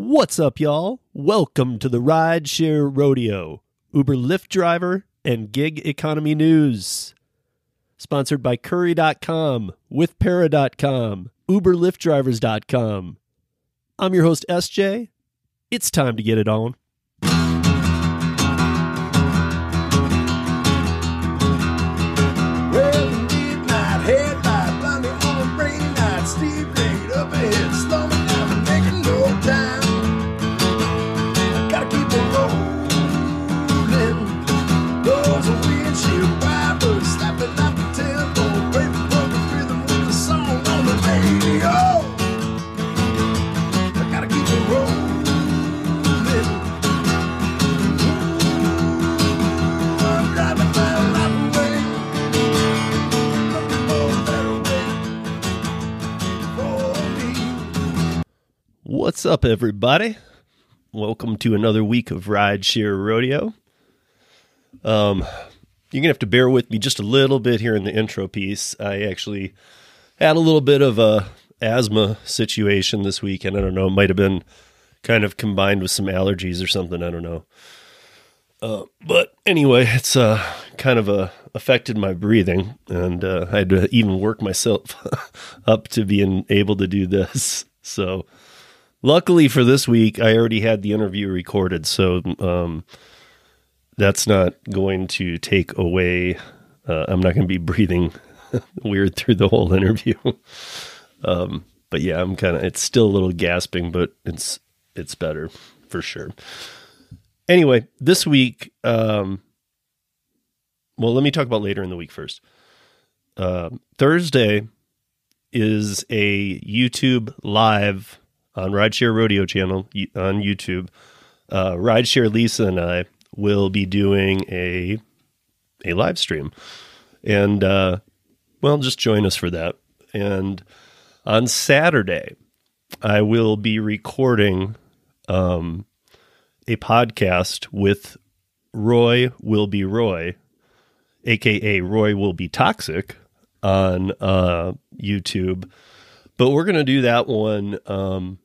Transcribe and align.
What's 0.00 0.38
up, 0.38 0.60
y'all? 0.60 1.00
Welcome 1.12 1.80
to 1.80 1.88
the 1.88 2.00
Rideshare 2.00 2.88
Rodeo, 2.88 3.62
Uber 3.92 4.14
Lyft 4.14 4.46
driver 4.46 5.06
and 5.24 5.50
gig 5.50 5.84
economy 5.84 6.36
news. 6.36 7.16
Sponsored 7.96 8.40
by 8.40 8.56
Curry.com, 8.56 9.72
WithPara.com, 9.92 11.30
UberLiftDrivers.com. 11.50 13.16
I'm 13.98 14.14
your 14.14 14.22
host, 14.22 14.46
SJ. 14.48 15.08
It's 15.72 15.90
time 15.90 16.16
to 16.16 16.22
get 16.22 16.38
it 16.38 16.46
on. 16.46 16.76
What's 58.98 59.24
up, 59.24 59.44
everybody? 59.44 60.18
Welcome 60.90 61.36
to 61.38 61.54
another 61.54 61.84
week 61.84 62.10
of 62.10 62.24
Rideshare 62.24 63.00
Rodeo. 63.00 63.54
Um, 64.82 65.24
you're 65.92 66.02
gonna 66.02 66.08
have 66.08 66.18
to 66.18 66.26
bear 66.26 66.50
with 66.50 66.68
me 66.68 66.80
just 66.80 66.98
a 66.98 67.04
little 67.04 67.38
bit 67.38 67.60
here 67.60 67.76
in 67.76 67.84
the 67.84 67.94
intro 67.94 68.26
piece. 68.26 68.74
I 68.80 69.02
actually 69.02 69.54
had 70.16 70.34
a 70.34 70.40
little 70.40 70.60
bit 70.60 70.82
of 70.82 70.98
a 70.98 71.28
asthma 71.62 72.18
situation 72.24 73.02
this 73.02 73.22
weekend. 73.22 73.56
I 73.56 73.60
don't 73.60 73.76
know, 73.76 73.86
it 73.86 73.90
might 73.90 74.10
have 74.10 74.16
been 74.16 74.42
kind 75.04 75.22
of 75.22 75.36
combined 75.36 75.80
with 75.80 75.92
some 75.92 76.06
allergies 76.06 76.60
or 76.62 76.66
something. 76.66 77.00
I 77.00 77.10
don't 77.10 77.22
know. 77.22 77.44
Uh, 78.60 78.82
but 79.06 79.32
anyway, 79.46 79.84
it's 79.86 80.16
uh, 80.16 80.44
kind 80.76 80.98
of 80.98 81.08
uh, 81.08 81.28
affected 81.54 81.96
my 81.96 82.14
breathing, 82.14 82.76
and 82.88 83.22
uh, 83.22 83.46
I 83.52 83.58
had 83.58 83.68
to 83.68 83.88
even 83.94 84.18
work 84.18 84.42
myself 84.42 84.96
up 85.68 85.86
to 85.88 86.04
being 86.04 86.44
able 86.48 86.74
to 86.74 86.88
do 86.88 87.06
this. 87.06 87.64
So, 87.80 88.26
luckily 89.02 89.48
for 89.48 89.64
this 89.64 89.86
week, 89.86 90.20
I 90.20 90.36
already 90.36 90.60
had 90.60 90.82
the 90.82 90.92
interview 90.92 91.28
recorded, 91.28 91.86
so 91.86 92.22
um, 92.38 92.84
that's 93.96 94.26
not 94.26 94.54
going 94.70 95.06
to 95.08 95.38
take 95.38 95.76
away. 95.76 96.38
Uh, 96.86 97.04
I'm 97.08 97.20
not 97.20 97.34
going 97.34 97.46
to 97.46 97.52
be 97.52 97.58
breathing 97.58 98.12
weird 98.82 99.16
through 99.16 99.36
the 99.36 99.48
whole 99.48 99.72
interview. 99.72 100.14
um, 101.24 101.64
but 101.90 102.00
yeah, 102.00 102.20
I'm 102.20 102.36
kind 102.36 102.56
of. 102.56 102.64
It's 102.64 102.80
still 102.80 103.06
a 103.06 103.08
little 103.08 103.32
gasping, 103.32 103.90
but 103.90 104.12
it's 104.24 104.60
it's 104.94 105.14
better 105.14 105.50
for 105.88 106.02
sure. 106.02 106.30
Anyway, 107.48 107.88
this 107.98 108.26
week, 108.26 108.72
um, 108.84 109.40
well, 110.98 111.14
let 111.14 111.22
me 111.24 111.30
talk 111.30 111.46
about 111.46 111.62
later 111.62 111.82
in 111.82 111.90
the 111.90 111.96
week 111.96 112.10
first. 112.10 112.40
Um 113.38 113.80
Thursday 113.96 114.66
is 115.52 116.04
a 116.10 116.60
YouTube 116.60 117.32
live 117.42 118.18
on 118.58 118.72
Rideshare 118.72 119.14
Rodeo 119.14 119.46
channel 119.46 119.88
on 120.14 120.42
YouTube. 120.42 120.88
Uh, 121.50 121.72
Rideshare 121.72 122.32
Lisa 122.32 122.66
and 122.66 122.80
I 122.80 123.04
will 123.36 123.70
be 123.70 123.86
doing 123.86 124.44
a 124.50 124.98
a 125.84 125.94
live 125.94 126.18
stream, 126.18 126.50
and 127.22 127.62
uh, 127.62 127.98
well, 128.60 128.78
just 128.78 128.98
join 128.98 129.24
us 129.24 129.36
for 129.36 129.50
that. 129.50 129.76
And 130.12 130.62
on 131.24 131.46
Saturday, 131.46 132.34
I 133.02 133.22
will 133.22 133.56
be 133.56 133.78
recording 133.78 134.76
um, 135.28 135.86
a 136.66 136.76
podcast 136.76 137.68
with 137.70 138.16
Roy 138.74 139.30
will 139.40 139.66
be 139.66 139.84
Roy, 139.84 140.34
aka 141.24 141.80
Roy 141.80 142.16
will 142.16 142.32
be 142.32 142.48
toxic 142.48 143.16
on 143.62 144.12
uh, 144.20 144.72
YouTube. 145.00 145.70
But 146.36 146.50
we're 146.50 146.64
gonna 146.64 146.84
do 146.84 147.02
that 147.02 147.26
one 147.26 147.78
um, 147.86 148.38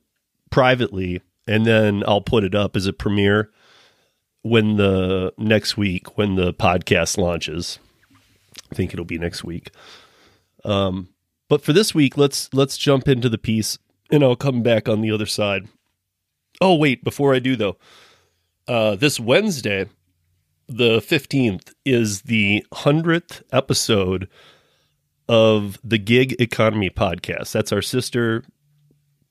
privately, 0.54 1.20
and 1.48 1.66
then 1.66 2.04
I'll 2.06 2.20
put 2.20 2.44
it 2.44 2.54
up 2.54 2.76
as 2.76 2.86
a 2.86 2.92
premiere 2.92 3.50
when 4.42 4.76
the 4.76 5.34
next 5.36 5.76
week 5.76 6.16
when 6.16 6.36
the 6.36 6.54
podcast 6.54 7.18
launches. 7.18 7.80
I 8.70 8.76
think 8.76 8.92
it'll 8.92 9.04
be 9.04 9.18
next 9.18 9.42
week. 9.42 9.72
Um, 10.64 11.08
but 11.48 11.60
for 11.60 11.72
this 11.72 11.92
week, 11.92 12.16
let's 12.16 12.54
let's 12.54 12.78
jump 12.78 13.08
into 13.08 13.28
the 13.28 13.36
piece, 13.36 13.78
and 14.12 14.22
I'll 14.22 14.36
come 14.36 14.62
back 14.62 14.88
on 14.88 15.00
the 15.00 15.10
other 15.10 15.26
side. 15.26 15.66
Oh 16.60 16.76
wait, 16.76 17.02
before 17.02 17.34
I 17.34 17.40
do 17.40 17.56
though, 17.56 17.76
uh, 18.68 18.94
this 18.94 19.18
Wednesday, 19.18 19.86
the 20.68 21.00
fifteenth, 21.00 21.74
is 21.84 22.22
the 22.22 22.64
hundredth 22.72 23.42
episode 23.52 24.28
of 25.28 25.80
the 25.82 25.98
Gig 25.98 26.40
Economy 26.40 26.90
podcast. 26.90 27.50
That's 27.50 27.72
our 27.72 27.82
sister 27.82 28.44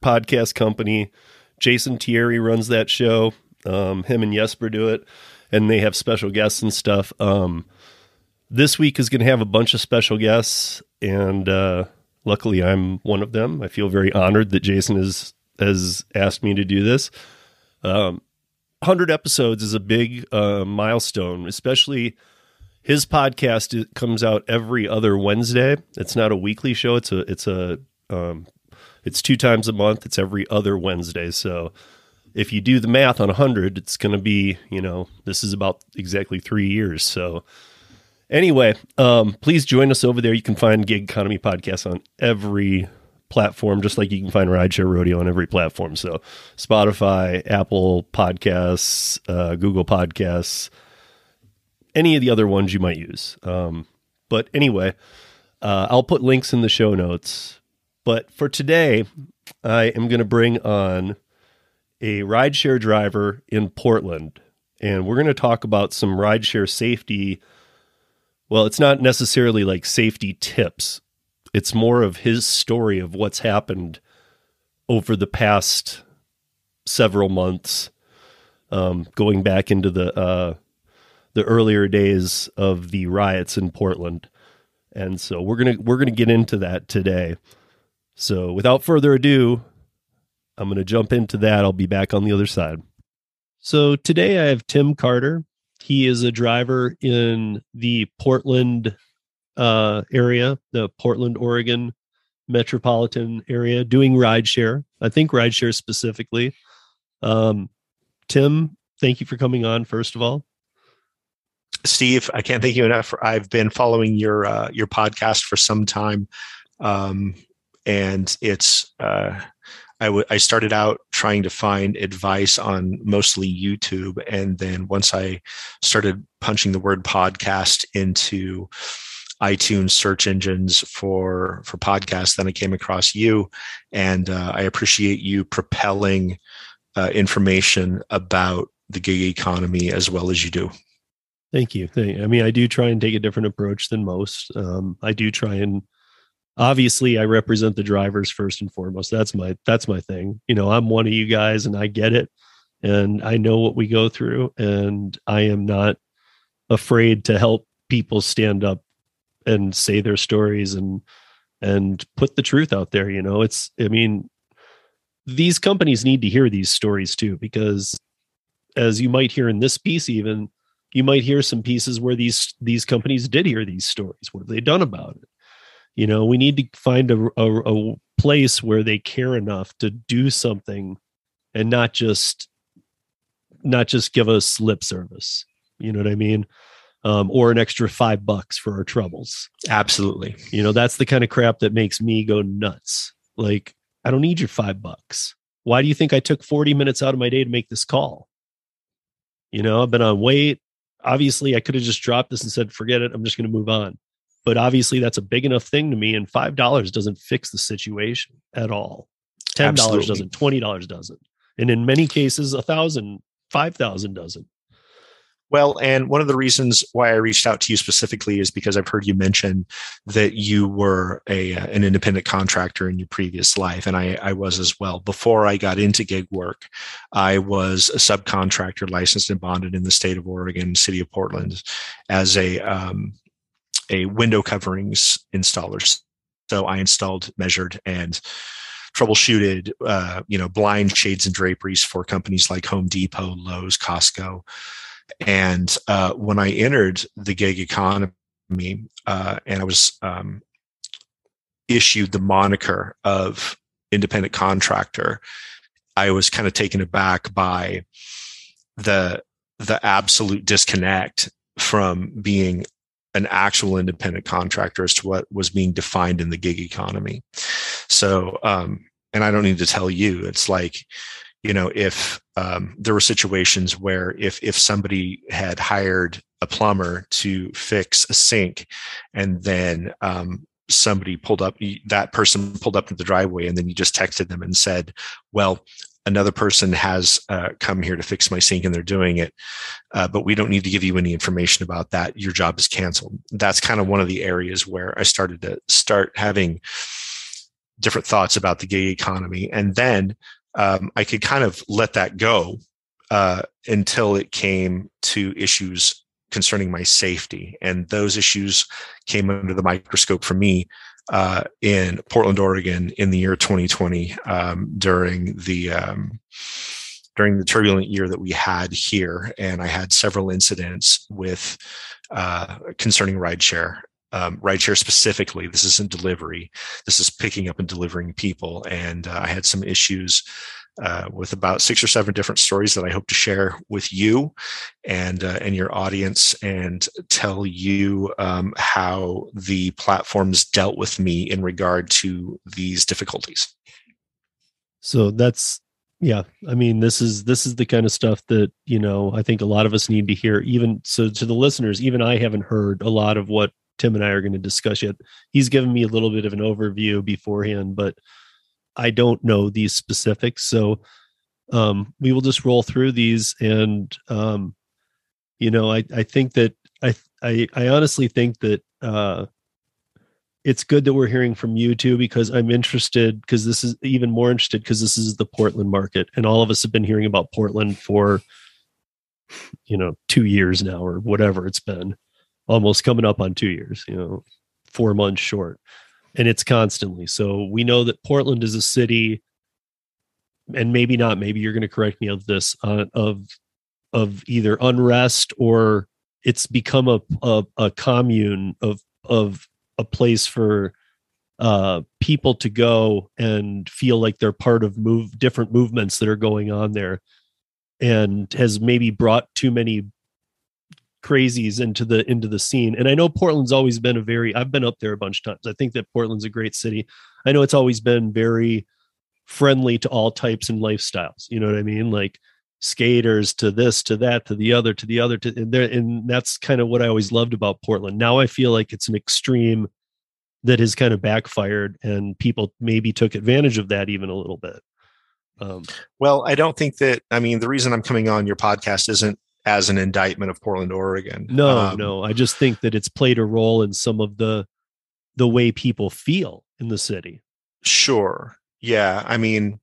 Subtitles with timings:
[0.04, 1.12] podcast company.
[1.60, 3.34] Jason Thierry runs that show.
[3.66, 5.06] Um, him and Jesper do it,
[5.52, 7.14] and they have special guests and stuff.
[7.20, 7.66] Um,
[8.50, 11.86] this week is going to have a bunch of special guests, and uh,
[12.26, 13.62] luckily I'm one of them.
[13.62, 17.10] I feel very honored that Jason is, has asked me to do this.
[17.84, 18.22] Um,
[18.80, 22.18] 100 episodes is a big uh, milestone, especially
[22.82, 25.78] his podcast comes out every other Wednesday.
[25.96, 26.98] It's not a weekly show.
[26.98, 28.46] It's a it's a um,
[29.04, 30.06] it's two times a month.
[30.06, 31.32] It's every other Wednesday.
[31.32, 31.72] So
[32.34, 35.54] if you do the math on 100, it's going to be, you know, this is
[35.54, 37.04] about exactly 3 years.
[37.04, 37.44] So
[38.30, 40.34] anyway, um, please join us over there.
[40.34, 42.88] You can find Gig Economy Podcast on every
[43.30, 45.96] platform, just like you can find Rideshare Rodeo on every platform.
[45.96, 46.22] So
[46.56, 50.70] Spotify, Apple Podcasts, uh, Google Podcasts,
[51.96, 53.38] any of the other ones you might use.
[53.44, 53.88] Um,
[54.30, 54.94] but anyway,
[55.62, 57.60] uh, I'll put links in the show notes.
[58.06, 59.06] But for today,
[59.64, 61.16] I am going to bring on
[62.02, 64.40] a rideshare driver in Portland,
[64.82, 67.42] and we're going to talk about some rideshare safety.
[68.50, 71.02] Well, it's not necessarily like safety tips,
[71.54, 74.00] it's more of his story of what's happened
[74.90, 76.04] over the past
[76.86, 77.90] several months,
[78.72, 80.56] um, going back into the uh,
[81.34, 84.28] the earlier days of the riots in Portland.
[84.96, 87.38] And so we're gonna we're gonna get into that today.
[88.16, 89.62] So without further ado,
[90.58, 91.64] I'm gonna jump into that.
[91.64, 92.82] I'll be back on the other side.
[93.60, 95.44] So today I have Tim Carter.
[95.82, 98.96] He is a driver in the Portland
[99.58, 101.94] uh, area, the Portland, Oregon
[102.48, 104.84] metropolitan area, doing rideshare.
[105.02, 106.56] I think rideshare specifically.
[107.22, 107.70] Um,
[108.28, 109.86] Tim, thank you for coming on.
[109.86, 110.46] First of all,
[111.86, 113.14] Steve, I can't thank you enough.
[113.22, 116.28] I've been following your uh, your podcast for some time,
[116.80, 117.36] um,
[117.86, 119.40] and it's uh,
[120.00, 124.22] I, w- I started out trying to find advice on mostly YouTube.
[124.28, 125.42] And then once I
[125.82, 128.68] started punching the word podcast into
[129.42, 133.50] iTunes search engines for for podcasts, then I came across you,
[133.92, 136.38] and uh, I appreciate you propelling
[136.96, 140.70] uh, information about the gig economy as well as you do.
[141.52, 141.88] Thank you.
[141.96, 144.52] I mean, I do try and take a different approach than most.
[144.56, 145.84] Um, I do try and
[146.58, 149.12] obviously I represent the drivers first and foremost.
[149.12, 150.42] That's my that's my thing.
[150.48, 152.30] You know, I'm one of you guys and I get it
[152.82, 155.98] and I know what we go through and I am not
[156.70, 158.82] afraid to help people stand up
[159.46, 161.02] and say their stories and
[161.62, 163.42] and put the truth out there, you know.
[163.42, 164.30] It's I mean
[165.26, 167.98] these companies need to hear these stories too because
[168.76, 170.50] as you might hear in this piece even
[170.94, 174.48] you might hear some pieces where these these companies did hear these stories what have
[174.48, 175.30] they done about it
[175.96, 179.90] you know we need to find a, a, a place where they care enough to
[179.90, 180.98] do something
[181.54, 182.48] and not just
[183.64, 185.46] not just give us lip service
[185.80, 186.46] you know what i mean?
[187.06, 189.50] Um, or an extra five bucks for our troubles.
[189.68, 190.38] Absolutely.
[190.52, 193.14] you know that's the kind of crap that makes me go nuts.
[193.36, 193.76] Like
[194.06, 195.36] i don't need your five bucks.
[195.64, 197.86] Why do you think i took 40 minutes out of my day to make this
[197.86, 198.30] call?
[199.52, 200.62] You know i've been on wait.
[201.04, 203.12] Obviously i could have just dropped this and said forget it.
[203.14, 203.98] I'm just going to move on
[204.46, 207.58] but obviously that's a big enough thing to me and five dollars doesn't fix the
[207.58, 209.08] situation at all
[209.56, 210.08] ten dollars Absolutely.
[210.08, 211.20] doesn't twenty dollars doesn't
[211.58, 214.48] and in many cases a thousand five thousand doesn't
[215.50, 218.76] Well, and one of the reasons why I reached out to you specifically is because
[218.76, 219.68] I've heard you mention
[220.08, 224.34] that you were a uh, an independent contractor in your previous life, and I, I
[224.34, 225.00] was as well.
[225.00, 226.68] Before I got into gig work,
[227.12, 231.62] I was a subcontractor licensed and bonded in the state of Oregon, city of Portland,
[232.10, 233.14] as a um,
[233.90, 236.00] a window coverings installer.
[236.50, 238.20] So I installed, measured, and
[238.96, 244.42] troubleshooted, uh, you know, blind shades and draperies for companies like Home Depot, Lowe's, Costco.
[245.26, 248.14] And uh, when I entered the gig economy,
[249.06, 250.42] uh, and I was um,
[251.68, 253.58] issued the moniker of
[253.92, 255.22] independent contractor,
[255.96, 257.86] I was kind of taken aback by
[258.78, 259.24] the
[259.60, 262.66] the absolute disconnect from being
[263.14, 267.22] an actual independent contractor as to what was being defined in the gig economy.
[267.90, 270.76] So, um, and I don't need to tell you, it's like,
[271.44, 277.06] you know, if um, there were situations where if if somebody had hired a plumber
[277.12, 278.66] to fix a sink,
[279.14, 283.68] and then um, somebody pulled up, that person pulled up to the driveway, and then
[283.68, 284.94] you just texted them and said,
[285.34, 285.64] "Well,
[286.06, 289.34] another person has uh, come here to fix my sink and they're doing it
[289.94, 292.18] uh, but we don't need to give you any information about that.
[292.20, 293.18] Your job is canceled.
[293.32, 296.62] That's kind of one of the areas where i started to start having
[297.80, 299.52] different thoughts about the gig economy.
[299.52, 300.16] And then
[300.56, 302.60] um, i could kind of let that go
[303.12, 307.56] uh, until it came to issues concerning my safety.
[307.62, 308.66] And those issues
[309.06, 310.68] came under the microscope for me
[311.12, 316.20] uh, in Portland, Oregon, in the year 2020 um, during the um,
[317.16, 321.58] during the turbulent year that we had here, and I had several incidents with
[322.12, 323.82] uh, concerning rideshare.
[324.12, 326.52] Um, rideshare specifically, this isn't delivery.
[326.86, 330.24] This is picking up and delivering people, and uh, I had some issues
[330.82, 334.34] uh, with about six or seven different stories that I hope to share with you
[334.86, 341.24] and uh, and your audience, and tell you um, how the platforms dealt with me
[341.24, 343.56] in regard to these difficulties.
[344.82, 345.62] so that's
[346.04, 349.24] yeah i mean this is this is the kind of stuff that you know i
[349.24, 352.18] think a lot of us need to hear even so to the listeners even i
[352.18, 354.96] haven't heard a lot of what tim and i are going to discuss yet
[355.32, 357.98] he's given me a little bit of an overview beforehand but
[358.76, 360.80] i don't know these specifics so
[361.52, 364.56] um we will just roll through these and um
[365.40, 369.26] you know i i think that i i i honestly think that uh
[370.44, 374.12] it's good that we're hearing from you too because I'm interested because this is even
[374.12, 377.06] more interested because this is the Portland market and all of us have been hearing
[377.06, 378.22] about Portland for
[379.66, 381.96] you know 2 years now or whatever it's been
[382.48, 384.24] almost coming up on 2 years you know
[384.66, 385.60] 4 months short
[386.18, 387.08] and it's constantly.
[387.08, 389.22] So we know that Portland is a city
[390.54, 393.28] and maybe not maybe you're going to correct me of this uh, of
[393.94, 395.88] of either unrest or
[396.24, 400.74] it's become a, a a commune of of a place for
[401.40, 406.16] uh people to go and feel like they're part of move different movements that are
[406.16, 407.02] going on there
[407.80, 409.84] and has maybe brought too many
[411.04, 414.52] crazies into the into the scene and i know portland's always been a very i've
[414.52, 416.88] been up there a bunch of times i think that portland's a great city
[417.26, 418.66] i know it's always been very
[419.26, 421.28] friendly to all types and lifestyles.
[421.30, 421.92] You know what I mean?
[421.92, 422.20] Like
[422.60, 426.08] skaters to this to that to the other to the other to and there and
[426.08, 427.98] that's kind of what I always loved about Portland.
[427.98, 429.68] Now I feel like it's an extreme
[430.46, 434.38] that has kind of backfired and people maybe took advantage of that even a little
[434.38, 434.62] bit.
[435.40, 435.64] Um,
[436.00, 437.02] well, I don't think that.
[437.10, 440.72] I mean, the reason I'm coming on your podcast isn't as an indictment of Portland,
[440.72, 441.28] Oregon.
[441.30, 442.04] No, um, no.
[442.04, 444.46] I just think that it's played a role in some of the
[445.16, 447.22] the way people feel in the city.
[447.64, 448.36] Sure.
[448.62, 449.04] Yeah.
[449.06, 449.60] I mean,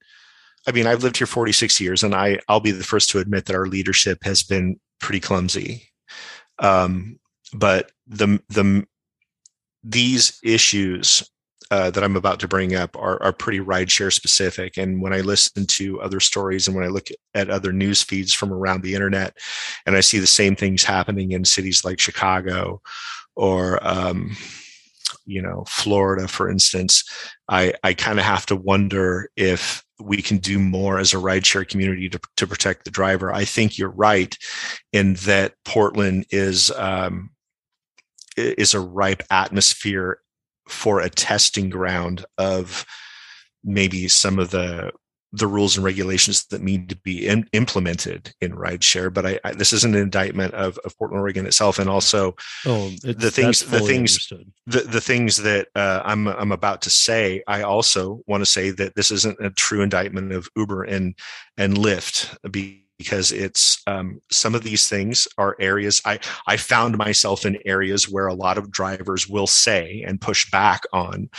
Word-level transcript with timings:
I 0.66 0.72
mean, 0.72 0.86
I've 0.86 1.02
lived 1.02 1.16
here 1.16 1.26
46 1.26 1.80
years, 1.80 2.02
and 2.02 2.14
I 2.14 2.38
I'll 2.48 2.60
be 2.60 2.70
the 2.70 2.84
first 2.84 3.10
to 3.10 3.18
admit 3.18 3.46
that 3.46 3.56
our 3.56 3.66
leadership 3.66 4.18
has 4.24 4.42
been 4.42 4.78
pretty 5.00 5.20
clumsy. 5.20 5.88
Um, 6.58 7.18
but 7.54 7.90
the 8.06 8.40
the 8.48 8.86
these 9.82 10.38
issues 10.44 11.29
uh, 11.70 11.90
that 11.90 12.02
I'm 12.02 12.16
about 12.16 12.40
to 12.40 12.48
bring 12.48 12.74
up 12.74 12.96
are, 12.96 13.22
are 13.22 13.32
pretty 13.32 13.60
rideshare 13.60 14.12
specific. 14.12 14.76
And 14.76 15.00
when 15.00 15.12
I 15.12 15.20
listen 15.20 15.66
to 15.66 16.00
other 16.00 16.18
stories 16.18 16.66
and 16.66 16.76
when 16.76 16.84
I 16.84 16.88
look 16.88 17.08
at 17.34 17.50
other 17.50 17.72
news 17.72 18.02
feeds 18.02 18.32
from 18.32 18.52
around 18.52 18.82
the 18.82 18.94
internet, 18.94 19.36
and 19.86 19.96
I 19.96 20.00
see 20.00 20.18
the 20.18 20.26
same 20.26 20.56
things 20.56 20.82
happening 20.82 21.32
in 21.32 21.44
cities 21.44 21.84
like 21.84 22.00
Chicago 22.00 22.80
or 23.36 23.78
um, 23.86 24.36
you 25.26 25.40
know 25.40 25.64
Florida, 25.68 26.26
for 26.28 26.50
instance, 26.50 27.04
I 27.48 27.74
I 27.84 27.94
kind 27.94 28.18
of 28.18 28.24
have 28.24 28.46
to 28.46 28.56
wonder 28.56 29.30
if 29.36 29.84
we 30.00 30.22
can 30.22 30.38
do 30.38 30.58
more 30.58 30.98
as 30.98 31.12
a 31.12 31.18
rideshare 31.18 31.68
community 31.68 32.08
to, 32.08 32.20
to 32.36 32.46
protect 32.46 32.84
the 32.84 32.90
driver. 32.90 33.32
I 33.32 33.44
think 33.44 33.78
you're 33.78 33.90
right 33.90 34.36
in 34.92 35.14
that 35.26 35.54
Portland 35.64 36.26
is 36.30 36.70
um, 36.72 37.30
is 38.36 38.74
a 38.74 38.80
ripe 38.80 39.22
atmosphere 39.30 40.20
for 40.70 41.00
a 41.00 41.10
testing 41.10 41.70
ground 41.70 42.24
of 42.38 42.86
maybe 43.62 44.08
some 44.08 44.38
of 44.38 44.50
the 44.50 44.92
the 45.32 45.46
rules 45.46 45.76
and 45.76 45.84
regulations 45.84 46.46
that 46.46 46.60
need 46.60 46.88
to 46.88 46.96
be 46.96 47.26
in, 47.28 47.48
implemented 47.52 48.34
in 48.40 48.52
rideshare. 48.52 49.14
But 49.14 49.26
I, 49.26 49.40
I, 49.44 49.52
this 49.52 49.72
is 49.72 49.84
an 49.84 49.94
indictment 49.94 50.54
of, 50.54 50.76
of 50.78 50.96
Portland, 50.98 51.20
Oregon 51.20 51.46
itself, 51.46 51.78
and 51.78 51.88
also 51.88 52.34
oh, 52.66 52.90
the 53.04 53.30
things, 53.30 53.60
the 53.60 53.78
things, 53.78 54.32
the, 54.66 54.80
the 54.80 55.00
things 55.00 55.36
that 55.38 55.68
uh, 55.76 56.02
I'm 56.04 56.26
I'm 56.26 56.52
about 56.52 56.82
to 56.82 56.90
say. 56.90 57.42
I 57.46 57.62
also 57.62 58.22
want 58.26 58.40
to 58.40 58.46
say 58.46 58.70
that 58.70 58.96
this 58.96 59.10
isn't 59.10 59.38
a 59.40 59.50
true 59.50 59.82
indictment 59.82 60.32
of 60.32 60.48
Uber 60.56 60.84
and 60.84 61.14
and 61.56 61.76
Lyft 61.76 62.36
because 63.00 63.32
it's 63.32 63.80
um, 63.86 64.20
some 64.30 64.54
of 64.54 64.62
these 64.62 64.86
things 64.86 65.26
are 65.38 65.56
areas 65.58 66.02
I 66.04 66.18
I 66.46 66.58
found 66.58 66.98
myself 66.98 67.46
in 67.46 67.56
areas 67.64 68.10
where 68.10 68.26
a 68.26 68.34
lot 68.34 68.58
of 68.58 68.70
drivers 68.70 69.26
will 69.26 69.46
say 69.46 70.04
and 70.06 70.20
push 70.20 70.50
back 70.50 70.82
on. 70.92 71.30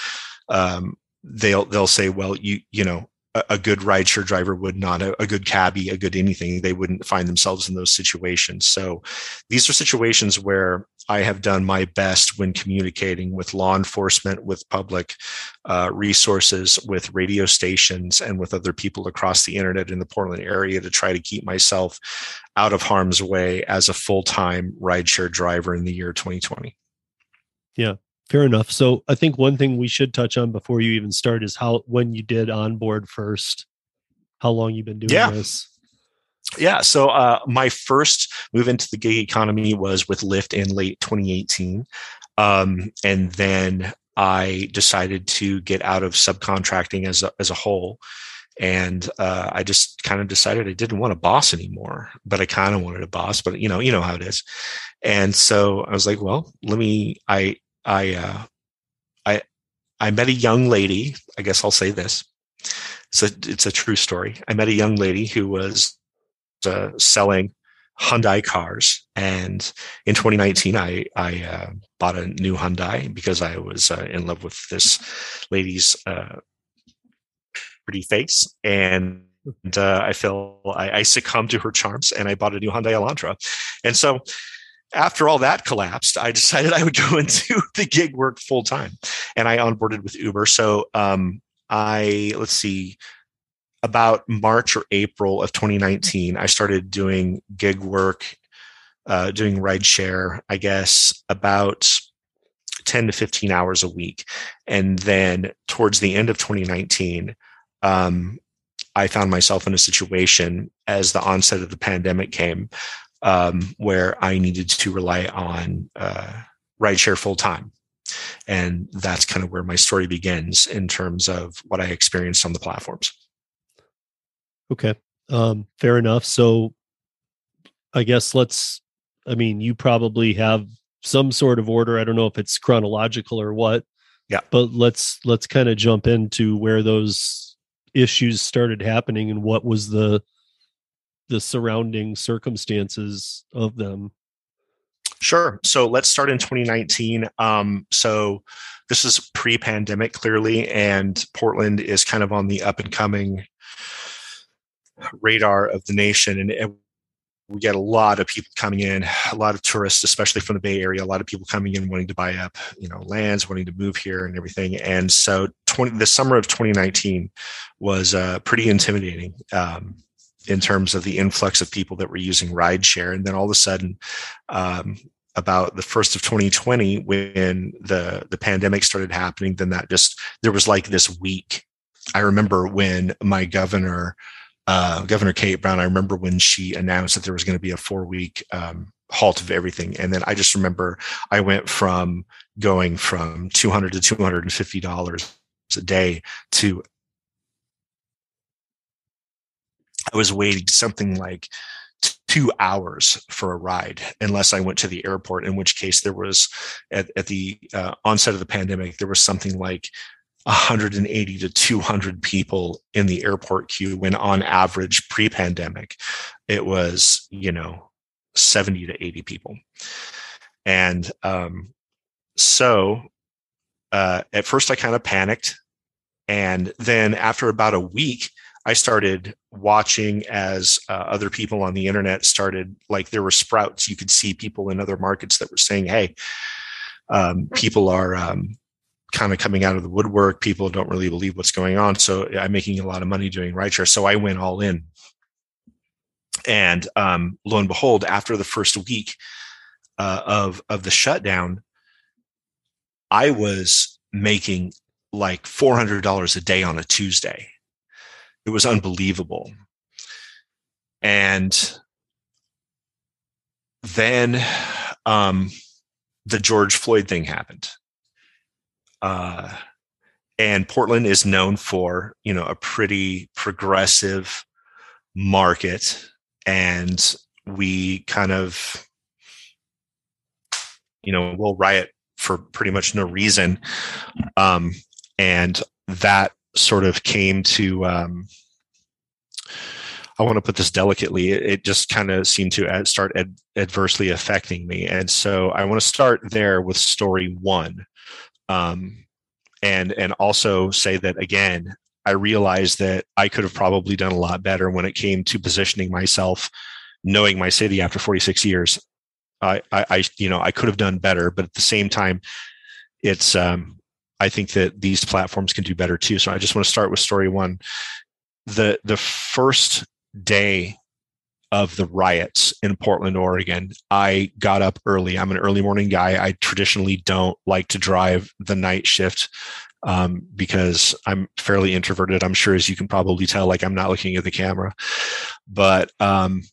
Um, 0.50 0.98
they'll 1.24 1.66
they'll 1.66 1.86
say, 1.86 2.10
well, 2.10 2.36
you 2.36 2.62
you 2.72 2.84
know, 2.84 3.12
a, 3.34 3.58
good 3.58 3.80
rideshare 3.80 4.26
driver 4.26 4.54
would 4.56 4.76
not, 4.76 5.02
a, 5.02 5.22
a, 5.22 5.26
good 5.26 5.46
cabbie, 5.46 5.90
a 5.90 5.98
good 5.98 6.16
anything. 6.16 6.62
They 6.62 6.74
wouldn't 6.74 7.06
find 7.06 7.28
themselves 7.28 7.70
in 7.70 7.76
those 7.76 7.94
situations. 7.94 8.68
So 8.68 9.02
these 9.50 9.70
are 9.70 9.74
situations 9.74 10.38
where 10.38 10.86
I 11.08 11.20
have 11.20 11.42
done 11.42 11.64
my 11.64 11.86
best 11.86 12.38
when 12.38 12.54
communicating 12.54 13.32
with 13.32 13.54
law 13.54 13.76
enforcement, 13.76 14.44
with 14.44 14.68
public 14.70 15.16
uh, 15.66 15.90
resources, 15.94 16.80
with 16.88 17.14
radio 17.14 17.46
stations, 17.46 18.20
and 18.22 18.38
with 18.38 18.54
other 18.54 18.74
people 18.74 19.08
across 19.08 19.46
the 19.46 19.56
internet 19.56 19.92
in 19.92 20.00
the 20.00 20.06
Portland 20.06 20.44
area 20.44 20.82
to 20.82 20.90
try 20.90 21.14
to 21.14 21.20
keep 21.20 21.46
myself 21.46 22.00
out 22.58 22.74
of 22.74 22.82
harm's 22.82 23.22
way 23.22 23.64
as 23.64 23.88
a 23.88 23.94
full 23.94 24.24
time 24.24 24.74
rideshare 24.82 25.32
driver 25.32 25.74
in 25.74 25.86
the 25.86 25.94
year 25.94 26.12
2020. 26.12 26.76
Yeah, 27.78 27.96
Fair 28.32 28.46
enough. 28.46 28.72
So 28.72 29.04
I 29.10 29.16
think 29.16 29.38
one 29.38 29.58
thing 29.58 29.76
we 29.76 29.90
should 29.90 30.14
touch 30.14 30.38
on 30.38 30.54
before 30.54 30.80
you 30.80 30.94
even 30.94 31.12
start 31.12 31.44
is 31.44 31.58
how 31.58 31.84
when 31.86 32.16
you 32.16 32.24
did 32.24 32.50
onboard 32.50 33.10
first, 33.10 33.66
how 34.40 34.52
long 34.52 34.74
you've 34.74 34.86
been 34.86 35.00
doing 35.00 35.12
yeah. 35.12 35.30
this. 35.30 35.68
Yeah. 36.58 36.80
So 36.80 37.10
uh, 37.10 37.40
my 37.46 37.68
first 37.68 38.34
move 38.54 38.70
into 38.70 38.88
the 38.90 38.96
gig 38.96 39.18
economy 39.18 39.74
was 39.74 40.08
with 40.08 40.22
Lyft 40.22 40.54
in 40.54 40.74
late 40.74 40.98
2018. 41.02 41.84
Um, 42.38 42.94
and 43.04 43.34
then 43.34 43.92
I 44.16 44.70
decided 44.72 45.28
to 45.28 45.60
get 45.60 45.84
out 45.84 46.04
of 46.04 46.14
subcontracting 46.14 47.06
as 47.08 47.24
a, 47.24 47.34
as 47.38 47.50
a 47.50 47.54
whole. 47.54 48.00
And 48.62 49.10
uh, 49.20 49.50
I 49.52 49.64
just 49.64 50.04
kind 50.04 50.22
of 50.22 50.30
decided 50.30 50.70
I 50.70 50.74
didn't 50.74 51.00
want 51.00 51.12
a 51.12 51.18
boss 51.18 51.54
anymore, 51.54 52.12
but 52.26 52.40
I 52.40 52.46
kind 52.46 52.76
of 52.76 52.82
wanted 52.82 53.04
a 53.04 53.08
boss. 53.08 53.42
But 53.42 53.60
you 53.60 53.68
know, 53.68 53.80
you 53.80 53.92
know 53.92 54.02
how 54.02 54.16
it 54.16 54.22
is. 54.22 54.42
And 55.04 55.36
so 55.36 55.82
I 55.82 55.92
was 55.92 56.08
like, 56.08 56.22
well, 56.22 56.54
let 56.64 56.80
me. 56.80 57.18
I 57.28 57.58
I 57.86 58.16
uh, 58.16 58.44
I 59.26 59.42
I 60.00 60.12
met 60.12 60.28
a 60.28 60.34
young 60.34 60.70
lady. 60.70 61.16
I 61.38 61.42
guess 61.42 61.64
I'll 61.64 61.72
say 61.72 61.92
this. 61.92 62.24
So 63.12 63.28
it's 63.48 63.66
a 63.66 63.72
true 63.72 63.96
story. 63.96 64.36
I 64.48 64.54
met 64.54 64.68
a 64.68 64.74
young 64.74 64.96
lady 64.96 65.26
who 65.26 65.48
was 65.48 65.98
uh, 66.66 66.92
selling 66.98 67.54
Hyundai 68.00 68.44
cars, 68.44 69.06
and 69.16 69.72
in 70.06 70.16
2019, 70.16 70.76
I 70.76 71.06
I 71.16 71.44
uh, 71.44 71.70
bought 72.00 72.18
a 72.18 72.28
new 72.28 72.56
Hyundai 72.56 73.14
because 73.14 73.42
I 73.42 73.58
was 73.58 73.92
uh, 73.92 74.08
in 74.10 74.26
love 74.26 74.44
with 74.44 74.58
this 74.70 75.00
lady's 75.52 75.96
uh, 76.06 76.38
pretty 77.86 78.02
face, 78.04 78.54
and 78.64 79.26
uh, 79.76 80.02
I 80.04 80.14
feel 80.14 80.62
I, 80.66 81.00
I, 81.00 81.04
succumbed 81.04 81.50
to 81.52 81.60
her 81.60 81.72
charms, 81.72 82.12
and 82.12 82.28
I 82.28 82.36
bought 82.36 82.56
a 82.56 82.60
new 82.60 82.72
Hyundai 82.72 82.94
Elantra, 82.94 83.36
and 83.84 83.96
so 83.96 84.20
after 84.94 85.30
all 85.30 85.40
that 85.40 85.66
collapsed, 85.66 86.18
I 86.18 86.32
decided 86.32 86.74
I 86.74 86.84
would 86.84 86.96
go 86.96 87.18
into 87.18 87.62
the 87.76 87.86
gig 87.86 88.16
work 88.16 88.40
full 88.40 88.64
time, 88.64 88.92
and 89.36 89.48
I 89.48 89.58
onboarded 89.58 90.04
with 90.04 90.16
Uber. 90.16 90.46
So 90.46 90.86
um, 90.94 91.42
I 91.70 92.34
let's 92.38 92.54
see, 92.54 92.98
about 93.84 94.28
March 94.28 94.76
or 94.76 94.86
April 94.92 95.42
of 95.42 95.52
2019, 95.54 96.38
I 96.38 96.46
started 96.46 96.92
doing 96.92 97.42
gig 97.56 97.80
work, 97.80 98.38
uh, 99.06 99.32
doing 99.32 99.58
rideshare. 99.58 100.42
I 100.50 100.58
guess 100.58 101.24
about 101.30 102.00
10 102.86 103.08
to 103.08 103.14
15 103.14 103.52
hours 103.52 103.84
a 103.84 103.90
week, 103.90 104.26
and 104.68 105.00
then 105.00 105.52
towards 105.68 106.00
the 106.00 106.16
end 106.16 106.30
of 106.30 106.38
2019. 106.38 107.36
Um, 107.84 108.40
I 108.94 109.08
found 109.08 109.32
myself 109.32 109.66
in 109.68 109.74
a 109.74 109.78
situation 109.78 110.70
as 110.86 111.14
the 111.14 111.22
onset 111.22 111.62
of 111.62 111.70
the 111.70 111.78
pandemic 111.78 112.34
came 112.34 112.70
um, 113.22 113.62
where 113.78 114.24
I 114.24 114.40
needed 114.40 114.70
to 114.70 114.92
rely 114.92 115.26
on 115.26 115.90
uh, 115.96 116.42
rideshare 116.82 117.18
full 117.18 117.36
time. 117.36 117.72
And 118.48 118.90
that's 118.92 119.26
kind 119.26 119.44
of 119.44 119.52
where 119.52 119.64
my 119.64 119.76
story 119.76 120.08
begins 120.08 120.68
in 120.68 120.88
terms 120.88 121.30
of 121.30 121.56
what 121.66 121.80
I 121.80 121.86
experienced 121.86 122.46
on 122.46 122.54
the 122.54 122.60
platforms. 122.60 123.12
Okay. 124.72 124.96
Um, 125.30 125.68
fair 125.80 125.98
enough. 125.98 126.26
So 126.26 126.74
I 127.94 128.04
guess 128.04 128.34
let's, 128.36 128.82
I 129.28 129.36
mean, 129.36 129.62
you 129.62 129.76
probably 129.76 130.34
have 130.34 130.68
some 131.04 131.32
sort 131.32 131.60
of 131.60 131.70
order. 131.70 132.00
I 132.00 132.04
don't 132.04 132.16
know 132.16 132.28
if 132.28 132.38
it's 132.38 132.58
chronological 132.58 133.40
or 133.40 133.54
what. 133.54 133.84
Yeah. 134.30 134.40
But 134.50 134.72
let's 134.72 135.20
let's 135.26 135.46
kind 135.46 135.68
of 135.68 135.76
jump 135.76 136.08
into 136.08 136.58
where 136.58 136.82
those 136.82 137.58
issues 137.94 138.42
started 138.42 138.82
happening 138.82 139.30
and 139.30 139.44
what 139.44 139.66
was 139.66 139.90
the 139.90 140.22
the 141.32 141.42
surrounding 141.42 142.16
circumstances 142.16 143.46
of 143.54 143.76
them 143.78 144.12
Sure. 145.22 145.60
So 145.64 145.88
let's 145.88 146.10
start 146.10 146.32
in 146.32 146.40
2019. 146.40 147.28
Um, 147.38 147.86
so 147.92 148.42
this 148.90 149.06
is 149.06 149.30
pre-pandemic, 149.36 150.14
clearly, 150.14 150.68
and 150.68 151.24
Portland 151.36 151.80
is 151.80 152.04
kind 152.04 152.24
of 152.24 152.34
on 152.34 152.48
the 152.48 152.64
up 152.64 152.80
and 152.80 152.92
coming 152.92 153.46
radar 155.22 155.68
of 155.68 155.86
the 155.86 155.94
nation, 155.94 156.52
and 156.52 156.74
we 157.48 157.60
get 157.60 157.76
a 157.76 157.80
lot 157.80 158.20
of 158.20 158.28
people 158.28 158.50
coming 158.56 158.80
in, 158.80 159.06
a 159.32 159.36
lot 159.36 159.54
of 159.54 159.62
tourists, 159.62 160.04
especially 160.04 160.42
from 160.42 160.56
the 160.56 160.60
Bay 160.60 160.82
Area. 160.82 161.04
A 161.04 161.06
lot 161.06 161.22
of 161.22 161.28
people 161.28 161.46
coming 161.46 161.76
in 161.76 161.88
wanting 161.88 162.08
to 162.08 162.16
buy 162.16 162.34
up, 162.36 162.58
you 162.80 162.88
know, 162.88 163.04
lands, 163.06 163.48
wanting 163.48 163.66
to 163.66 163.74
move 163.78 163.98
here, 163.98 164.26
and 164.26 164.36
everything. 164.36 164.78
And 164.78 165.12
so, 165.12 165.50
20, 165.68 165.98
the 166.00 166.06
summer 166.06 166.36
of 166.36 166.48
2019 166.48 167.30
was 167.80 168.16
uh, 168.16 168.40
pretty 168.40 168.70
intimidating. 168.70 169.36
Um, 169.52 169.98
in 170.48 170.60
terms 170.60 170.96
of 170.96 171.04
the 171.04 171.18
influx 171.18 171.62
of 171.62 171.72
people 171.72 171.98
that 171.98 172.10
were 172.10 172.18
using 172.18 172.50
rideshare. 172.50 173.14
And 173.14 173.26
then 173.26 173.36
all 173.36 173.46
of 173.46 173.52
a 173.52 173.56
sudden, 173.56 173.98
um, 174.50 174.98
about 175.36 175.76
the 175.76 175.82
first 175.82 176.16
of 176.16 176.22
2020, 176.22 177.00
when 177.00 177.74
the 177.80 178.26
the 178.30 178.38
pandemic 178.38 178.84
started 178.84 179.12
happening, 179.12 179.56
then 179.56 179.70
that 179.70 179.90
just 179.90 180.20
there 180.44 180.52
was 180.52 180.68
like 180.68 180.88
this 180.88 181.20
week. 181.20 181.66
I 182.14 182.20
remember 182.20 182.68
when 182.68 183.16
my 183.24 183.46
governor, 183.46 184.16
uh, 184.68 185.06
Governor 185.06 185.34
Kate 185.34 185.62
Brown, 185.62 185.80
I 185.80 185.84
remember 185.84 186.16
when 186.16 186.40
she 186.40 186.74
announced 186.74 187.16
that 187.16 187.24
there 187.24 187.34
was 187.34 187.44
going 187.44 187.56
to 187.58 187.62
be 187.62 187.72
a 187.72 187.78
four 187.78 188.06
week 188.06 188.44
um, 188.52 188.92
halt 189.10 189.40
of 189.42 189.52
everything, 189.52 189.96
and 189.98 190.14
then 190.14 190.24
I 190.28 190.34
just 190.34 190.56
remember 190.56 190.98
I 191.30 191.40
went 191.40 191.70
from 191.70 192.26
going 192.60 192.98
from 192.98 193.50
200 193.54 193.94
to 193.94 194.02
250 194.02 194.80
dollars 194.82 195.34
a 195.78 195.82
day 195.82 196.22
to 196.52 196.84
I 200.14 200.18
was 200.18 200.34
waiting 200.34 200.68
something 200.68 201.16
like 201.16 201.48
two 202.28 202.52
hours 202.60 203.24
for 203.30 203.52
a 203.52 203.58
ride, 203.58 204.02
unless 204.22 204.54
I 204.54 204.60
went 204.60 204.78
to 204.80 204.88
the 204.88 205.06
airport. 205.06 205.46
In 205.46 205.56
which 205.56 205.78
case, 205.78 206.02
there 206.02 206.14
was 206.14 206.50
at, 206.92 207.12
at 207.16 207.28
the 207.28 207.60
uh, 207.74 207.96
onset 208.06 208.34
of 208.34 208.40
the 208.40 208.46
pandemic, 208.46 208.98
there 208.98 209.08
was 209.08 209.22
something 209.22 209.58
like 209.58 209.90
180 210.44 211.38
to 211.40 211.50
200 211.50 212.22
people 212.22 212.80
in 212.94 213.06
the 213.06 213.24
airport 213.24 213.70
queue. 213.70 213.98
When 213.98 214.16
on 214.16 214.44
average, 214.44 215.10
pre-pandemic, 215.10 215.98
it 216.48 216.66
was 216.66 217.28
you 217.30 217.52
know 217.52 217.90
70 218.36 218.88
to 218.88 219.04
80 219.04 219.22
people, 219.24 219.58
and 220.66 221.12
um, 221.24 221.74
so 222.38 223.02
uh, 223.92 224.24
at 224.34 224.46
first 224.46 224.72
I 224.72 224.76
kind 224.76 224.96
of 224.96 225.04
panicked. 225.04 225.58
And 226.28 226.72
then 226.80 227.14
after 227.14 227.50
about 227.50 227.74
a 227.74 227.80
week, 227.80 228.30
I 228.66 228.74
started 228.74 229.36
watching 229.52 230.24
as 230.28 230.80
uh, 230.88 230.94
other 230.94 231.30
people 231.30 231.64
on 231.64 231.74
the 231.74 231.88
internet 231.88 232.26
started, 232.26 232.76
like 232.90 233.10
there 233.10 233.24
were 233.24 233.32
sprouts. 233.32 233.88
You 233.88 233.96
could 233.96 234.12
see 234.12 234.34
people 234.34 234.70
in 234.70 234.80
other 234.80 234.98
markets 234.98 235.40
that 235.40 235.50
were 235.50 235.58
saying, 235.58 235.88
hey, 235.88 236.16
um, 237.10 237.50
people 237.54 237.90
are 237.90 238.16
um, 238.16 238.58
kind 239.12 239.34
of 239.34 239.40
coming 239.40 239.64
out 239.64 239.76
of 239.76 239.84
the 239.84 239.90
woodwork. 239.90 240.42
People 240.42 240.70
don't 240.70 240.90
really 240.90 241.10
believe 241.10 241.36
what's 241.36 241.52
going 241.52 241.78
on. 241.78 241.96
So 241.96 242.30
I'm 242.38 242.52
making 242.52 242.80
a 242.80 242.86
lot 242.86 243.02
of 243.02 243.08
money 243.08 243.30
doing 243.30 243.54
rideshare. 243.54 243.88
So 243.88 244.06
I 244.06 244.16
went 244.16 244.40
all 244.40 244.62
in. 244.62 244.86
And 246.48 246.88
um, 246.96 247.38
lo 247.46 247.58
and 247.58 247.68
behold, 247.68 248.04
after 248.06 248.38
the 248.38 248.44
first 248.44 248.78
week 248.88 249.16
uh, 249.98 250.22
of, 250.26 250.62
of 250.70 250.84
the 250.84 250.92
shutdown, 250.92 251.62
I 253.10 253.32
was 253.32 254.00
making 254.14 254.74
like 255.12 255.44
$400 255.44 256.36
a 256.36 256.42
day 256.42 256.64
on 256.64 256.80
a 256.80 256.84
Tuesday. 256.84 257.51
It 258.46 258.50
was 258.50 258.66
unbelievable. 258.66 259.52
And 261.02 261.80
then 263.84 264.44
um, 265.06 265.50
the 266.26 266.40
George 266.40 266.76
Floyd 266.76 267.08
thing 267.08 267.24
happened. 267.24 267.70
Uh, 269.02 269.56
and 270.38 270.68
Portland 270.68 271.06
is 271.06 271.26
known 271.26 271.58
for, 271.58 272.16
you 272.24 272.34
know, 272.34 272.46
a 272.46 272.56
pretty 272.56 273.30
progressive 273.36 274.44
market. 275.16 276.04
And 276.46 277.16
we 277.46 278.00
kind 278.06 278.32
of, 278.32 278.88
you 281.04 281.12
know, 281.12 281.36
will 281.38 281.56
riot 281.56 281.92
for 282.18 282.38
pretty 282.38 282.72
much 282.72 282.96
no 282.96 283.06
reason. 283.06 283.60
Um, 284.38 284.72
and 285.18 285.62
that 285.88 286.32
sort 286.56 286.84
of 286.84 287.04
came 287.04 287.44
to, 287.44 287.86
um, 287.86 288.28
I 290.20 290.24
want 290.24 290.36
to 290.36 290.42
put 290.42 290.56
this 290.56 290.72
delicately, 290.72 291.32
it, 291.32 291.44
it 291.44 291.64
just 291.64 291.90
kind 291.90 292.12
of 292.12 292.28
seemed 292.28 292.52
to 292.54 292.68
ad, 292.68 292.88
start 292.88 293.12
ad, 293.16 293.36
adversely 293.56 294.10
affecting 294.10 294.68
me. 294.68 294.88
And 294.88 295.10
so 295.10 295.50
I 295.50 295.66
want 295.66 295.82
to 295.82 295.88
start 295.88 296.22
there 296.30 296.62
with 296.62 296.78
story 296.78 297.36
one. 297.40 297.86
Um, 298.50 299.06
and, 299.64 299.94
and 299.94 300.14
also 300.14 300.72
say 300.72 300.98
that 300.98 301.18
again, 301.18 301.76
I 302.06 302.12
realized 302.12 302.80
that 302.80 303.06
I 303.16 303.30
could 303.30 303.44
have 303.44 303.54
probably 303.54 303.96
done 303.96 304.12
a 304.12 304.18
lot 304.18 304.42
better 304.42 304.70
when 304.70 304.86
it 304.86 304.96
came 304.96 305.24
to 305.26 305.40
positioning 305.40 305.92
myself, 305.92 306.50
knowing 307.04 307.38
my 307.38 307.50
city 307.50 307.80
after 307.80 308.00
46 308.00 308.44
years 308.44 308.80
I, 309.42 309.62
I, 309.72 310.04
you 310.18 310.30
know, 310.30 310.40
I 310.40 310.52
could 310.52 310.68
have 310.68 310.78
done 310.78 311.00
better, 311.00 311.32
but 311.32 311.46
at 311.46 311.54
the 311.54 311.62
same 311.62 311.90
time, 311.90 312.22
it's, 313.02 313.36
um, 313.36 313.80
I 314.22 314.30
think 314.30 314.52
that 314.52 314.80
these 314.80 315.04
platforms 315.04 315.52
can 315.52 315.64
do 315.64 315.74
better 315.74 315.98
too. 315.98 316.20
So 316.20 316.32
I 316.32 316.38
just 316.38 316.54
want 316.54 316.64
to 316.64 316.72
start 316.72 316.92
with 316.92 317.00
story 317.00 317.28
one. 317.28 317.60
The, 318.46 318.80
the 318.84 318.98
first 318.98 319.84
day 320.24 320.78
of 321.52 321.76
the 321.76 321.88
riots 321.88 322.54
in 322.62 322.76
Portland, 322.76 323.18
Oregon, 323.18 323.72
I 323.90 324.32
got 324.38 324.62
up 324.62 324.78
early. 324.86 325.18
I'm 325.18 325.32
an 325.32 325.40
early 325.40 325.64
morning 325.64 325.90
guy. 325.90 326.24
I 326.24 326.34
traditionally 326.34 326.98
don't 326.98 327.36
like 327.48 327.68
to 327.70 327.80
drive 327.80 328.32
the 328.38 328.56
night 328.56 328.86
shift 328.86 329.28
um, 329.82 330.22
because 330.36 330.94
I'm 331.08 331.28
fairly 331.40 331.74
introverted. 331.74 332.24
I'm 332.24 332.36
sure, 332.36 332.54
as 332.54 332.70
you 332.70 332.76
can 332.76 332.88
probably 332.88 333.26
tell, 333.26 333.48
like 333.48 333.64
I'm 333.64 333.74
not 333.74 333.90
looking 333.90 334.16
at 334.18 334.24
the 334.24 334.30
camera. 334.30 334.76
But 335.48 335.92
um, 336.00 336.44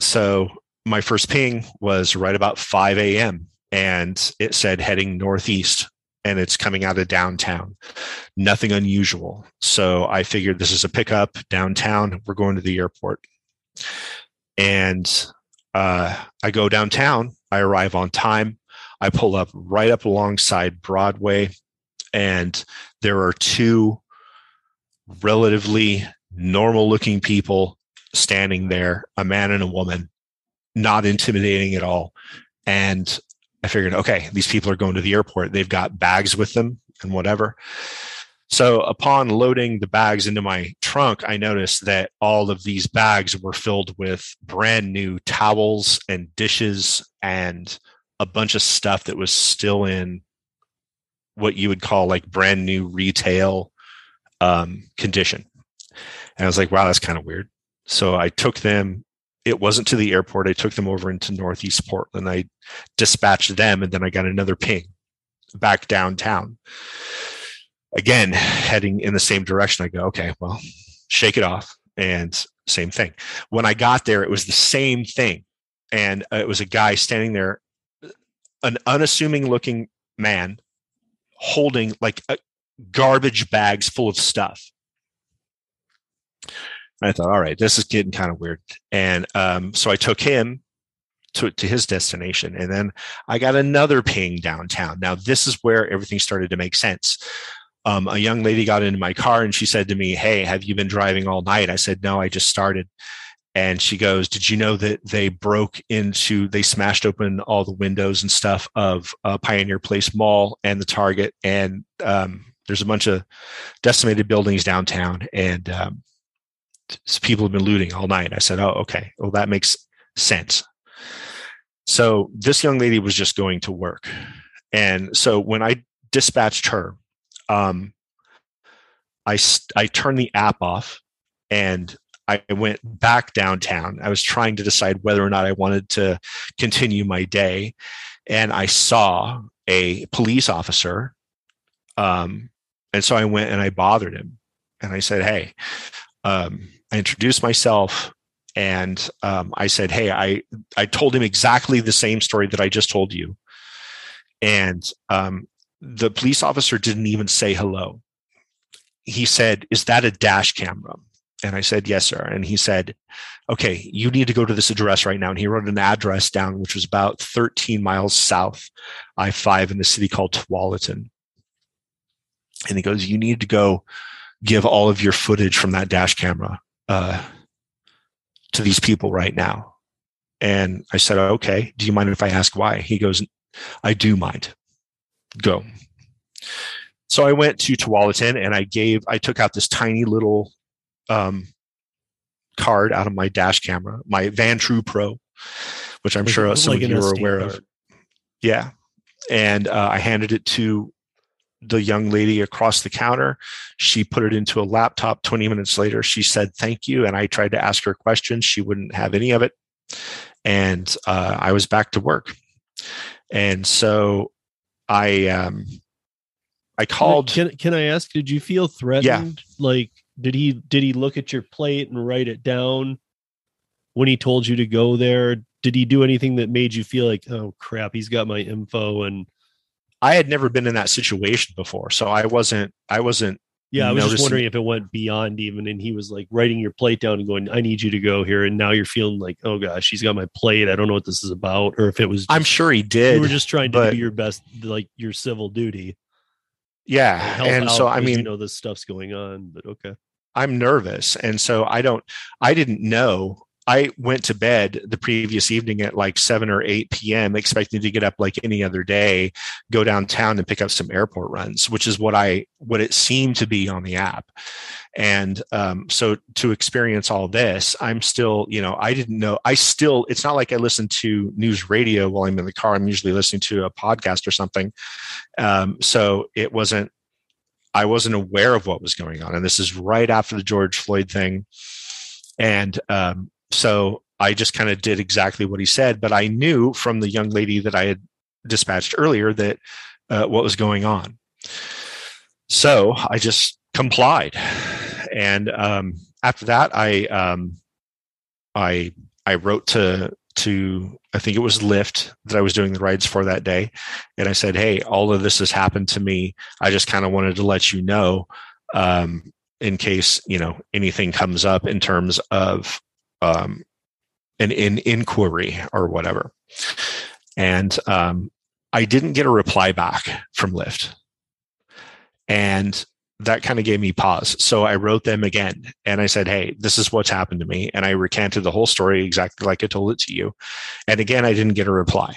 so 0.00 0.48
my 0.86 1.02
first 1.02 1.28
ping 1.28 1.66
was 1.80 2.16
right 2.16 2.34
about 2.34 2.58
5 2.58 2.96
a.m. 2.96 3.46
and 3.70 4.32
it 4.38 4.54
said 4.54 4.80
heading 4.80 5.18
northeast 5.18 5.86
and 6.24 6.38
it's 6.38 6.56
coming 6.56 6.84
out 6.84 6.98
of 6.98 7.08
downtown. 7.08 7.76
Nothing 8.36 8.72
unusual. 8.72 9.46
So 9.60 10.06
I 10.06 10.22
figured 10.22 10.58
this 10.58 10.72
is 10.72 10.84
a 10.84 10.88
pickup 10.88 11.36
downtown. 11.48 12.20
We're 12.26 12.34
going 12.34 12.56
to 12.56 12.62
the 12.62 12.78
airport. 12.78 13.20
And 14.58 15.26
uh, 15.74 16.16
I 16.42 16.50
go 16.50 16.68
downtown. 16.68 17.36
I 17.50 17.60
arrive 17.60 17.94
on 17.94 18.10
time. 18.10 18.58
I 19.00 19.10
pull 19.10 19.34
up 19.34 19.48
right 19.54 19.90
up 19.90 20.04
alongside 20.04 20.82
Broadway, 20.82 21.50
and 22.12 22.62
there 23.00 23.22
are 23.22 23.32
two 23.32 24.00
relatively 25.22 26.06
normal 26.32 26.88
looking 26.88 27.20
people 27.20 27.78
standing 28.14 28.68
there 28.68 29.04
a 29.16 29.24
man 29.24 29.50
and 29.52 29.62
a 29.62 29.66
woman 29.66 30.10
not 30.74 31.04
intimidating 31.06 31.74
at 31.74 31.82
all. 31.82 32.12
And 32.66 33.18
I 33.62 33.68
figured, 33.68 33.94
okay, 33.94 34.28
these 34.32 34.48
people 34.48 34.70
are 34.70 34.76
going 34.76 34.94
to 34.94 35.00
the 35.00 35.12
airport. 35.12 35.52
They've 35.52 35.68
got 35.68 35.98
bags 35.98 36.36
with 36.36 36.54
them 36.54 36.80
and 37.02 37.12
whatever. 37.12 37.56
So 38.48 38.80
upon 38.80 39.28
loading 39.28 39.78
the 39.78 39.86
bags 39.86 40.26
into 40.26 40.42
my 40.42 40.72
trunk, 40.82 41.22
I 41.28 41.36
noticed 41.36 41.84
that 41.84 42.10
all 42.20 42.50
of 42.50 42.64
these 42.64 42.86
bags 42.88 43.40
were 43.40 43.52
filled 43.52 43.96
with 43.96 44.34
brand 44.42 44.92
new 44.92 45.20
towels 45.20 46.00
and 46.08 46.34
dishes 46.34 47.06
and 47.22 47.78
a 48.18 48.26
bunch 48.26 48.54
of 48.54 48.62
stuff 48.62 49.04
that 49.04 49.16
was 49.16 49.32
still 49.32 49.84
in 49.84 50.22
what 51.36 51.54
you 51.54 51.68
would 51.68 51.80
call 51.80 52.06
like 52.06 52.26
brand 52.26 52.66
new 52.66 52.86
retail 52.86 53.70
um, 54.40 54.84
condition. 54.96 55.44
And 56.36 56.44
I 56.44 56.46
was 56.46 56.58
like, 56.58 56.72
wow, 56.72 56.86
that's 56.86 56.98
kind 56.98 57.18
of 57.18 57.24
weird. 57.24 57.48
So 57.86 58.16
I 58.16 58.30
took 58.30 58.60
them 58.60 59.04
it 59.44 59.60
wasn't 59.60 59.88
to 59.88 59.96
the 59.96 60.12
airport. 60.12 60.48
I 60.48 60.52
took 60.52 60.74
them 60.74 60.88
over 60.88 61.10
into 61.10 61.32
Northeast 61.32 61.88
Portland. 61.88 62.28
I 62.28 62.44
dispatched 62.96 63.56
them 63.56 63.82
and 63.82 63.92
then 63.92 64.04
I 64.04 64.10
got 64.10 64.26
another 64.26 64.56
ping 64.56 64.84
back 65.54 65.88
downtown. 65.88 66.58
Again, 67.96 68.32
heading 68.32 69.00
in 69.00 69.14
the 69.14 69.20
same 69.20 69.44
direction. 69.44 69.84
I 69.84 69.88
go, 69.88 70.06
okay, 70.06 70.34
well, 70.40 70.60
shake 71.08 71.36
it 71.36 71.42
off. 71.42 71.74
And 71.96 72.38
same 72.66 72.90
thing. 72.90 73.14
When 73.48 73.66
I 73.66 73.74
got 73.74 74.04
there, 74.04 74.22
it 74.22 74.30
was 74.30 74.44
the 74.44 74.52
same 74.52 75.04
thing. 75.04 75.44
And 75.90 76.24
uh, 76.32 76.36
it 76.36 76.46
was 76.48 76.60
a 76.60 76.66
guy 76.66 76.94
standing 76.94 77.32
there, 77.32 77.60
an 78.62 78.78
unassuming 78.86 79.50
looking 79.50 79.88
man 80.16 80.58
holding 81.34 81.94
like 82.00 82.22
garbage 82.92 83.50
bags 83.50 83.88
full 83.88 84.08
of 84.08 84.16
stuff. 84.16 84.70
I 87.02 87.12
thought, 87.12 87.30
all 87.30 87.40
right, 87.40 87.58
this 87.58 87.78
is 87.78 87.84
getting 87.84 88.12
kind 88.12 88.30
of 88.30 88.40
weird. 88.40 88.60
And 88.92 89.26
um, 89.34 89.74
so 89.74 89.90
I 89.90 89.96
took 89.96 90.20
him 90.20 90.62
to, 91.34 91.50
to 91.50 91.66
his 91.66 91.86
destination. 91.86 92.56
And 92.56 92.70
then 92.70 92.92
I 93.28 93.38
got 93.38 93.56
another 93.56 94.02
ping 94.02 94.36
downtown. 94.36 94.98
Now, 95.00 95.14
this 95.14 95.46
is 95.46 95.58
where 95.62 95.88
everything 95.88 96.18
started 96.18 96.50
to 96.50 96.56
make 96.56 96.74
sense. 96.74 97.18
Um, 97.86 98.08
a 98.08 98.18
young 98.18 98.42
lady 98.42 98.64
got 98.64 98.82
into 98.82 98.98
my 98.98 99.14
car 99.14 99.42
and 99.42 99.54
she 99.54 99.64
said 99.64 99.88
to 99.88 99.94
me, 99.94 100.14
Hey, 100.14 100.44
have 100.44 100.64
you 100.64 100.74
been 100.74 100.88
driving 100.88 101.26
all 101.26 101.42
night? 101.42 101.70
I 101.70 101.76
said, 101.76 102.02
No, 102.02 102.20
I 102.20 102.28
just 102.28 102.48
started. 102.48 102.88
And 103.54 103.80
she 103.80 103.96
goes, 103.96 104.28
Did 104.28 104.50
you 104.50 104.56
know 104.56 104.76
that 104.76 105.00
they 105.08 105.28
broke 105.28 105.80
into, 105.88 106.48
they 106.48 106.62
smashed 106.62 107.06
open 107.06 107.40
all 107.40 107.64
the 107.64 107.72
windows 107.72 108.22
and 108.22 108.30
stuff 108.30 108.68
of 108.74 109.14
uh, 109.24 109.38
Pioneer 109.38 109.78
Place 109.78 110.14
Mall 110.14 110.58
and 110.62 110.80
the 110.80 110.84
Target? 110.84 111.34
And 111.42 111.84
um, 112.04 112.44
there's 112.66 112.82
a 112.82 112.86
bunch 112.86 113.06
of 113.06 113.24
decimated 113.82 114.28
buildings 114.28 114.62
downtown. 114.62 115.26
And 115.32 115.68
um, 115.70 116.02
people 117.22 117.44
have 117.44 117.52
been 117.52 117.64
looting 117.64 117.92
all 117.92 118.08
night. 118.08 118.32
I 118.32 118.38
said, 118.38 118.58
oh, 118.58 118.70
okay. 118.70 119.12
Well, 119.18 119.30
that 119.32 119.48
makes 119.48 119.76
sense. 120.16 120.62
So 121.86 122.30
this 122.34 122.62
young 122.62 122.78
lady 122.78 122.98
was 122.98 123.14
just 123.14 123.36
going 123.36 123.60
to 123.60 123.72
work. 123.72 124.08
And 124.72 125.16
so 125.16 125.40
when 125.40 125.62
I 125.62 125.84
dispatched 126.12 126.68
her, 126.68 126.96
um, 127.48 127.92
I, 129.26 129.38
I 129.76 129.86
turned 129.86 130.18
the 130.18 130.30
app 130.34 130.58
off 130.60 131.00
and 131.50 131.94
I 132.28 132.42
went 132.52 132.78
back 132.84 133.32
downtown. 133.32 133.98
I 134.00 134.08
was 134.08 134.22
trying 134.22 134.54
to 134.56 134.62
decide 134.62 135.02
whether 135.02 135.24
or 135.24 135.30
not 135.30 135.46
I 135.46 135.52
wanted 135.52 135.88
to 135.90 136.20
continue 136.60 137.04
my 137.04 137.24
day. 137.24 137.74
And 138.28 138.52
I 138.52 138.66
saw 138.66 139.42
a 139.66 140.06
police 140.06 140.48
officer. 140.48 141.14
Um, 141.96 142.50
and 142.92 143.02
so 143.02 143.16
I 143.16 143.24
went 143.24 143.50
and 143.50 143.60
I 143.60 143.70
bothered 143.70 144.14
him 144.14 144.38
and 144.80 144.92
I 144.92 145.00
said, 145.00 145.22
Hey, 145.22 145.54
um, 146.22 146.68
I 146.92 146.98
introduced 146.98 147.42
myself 147.42 148.12
and 148.56 149.08
um, 149.22 149.54
I 149.56 149.68
said, 149.68 149.90
"Hey, 149.90 150.10
I 150.10 150.42
I 150.76 150.86
told 150.86 151.14
him 151.14 151.22
exactly 151.22 151.80
the 151.80 151.92
same 151.92 152.20
story 152.20 152.48
that 152.48 152.60
I 152.60 152.68
just 152.68 152.90
told 152.90 153.12
you," 153.12 153.36
and 154.42 154.82
um, 155.08 155.46
the 155.80 156.10
police 156.10 156.42
officer 156.42 156.78
didn't 156.78 157.06
even 157.06 157.28
say 157.28 157.54
hello. 157.54 158.00
He 159.04 159.24
said, 159.24 159.66
"Is 159.70 159.84
that 159.84 160.04
a 160.04 160.10
dash 160.10 160.52
camera?" 160.52 160.96
And 161.42 161.56
I 161.56 161.62
said, 161.62 161.88
Yes, 161.88 162.04
sir. 162.04 162.20
And 162.20 162.44
he 162.44 162.58
said, 162.58 162.94
Okay, 163.48 163.88
you 163.90 164.10
need 164.10 164.26
to 164.26 164.34
go 164.34 164.44
to 164.44 164.52
this 164.52 164.68
address 164.68 165.06
right 165.06 165.18
now. 165.18 165.30
And 165.30 165.38
he 165.38 165.46
wrote 165.46 165.66
an 165.66 165.78
address 165.78 166.30
down, 166.30 166.60
which 166.60 166.74
was 166.74 166.84
about 166.84 167.18
13 167.20 167.82
miles 167.82 168.14
south, 168.14 168.68
I 169.16 169.30
5 169.30 169.70
in 169.70 169.80
a 169.80 169.84
city 169.84 170.06
called 170.06 170.32
Tualatin. 170.32 171.08
And 172.68 172.76
he 172.76 172.82
goes, 172.82 173.06
You 173.06 173.16
need 173.16 173.40
to 173.40 173.46
go 173.46 173.84
give 174.44 174.66
all 174.66 174.90
of 174.90 175.02
your 175.02 175.12
footage 175.12 175.56
from 175.56 175.70
that 175.70 175.88
dash 175.88 176.14
camera 176.14 176.60
uh, 176.90 177.22
to 178.52 178.62
these 178.62 178.80
people 178.80 179.12
right 179.12 179.34
now. 179.34 179.74
And 180.40 180.84
I 180.92 180.96
said, 180.96 181.18
Okay, 181.18 181.72
do 181.76 181.86
you 181.86 181.92
mind 181.92 182.08
if 182.10 182.22
I 182.22 182.28
ask 182.28 182.56
why? 182.56 182.78
He 182.80 182.98
goes, 182.98 183.22
I 183.84 183.94
do 183.94 184.16
mind. 184.16 184.54
Go. 185.40 185.64
So 187.08 187.24
I 187.26 187.32
went 187.32 187.58
to 187.60 187.72
Tualatin 187.74 188.36
and 188.42 188.54
I 188.54 188.64
gave, 188.64 189.02
I 189.08 189.18
took 189.18 189.38
out 189.40 189.52
this 189.52 189.68
tiny 189.68 190.04
little 190.04 190.52
um, 191.08 191.46
card 192.56 192.92
out 192.92 193.06
of 193.06 193.14
my 193.14 193.28
dash 193.28 193.60
camera, 193.60 194.00
my 194.06 194.28
Vantrue 194.30 194.84
Pro, 194.84 195.18
which 196.02 196.16
I'm 196.16 196.24
Like- 196.24 196.34
sure 196.34 196.56
some 196.56 196.74
like 196.74 196.82
of 196.82 196.90
you 196.90 197.00
are 197.00 197.14
aware 197.14 197.38
of. 197.40 197.50
card. 197.52 197.64
Yeah. 198.42 198.70
And 199.30 199.68
uh, 199.68 199.88
I 199.92 199.98
handed 199.98 200.32
it 200.32 200.44
to 200.46 200.92
the 201.62 201.82
young 201.82 202.10
lady 202.10 202.40
across 202.40 202.82
the 202.82 202.90
counter. 202.90 203.38
She 203.76 204.04
put 204.04 204.24
it 204.24 204.32
into 204.32 204.60
a 204.60 204.64
laptop. 204.64 205.22
20 205.22 205.48
minutes 205.48 205.78
later, 205.78 206.02
she 206.02 206.22
said, 206.22 206.54
Thank 206.54 206.88
you. 206.88 207.06
And 207.06 207.16
I 207.16 207.26
tried 207.26 207.52
to 207.52 207.62
ask 207.62 207.84
her 207.84 207.94
questions. 207.94 208.44
She 208.44 208.60
wouldn't 208.60 208.94
have 208.94 209.14
any 209.14 209.30
of 209.30 209.42
it. 209.42 209.52
And 210.44 210.94
uh, 211.06 211.36
I 211.38 211.52
was 211.52 211.66
back 211.66 211.92
to 211.92 212.00
work. 212.00 212.34
And 213.30 213.66
so 213.66 214.32
I, 214.88 215.28
um, 215.28 215.66
I 216.80 216.86
called. 216.86 217.28
Can 217.28 217.54
can 217.58 217.74
I 217.74 217.82
ask? 217.82 218.10
Did 218.10 218.30
you 218.30 218.40
feel 218.40 218.66
threatened? 218.66 219.42
Like, 219.58 219.90
did 220.18 220.34
he 220.34 220.52
did 220.52 220.82
he 220.82 220.94
look 220.94 221.18
at 221.18 221.30
your 221.30 221.42
plate 221.42 221.90
and 221.90 222.06
write 222.06 222.26
it 222.26 222.42
down 222.42 222.98
when 223.92 224.08
he 224.08 224.16
told 224.16 224.46
you 224.46 224.56
to 224.56 224.66
go 224.66 224.96
there? 224.96 225.36
Did 225.62 225.74
he 225.74 225.84
do 225.84 226.02
anything 226.02 226.36
that 226.36 226.48
made 226.48 226.72
you 226.72 226.82
feel 226.82 227.06
like, 227.06 227.30
oh 227.30 227.54
crap, 227.58 227.94
he's 227.94 228.08
got 228.08 228.26
my 228.26 228.38
info? 228.38 229.02
And 229.02 229.26
I 230.02 230.14
had 230.14 230.28
never 230.28 230.48
been 230.48 230.66
in 230.66 230.74
that 230.74 230.88
situation 230.88 231.54
before. 231.56 231.90
So 231.90 232.06
I 232.06 232.26
wasn't, 232.26 232.72
I 232.88 233.00
wasn't 233.00 233.40
yeah, 233.72 233.88
I 233.88 233.92
was 233.92 234.10
just 234.10 234.22
wondering 234.22 234.46
if 234.46 234.56
it 234.56 234.60
went 234.60 234.90
beyond 234.90 235.38
even, 235.38 235.68
and 235.68 235.80
he 235.80 235.92
was 235.92 236.10
like 236.10 236.26
writing 236.32 236.58
your 236.58 236.72
plate 236.72 236.98
down 236.98 237.20
and 237.20 237.26
going, 237.26 237.48
"I 237.48 237.60
need 237.60 237.80
you 237.80 237.90
to 237.92 238.00
go 238.00 238.24
here," 238.24 238.44
and 238.44 238.58
now 238.58 238.72
you're 238.72 238.84
feeling 238.84 239.20
like, 239.20 239.38
oh 239.44 239.60
gosh, 239.60 239.90
he's 239.90 240.02
got 240.02 240.16
my 240.16 240.26
plate. 240.34 240.68
I 240.68 240.74
don't 240.74 240.88
know 240.88 240.94
what 240.94 241.04
this 241.04 241.22
is 241.22 241.30
about, 241.30 241.74
or 241.78 241.88
if 241.88 242.00
it 242.00 242.06
was, 242.06 242.26
I'm 242.28 242.42
sure 242.42 242.72
he 242.72 242.82
did. 242.82 243.14
you 243.14 243.20
were 243.20 243.28
just 243.28 243.48
trying 243.48 243.70
to 243.72 243.78
but- 243.78 243.90
do 243.92 243.96
your 243.96 244.10
best, 244.10 244.42
like 244.64 244.88
your 244.96 245.12
civil 245.12 245.48
duty. 245.48 245.96
yeah. 246.84 247.44
And 247.44 247.70
so, 247.70 247.86
I 247.86 248.00
because 248.00 248.10
you 248.10 248.16
mean, 248.16 248.24
know 248.24 248.36
this 248.36 248.56
stuff's 248.56 248.84
going 248.84 249.14
on, 249.14 249.50
but 249.54 249.64
okay. 249.64 249.94
I'm 250.34 250.58
nervous. 250.58 251.16
And 251.16 251.40
so 251.40 251.64
I 251.64 251.82
don't, 251.82 252.04
I 252.40 252.54
didn't 252.54 252.80
know. 252.80 253.42
I 253.66 253.90
went 253.98 254.24
to 254.24 254.34
bed 254.34 254.80
the 254.86 254.98
previous 254.98 255.50
evening 255.50 255.82
at 255.82 255.94
like 255.94 256.18
7 256.18 256.48
or 256.48 256.62
8 256.62 256.90
p.m., 256.90 257.36
expecting 257.36 257.80
to 257.82 257.90
get 257.90 258.02
up 258.02 258.14
like 258.18 258.38
any 258.42 258.64
other 258.64 258.82
day, 258.82 259.32
go 259.70 259.84
downtown 259.84 260.38
and 260.38 260.46
pick 260.46 260.62
up 260.62 260.70
some 260.70 260.90
airport 260.90 261.30
runs, 261.30 261.68
which 261.68 261.86
is 261.86 261.98
what 261.98 262.14
I, 262.14 262.46
what 262.58 262.80
it 262.80 262.94
seemed 262.94 263.36
to 263.36 263.46
be 263.46 263.68
on 263.68 263.82
the 263.82 263.96
app. 263.96 264.30
And 264.96 265.40
um, 265.52 265.88
so 265.88 266.16
to 266.36 266.50
experience 266.50 267.10
all 267.10 267.28
this, 267.28 267.76
I'm 267.80 268.02
still, 268.02 268.46
you 268.48 268.62
know, 268.62 268.76
I 268.80 268.94
didn't 268.94 269.18
know. 269.18 269.38
I 269.44 269.54
still, 269.54 270.06
it's 270.08 270.24
not 270.24 270.34
like 270.34 270.52
I 270.52 270.56
listen 270.56 270.88
to 270.88 271.32
news 271.36 271.70
radio 271.70 272.08
while 272.08 272.24
I'm 272.24 272.38
in 272.38 272.46
the 272.46 272.52
car. 272.52 272.74
I'm 272.74 272.88
usually 272.88 273.12
listening 273.12 273.40
to 273.40 273.66
a 273.66 273.70
podcast 273.70 274.26
or 274.26 274.32
something. 274.32 274.72
Um, 275.38 275.78
so 275.80 276.28
it 276.34 276.52
wasn't, 276.52 276.90
I 277.72 277.84
wasn't 277.84 278.16
aware 278.16 278.54
of 278.54 278.66
what 278.66 278.82
was 278.82 278.94
going 278.94 279.22
on. 279.22 279.34
And 279.34 279.44
this 279.44 279.60
is 279.60 279.76
right 279.76 280.10
after 280.10 280.36
the 280.36 280.42
George 280.42 280.78
Floyd 280.78 281.08
thing. 281.08 281.46
And 282.36 282.80
um, 282.88 283.30
so 283.50 284.02
I 284.18 284.34
just 284.34 284.54
kind 284.54 284.70
of 284.70 284.82
did 284.82 285.00
exactly 285.00 285.46
what 285.46 285.60
he 285.60 285.66
said. 285.66 286.00
But 286.00 286.12
I 286.12 286.28
knew 286.28 286.72
from 286.74 287.00
the 287.00 287.10
young 287.10 287.30
lady 287.30 287.58
that 287.60 287.74
I 287.74 287.86
had 287.86 288.00
dispatched 288.46 288.94
earlier 288.98 289.32
that 289.32 289.58
uh, 290.08 290.26
what 290.26 290.42
was 290.42 290.56
going 290.56 290.84
on. 290.84 291.18
So 292.48 292.94
I 292.96 293.18
just 293.18 293.58
complied. 293.74 294.36
And 295.12 295.50
um, 295.50 295.94
after 296.22 296.44
that, 296.46 296.74
I 296.74 297.06
um, 297.06 297.56
I 298.54 298.92
I 299.26 299.36
wrote 299.36 299.66
to 299.68 300.12
to 300.36 300.98
I 301.12 301.18
think 301.18 301.36
it 301.36 301.40
was 301.40 301.58
Lyft 301.58 302.12
that 302.26 302.36
I 302.36 302.40
was 302.40 302.52
doing 302.52 302.72
the 302.72 302.80
rides 302.80 303.06
for 303.06 303.24
that 303.24 303.44
day, 303.44 303.70
and 304.18 304.28
I 304.28 304.32
said, 304.32 304.54
"Hey, 304.54 304.80
all 304.82 305.12
of 305.12 305.22
this 305.22 305.38
has 305.38 305.50
happened 305.50 305.88
to 305.88 306.00
me. 306.00 306.34
I 306.60 306.70
just 306.70 306.86
kind 306.86 307.04
of 307.04 307.12
wanted 307.12 307.36
to 307.36 307.42
let 307.42 307.72
you 307.72 307.82
know, 307.82 308.26
um, 308.74 309.32
in 309.60 309.76
case 309.76 310.20
you 310.26 310.38
know 310.38 310.60
anything 310.72 311.12
comes 311.12 311.44
up 311.44 311.66
in 311.66 311.80
terms 311.80 312.18
of 312.30 312.80
um, 313.22 313.62
an 314.38 314.52
in 314.52 314.78
inquiry 314.78 315.58
or 315.72 315.88
whatever." 315.88 316.32
And 317.36 317.76
um, 317.86 318.30
I 318.72 318.84
didn't 318.84 319.14
get 319.14 319.26
a 319.26 319.30
reply 319.30 319.72
back 319.72 320.04
from 320.34 320.52
Lyft, 320.52 320.94
and 322.28 322.84
that 323.20 323.42
kind 323.42 323.58
of 323.58 323.64
gave 323.64 323.80
me 323.80 323.92
pause. 323.92 324.42
So 324.42 324.64
I 324.64 324.76
wrote 324.76 325.04
them 325.04 325.22
again 325.22 325.72
and 325.84 326.00
I 326.00 326.06
said, 326.06 326.26
Hey, 326.26 326.56
this 326.58 326.78
is 326.78 326.90
what's 326.90 327.10
happened 327.10 327.40
to 327.40 327.46
me. 327.46 327.70
And 327.74 327.84
I 327.84 327.90
recanted 327.90 328.42
the 328.42 328.50
whole 328.50 328.66
story 328.66 329.04
exactly 329.04 329.46
like 329.46 329.62
I 329.62 329.66
told 329.66 329.92
it 329.92 329.98
to 330.00 330.14
you. 330.14 330.32
And 330.88 331.00
again, 331.00 331.26
I 331.26 331.34
didn't 331.34 331.54
get 331.54 331.68
a 331.68 331.72
reply. 331.72 332.16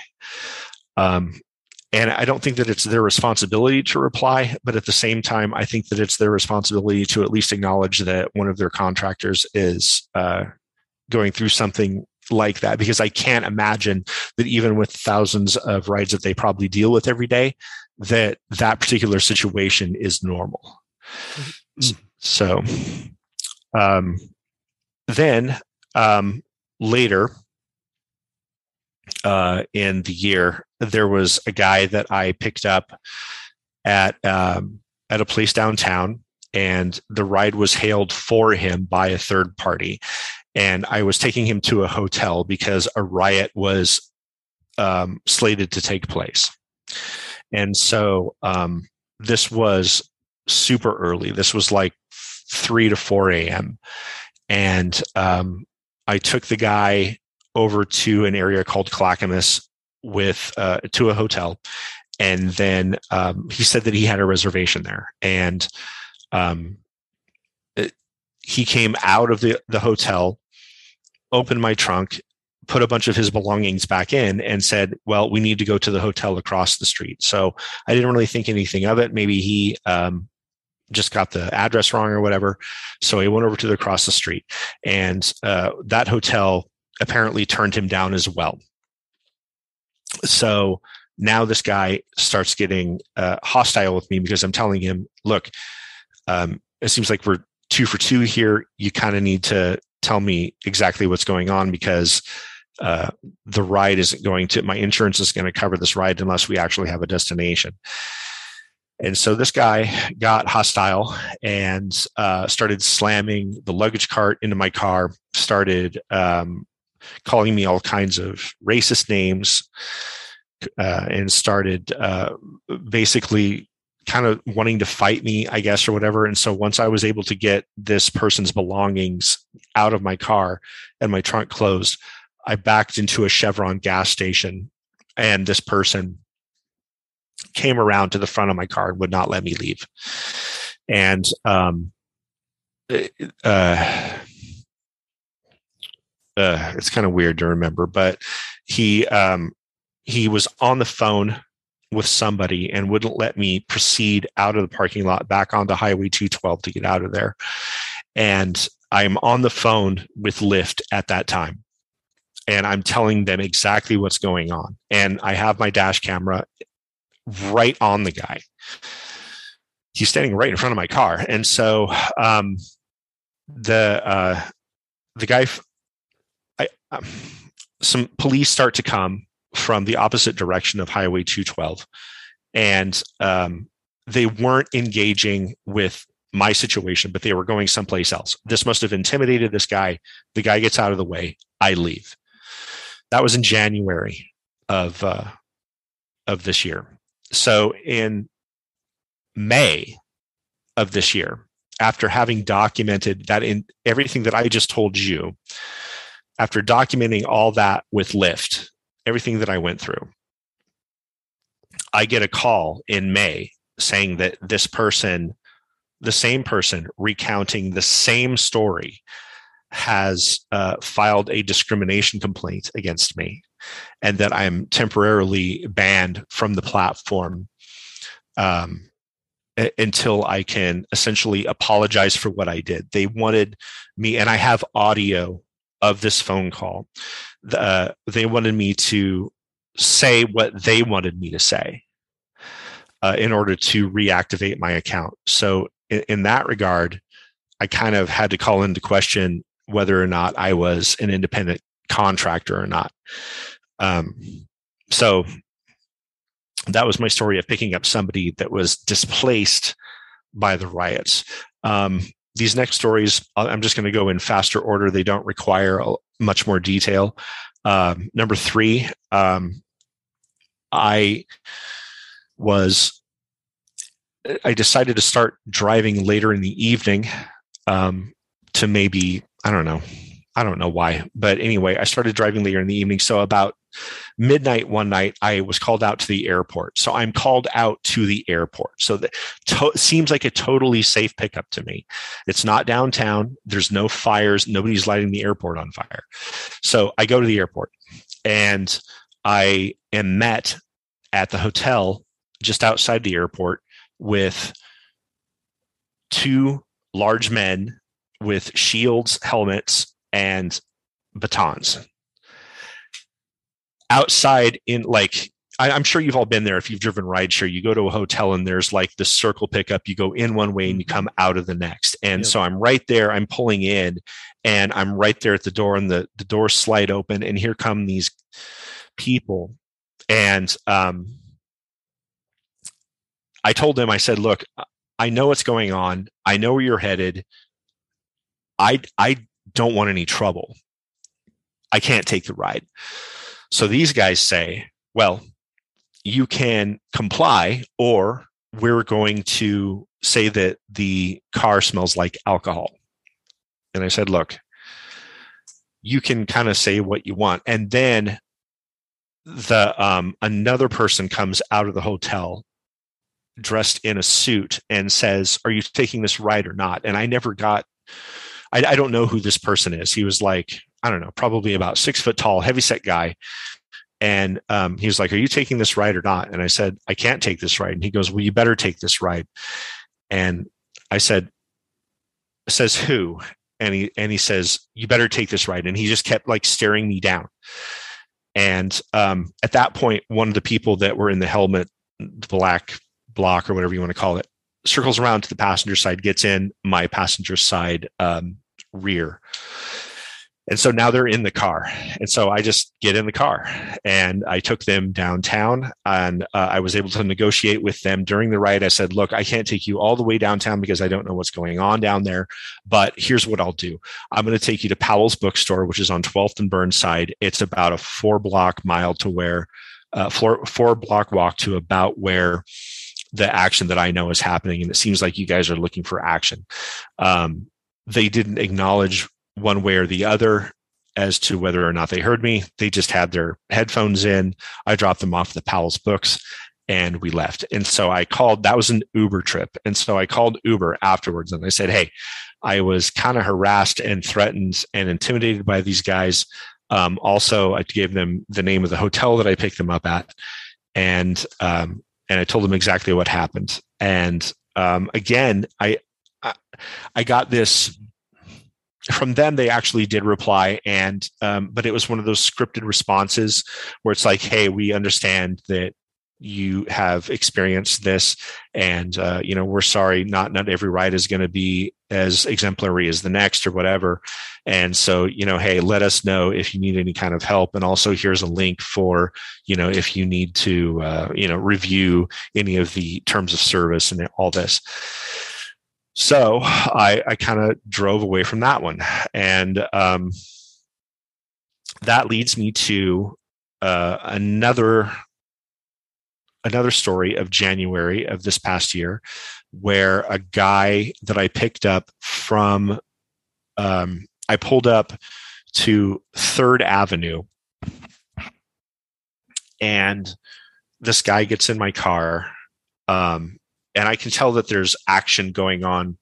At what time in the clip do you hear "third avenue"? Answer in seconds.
506.15-507.23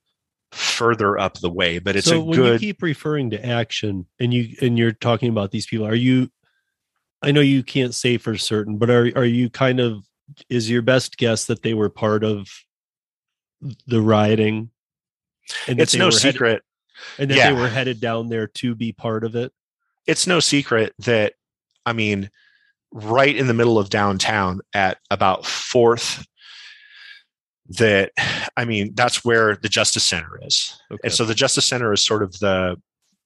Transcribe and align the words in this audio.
further 0.51 1.17
up 1.17 1.39
the 1.39 1.49
way 1.49 1.79
but 1.79 1.95
it's 1.95 2.07
so 2.07 2.21
a 2.21 2.25
when 2.25 2.37
good 2.37 2.61
you 2.61 2.67
keep 2.67 2.81
referring 2.81 3.29
to 3.29 3.45
action 3.45 4.05
and 4.19 4.33
you 4.33 4.53
and 4.61 4.77
you're 4.77 4.91
talking 4.91 5.29
about 5.29 5.51
these 5.51 5.65
people 5.65 5.87
are 5.87 5.95
you 5.95 6.29
i 7.21 7.31
know 7.31 7.39
you 7.39 7.63
can't 7.63 7.95
say 7.95 8.17
for 8.17 8.37
certain 8.37 8.77
but 8.77 8.89
are 8.89 9.09
are 9.15 9.23
you 9.23 9.49
kind 9.49 9.79
of 9.79 10.03
is 10.49 10.69
your 10.69 10.81
best 10.81 11.17
guess 11.17 11.45
that 11.45 11.63
they 11.63 11.73
were 11.73 11.89
part 11.89 12.23
of 12.23 12.47
the 13.87 14.01
rioting? 14.01 14.69
And 15.67 15.79
it's 15.79 15.95
no 15.95 16.09
secret 16.09 16.63
headed, 17.17 17.19
and 17.19 17.31
that 17.31 17.37
yeah. 17.37 17.53
they 17.53 17.59
were 17.59 17.67
headed 17.67 17.99
down 17.99 18.29
there 18.29 18.47
to 18.47 18.75
be 18.75 18.91
part 18.91 19.23
of 19.23 19.35
it? 19.35 19.51
It's 20.07 20.27
no 20.27 20.39
secret 20.39 20.93
that 20.99 21.33
i 21.85 21.93
mean 21.93 22.29
right 22.91 23.35
in 23.35 23.47
the 23.47 23.53
middle 23.53 23.79
of 23.79 23.89
downtown 23.89 24.61
at 24.73 24.99
about 25.09 25.45
fourth 25.45 26.25
that 27.77 28.11
i 28.57 28.65
mean 28.65 28.91
that's 28.95 29.23
where 29.23 29.55
the 29.57 29.69
justice 29.69 30.03
center 30.03 30.39
is 30.43 30.77
okay. 30.91 30.99
and 31.03 31.13
so 31.13 31.25
the 31.25 31.35
justice 31.35 31.65
center 31.65 31.93
is 31.93 32.03
sort 32.03 32.23
of 32.23 32.31
the 32.39 32.75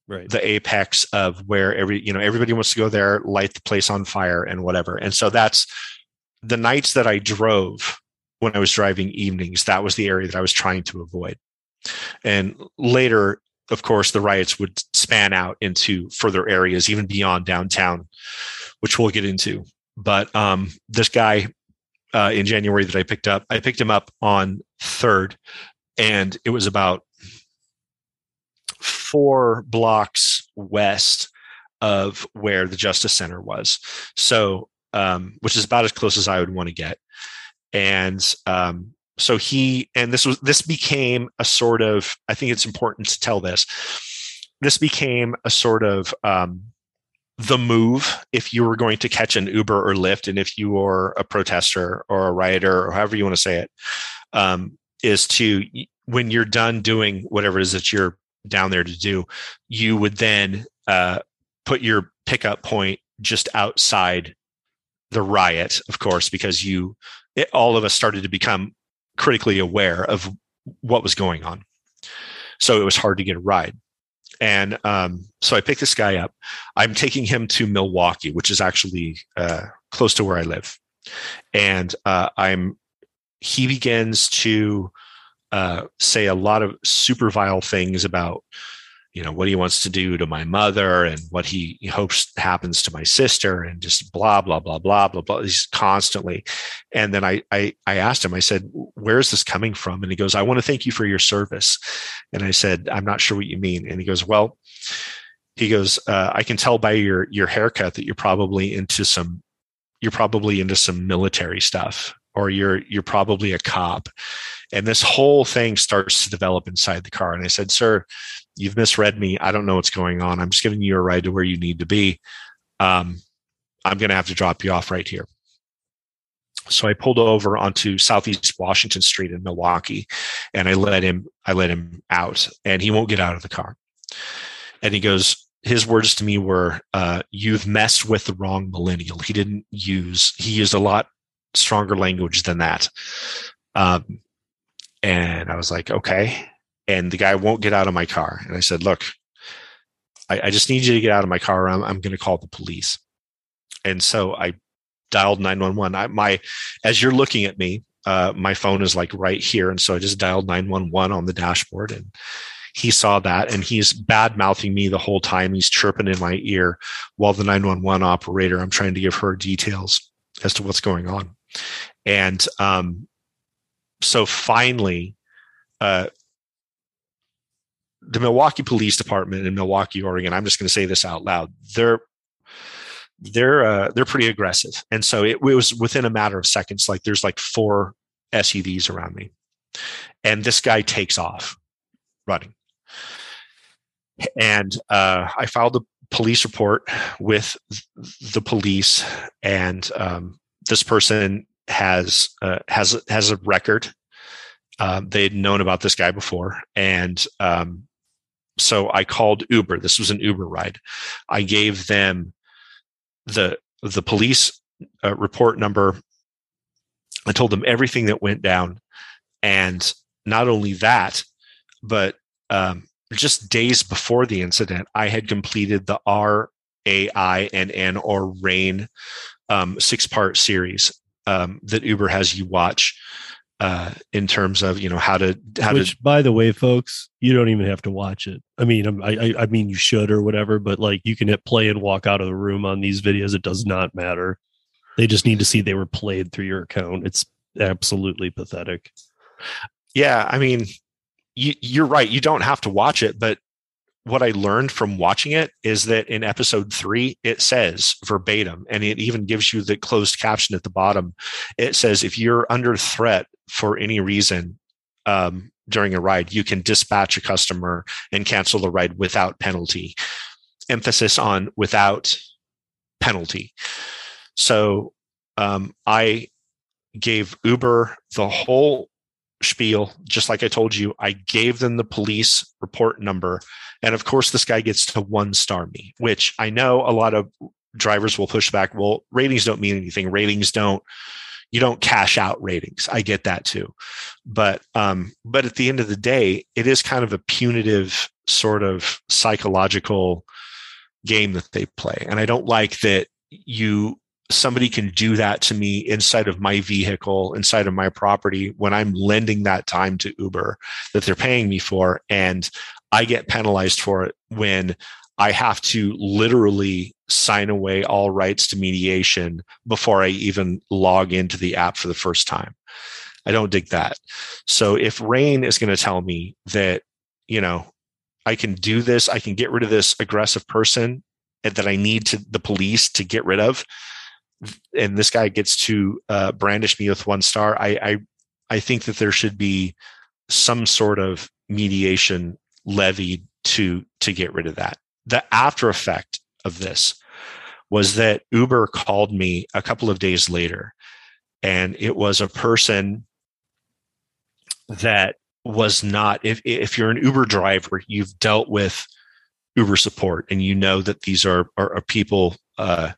right. 0.08 0.29
the 0.29 0.45
apex 0.45 1.03
of 1.13 1.39
where 1.47 1.75
every 1.75 2.05
you 2.05 2.13
know 2.13 2.19
everybody 2.19 2.53
wants 2.53 2.71
to 2.71 2.79
go 2.79 2.89
there 2.89 3.21
light 3.21 3.53
the 3.53 3.62
place 3.62 3.89
on 3.89 4.05
fire 4.05 4.43
and 4.43 4.63
whatever 4.63 4.95
and 4.95 5.13
so 5.13 5.29
that's 5.29 5.65
the 6.43 6.58
nights 6.58 6.93
that 6.93 7.08
i 7.08 7.17
drove 7.17 7.97
when 8.39 8.55
i 8.55 8.60
was 8.60 8.71
driving 8.71 9.10
evenings 9.10 9.63
that 9.63 9.84
was 9.84 9.95
the 9.95 10.08
area 10.08 10.27
that 10.27 10.36
i 10.36 10.41
was 10.41 10.53
trying 10.53 10.84
to 10.84 11.01
avoid 11.01 11.38
and 12.23 12.55
later 12.77 13.39
of 13.71 13.81
course 13.81 14.12
the 14.12 14.21
riots 14.21 14.60
would 14.60 14.79
span 14.93 15.34
out 15.34 15.58
into 15.62 16.10
further 16.10 16.47
areas 16.47 16.89
even 16.89 17.05
beyond 17.05 17.45
downtown 17.45 18.08
which 18.81 18.99
we'll 18.99 19.10
get 19.10 19.25
into 19.25 19.63
but 19.97 20.34
um, 20.36 20.69
this 20.89 21.08
guy 21.08 21.47
uh, 22.15 22.32
in 22.34 22.45
January 22.45 22.86
that 22.86 22.95
I 22.95 23.04
picked 23.04 23.28
up. 23.28 23.45
I 23.49 23.60
picked 23.60 23.82
him 23.82 23.91
up 23.91 24.10
on 24.21 24.62
third, 24.82 25.38
and 25.97 26.36
it 26.45 26.49
was 26.51 26.65
about 26.65 27.01
four 28.80 29.65
blocks 29.67 30.49
west 30.56 31.30
of 31.82 32.25
where 32.32 32.67
the 32.67 32.78
Justice 32.78 33.12
Center 33.12 33.41
was. 33.41 33.80
So, 34.15 34.69
um, 34.93 35.38
which 35.41 35.58
is 35.58 35.65
about 35.65 35.84
as 35.84 35.91
close 35.91 36.17
as 36.17 36.30
I 36.30 36.39
would 36.39 36.54
want 36.54 36.69
to 36.69 36.73
get. 36.73 36.97
And 37.73 38.23
um, 38.47 38.93
so 39.17 39.38
he, 39.38 39.89
and 39.93 40.13
this 40.13 40.25
was, 40.25 40.39
this 40.39 40.62
became 40.62 41.30
a 41.38 41.43
sort 41.45 41.82
of, 41.82 42.15
I 42.30 42.34
think 42.34 42.54
it's 42.54 42.65
important 42.65 43.10
to 43.10 43.19
tell 43.19 43.41
this. 43.41 43.65
This 44.62 44.78
became 44.78 45.36
a 45.43 45.49
sort 45.49 45.84
of 45.84 46.13
um, 46.23 46.62
the 47.38 47.58
move 47.58 48.26
if 48.32 48.54
you 48.54 48.63
were 48.63 48.76
going 48.76 48.98
to 48.98 49.10
catch 49.10 49.36
an 49.36 49.48
Uber 49.48 49.89
or 49.89 49.93
Lyft, 49.93 50.28
and 50.28 50.39
if 50.39 50.58
you 50.58 50.69
were 50.71 51.13
a 51.17 51.24
protester 51.24 52.06
or 52.08 52.28
a 52.28 52.32
rioter 52.32 52.88
or 52.88 52.91
however 52.91 53.15
you 53.15 53.24
want 53.24 53.36
to 53.36 53.41
say 53.41 53.58
it, 53.60 53.71
um, 54.34 54.78
is 55.04 55.28
to 55.28 55.63
when 56.06 56.32
you're 56.32 56.45
done 56.45 56.82
doing 56.82 57.24
whatever 57.24 57.60
it 57.60 57.63
is 57.63 57.71
that 57.74 57.91
you're 57.91 58.17
down 58.48 58.71
there 58.71 58.84
to 58.84 58.98
do, 58.98 59.26
you 59.67 59.98
would 59.98 60.17
then 60.17 60.65
uh, 60.88 61.19
put 61.65 61.82
your 61.82 62.12
pickup 62.26 62.63
point 62.63 63.00
just 63.21 63.50
outside 63.54 64.36
the 65.12 65.21
riot, 65.21 65.80
of 65.89 66.00
course, 66.00 66.30
because 66.30 66.63
you 66.63 66.95
it, 67.36 67.50
all 67.54 67.76
of 67.76 67.84
us 67.84 67.93
started 67.93 68.24
to 68.24 68.30
become 68.30 68.74
critically 69.17 69.60
aware 69.60 70.04
of 70.06 70.30
what 70.82 71.04
was 71.04 71.15
going 71.15 71.43
on. 71.43 71.63
So 72.60 72.82
it 72.82 72.86
was 72.86 72.95
hard 72.95 73.17
to 73.17 73.24
get 73.24 73.36
a 73.36 73.39
ride. 73.39 73.78
And 74.41 74.78
um, 74.84 75.26
so 75.41 75.56
I 75.56 75.62
picked 75.62 75.80
this 75.80 75.95
guy 75.95 76.17
up. 76.17 76.34
I'm 76.76 76.93
taking 76.93 77.26
him 77.26 77.48
to 77.50 77.67
Milwaukie, 77.67 78.34
which 78.34 78.50
is 78.50 78.62
actually 78.62 79.17
uh, 79.38 79.65
close 79.91 80.13
to 80.15 80.24
where 80.24 80.38
I 80.38 80.43
live. 80.43 80.78
And 81.54 81.93
uh, 82.06 82.30
I'm 82.38 82.78
he 83.41 83.67
begins 83.67 84.28
to 84.30 84.91
uh, 85.52 85.84
say 86.00 86.26
a 86.26 86.36
lot 86.36 86.63
of 86.63 86.76
super 86.84 87.30
vile 87.30 87.62
things 87.62 88.04
about 88.04 88.43
you 89.15 89.23
know 89.23 89.32
what 89.32 89.47
he 89.47 89.56
wants 89.56 89.82
to 89.82 89.89
do 89.89 90.17
to 90.17 90.28
my 90.28 90.43
mother 90.43 91.06
and 91.06 91.21
what 91.30 91.45
he 91.45 91.80
hopes 91.89 92.34
happens 92.38 92.82
to 92.82 92.91
my 92.91 93.04
sister 93.04 93.63
and 93.63 93.82
just 93.82 94.12
blah 94.12 94.41
blah 94.41 94.60
blah 94.60 94.78
blah 94.78 95.08
blah 95.08 95.21
blah 95.21 95.41
he's 95.41 95.67
constantly. 95.71 96.43
And 96.91 97.13
then 97.13 97.23
I, 97.23 97.41
I 97.49 97.73
i 97.88 97.95
asked 97.95 98.25
him 98.25 98.34
i 98.34 98.41
said 98.41 98.69
where 98.73 99.17
is 99.17 99.32
this 99.32 99.43
coming 99.43 99.73
from? 99.73 100.04
And 100.04 100.12
he 100.12 100.17
goes 100.17 100.36
i 100.36 100.41
want 100.41 100.58
to 100.58 100.62
thank 100.62 100.86
you 100.86 100.91
for 100.91 101.06
your 101.06 101.17
service. 101.17 101.80
And 102.34 102.43
i 102.43 102.51
said 102.51 102.89
i'm 102.91 103.06
not 103.06 103.21
sure 103.21 103.38
what 103.38 103.47
you 103.47 103.58
mean. 103.58 103.89
And 103.89 103.99
he 103.99 104.06
goes 104.06 104.28
well 104.28 104.58
he 105.56 105.69
goes 105.69 105.97
uh, 106.10 106.32
i 106.34 106.43
can 106.43 106.58
tell 106.58 106.78
by 106.78 106.91
your 106.91 107.28
your 107.32 107.47
haircut 107.47 107.93
that 107.93 108.06
you're 108.06 108.15
probably 108.15 108.75
into 108.75 109.06
some 109.06 109.41
you're 110.01 110.12
probably 110.12 110.60
into 110.60 110.75
some 110.75 111.08
military 111.08 111.62
stuff 111.62 112.13
or 112.36 112.49
you're 112.49 112.82
you're 112.89 113.01
probably 113.01 113.54
a 113.54 113.60
cop. 113.60 114.10
And 114.73 114.86
this 114.86 115.01
whole 115.01 115.45
thing 115.45 115.78
starts 115.78 116.25
to 116.25 116.30
develop 116.30 116.67
inside 116.67 117.06
the 117.06 117.12
car. 117.12 117.34
And 117.34 117.45
i 117.45 117.47
said 117.47 117.71
sir 117.71 118.06
you've 118.55 118.77
misread 118.77 119.19
me. 119.19 119.37
I 119.39 119.51
don't 119.51 119.65
know 119.65 119.75
what's 119.75 119.89
going 119.89 120.21
on. 120.21 120.39
I'm 120.39 120.49
just 120.49 120.63
giving 120.63 120.81
you 120.81 120.95
a 120.95 121.01
ride 121.01 121.23
to 121.25 121.31
where 121.31 121.43
you 121.43 121.57
need 121.57 121.79
to 121.79 121.85
be. 121.85 122.19
Um, 122.79 123.21
I'm 123.83 123.97
going 123.97 124.09
to 124.09 124.15
have 124.15 124.27
to 124.27 124.33
drop 124.33 124.63
you 124.63 124.71
off 124.71 124.91
right 124.91 125.07
here. 125.07 125.25
So 126.67 126.87
I 126.87 126.93
pulled 126.93 127.19
over 127.19 127.57
onto 127.57 127.97
Southeast 127.97 128.55
Washington 128.57 129.01
Street 129.01 129.31
in 129.31 129.41
Milwaukie, 129.41 130.06
and 130.53 130.67
I 130.67 130.73
let 130.73 131.03
him. 131.03 131.27
I 131.45 131.53
let 131.53 131.69
him 131.69 132.01
out, 132.10 132.49
and 132.63 132.81
he 132.81 132.89
won't 132.89 133.10
get 133.10 133.19
out 133.19 133.35
of 133.35 133.43
the 133.43 133.49
car. 133.49 133.75
And 134.81 134.93
he 134.93 134.99
goes. 134.99 135.41
His 135.62 135.87
words 135.87 136.13
to 136.15 136.23
me 136.23 136.37
were, 136.37 136.79
uh, 136.93 137.23
"You've 137.31 137.65
messed 137.65 138.06
with 138.08 138.25
the 138.25 138.33
wrong 138.33 138.69
millennial." 138.69 139.17
He 139.17 139.33
didn't 139.33 139.65
use. 139.71 140.35
He 140.37 140.51
used 140.51 140.75
a 140.75 140.79
lot 140.79 141.08
stronger 141.56 141.97
language 141.97 142.43
than 142.43 142.60
that. 142.60 142.89
Um, 143.73 144.19
and 145.01 145.49
I 145.51 145.56
was 145.56 145.71
like, 145.71 145.89
"Okay." 145.89 146.49
And 146.88 147.12
the 147.12 147.17
guy 147.17 147.36
won't 147.36 147.62
get 147.62 147.73
out 147.73 147.88
of 147.88 147.94
my 147.94 148.06
car. 148.06 148.42
And 148.48 148.56
I 148.56 148.60
said, 148.60 148.83
look, 148.83 149.04
I, 150.29 150.42
I 150.46 150.50
just 150.50 150.69
need 150.69 150.83
you 150.83 150.94
to 150.94 151.02
get 151.02 151.12
out 151.12 151.23
of 151.23 151.29
my 151.29 151.40
car. 151.40 151.67
I'm, 151.67 151.83
I'm 151.83 152.02
going 152.02 152.12
to 152.12 152.17
call 152.17 152.38
the 152.38 152.48
police. 152.48 153.00
And 153.83 154.02
so 154.02 154.36
I 154.36 154.54
dialed 155.12 155.40
911. 155.40 155.96
I, 155.96 156.08
my, 156.08 156.40
as 156.83 157.02
you're 157.02 157.12
looking 157.12 157.46
at 157.46 157.58
me, 157.58 157.83
uh, 158.06 158.33
my 158.36 158.54
phone 158.54 158.81
is 158.81 158.96
like 158.96 159.12
right 159.13 159.42
here. 159.42 159.69
And 159.69 159.79
so 159.79 159.96
I 159.96 160.00
just 160.00 160.19
dialed 160.19 160.48
911 160.48 161.12
on 161.12 161.25
the 161.25 161.33
dashboard 161.33 161.92
and 161.92 162.13
he 162.75 162.92
saw 162.92 163.19
that 163.19 163.54
and 163.54 163.63
he's 163.63 163.94
bad 163.94 164.38
mouthing 164.38 164.73
me 164.73 164.90
the 164.90 164.98
whole 164.98 165.21
time. 165.21 165.54
He's 165.54 165.69
chirping 165.69 166.08
in 166.08 166.19
my 166.19 166.40
ear 166.44 166.77
while 167.15 167.33
the 167.33 167.44
911 167.44 168.04
operator, 168.04 168.60
I'm 168.60 168.69
trying 168.69 168.94
to 168.96 169.00
give 169.00 169.15
her 169.15 169.36
details 169.36 170.12
as 170.44 170.54
to 170.56 170.63
what's 170.63 170.81
going 170.81 171.08
on. 171.08 171.36
And, 172.06 172.46
um, 172.60 173.08
so 174.02 174.25
finally, 174.25 175.15
uh, 175.79 176.08
the 178.08 178.19
Milwaukie 178.19 178.65
Police 178.65 178.97
Department 178.97 179.45
in 179.47 179.56
Milwaukie, 179.56 180.03
Oregon. 180.03 180.33
I'm 180.33 180.45
just 180.45 180.60
going 180.60 180.67
to 180.67 180.73
say 180.73 180.85
this 180.85 181.06
out 181.06 181.23
loud. 181.23 181.51
They're 181.75 181.99
they're 183.19 183.65
uh, 183.65 183.91
they're 183.95 184.06
pretty 184.06 184.27
aggressive, 184.27 184.83
and 184.91 185.03
so 185.03 185.23
it, 185.23 185.37
it 185.37 185.41
was 185.41 185.73
within 185.73 186.06
a 186.06 186.10
matter 186.10 186.37
of 186.37 186.45
seconds. 186.45 186.89
Like 186.89 187.03
there's 187.03 187.23
like 187.23 187.39
four 187.39 187.93
SUVs 188.33 188.89
around 188.89 189.15
me, 189.15 189.31
and 190.23 190.43
this 190.43 190.62
guy 190.62 190.81
takes 190.81 191.17
off 191.17 191.58
running, 192.27 192.53
and 194.39 194.75
uh, 194.89 195.27
I 195.37 195.45
filed 195.45 195.77
a 195.77 195.81
police 196.12 196.43
report 196.43 196.83
with 197.19 197.58
the 198.33 198.41
police, 198.41 199.06
and 199.41 199.89
um, 199.95 200.39
this 200.67 200.83
person 200.83 201.47
has 201.67 202.29
uh, 202.41 202.60
has 202.67 203.01
has 203.10 203.31
a 203.31 203.37
record. 203.37 203.87
Um, 204.77 205.08
they 205.08 205.23
had 205.23 205.33
known 205.33 205.62
about 205.62 205.81
this 205.81 205.95
guy 205.95 206.12
before, 206.12 206.62
and 206.75 207.25
um, 207.39 207.87
so 208.58 208.91
I 208.93 209.03
called 209.03 209.43
Uber. 209.49 209.79
This 209.79 209.99
was 209.99 210.12
an 210.12 210.19
Uber 210.19 210.47
ride. 210.47 210.79
I 211.29 211.41
gave 211.41 211.87
them 211.87 212.33
the 213.25 213.58
the 213.81 214.01
police 214.01 214.60
uh, 215.03 215.15
report 215.15 215.60
number. 215.60 215.99
I 217.27 217.31
told 217.31 217.51
them 217.51 217.63
everything 217.65 218.06
that 218.06 218.21
went 218.21 218.41
down, 218.41 218.79
and 219.41 219.93
not 220.25 220.47
only 220.47 220.73
that, 220.73 221.23
but 221.83 222.15
um, 222.49 222.87
just 223.13 223.49
days 223.49 223.83
before 223.83 224.25
the 224.25 224.41
incident, 224.41 224.87
I 224.95 225.08
had 225.08 225.27
completed 225.27 225.85
the 225.85 225.99
R 226.06 226.49
A 226.85 227.10
I 227.15 227.45
N 227.53 227.71
N 227.71 227.97
or 227.97 228.33
RAINN 228.41 228.87
um, 229.49 229.79
six 229.79 230.08
part 230.08 230.37
series 230.37 230.93
um, 231.27 231.60
that 231.63 231.83
Uber 231.83 232.08
has 232.08 232.37
you 232.37 232.45
watch 232.45 232.99
uh, 233.60 233.91
in 234.12 234.27
terms 234.27 234.62
of 234.62 234.79
you 234.79 234.89
know 234.89 234.97
how 234.97 235.17
to 235.17 235.39
how 235.60 235.73
Which, 235.73 235.91
to. 235.91 236.03
by 236.03 236.21
the 236.21 236.31
way, 236.31 236.51
folks, 236.51 237.10
you 237.21 237.33
don't 237.33 237.49
even 237.49 237.65
have 237.65 237.81
to 237.83 237.91
watch 237.91 238.27
it. 238.27 238.43
I 238.58 238.65
mean, 238.65 239.01
I, 239.01 239.15
I, 239.15 239.33
I 239.39 239.45
mean, 239.45 239.69
you 239.69 239.75
should 239.75 240.12
or 240.12 240.21
whatever, 240.21 240.60
but 240.60 240.79
like 240.79 241.01
you 241.03 241.15
can 241.15 241.27
hit 241.27 241.45
play 241.45 241.69
and 241.69 241.81
walk 241.81 242.06
out 242.06 242.21
of 242.21 242.27
the 242.27 242.35
room 242.35 242.65
on 242.65 242.81
these 242.81 243.01
videos. 243.01 243.33
It 243.33 243.41
does 243.43 243.65
not 243.65 243.95
matter. 243.95 244.37
They 244.97 245.08
just 245.08 245.25
need 245.25 245.39
to 245.39 245.45
see 245.45 245.62
they 245.62 245.73
were 245.73 245.85
played 245.85 246.31
through 246.31 246.45
your 246.45 246.63
account. 246.63 247.06
It's 247.06 247.25
absolutely 247.60 248.29
pathetic. 248.29 248.91
Yeah, 249.93 250.27
I 250.29 250.37
mean, 250.37 250.65
you, 251.35 251.53
you're 251.62 251.85
right. 251.85 252.08
You 252.08 252.21
don't 252.21 252.41
have 252.41 252.62
to 252.62 252.69
watch 252.69 253.03
it, 253.03 253.19
but 253.19 253.39
what 254.06 254.21
I 254.21 254.29
learned 254.31 254.71
from 254.71 254.97
watching 254.97 255.31
it 255.31 255.51
is 255.63 255.85
that 255.85 256.08
in 256.08 256.23
episode 256.23 256.71
three, 256.71 257.17
it 257.23 257.41
says 257.41 257.95
verbatim, 258.06 258.65
and 258.69 258.83
it 258.83 258.99
even 258.99 259.25
gives 259.25 259.51
you 259.51 259.62
the 259.62 259.77
closed 259.77 260.19
caption 260.19 260.56
at 260.56 260.63
the 260.63 260.69
bottom. 260.69 261.15
It 261.58 261.75
says, 261.75 262.03
if 262.03 262.17
you're 262.17 262.45
under 262.49 262.77
threat 262.77 263.25
for 263.49 263.77
any 263.77 263.99
reason 263.99 264.60
um, 265.08 265.51
during 265.67 265.95
a 265.95 266.01
ride, 266.01 266.31
you 266.31 266.43
can 266.43 266.62
dispatch 266.62 267.17
a 267.17 267.21
customer 267.21 267.83
and 268.12 268.27
cancel 268.27 268.60
the 268.60 268.69
ride 268.69 268.97
without 268.99 269.39
penalty. 269.39 269.95
Emphasis 270.69 271.17
on 271.17 271.49
without 271.58 272.15
penalty. 272.99 273.53
So 274.37 274.93
um, 275.37 275.73
I 275.87 276.27
gave 276.99 277.37
Uber 277.43 277.97
the 278.15 278.29
whole 278.29 278.89
spiel, 279.42 279.92
just 280.04 280.29
like 280.29 280.44
I 280.44 280.48
told 280.48 280.75
you. 280.75 280.94
I 281.00 281.12
gave 281.12 281.60
them 281.60 281.77
the 281.77 281.83
police 281.83 282.46
report 282.62 283.02
number. 283.02 283.42
And 283.81 283.94
of 283.94 284.06
course, 284.06 284.31
this 284.31 284.46
guy 284.46 284.62
gets 284.62 284.86
to 284.88 285.02
one 285.02 285.33
star 285.33 285.67
me, 285.67 285.94
which 286.00 286.33
I 286.40 286.50
know 286.50 286.81
a 286.81 286.92
lot 286.92 287.13
of 287.13 287.31
drivers 287.75 288.17
will 288.17 288.27
push 288.27 288.52
back. 288.52 288.73
Well, 288.73 289.04
ratings 289.12 289.46
don't 289.46 289.62
mean 289.62 289.77
anything. 289.77 290.10
Ratings 290.10 290.52
don't, 290.52 290.81
you 291.52 291.60
don't 291.60 291.81
cash 291.81 292.17
out 292.17 292.42
ratings. 292.42 292.90
I 292.92 293.02
get 293.02 293.25
that 293.25 293.46
too. 293.46 293.73
But, 294.25 294.62
um, 294.73 295.13
but 295.23 295.46
at 295.46 295.56
the 295.56 295.69
end 295.69 295.79
of 295.79 295.88
the 295.88 295.98
day, 295.98 296.46
it 296.56 296.67
is 296.67 296.81
kind 296.81 297.04
of 297.04 297.13
a 297.13 297.19
punitive 297.19 298.10
sort 298.27 298.63
of 298.63 299.00
psychological 299.10 300.25
game 301.06 301.33
that 301.33 301.52
they 301.52 301.65
play. 301.77 302.06
And 302.10 302.19
I 302.19 302.25
don't 302.25 302.46
like 302.46 302.79
that 302.79 303.08
you 303.29 304.00
somebody 304.32 304.69
can 304.69 304.90
do 304.90 305.15
that 305.15 305.42
to 305.42 305.54
me 305.54 305.78
inside 305.78 306.28
of 306.28 306.40
my 306.40 306.60
vehicle, 306.62 307.34
inside 307.34 307.67
of 307.67 307.73
my 307.73 307.90
property 307.90 308.54
when 308.58 308.73
I'm 308.73 308.94
lending 308.94 309.44
that 309.44 309.67
time 309.67 309.98
to 310.00 310.13
Uber 310.17 310.58
that 310.94 311.04
they're 311.04 311.15
paying 311.15 311.48
me 311.48 311.60
for. 311.60 312.02
And 312.10 312.50
I 312.92 313.06
get 313.06 313.28
penalized 313.28 313.80
for 313.80 314.04
it 314.04 314.15
when 314.30 314.76
I 315.17 315.32
have 315.32 315.62
to 315.62 315.94
literally 315.98 316.94
sign 317.08 317.50
away 317.50 317.84
all 317.84 318.10
rights 318.10 318.48
to 318.48 318.58
mediation 318.58 319.42
before 319.67 320.02
I 320.02 320.08
even 320.08 320.62
log 320.71 321.13
into 321.13 321.38
the 321.38 321.56
app 321.56 321.78
for 321.78 321.88
the 321.88 321.94
first 321.94 322.28
time. 322.28 322.56
I 323.26 323.32
don't 323.32 323.52
dig 323.52 323.69
that. 323.69 323.98
So 324.48 324.76
if 324.76 325.00
RAINN 325.00 325.44
is 325.44 325.58
going 325.58 325.76
to 325.76 325.82
tell 325.82 326.02
me 326.02 326.36
that, 326.48 326.84
you 327.28 327.42
know, 327.42 327.65
I 328.26 328.36
can 328.36 328.56
do 328.56 328.82
this, 328.82 329.08
I 329.08 329.19
can 329.19 329.36
get 329.36 329.52
rid 329.52 329.63
of 329.63 329.69
this 329.69 329.96
aggressive 330.00 330.48
person 330.48 331.04
that 331.44 331.67
I 331.67 331.76
need 331.76 332.08
to 332.08 332.17
the 332.30 332.40
police 332.40 332.90
to 332.94 333.04
get 333.04 333.26
rid 333.26 333.40
of, 333.40 333.63
and 334.77 334.98
this 334.98 335.10
guy 335.10 335.29
gets 335.29 335.56
to 335.65 336.00
uh, 336.10 336.31
brandish 336.31 336.79
me 336.79 336.90
with 336.90 337.08
one 337.08 337.21
star, 337.21 337.60
I, 337.60 337.67
I 337.81 337.98
I 338.50 338.60
think 338.60 338.83
that 338.83 338.98
there 338.98 339.12
should 339.12 339.38
be 339.38 339.75
some 340.29 340.65
sort 340.65 341.00
of 341.00 341.29
mediation 341.50 342.38
levied 342.65 343.25
to 343.44 343.86
to 344.02 344.13
get 344.13 344.33
rid 344.33 344.48
of 344.48 344.56
that. 344.56 344.77
The 345.06 345.23
after 345.33 345.69
effect 345.69 346.19
of 346.44 346.60
this 346.60 346.96
was 347.69 347.96
that 347.96 348.23
Uber 348.31 348.67
called 348.67 349.12
me 349.13 349.46
a 349.54 349.62
couple 349.62 349.90
of 349.90 350.00
days 350.00 350.29
later, 350.29 350.73
and 351.42 351.75
it 351.79 351.96
was 351.96 352.21
a 352.21 352.27
person 352.27 353.06
that 354.67 355.15
was 355.44 355.83
not 355.83 356.19
if 356.23 356.42
if 356.44 356.77
you're 356.77 356.92
an 356.92 357.04
Uber 357.04 357.25
driver, 357.25 357.81
you've 357.88 358.17
dealt 358.19 358.50
with 358.50 358.88
Uber 359.56 359.75
support, 359.75 360.25
and 360.29 360.44
you 360.44 360.56
know 360.56 360.81
that 360.81 361.02
these 361.02 361.25
are 361.25 361.48
are, 361.58 361.75
are 361.75 361.81
people. 361.81 362.36
Uh, 362.58 362.92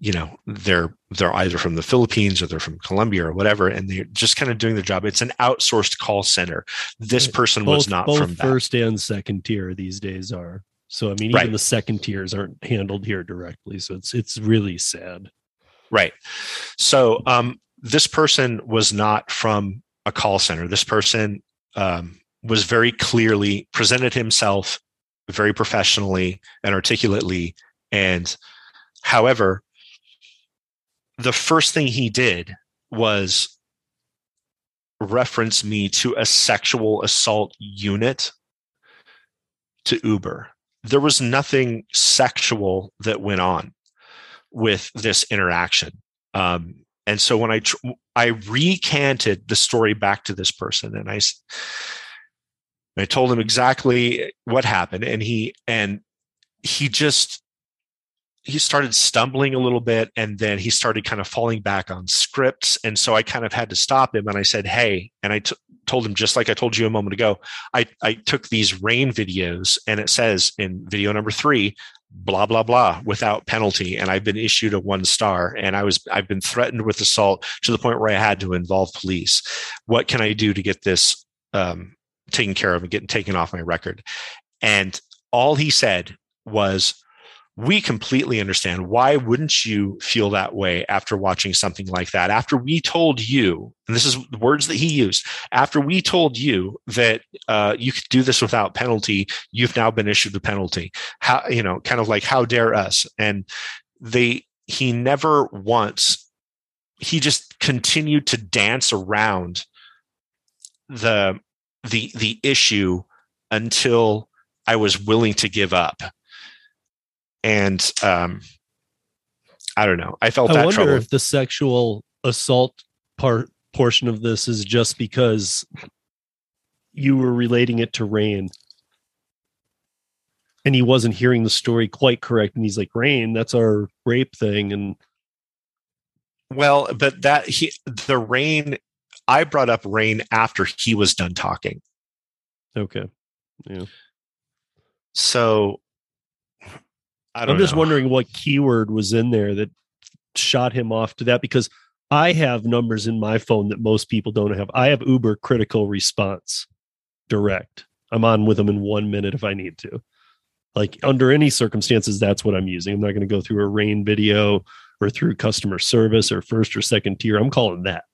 you 0.00 0.12
know 0.12 0.38
they're 0.46 0.94
they're 1.10 1.34
either 1.34 1.58
from 1.58 1.74
the 1.74 1.82
Philippines 1.82 2.40
or 2.40 2.46
they're 2.46 2.60
from 2.60 2.78
Colombia 2.80 3.26
or 3.26 3.32
whatever, 3.32 3.68
and 3.68 3.88
they're 3.88 4.04
just 4.12 4.36
kind 4.36 4.50
of 4.50 4.58
doing 4.58 4.74
their 4.74 4.82
job. 4.84 5.04
It's 5.04 5.22
an 5.22 5.32
outsourced 5.40 5.98
call 5.98 6.22
center. 6.22 6.64
This 6.98 7.26
person 7.26 7.64
both, 7.64 7.76
was 7.76 7.88
not 7.88 8.06
both 8.06 8.18
from 8.18 8.34
that. 8.34 8.42
first 8.42 8.74
and 8.74 9.00
second 9.00 9.44
tier 9.44 9.74
these 9.74 10.00
days 10.00 10.32
are. 10.32 10.62
So 10.88 11.08
I 11.10 11.14
mean, 11.14 11.30
even 11.30 11.34
Right. 11.34 11.52
the 11.52 11.58
second 11.58 12.02
tiers 12.02 12.32
aren't 12.32 12.62
handled 12.64 13.04
here 13.04 13.22
directly. 13.24 13.78
So 13.78 13.94
it's 13.94 14.14
it's 14.14 14.38
really 14.38 14.78
sad. 14.78 15.30
Right. 15.90 16.12
So 16.76 17.22
um, 17.26 17.60
this 17.78 18.06
person 18.06 18.60
was 18.66 18.92
not 18.92 19.30
from 19.30 19.82
a 20.06 20.12
call 20.12 20.38
center. 20.38 20.68
This 20.68 20.84
person 20.84 21.42
um, 21.76 22.20
was 22.42 22.64
very 22.64 22.92
clearly 22.92 23.68
presented 23.72 24.14
himself 24.14 24.80
very 25.30 25.52
professionally 25.52 26.40
and 26.62 26.74
articulately. 26.74 27.54
And 27.92 28.34
however, 29.02 29.62
the 31.18 31.32
first 31.32 31.74
thing 31.74 31.88
he 31.88 32.08
did 32.08 32.54
was 32.90 33.58
reference 35.00 35.62
me 35.64 35.88
to 35.88 36.14
a 36.16 36.24
sexual 36.24 37.02
assault 37.02 37.54
unit 37.58 38.32
to 39.84 40.00
Uber. 40.02 40.48
There 40.84 41.00
was 41.00 41.20
nothing 41.20 41.84
sexual 41.92 42.92
that 43.00 43.20
went 43.20 43.40
on 43.40 43.72
with 44.52 44.90
this 44.94 45.24
interaction. 45.30 46.00
Um, 46.34 46.84
and 47.06 47.20
so 47.20 47.36
when 47.36 47.50
I 47.50 47.60
tr- 47.60 47.76
I 48.14 48.26
recanted 48.26 49.48
the 49.48 49.56
story 49.56 49.94
back 49.94 50.24
to 50.24 50.34
this 50.34 50.50
person, 50.50 50.96
and 50.96 51.10
I 51.10 51.20
I 52.96 53.04
told 53.06 53.32
him 53.32 53.40
exactly 53.40 54.32
what 54.44 54.64
happened, 54.64 55.04
and 55.04 55.22
he 55.22 55.54
and 55.66 56.00
he 56.62 56.88
just 56.88 57.42
he 58.48 58.58
started 58.58 58.94
stumbling 58.94 59.54
a 59.54 59.58
little 59.58 59.80
bit, 59.80 60.10
and 60.16 60.38
then 60.38 60.58
he 60.58 60.70
started 60.70 61.04
kind 61.04 61.20
of 61.20 61.28
falling 61.28 61.60
back 61.60 61.90
on 61.90 62.08
scripts, 62.08 62.78
and 62.82 62.98
so 62.98 63.14
I 63.14 63.22
kind 63.22 63.44
of 63.44 63.52
had 63.52 63.68
to 63.68 63.76
stop 63.76 64.14
him, 64.14 64.26
and 64.26 64.38
I 64.38 64.42
said, 64.42 64.66
"Hey," 64.66 65.10
and 65.22 65.34
I 65.34 65.40
t- 65.40 65.54
told 65.86 66.06
him 66.06 66.14
just 66.14 66.34
like 66.34 66.48
I 66.48 66.54
told 66.54 66.74
you 66.74 66.86
a 66.86 66.90
moment 66.90 67.12
ago. 67.12 67.38
I 67.74 67.86
I 68.02 68.14
took 68.14 68.48
these 68.48 68.82
RAINN 68.82 69.10
videos, 69.10 69.76
and 69.86 70.00
it 70.00 70.08
says 70.08 70.52
in 70.56 70.86
video 70.88 71.12
number 71.12 71.30
three 71.30 71.76
blah 72.10 72.46
blah 72.46 72.62
blah 72.62 73.02
without 73.04 73.46
penalty 73.46 73.98
and 73.98 74.08
i've 74.10 74.24
been 74.24 74.34
issued 74.34 74.72
a 74.72 74.80
one 74.80 75.04
star 75.04 75.54
and 75.58 75.76
i 75.76 75.82
was 75.82 76.00
i've 76.10 76.26
been 76.26 76.40
threatened 76.40 76.80
with 76.80 76.98
assault 77.02 77.44
to 77.60 77.70
the 77.70 77.76
point 77.76 78.00
where 78.00 78.08
i 78.08 78.18
had 78.18 78.40
to 78.40 78.54
involve 78.54 78.90
police 78.94 79.42
what 79.84 80.08
can 80.08 80.22
i 80.22 80.32
do 80.32 80.54
to 80.54 80.62
get 80.62 80.80
this 80.80 81.26
um, 81.52 81.94
taken 82.30 82.54
care 82.54 82.74
of 82.74 82.82
and 82.82 82.90
getting 82.90 83.06
taken 83.06 83.36
off 83.36 83.52
my 83.52 83.60
record 83.60 84.02
and 84.62 85.02
all 85.32 85.54
he 85.54 85.68
said 85.68 86.16
was 86.46 86.94
we 87.58 87.80
completely 87.80 88.40
understand 88.40 88.86
why 88.86 89.16
wouldn't 89.16 89.64
you 89.64 89.98
feel 90.00 90.30
that 90.30 90.54
way 90.54 90.86
after 90.88 91.16
watching 91.16 91.52
something 91.52 91.88
like 91.88 92.12
that? 92.12 92.30
After 92.30 92.56
we 92.56 92.80
told 92.80 93.20
you 93.20 93.74
and 93.88 93.96
this 93.96 94.04
is 94.04 94.16
the 94.28 94.38
words 94.38 94.68
that 94.68 94.76
he 94.76 94.86
used 94.86 95.26
after 95.50 95.80
we 95.80 96.00
told 96.00 96.38
you 96.38 96.80
that 96.86 97.22
uh, 97.48 97.74
you 97.76 97.90
could 97.90 98.08
do 98.10 98.22
this 98.22 98.40
without 98.40 98.74
penalty 98.74 99.26
you've 99.50 99.74
now 99.74 99.90
been 99.90 100.06
issued 100.06 100.34
the 100.34 100.40
penalty. 100.40 100.92
How 101.18 101.42
you 101.48 101.64
know 101.64 101.80
kind 101.80 102.00
of 102.00 102.06
like 102.06 102.22
how 102.22 102.44
dare 102.44 102.74
us? 102.74 103.06
And 103.18 103.44
they 104.00 104.44
he 104.66 104.92
never 104.92 105.46
once 105.46 106.30
he 107.00 107.18
just 107.18 107.58
continued 107.58 108.28
to 108.28 108.36
dance 108.36 108.92
around 108.92 109.64
the 110.88 111.40
the 111.82 112.12
the 112.14 112.38
issue 112.44 113.02
until 113.50 114.28
I 114.64 114.76
was 114.76 115.00
willing 115.00 115.34
to 115.34 115.48
give 115.48 115.74
up. 115.74 116.02
And 117.42 117.92
um 118.02 118.40
I 119.76 119.86
don't 119.86 119.98
know. 119.98 120.16
I 120.20 120.30
felt 120.30 120.50
I 120.50 120.54
that 120.54 120.64
wonder 120.66 120.82
trouble. 120.82 120.94
if 120.94 121.08
the 121.10 121.18
sexual 121.20 122.04
assault 122.24 122.82
part 123.16 123.50
portion 123.72 124.08
of 124.08 124.22
this 124.22 124.48
is 124.48 124.64
just 124.64 124.98
because 124.98 125.64
you 126.92 127.16
were 127.16 127.32
relating 127.32 127.78
it 127.78 127.92
to 127.94 128.04
RAINN. 128.04 128.48
And 130.64 130.74
he 130.74 130.82
wasn't 130.82 131.14
hearing 131.14 131.44
the 131.44 131.50
story 131.50 131.86
quite 131.86 132.20
correct. 132.20 132.56
And 132.56 132.64
he's 132.64 132.76
like, 132.76 132.90
RAINN, 132.94 133.32
that's 133.32 133.54
our 133.54 133.88
rape 134.04 134.34
thing. 134.36 134.72
And 134.72 134.96
Well, 136.52 136.88
but 136.94 137.22
that 137.22 137.48
he 137.48 137.72
the 137.86 138.18
RAINN 138.18 138.78
I 139.28 139.44
brought 139.44 139.70
up 139.70 139.82
RAINN 139.84 140.22
after 140.32 140.66
he 140.78 140.94
was 140.94 141.14
done 141.14 141.34
talking. 141.34 141.82
okay. 142.76 143.08
Yeah. 143.68 143.84
So 145.14 145.80
I 147.38 147.50
I'm 147.50 147.58
just 147.58 147.76
wondering 147.76 148.08
what 148.08 148.32
keyword 148.32 148.90
was 148.90 149.12
in 149.12 149.30
there 149.30 149.54
that 149.54 149.70
shot 150.34 150.72
him 150.72 150.92
off 150.92 151.14
to 151.16 151.24
that 151.24 151.40
because 151.40 151.70
I 152.10 152.32
have 152.32 152.64
numbers 152.64 153.06
in 153.06 153.20
my 153.20 153.38
phone 153.38 153.68
that 153.68 153.80
most 153.80 154.08
people 154.08 154.32
don't 154.32 154.56
have. 154.56 154.70
I 154.74 154.88
have 154.88 155.02
Uber 155.02 155.36
critical 155.36 155.88
response 155.88 156.66
direct. 157.28 157.86
I'm 158.10 158.24
on 158.24 158.46
with 158.46 158.56
them 158.56 158.68
in 158.68 158.80
one 158.80 159.10
minute 159.10 159.34
if 159.34 159.44
I 159.44 159.54
need 159.54 159.78
to. 159.78 160.02
Like 160.74 160.98
under 161.02 161.30
any 161.30 161.50
circumstances, 161.50 162.18
that's 162.18 162.44
what 162.44 162.54
I'm 162.54 162.68
using. 162.68 162.94
I'm 162.94 163.00
not 163.00 163.10
going 163.10 163.20
to 163.20 163.26
go 163.26 163.40
through 163.40 163.62
a 163.62 163.68
RAINN 163.68 164.04
video 164.04 164.64
or 165.00 165.10
through 165.10 165.36
customer 165.36 165.78
service 165.78 166.32
or 166.32 166.40
first 166.42 166.74
or 166.76 166.82
second 166.82 167.20
tier. 167.20 167.36
I'm 167.36 167.50
calling 167.50 167.82
that. 167.84 168.04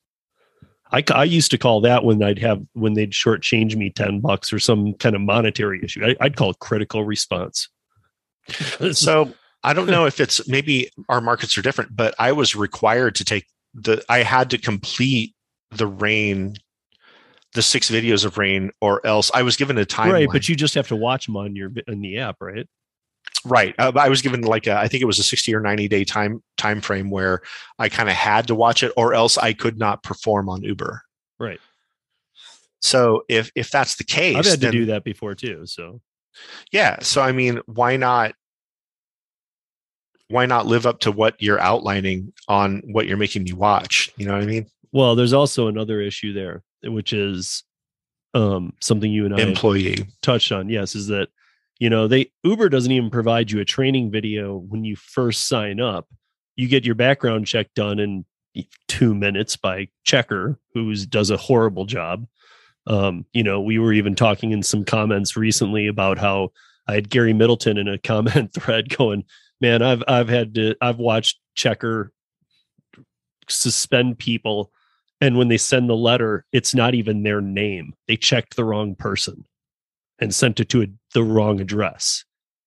I, 0.93 1.03
I 1.13 1.25
used 1.25 1.51
to 1.51 1.59
call 1.59 1.81
that 1.83 2.05
when 2.05 2.23
I'd 2.23 2.39
have 2.39 2.63
when 2.73 2.95
they'd 2.95 3.11
shortchange 3.11 3.75
me 3.77 3.91
10 3.91 4.21
bucks 4.21 4.53
or 4.53 4.59
some 4.59 4.95
kind 4.95 5.15
of 5.15 5.23
monetary 5.23 5.83
issue. 5.83 6.05
I, 6.05 6.17
I'd 6.21 6.37
call 6.37 6.51
it 6.51 6.59
critical 6.59 7.05
response. 7.05 7.69
So 8.93 9.33
I 9.63 9.73
don't 9.73 9.87
know 9.87 10.05
if 10.07 10.21
it's 10.21 10.47
maybe 10.49 10.91
our 11.09 11.21
markets 11.21 11.57
are 11.57 11.63
different, 11.63 11.97
but 11.97 12.15
I 12.19 12.33
was 12.33 12.55
required 12.55 13.15
to 13.17 13.25
take 13.25 13.47
the 13.73 14.05
I 14.09 14.19
had 14.19 14.51
to 14.51 14.59
complete 14.59 15.35
the 15.71 15.87
RAINN 15.87 16.57
the 17.55 17.63
six 17.63 17.91
videos 17.91 18.25
of 18.25 18.37
RAINN 18.37 18.71
or 18.81 19.05
else 19.07 19.31
I 19.33 19.43
was 19.43 19.57
given 19.57 19.79
a 19.79 19.85
timeline. 19.85 20.13
right 20.13 20.29
but 20.31 20.49
you 20.49 20.57
just 20.57 20.75
have 20.75 20.89
to 20.89 20.97
watch 20.97 21.27
them 21.27 21.37
on 21.37 21.55
your 21.57 21.71
in 21.87 22.01
the 22.01 22.19
app 22.19 22.37
right? 22.41 22.69
Right 23.45 23.75
uh, 23.79 23.93
i 23.97 24.09
was 24.09 24.23
given 24.23 24.43
like 24.43 24.67
a, 24.67 24.77
i 24.77 24.89
think 24.89 25.03
it 25.03 25.07
was 25.07 25.19
a 25.19 25.23
60 25.23 25.55
or 25.55 25.61
90 25.61 25.89
day 25.89 26.05
time 26.05 26.43
time 26.57 26.81
frame 26.81 27.11
where 27.11 27.43
i 27.79 27.89
kind 27.89 28.09
of 28.09 28.15
had 28.15 28.47
to 28.49 28.55
watch 28.55 28.83
it 28.83 28.93
or 28.97 29.15
else 29.15 29.39
i 29.39 29.53
could 29.53 29.79
not 29.79 30.03
perform 30.03 30.49
on 30.49 30.63
uber. 30.63 31.03
Right. 31.39 31.61
So 32.81 33.25
if 33.29 33.51
if 33.55 33.71
that's 33.71 33.97
the 33.97 34.05
case 34.05 34.37
i've 34.37 34.47
had 34.47 34.61
to 34.61 34.71
do 34.71 34.87
that 34.87 35.05
before 35.05 35.35
too 35.35 35.67
so 35.67 36.01
yeah 36.73 36.99
so 37.01 37.23
i 37.23 37.33
mean 37.33 37.61
why 37.67 37.97
not 37.97 38.35
why 40.29 40.47
not 40.47 40.67
live 40.67 40.87
up 40.87 41.01
to 41.01 41.13
what 41.13 41.35
you're 41.41 41.61
outlining 41.61 42.33
on 42.49 42.83
what 42.87 43.07
you're 43.07 43.17
making 43.17 43.45
me 43.45 43.53
watch 43.53 44.11
you 44.17 44.27
know 44.27 44.33
what 44.33 44.43
i 44.43 44.47
mean? 44.47 44.67
Well 44.93 45.17
there's 45.17 45.33
also 45.33 45.67
another 45.69 46.01
issue 46.01 46.33
there 46.33 46.63
which 46.85 47.13
is 47.13 47.63
um 48.35 48.73
something 48.81 49.11
you 49.11 49.27
and 49.27 49.35
i 49.35 49.41
employee. 49.41 50.07
touched 50.23 50.53
on 50.53 50.69
yes 50.69 50.95
is 50.95 51.09
that 51.09 51.29
you 51.79 51.91
know 51.91 52.07
they 52.09 52.31
uber 52.45 52.69
doesn't 52.69 52.93
even 52.93 53.11
provide 53.11 53.51
you 53.51 53.61
a 53.61 53.65
training 53.65 54.11
video 54.11 54.57
when 54.57 54.85
you 54.85 54.97
first 54.97 55.49
sign 55.49 55.81
up. 55.81 56.07
You 56.57 56.69
get 56.69 56.85
your 56.85 56.95
background 56.95 57.47
check 57.47 57.75
done 57.75 57.99
in 57.99 58.25
two 58.87 59.15
minutes 59.15 59.57
by 59.57 59.89
Checkr 60.07 60.57
who 60.73 60.95
does 61.07 61.31
a 61.31 61.37
horrible 61.37 61.85
job 61.85 62.27
um 62.87 63.25
you 63.33 63.43
know 63.43 63.61
we 63.61 63.79
were 63.79 63.93
even 63.93 64.15
talking 64.15 64.51
in 64.51 64.63
some 64.63 64.85
comments 64.85 65.37
recently 65.37 65.87
about 65.87 66.19
how 66.19 66.51
i 66.87 66.95
had 66.95 67.09
gary 67.11 67.33
middleton 67.33 67.79
in 67.79 67.89
a 67.89 67.99
comment 68.05 68.53
thread 68.53 68.89
going 68.97 69.25
man 69.61 69.83
i've 69.83 70.03
i've 70.09 70.29
had 70.29 70.55
to 70.55 70.75
i've 70.81 70.99
watched 70.99 71.39
Checkr 71.57 72.11
suspend 73.49 74.19
people 74.19 74.73
and 75.21 75.39
when 75.39 75.49
they 75.49 75.57
send 75.57 75.89
the 75.89 75.97
letter 75.97 76.45
it's 76.53 76.75
not 76.75 76.95
even 76.95 77.23
their 77.23 77.41
name. 77.41 77.95
They 78.09 78.17
checked 78.17 78.57
the 78.57 78.65
wrong 78.65 78.95
person 78.95 79.45
and 80.19 80.35
sent 80.35 80.61
it 80.61 80.69
to 80.71 80.83
a, 80.83 80.87
the 81.13 81.25
wrong 81.25 81.61
address. 81.61 82.25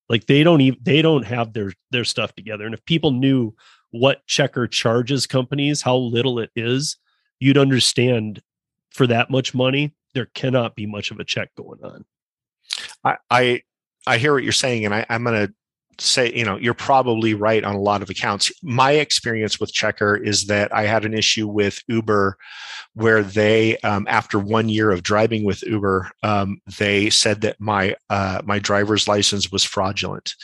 Like 0.09 0.26
they 0.26 0.43
don't 0.43 0.61
even 0.61 0.80
they 0.82 1.01
don't 1.01 1.26
have 1.26 1.53
their 1.53 1.74
their 1.91 2.03
stuff 2.03 2.34
together. 2.36 2.65
And 2.65 2.74
if 2.74 2.84
people 2.86 3.11
knew 3.11 3.53
what 3.91 4.26
Checkr 4.28 4.70
charges 4.72 5.28
companies 5.28 5.82
how 5.82 5.95
little 5.95 6.39
it 6.39 6.49
is 6.55 6.97
you'd 7.39 7.57
understand 7.57 8.41
for 8.91 9.07
that 9.07 9.30
much 9.30 9.53
money 9.53 9.93
there 10.18 10.30
cannot 10.34 10.76
be 10.76 10.86
much 10.86 11.11
of 11.11 11.20
a 11.20 11.24
check 11.24 11.49
going 11.55 11.80
on 11.84 12.03
I, 13.03 13.18
I 13.30 13.61
I 14.05 14.18
hear 14.18 14.34
what 14.34 14.43
you're 14.43 14.53
saying, 14.53 14.86
and 14.86 14.93
I, 14.93 15.05
I'm 15.09 15.24
going 15.24 15.47
to 15.47 15.53
say, 15.99 16.32
you 16.34 16.45
know, 16.45 16.57
you're 16.57 16.74
probably 16.74 17.34
right 17.34 17.63
on 17.63 17.76
a 17.76 17.82
lot 17.82 18.01
of 18.01 18.09
accounts. 18.09 18.51
My 18.63 18.91
experience 18.91 19.59
with 19.59 19.74
Checkr 19.74 20.26
is 20.26 20.45
that 20.45 20.74
I 20.74 20.84
had 20.84 21.05
an 21.05 21.13
issue 21.13 21.47
with 21.47 21.82
Uber, 21.88 22.38
where 22.93 23.24
they, 23.24 23.78
um, 23.80 24.05
after 24.07 24.39
one 24.39 24.70
year 24.70 24.91
of 24.91 25.03
driving 25.03 25.43
with 25.43 25.63
Uber, 25.63 26.09
um, 26.24 26.61
they 26.80 27.09
said 27.09 27.41
that 27.41 27.59
my 27.59 27.95
uh, 28.09 28.41
my 28.45 28.59
driver's 28.59 29.07
license 29.07 29.51
was 29.51 29.63
fraudulent. 29.63 30.36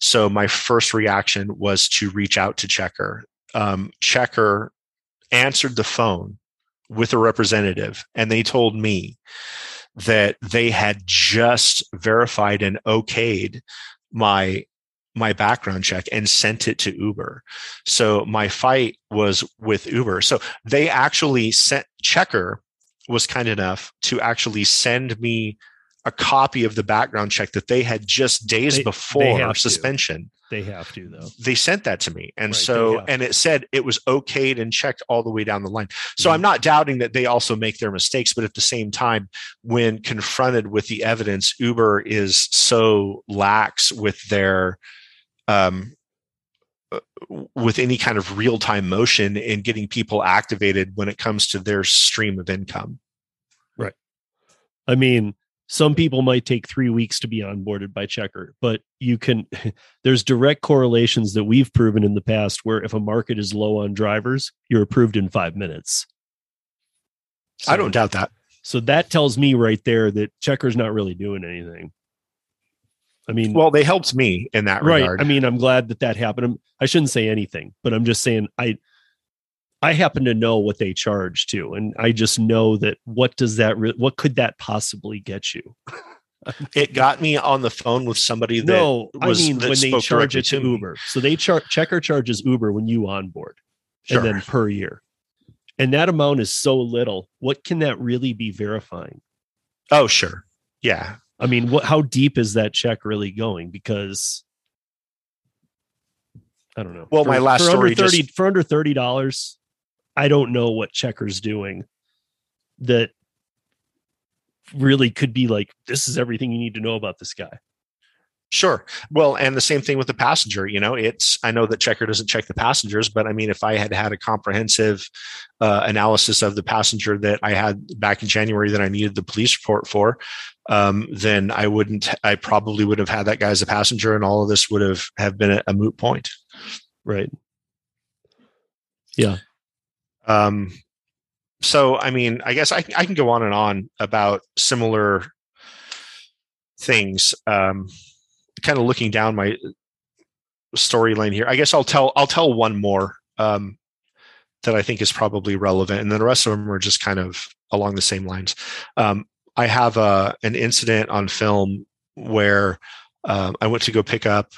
So 0.00 0.28
my 0.28 0.46
first 0.46 0.94
reaction 0.94 1.58
was 1.58 1.88
to 1.90 2.10
reach 2.10 2.38
out 2.38 2.56
to 2.58 2.68
Checkr. 2.68 3.22
Um, 3.54 3.92
Checkr 4.00 4.68
answered 5.30 5.76
the 5.76 5.84
phone 5.84 6.38
with 6.92 7.12
a 7.12 7.18
representative, 7.18 8.04
and 8.14 8.30
they 8.30 8.42
told 8.42 8.76
me 8.76 9.18
that 9.94 10.36
they 10.42 10.70
had 10.70 11.02
just 11.04 11.82
verified 11.94 12.62
and 12.62 12.78
okayed 12.86 13.60
my 14.12 14.64
my 15.14 15.34
background 15.34 15.84
check 15.84 16.06
and 16.10 16.26
sent 16.26 16.66
it 16.66 16.78
to 16.78 16.96
Uber. 16.96 17.42
So 17.84 18.24
my 18.24 18.48
fight 18.48 18.96
was 19.10 19.44
with 19.58 19.86
Uber. 19.86 20.22
So 20.22 20.40
they 20.64 20.88
actually 20.88 21.52
sent 21.52 21.86
Checkr 22.02 22.56
was 23.08 23.26
kind 23.26 23.46
enough 23.48 23.92
to 24.02 24.20
actually 24.22 24.64
send 24.64 25.20
me 25.20 25.58
a 26.04 26.10
copy 26.12 26.64
of 26.64 26.74
the 26.74 26.82
background 26.82 27.30
check 27.30 27.52
that 27.52 27.68
they 27.68 27.82
had 27.82 28.06
just 28.06 28.46
days 28.46 28.74
They- 28.74 28.80
they 28.80 28.84
before 28.84 29.38
to. 29.38 29.54
suspension. 29.60 30.30
they 30.50 30.62
have 30.64 30.92
to 30.92 31.08
though 31.08 31.28
They 31.38 31.54
sent 31.54 31.84
that 31.84 31.98
to 32.00 32.10
me. 32.12 32.30
And 32.36 32.52
Right, 32.52 32.60
so 32.62 32.98
and 33.08 33.22
it 33.22 33.34
said 33.34 33.64
it 33.72 33.86
was 33.86 33.98
okayed 34.00 34.60
and 34.60 34.70
checked 34.70 35.02
all 35.08 35.22
the 35.22 35.30
way 35.30 35.44
down 35.44 35.62
the 35.62 35.70
line. 35.70 35.88
So 36.18 36.28
Mhm. 36.28 36.34
I'm 36.34 36.40
not 36.42 36.60
doubting 36.60 36.98
that 36.98 37.14
they 37.14 37.24
also 37.24 37.56
make 37.56 37.78
their 37.78 37.90
mistakes, 37.90 38.34
but 38.34 38.44
at 38.44 38.52
the 38.52 38.60
same 38.60 38.90
time, 38.90 39.30
when 39.62 40.02
confronted 40.02 40.66
with 40.66 40.88
the 40.88 41.04
evidence, 41.04 41.54
Uber 41.58 42.00
is 42.00 42.48
so 42.50 43.24
lax 43.28 43.90
with 43.92 44.22
their 44.28 44.78
um 45.48 45.94
uh, 46.92 47.00
with 47.54 47.78
any 47.78 47.96
kind 47.96 48.18
of 48.18 48.36
real-time 48.36 48.86
motion 48.86 49.38
in 49.38 49.62
getting 49.62 49.88
people 49.88 50.22
activated 50.22 50.92
when 50.96 51.08
it 51.08 51.16
comes 51.16 51.46
to 51.46 51.58
their 51.58 51.82
stream 51.84 52.38
of 52.38 52.50
income. 52.50 52.98
Right. 53.78 53.94
I 54.86 54.96
mean, 54.96 55.34
some 55.72 55.94
people 55.94 56.20
might 56.20 56.44
take 56.44 56.68
three 56.68 56.90
weeks 56.90 57.18
to 57.18 57.26
be 57.26 57.40
onboarded 57.40 57.94
by 57.94 58.04
Checkr, 58.04 58.48
but 58.60 58.82
you 59.00 59.16
can, 59.16 59.46
there's 60.04 60.22
direct 60.22 60.60
correlations 60.60 61.32
that 61.32 61.44
we've 61.44 61.72
proven 61.72 62.04
in 62.04 62.14
the 62.14 62.20
past 62.20 62.60
where 62.64 62.84
if 62.84 62.92
a 62.92 63.00
market 63.00 63.38
is 63.38 63.54
low 63.54 63.78
on 63.78 63.94
drivers, 63.94 64.52
you're 64.68 64.82
approved 64.82 65.16
in 65.16 65.30
five 65.30 65.56
minutes. 65.56 66.06
I 67.66 67.78
don't 67.78 67.90
doubt 67.90 68.10
that. 68.10 68.30
So 68.60 68.80
that 68.80 69.08
tells 69.08 69.38
me 69.38 69.54
right 69.54 69.82
there 69.82 70.10
that 70.10 70.30
Checkr's 70.42 70.76
not 70.76 70.92
really 70.92 71.14
doing 71.14 71.42
anything. 71.42 71.90
I 73.26 73.32
mean, 73.32 73.54
Well, 73.54 73.70
they 73.70 73.82
helped 73.82 74.14
me 74.14 74.50
in 74.52 74.66
that 74.66 74.82
right. 74.82 75.00
regard. 75.00 75.22
I 75.22 75.24
mean, 75.24 75.42
I'm 75.42 75.56
glad 75.56 75.88
that 75.88 76.00
that 76.00 76.16
happened. 76.16 76.58
I 76.80 76.84
shouldn't 76.84 77.08
say 77.08 77.30
anything, 77.30 77.72
but 77.82 77.94
I'm 77.94 78.04
just 78.04 78.22
saying 78.22 78.48
I, 78.58 78.76
I 79.82 79.92
happen 79.94 80.24
to 80.26 80.34
know 80.34 80.58
what 80.58 80.78
they 80.78 80.92
charge 80.94 81.46
too, 81.46 81.74
and 81.74 81.92
I 81.98 82.12
just 82.12 82.38
know 82.38 82.76
that 82.78 82.98
what 83.04 83.34
does 83.36 83.56
that 83.56 83.76
re- 83.76 83.94
what 83.96 84.16
could 84.16 84.36
that 84.36 84.56
possibly 84.58 85.18
get 85.18 85.54
you? 85.54 85.74
it 86.74 86.94
got 86.94 87.20
me 87.20 87.36
on 87.36 87.62
the 87.62 87.70
phone 87.70 88.04
with 88.04 88.18
somebody 88.18 88.60
that 88.60 88.66
no, 88.66 89.10
was- 89.14 89.40
I 89.40 89.48
mean 89.48 89.58
that 89.58 89.68
when 89.70 89.80
they 89.80 89.98
charge 90.00 90.36
it 90.36 90.44
to, 90.46 90.60
to. 90.60 90.66
Uber. 90.66 90.96
So 91.06 91.20
they 91.20 91.34
char- 91.36 91.60
Checkr 91.62 92.00
charges 92.00 92.42
Uber 92.44 92.72
when 92.72 92.86
you 92.86 93.08
onboard, 93.08 93.58
Sure. 94.04 94.18
and 94.18 94.26
then 94.26 94.40
per 94.40 94.68
year, 94.68 95.02
and 95.78 95.92
that 95.94 96.08
amount 96.08 96.40
is 96.40 96.52
so 96.52 96.80
little. 96.80 97.28
What 97.40 97.64
can 97.64 97.80
that 97.80 97.98
really 97.98 98.32
be 98.32 98.50
verifying? 98.52 99.20
Oh, 99.90 100.06
sure. 100.06 100.44
Yeah. 100.80 101.16
I 101.40 101.46
mean, 101.46 101.70
what? 101.72 101.84
How 101.84 102.02
deep 102.02 102.38
is 102.38 102.54
that 102.54 102.72
check 102.72 103.04
really 103.04 103.32
going? 103.32 103.70
Because 103.70 104.44
I 106.76 106.84
don't 106.84 106.94
know. 106.94 107.08
Well, 107.10 107.24
my 107.24 107.38
last 107.38 107.62
for 107.64 107.70
story 107.70 107.90
under 107.90 108.04
thirty 108.04 108.22
just- 108.22 108.36
for 108.36 108.46
under 108.46 108.62
thirty 108.62 108.94
dollars, 108.94 109.58
I 110.16 110.28
don't 110.28 110.52
know 110.52 110.70
what 110.70 110.92
Checkr's 110.92 111.40
doing 111.40 111.84
that 112.80 113.10
really 114.74 115.10
could 115.10 115.32
be 115.32 115.48
like 115.48 115.72
this 115.86 116.08
is 116.08 116.18
everything 116.18 116.52
you 116.52 116.58
need 116.58 116.74
to 116.74 116.80
know 116.80 116.94
about 116.94 117.18
this 117.18 117.34
guy. 117.34 117.58
Sure. 118.50 118.84
Well, 119.10 119.34
and 119.36 119.56
the 119.56 119.62
same 119.62 119.80
thing 119.80 119.96
with 119.96 120.08
the 120.08 120.14
passenger. 120.14 120.66
You 120.66 120.78
know, 120.78 120.94
it's 120.94 121.38
I 121.42 121.52
know 121.52 121.64
that 121.66 121.80
Checkr 121.80 122.06
doesn't 122.06 122.28
check 122.28 122.44
the 122.44 122.52
passengers, 122.52 123.08
but 123.08 123.26
I 123.26 123.32
mean, 123.32 123.48
if 123.48 123.64
I 123.64 123.76
had 123.76 123.94
had 123.94 124.12
a 124.12 124.18
comprehensive 124.18 125.08
uh, 125.62 125.84
analysis 125.86 126.42
of 126.42 126.54
the 126.54 126.62
passenger 126.62 127.16
that 127.16 127.40
I 127.42 127.54
had 127.54 127.98
back 127.98 128.22
in 128.22 128.28
January 128.28 128.70
that 128.70 128.82
I 128.82 128.90
needed 128.90 129.14
the 129.14 129.22
police 129.22 129.56
report 129.58 129.88
for, 129.88 130.18
um, 130.68 131.08
then 131.10 131.50
I 131.50 131.66
wouldn't. 131.66 132.14
I 132.22 132.34
probably 132.34 132.84
would 132.84 132.98
have 132.98 133.08
had 133.08 133.24
that 133.24 133.38
guy 133.38 133.48
as 133.48 133.62
a 133.62 133.66
passenger, 133.66 134.14
and 134.14 134.22
all 134.22 134.42
of 134.42 134.50
this 134.50 134.70
would 134.70 134.82
have 134.82 135.06
have 135.16 135.38
been 135.38 135.52
a, 135.52 135.62
a 135.66 135.72
moot 135.72 135.96
point. 135.96 136.28
Right. 137.06 137.30
Yeah. 139.16 139.38
Um. 140.26 140.72
So, 141.60 141.96
I 141.96 142.10
mean, 142.10 142.42
I 142.44 142.54
guess 142.54 142.72
I 142.72 142.84
I 142.96 143.04
can 143.06 143.14
go 143.14 143.30
on 143.30 143.42
and 143.42 143.54
on 143.54 143.88
about 144.00 144.42
similar 144.56 145.26
things. 146.80 147.34
Um 147.46 147.86
kind 148.62 148.78
of 148.78 148.84
looking 148.84 149.10
down 149.10 149.34
my 149.34 149.56
storyline 150.76 151.32
here. 151.32 151.46
I 151.48 151.56
guess 151.56 151.74
I'll 151.74 151.84
tell 151.84 152.12
I'll 152.16 152.26
tell 152.26 152.52
one 152.52 152.80
more 152.80 153.16
um, 153.38 153.78
that 154.62 154.74
I 154.74 154.82
think 154.82 155.02
is 155.02 155.12
probably 155.12 155.56
relevant, 155.56 156.00
and 156.00 156.10
then 156.10 156.18
the 156.18 156.24
rest 156.24 156.46
of 156.46 156.52
them 156.52 156.70
are 156.70 156.78
just 156.78 157.00
kind 157.00 157.18
of 157.18 157.46
along 157.70 157.94
the 157.94 158.02
same 158.02 158.26
lines. 158.26 158.54
Um, 158.96 159.26
I 159.56 159.66
have 159.66 159.96
a 159.96 160.34
an 160.42 160.54
incident 160.54 161.10
on 161.10 161.28
film 161.28 161.86
where 162.14 162.78
um, 163.24 163.56
I 163.60 163.66
went 163.66 163.82
to 163.84 163.92
go 163.92 164.02
pick 164.02 164.26
up 164.26 164.52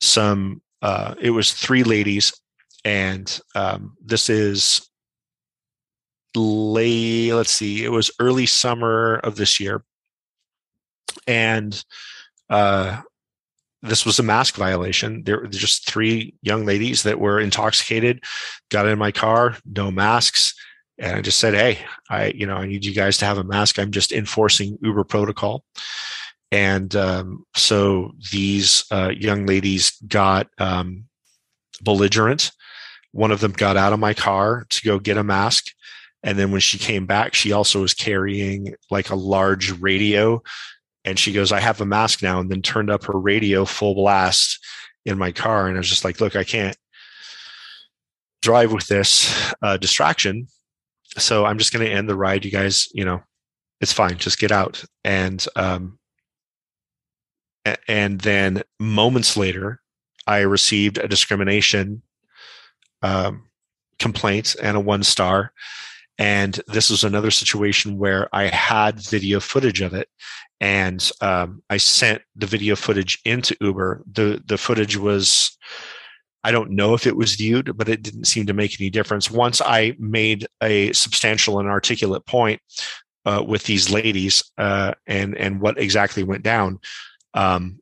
some. 0.00 0.60
Uh, 0.82 1.14
it 1.20 1.30
was 1.30 1.52
three 1.52 1.82
ladies, 1.82 2.32
and 2.84 3.40
um, 3.54 3.96
this 4.04 4.28
is 4.28 4.88
late. 6.34 7.32
Let's 7.32 7.50
see, 7.50 7.84
it 7.84 7.90
was 7.90 8.10
early 8.20 8.46
summer 8.46 9.16
of 9.16 9.36
this 9.36 9.60
year, 9.60 9.84
and 11.26 11.84
uh, 12.50 13.00
this 13.84 14.06
was 14.06 14.18
a 14.18 14.22
mask 14.22 14.56
violation. 14.56 15.22
There 15.24 15.40
were 15.40 15.46
just 15.46 15.86
three 15.88 16.34
young 16.42 16.64
ladies 16.64 17.02
that 17.02 17.20
were 17.20 17.38
intoxicated, 17.38 18.24
got 18.70 18.88
in 18.88 18.98
my 18.98 19.12
car, 19.12 19.56
no 19.66 19.90
masks. 19.90 20.54
And 20.98 21.16
I 21.16 21.20
just 21.20 21.38
said, 21.38 21.54
Hey, 21.54 21.78
I, 22.08 22.26
you 22.28 22.46
know, 22.46 22.56
I 22.56 22.66
need 22.66 22.84
you 22.84 22.94
guys 22.94 23.18
to 23.18 23.26
have 23.26 23.38
a 23.38 23.44
mask. 23.44 23.78
I'm 23.78 23.90
just 23.90 24.12
enforcing 24.12 24.78
Uber 24.80 25.04
protocol. 25.04 25.64
And 26.50 26.94
um, 26.96 27.44
so 27.56 28.12
these 28.32 28.84
uh, 28.90 29.10
young 29.14 29.44
ladies 29.44 29.98
got 30.06 30.48
um, 30.58 31.04
belligerent. 31.82 32.52
One 33.14 33.30
of 33.30 33.38
them 33.38 33.52
got 33.52 33.76
out 33.76 33.92
of 33.92 34.00
my 34.00 34.12
car 34.12 34.66
to 34.68 34.82
go 34.82 34.98
get 34.98 35.16
a 35.16 35.22
mask. 35.22 35.66
And 36.24 36.36
then 36.36 36.50
when 36.50 36.60
she 36.60 36.78
came 36.78 37.06
back, 37.06 37.32
she 37.32 37.52
also 37.52 37.80
was 37.80 37.94
carrying 37.94 38.74
like 38.90 39.10
a 39.10 39.14
large 39.14 39.70
radio 39.70 40.42
and 41.04 41.16
she 41.16 41.32
goes, 41.32 41.52
I 41.52 41.60
have 41.60 41.80
a 41.80 41.86
mask 41.86 42.22
now, 42.22 42.40
and 42.40 42.50
then 42.50 42.62
turned 42.62 42.90
up 42.90 43.04
her 43.04 43.18
radio 43.18 43.64
full 43.64 43.94
blast 43.94 44.58
in 45.04 45.16
my 45.16 45.30
car. 45.32 45.68
And 45.68 45.76
I 45.76 45.78
was 45.78 45.88
just 45.88 46.04
like, 46.04 46.20
look, 46.20 46.34
I 46.34 46.44
can't 46.44 46.76
drive 48.42 48.72
with 48.72 48.86
this 48.88 49.54
uh, 49.62 49.76
distraction. 49.76 50.48
So 51.16 51.44
I'm 51.44 51.58
just 51.58 51.72
going 51.72 51.86
to 51.86 51.92
end 51.92 52.08
the 52.08 52.16
ride. 52.16 52.44
You 52.44 52.50
guys, 52.50 52.88
you 52.94 53.04
know, 53.04 53.22
it's 53.80 53.92
fine. 53.92 54.16
Just 54.16 54.40
get 54.40 54.50
out. 54.50 54.82
And, 55.04 55.46
um, 55.54 55.98
and 57.86 58.20
then 58.20 58.62
moments 58.80 59.36
later, 59.36 59.80
I 60.26 60.40
received 60.40 60.98
a 60.98 61.06
discrimination 61.06 62.02
um, 63.04 63.44
complaint 64.00 64.56
and 64.60 64.76
a 64.76 64.80
one 64.80 65.04
star. 65.04 65.52
And 66.18 66.60
this 66.68 66.90
was 66.90 67.04
another 67.04 67.30
situation 67.30 67.98
where 67.98 68.28
I 68.32 68.44
had 68.44 69.00
video 69.00 69.40
footage 69.40 69.80
of 69.80 69.94
it 69.94 70.08
and 70.60 71.10
um, 71.20 71.62
I 71.68 71.76
sent 71.76 72.22
the 72.36 72.46
video 72.46 72.76
footage 72.76 73.20
into 73.24 73.56
Uber. 73.60 74.02
the 74.10 74.42
The 74.46 74.56
footage 74.56 74.96
was, 74.96 75.56
I 76.42 76.52
don't 76.52 76.70
know 76.70 76.94
if 76.94 77.06
it 77.06 77.16
was 77.16 77.34
viewed, 77.34 77.76
but 77.76 77.88
it 77.88 78.02
didn't 78.02 78.24
seem 78.24 78.46
to 78.46 78.54
make 78.54 78.80
any 78.80 78.90
difference. 78.90 79.30
Once 79.30 79.60
I 79.60 79.94
made 79.98 80.46
a 80.62 80.92
substantial 80.92 81.58
and 81.58 81.68
articulate 81.68 82.24
point 82.26 82.60
uh, 83.26 83.44
with 83.46 83.64
these 83.64 83.90
ladies 83.90 84.44
uh, 84.56 84.94
and 85.06 85.36
and 85.36 85.60
what 85.60 85.78
exactly 85.78 86.22
went 86.22 86.44
down, 86.44 86.78
um, 87.34 87.80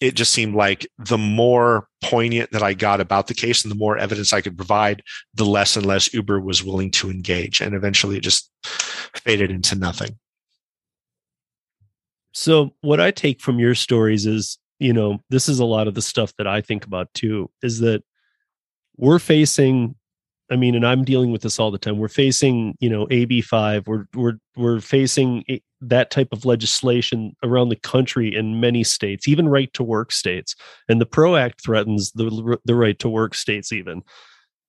it 0.00 0.14
just 0.14 0.32
seemed 0.32 0.54
like 0.54 0.86
the 0.98 1.18
more 1.18 1.86
poignant 2.02 2.50
that 2.52 2.62
I 2.62 2.72
got 2.72 3.00
about 3.00 3.26
the 3.26 3.34
case 3.34 3.62
and 3.64 3.70
the 3.70 3.76
more 3.76 3.98
evidence 3.98 4.32
I 4.32 4.40
could 4.40 4.56
provide, 4.56 5.02
the 5.34 5.44
less 5.44 5.76
and 5.76 5.84
less 5.84 6.12
Uber 6.14 6.40
was 6.40 6.64
willing 6.64 6.90
to 6.92 7.10
engage. 7.10 7.60
And 7.60 7.74
eventually 7.74 8.16
it 8.16 8.22
just 8.22 8.50
faded 8.64 9.50
into 9.50 9.76
nothing. 9.76 10.18
So 12.32 12.74
what 12.80 13.00
I 13.00 13.10
take 13.10 13.40
from 13.40 13.58
your 13.58 13.74
stories 13.74 14.24
is, 14.24 14.58
you 14.78 14.94
know, 14.94 15.18
this 15.28 15.48
is 15.48 15.58
a 15.58 15.64
lot 15.66 15.86
of 15.86 15.94
the 15.94 16.02
stuff 16.02 16.32
that 16.38 16.46
I 16.46 16.62
think 16.62 16.86
about 16.86 17.12
too, 17.12 17.50
is 17.62 17.80
that 17.80 18.02
we're 18.96 19.18
facing 19.18 19.96
I 20.50 20.56
mean, 20.56 20.74
and 20.74 20.84
I'm 20.84 21.04
dealing 21.04 21.30
with 21.30 21.42
this 21.42 21.60
all 21.60 21.70
the 21.70 21.78
time. 21.78 21.98
We're 21.98 22.08
facing, 22.08 22.76
you 22.80 22.90
know, 22.90 23.06
AB5. 23.06 23.86
We're 23.86 24.06
we're 24.14 24.38
we're 24.56 24.80
facing 24.80 25.44
that 25.80 26.10
type 26.10 26.28
of 26.32 26.44
legislation 26.44 27.36
around 27.42 27.68
the 27.68 27.76
country 27.76 28.34
in 28.34 28.60
many 28.60 28.82
states, 28.82 29.28
even 29.28 29.48
right 29.48 29.72
to 29.74 29.84
work 29.84 30.10
states. 30.10 30.56
And 30.88 31.00
the 31.00 31.06
PRO 31.06 31.36
Act 31.36 31.62
threatens 31.62 32.10
the 32.12 32.58
the 32.64 32.74
right 32.74 32.98
to 32.98 33.08
work 33.08 33.34
states 33.34 33.72
even. 33.72 34.02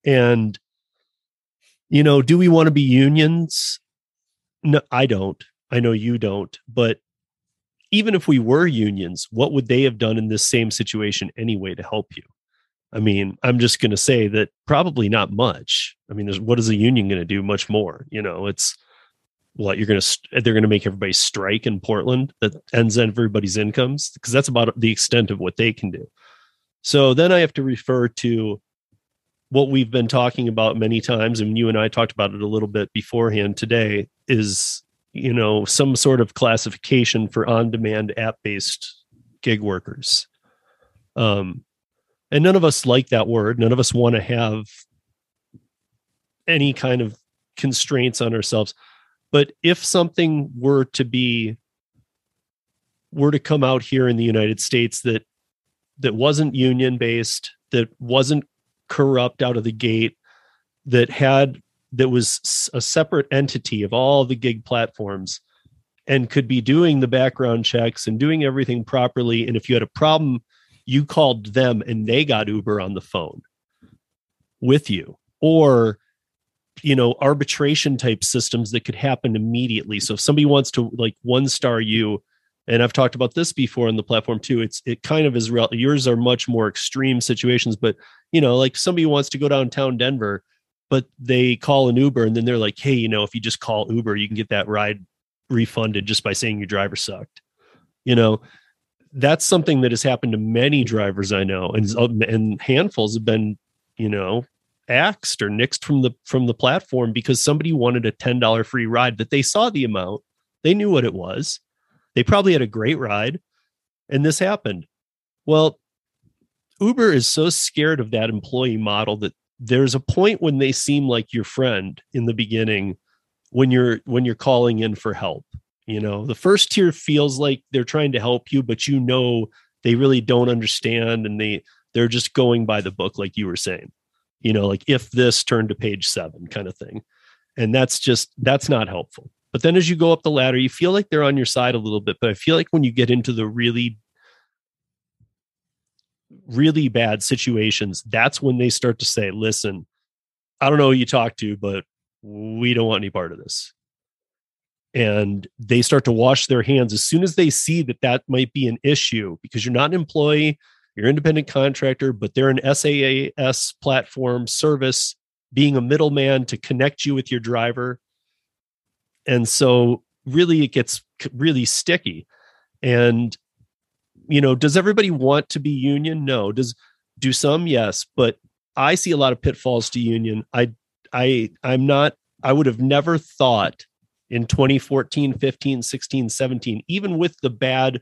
And 0.05 0.57
you 1.89 2.03
know, 2.03 2.21
do 2.21 2.37
we 2.37 2.47
want 2.47 2.67
to 2.67 2.71
be 2.71 2.81
unions? 2.81 3.79
No, 4.63 4.81
I 4.91 5.07
don't. 5.07 5.43
I 5.71 5.79
know 5.79 5.91
you 5.91 6.17
don't. 6.17 6.57
But 6.67 6.99
even 7.91 8.15
if 8.15 8.27
we 8.27 8.39
were 8.39 8.67
unions, 8.67 9.27
what 9.31 9.51
would 9.51 9.67
they 9.67 9.83
have 9.83 9.97
done 9.97 10.17
in 10.17 10.27
this 10.27 10.47
same 10.47 10.71
situation 10.71 11.31
anyway 11.37 11.75
to 11.75 11.83
help 11.83 12.07
you? 12.15 12.23
I 12.93 12.99
mean, 12.99 13.37
I'm 13.43 13.59
just 13.59 13.79
going 13.79 13.91
to 13.91 13.97
say 13.97 14.27
that 14.27 14.49
probably 14.67 15.07
not 15.07 15.31
much. 15.31 15.95
I 16.09 16.13
mean, 16.13 16.25
there's 16.25 16.39
what 16.39 16.59
is 16.59 16.67
the 16.67 16.75
union 16.75 17.07
going 17.07 17.21
to 17.21 17.25
do? 17.25 17.41
Much 17.41 17.69
more. 17.69 18.05
You 18.09 18.21
know, 18.21 18.47
it's 18.47 18.75
what 19.55 19.77
you're 19.77 19.87
going 19.87 19.99
to 19.99 20.17
they're 20.41 20.53
going 20.53 20.63
to 20.63 20.69
make 20.69 20.85
everybody 20.85 21.13
strike 21.13 21.65
in 21.65 21.79
Portland 21.79 22.33
that 22.41 22.53
ends 22.73 22.97
everybody's 22.97 23.57
incomes 23.57 24.09
because 24.11 24.31
that's 24.31 24.47
about 24.47 24.77
the 24.79 24.91
extent 24.91 25.31
of 25.31 25.39
what 25.39 25.57
they 25.57 25.73
can 25.73 25.91
do. 25.91 26.07
So 26.81 27.13
then 27.13 27.31
I 27.31 27.39
have 27.39 27.53
to 27.53 27.63
refer 27.63 28.07
to 28.07 28.61
what 29.49 29.69
we've 29.69 29.91
been 29.91 30.07
talking 30.07 30.47
about 30.47 30.77
many 30.77 31.01
times, 31.01 31.41
and 31.41 31.57
you 31.57 31.69
and 31.69 31.77
I 31.77 31.89
talked 31.89 32.13
about 32.13 32.33
it 32.33 32.41
a 32.41 32.47
little 32.47 32.69
bit 32.69 32.91
beforehand 32.93 33.57
today. 33.57 34.09
Is 34.27 34.83
you 35.13 35.33
know 35.33 35.65
some 35.65 35.95
sort 35.95 36.21
of 36.21 36.33
classification 36.33 37.27
for 37.27 37.47
on-demand 37.47 38.13
app-based 38.17 38.95
gig 39.41 39.59
workers 39.59 40.27
um 41.15 41.63
and 42.31 42.43
none 42.43 42.55
of 42.55 42.63
us 42.63 42.85
like 42.85 43.09
that 43.09 43.27
word 43.27 43.59
none 43.59 43.71
of 43.71 43.79
us 43.79 43.93
want 43.93 44.15
to 44.15 44.21
have 44.21 44.65
any 46.47 46.73
kind 46.73 47.01
of 47.01 47.17
constraints 47.57 48.21
on 48.21 48.33
ourselves 48.33 48.73
but 49.31 49.51
if 49.63 49.83
something 49.83 50.51
were 50.57 50.85
to 50.85 51.05
be 51.05 51.57
were 53.11 53.31
to 53.31 53.39
come 53.39 53.63
out 53.63 53.83
here 53.83 54.07
in 54.07 54.17
the 54.17 54.23
united 54.23 54.59
states 54.59 55.01
that 55.01 55.23
that 55.99 56.15
wasn't 56.15 56.55
union 56.55 56.97
based 56.97 57.51
that 57.71 57.89
wasn't 57.99 58.43
corrupt 58.87 59.41
out 59.41 59.57
of 59.57 59.63
the 59.63 59.71
gate 59.71 60.17
that 60.85 61.09
had 61.09 61.61
that 61.93 62.09
was 62.09 62.69
a 62.73 62.81
separate 62.81 63.27
entity 63.31 63.83
of 63.83 63.93
all 63.93 64.25
the 64.25 64.35
gig 64.35 64.63
platforms 64.63 65.41
and 66.07 66.29
could 66.29 66.47
be 66.47 66.61
doing 66.61 66.99
the 66.99 67.07
background 67.07 67.65
checks 67.65 68.07
and 68.07 68.19
doing 68.19 68.43
everything 68.43 68.83
properly. 68.83 69.47
And 69.47 69.55
if 69.55 69.69
you 69.69 69.75
had 69.75 69.83
a 69.83 69.87
problem, 69.87 70.41
you 70.91 71.05
called 71.05 71.53
them 71.53 71.81
and 71.87 72.05
they 72.05 72.25
got 72.25 72.47
Uber 72.47 72.81
on 72.81 72.93
the 72.93 73.01
phone 73.01 73.41
with 74.59 74.89
you. 74.89 75.17
Or, 75.39 75.97
you 76.81 76.95
know, 76.95 77.15
arbitration 77.21 77.97
type 77.97 78.23
systems 78.23 78.71
that 78.71 78.85
could 78.85 78.95
happen 78.95 79.35
immediately. 79.35 79.99
So 79.99 80.15
if 80.15 80.19
somebody 80.19 80.45
wants 80.45 80.69
to 80.71 80.91
like 80.93 81.15
one 81.21 81.47
star 81.47 81.79
you, 81.79 82.21
and 82.67 82.83
I've 82.83 82.93
talked 82.93 83.15
about 83.15 83.33
this 83.33 83.53
before 83.53 83.87
on 83.87 83.95
the 83.95 84.03
platform 84.03 84.39
too. 84.39 84.61
It's 84.61 84.81
it 84.85 85.01
kind 85.01 85.25
of 85.25 85.35
is 85.35 85.49
real. 85.49 85.67
Yours 85.71 86.07
are 86.07 86.15
much 86.15 86.47
more 86.47 86.67
extreme 86.67 87.19
situations, 87.19 87.75
but 87.75 87.95
you 88.31 88.39
know, 88.39 88.55
like 88.55 88.75
somebody 88.75 89.05
wants 89.05 89.29
to 89.29 89.37
go 89.37 89.49
downtown 89.49 89.97
Denver 89.97 90.43
but 90.91 91.05
they 91.17 91.55
call 91.55 91.87
an 91.87 91.95
Uber 91.95 92.25
and 92.25 92.35
then 92.35 92.43
they're 92.43 92.57
like, 92.57 92.77
hey, 92.77 92.93
you 92.93 93.07
know, 93.07 93.23
if 93.23 93.33
you 93.33 93.39
just 93.39 93.61
call 93.61 93.89
Uber, 93.89 94.17
you 94.17 94.27
can 94.27 94.35
get 94.35 94.49
that 94.49 94.67
ride 94.67 94.99
refunded 95.49 96.05
just 96.05 96.21
by 96.21 96.33
saying 96.33 96.57
your 96.59 96.67
driver 96.67 96.97
sucked. 96.97 97.41
You 98.03 98.15
know, 98.15 98.41
that's 99.13 99.45
something 99.45 99.81
that 99.81 99.91
has 99.91 100.03
happened 100.03 100.31
to 100.33 100.37
many 100.37 100.83
drivers 100.83 101.31
I 101.31 101.43
know, 101.43 101.69
and 101.69 101.89
uh, 101.95 102.07
and 102.27 102.61
handfuls 102.61 103.15
have 103.15 103.25
been, 103.25 103.57
you 103.97 104.09
know, 104.09 104.45
axed 104.87 105.41
or 105.41 105.49
nixed 105.49 105.83
from 105.83 106.01
the 106.01 106.11
from 106.23 106.47
the 106.47 106.53
platform 106.53 107.11
because 107.13 107.41
somebody 107.41 107.73
wanted 107.73 108.05
a 108.05 108.11
ten 108.11 108.39
dollar 108.39 108.63
free 108.63 108.85
ride 108.85 109.17
that 109.17 109.29
they 109.29 109.41
saw 109.41 109.69
the 109.69 109.83
amount, 109.83 110.21
they 110.63 110.73
knew 110.73 110.89
what 110.89 111.05
it 111.05 111.13
was, 111.13 111.59
they 112.15 112.23
probably 112.23 112.53
had 112.53 112.61
a 112.61 112.67
great 112.67 112.97
ride, 112.97 113.39
and 114.09 114.25
this 114.25 114.39
happened. 114.39 114.85
Well, 115.45 115.79
Uber 116.79 117.11
is 117.11 117.27
so 117.27 117.49
scared 117.49 117.99
of 117.99 118.11
that 118.11 118.29
employee 118.29 118.77
model 118.77 119.17
that 119.17 119.33
there's 119.59 119.93
a 119.93 119.99
point 119.99 120.41
when 120.41 120.57
they 120.57 120.71
seem 120.71 121.07
like 121.07 121.33
your 121.33 121.43
friend 121.43 122.01
in 122.13 122.25
the 122.25 122.33
beginning 122.33 122.97
when 123.51 123.69
you're 123.69 123.99
when 124.05 124.25
you're 124.25 124.35
calling 124.35 124.79
in 124.79 124.95
for 124.95 125.13
help 125.13 125.45
You 125.91 125.99
know, 125.99 126.25
the 126.25 126.35
first 126.35 126.71
tier 126.71 126.93
feels 126.93 127.37
like 127.37 127.63
they're 127.71 127.83
trying 127.83 128.13
to 128.13 128.19
help 128.19 128.49
you, 128.53 128.63
but 128.63 128.87
you 128.87 128.97
know 128.97 129.47
they 129.83 129.95
really 129.95 130.21
don't 130.21 130.47
understand 130.47 131.25
and 131.25 131.39
they 131.39 131.63
they're 131.93 132.07
just 132.07 132.33
going 132.33 132.65
by 132.65 132.79
the 132.79 132.91
book 132.91 133.17
like 133.17 133.35
you 133.35 133.45
were 133.45 133.57
saying. 133.57 133.91
You 134.39 134.53
know, 134.53 134.67
like 134.67 134.85
if 134.87 135.11
this 135.11 135.43
turn 135.43 135.67
to 135.67 135.75
page 135.75 136.07
7 136.07 136.47
kind 136.47 136.69
of 136.69 136.77
thing. 136.77 137.01
And 137.57 137.75
that's 137.75 137.99
just 137.99 138.31
that's 138.37 138.69
not 138.69 138.87
helpful. 138.87 139.29
But 139.51 139.63
then 139.63 139.75
as 139.75 139.89
you 139.89 139.97
go 139.97 140.13
up 140.13 140.23
the 140.23 140.31
ladder, 140.31 140.57
you 140.57 140.69
feel 140.69 140.93
like 140.93 141.09
they're 141.09 141.23
on 141.23 141.35
your 141.35 141.45
side 141.45 141.75
a 141.75 141.79
little 141.79 141.99
bit, 141.99 142.15
but 142.21 142.29
I 142.29 142.35
feel 142.35 142.55
like 142.55 142.69
when 142.71 142.85
you 142.85 142.93
get 142.93 143.11
into 143.11 143.33
the 143.33 143.45
really 143.45 143.99
really 146.47 146.87
bad 146.87 147.21
situations, 147.21 148.01
that's 148.03 148.41
when 148.41 148.57
they 148.57 148.69
start 148.69 148.97
to 148.99 149.05
say, 149.05 149.29
"Listen, 149.31 149.85
I 150.61 150.69
don't 150.69 150.77
know 150.79 150.91
who 150.91 150.97
you 150.97 151.05
talk 151.05 151.35
to, 151.37 151.57
but 151.57 151.83
we 152.21 152.73
don't 152.73 152.87
want 152.87 153.01
any 153.03 153.09
part 153.09 153.33
of 153.33 153.39
this." 153.39 153.73
And 154.93 155.47
they 155.57 155.81
start 155.81 156.03
to 156.05 156.11
wash 156.11 156.47
their 156.47 156.61
hands. 156.61 156.93
As 156.93 157.03
soon 157.03 157.23
as 157.23 157.35
they 157.35 157.49
see 157.49 157.81
that 157.83 158.01
that 158.01 158.23
might 158.27 158.51
be 158.53 158.67
an 158.67 158.77
issue 158.83 159.37
because 159.41 159.65
you're 159.65 159.73
not 159.73 159.91
an 159.93 159.99
employee 159.99 160.59
you're 160.95 161.05
an 161.05 161.11
independent 161.11 161.47
contractor 161.47 162.13
but 162.13 162.33
they're 162.33 162.49
an 162.49 162.59
SaaS 162.63 163.73
platform 163.81 164.47
service 164.47 165.15
being 165.53 165.75
a 165.75 165.81
middleman 165.81 166.45
to 166.45 166.57
connect 166.57 167.05
you 167.05 167.15
with 167.15 167.31
your 167.31 167.39
driver. 167.39 167.99
And 169.27 169.47
so 169.47 170.03
really 170.25 170.63
it 170.63 170.71
gets 170.71 171.01
really 171.33 171.65
sticky. 171.65 172.27
And 172.81 173.35
you 174.27 174.41
know 174.41 174.55
does 174.55 174.77
everybody 174.77 175.11
want 175.11 175.49
to 175.49 175.59
be 175.59 175.71
union? 175.71 176.25
No. 176.25 176.51
Does 176.51 176.75
do 177.19 177.33
some? 177.33 177.67
Yes. 177.67 178.05
But 178.15 178.37
i 178.75 178.95
see 178.95 179.11
a 179.11 179.17
lot 179.17 179.33
of 179.33 179.41
pitfalls 179.41 179.89
to 179.91 179.99
union. 179.99 180.45
I 180.53 180.71
i 181.13 181.51
i'm 181.63 181.85
not 181.85 182.13
i 182.43 182.53
would 182.53 182.65
have 182.65 182.79
never 182.79 183.17
thought 183.17 183.85
in 184.31 184.47
2014, 184.47 185.33
15, 185.33 185.81
16, 185.81 186.29
17, 186.29 186.81
even 186.87 187.17
with 187.17 187.35
the 187.41 187.49
bad, 187.49 188.01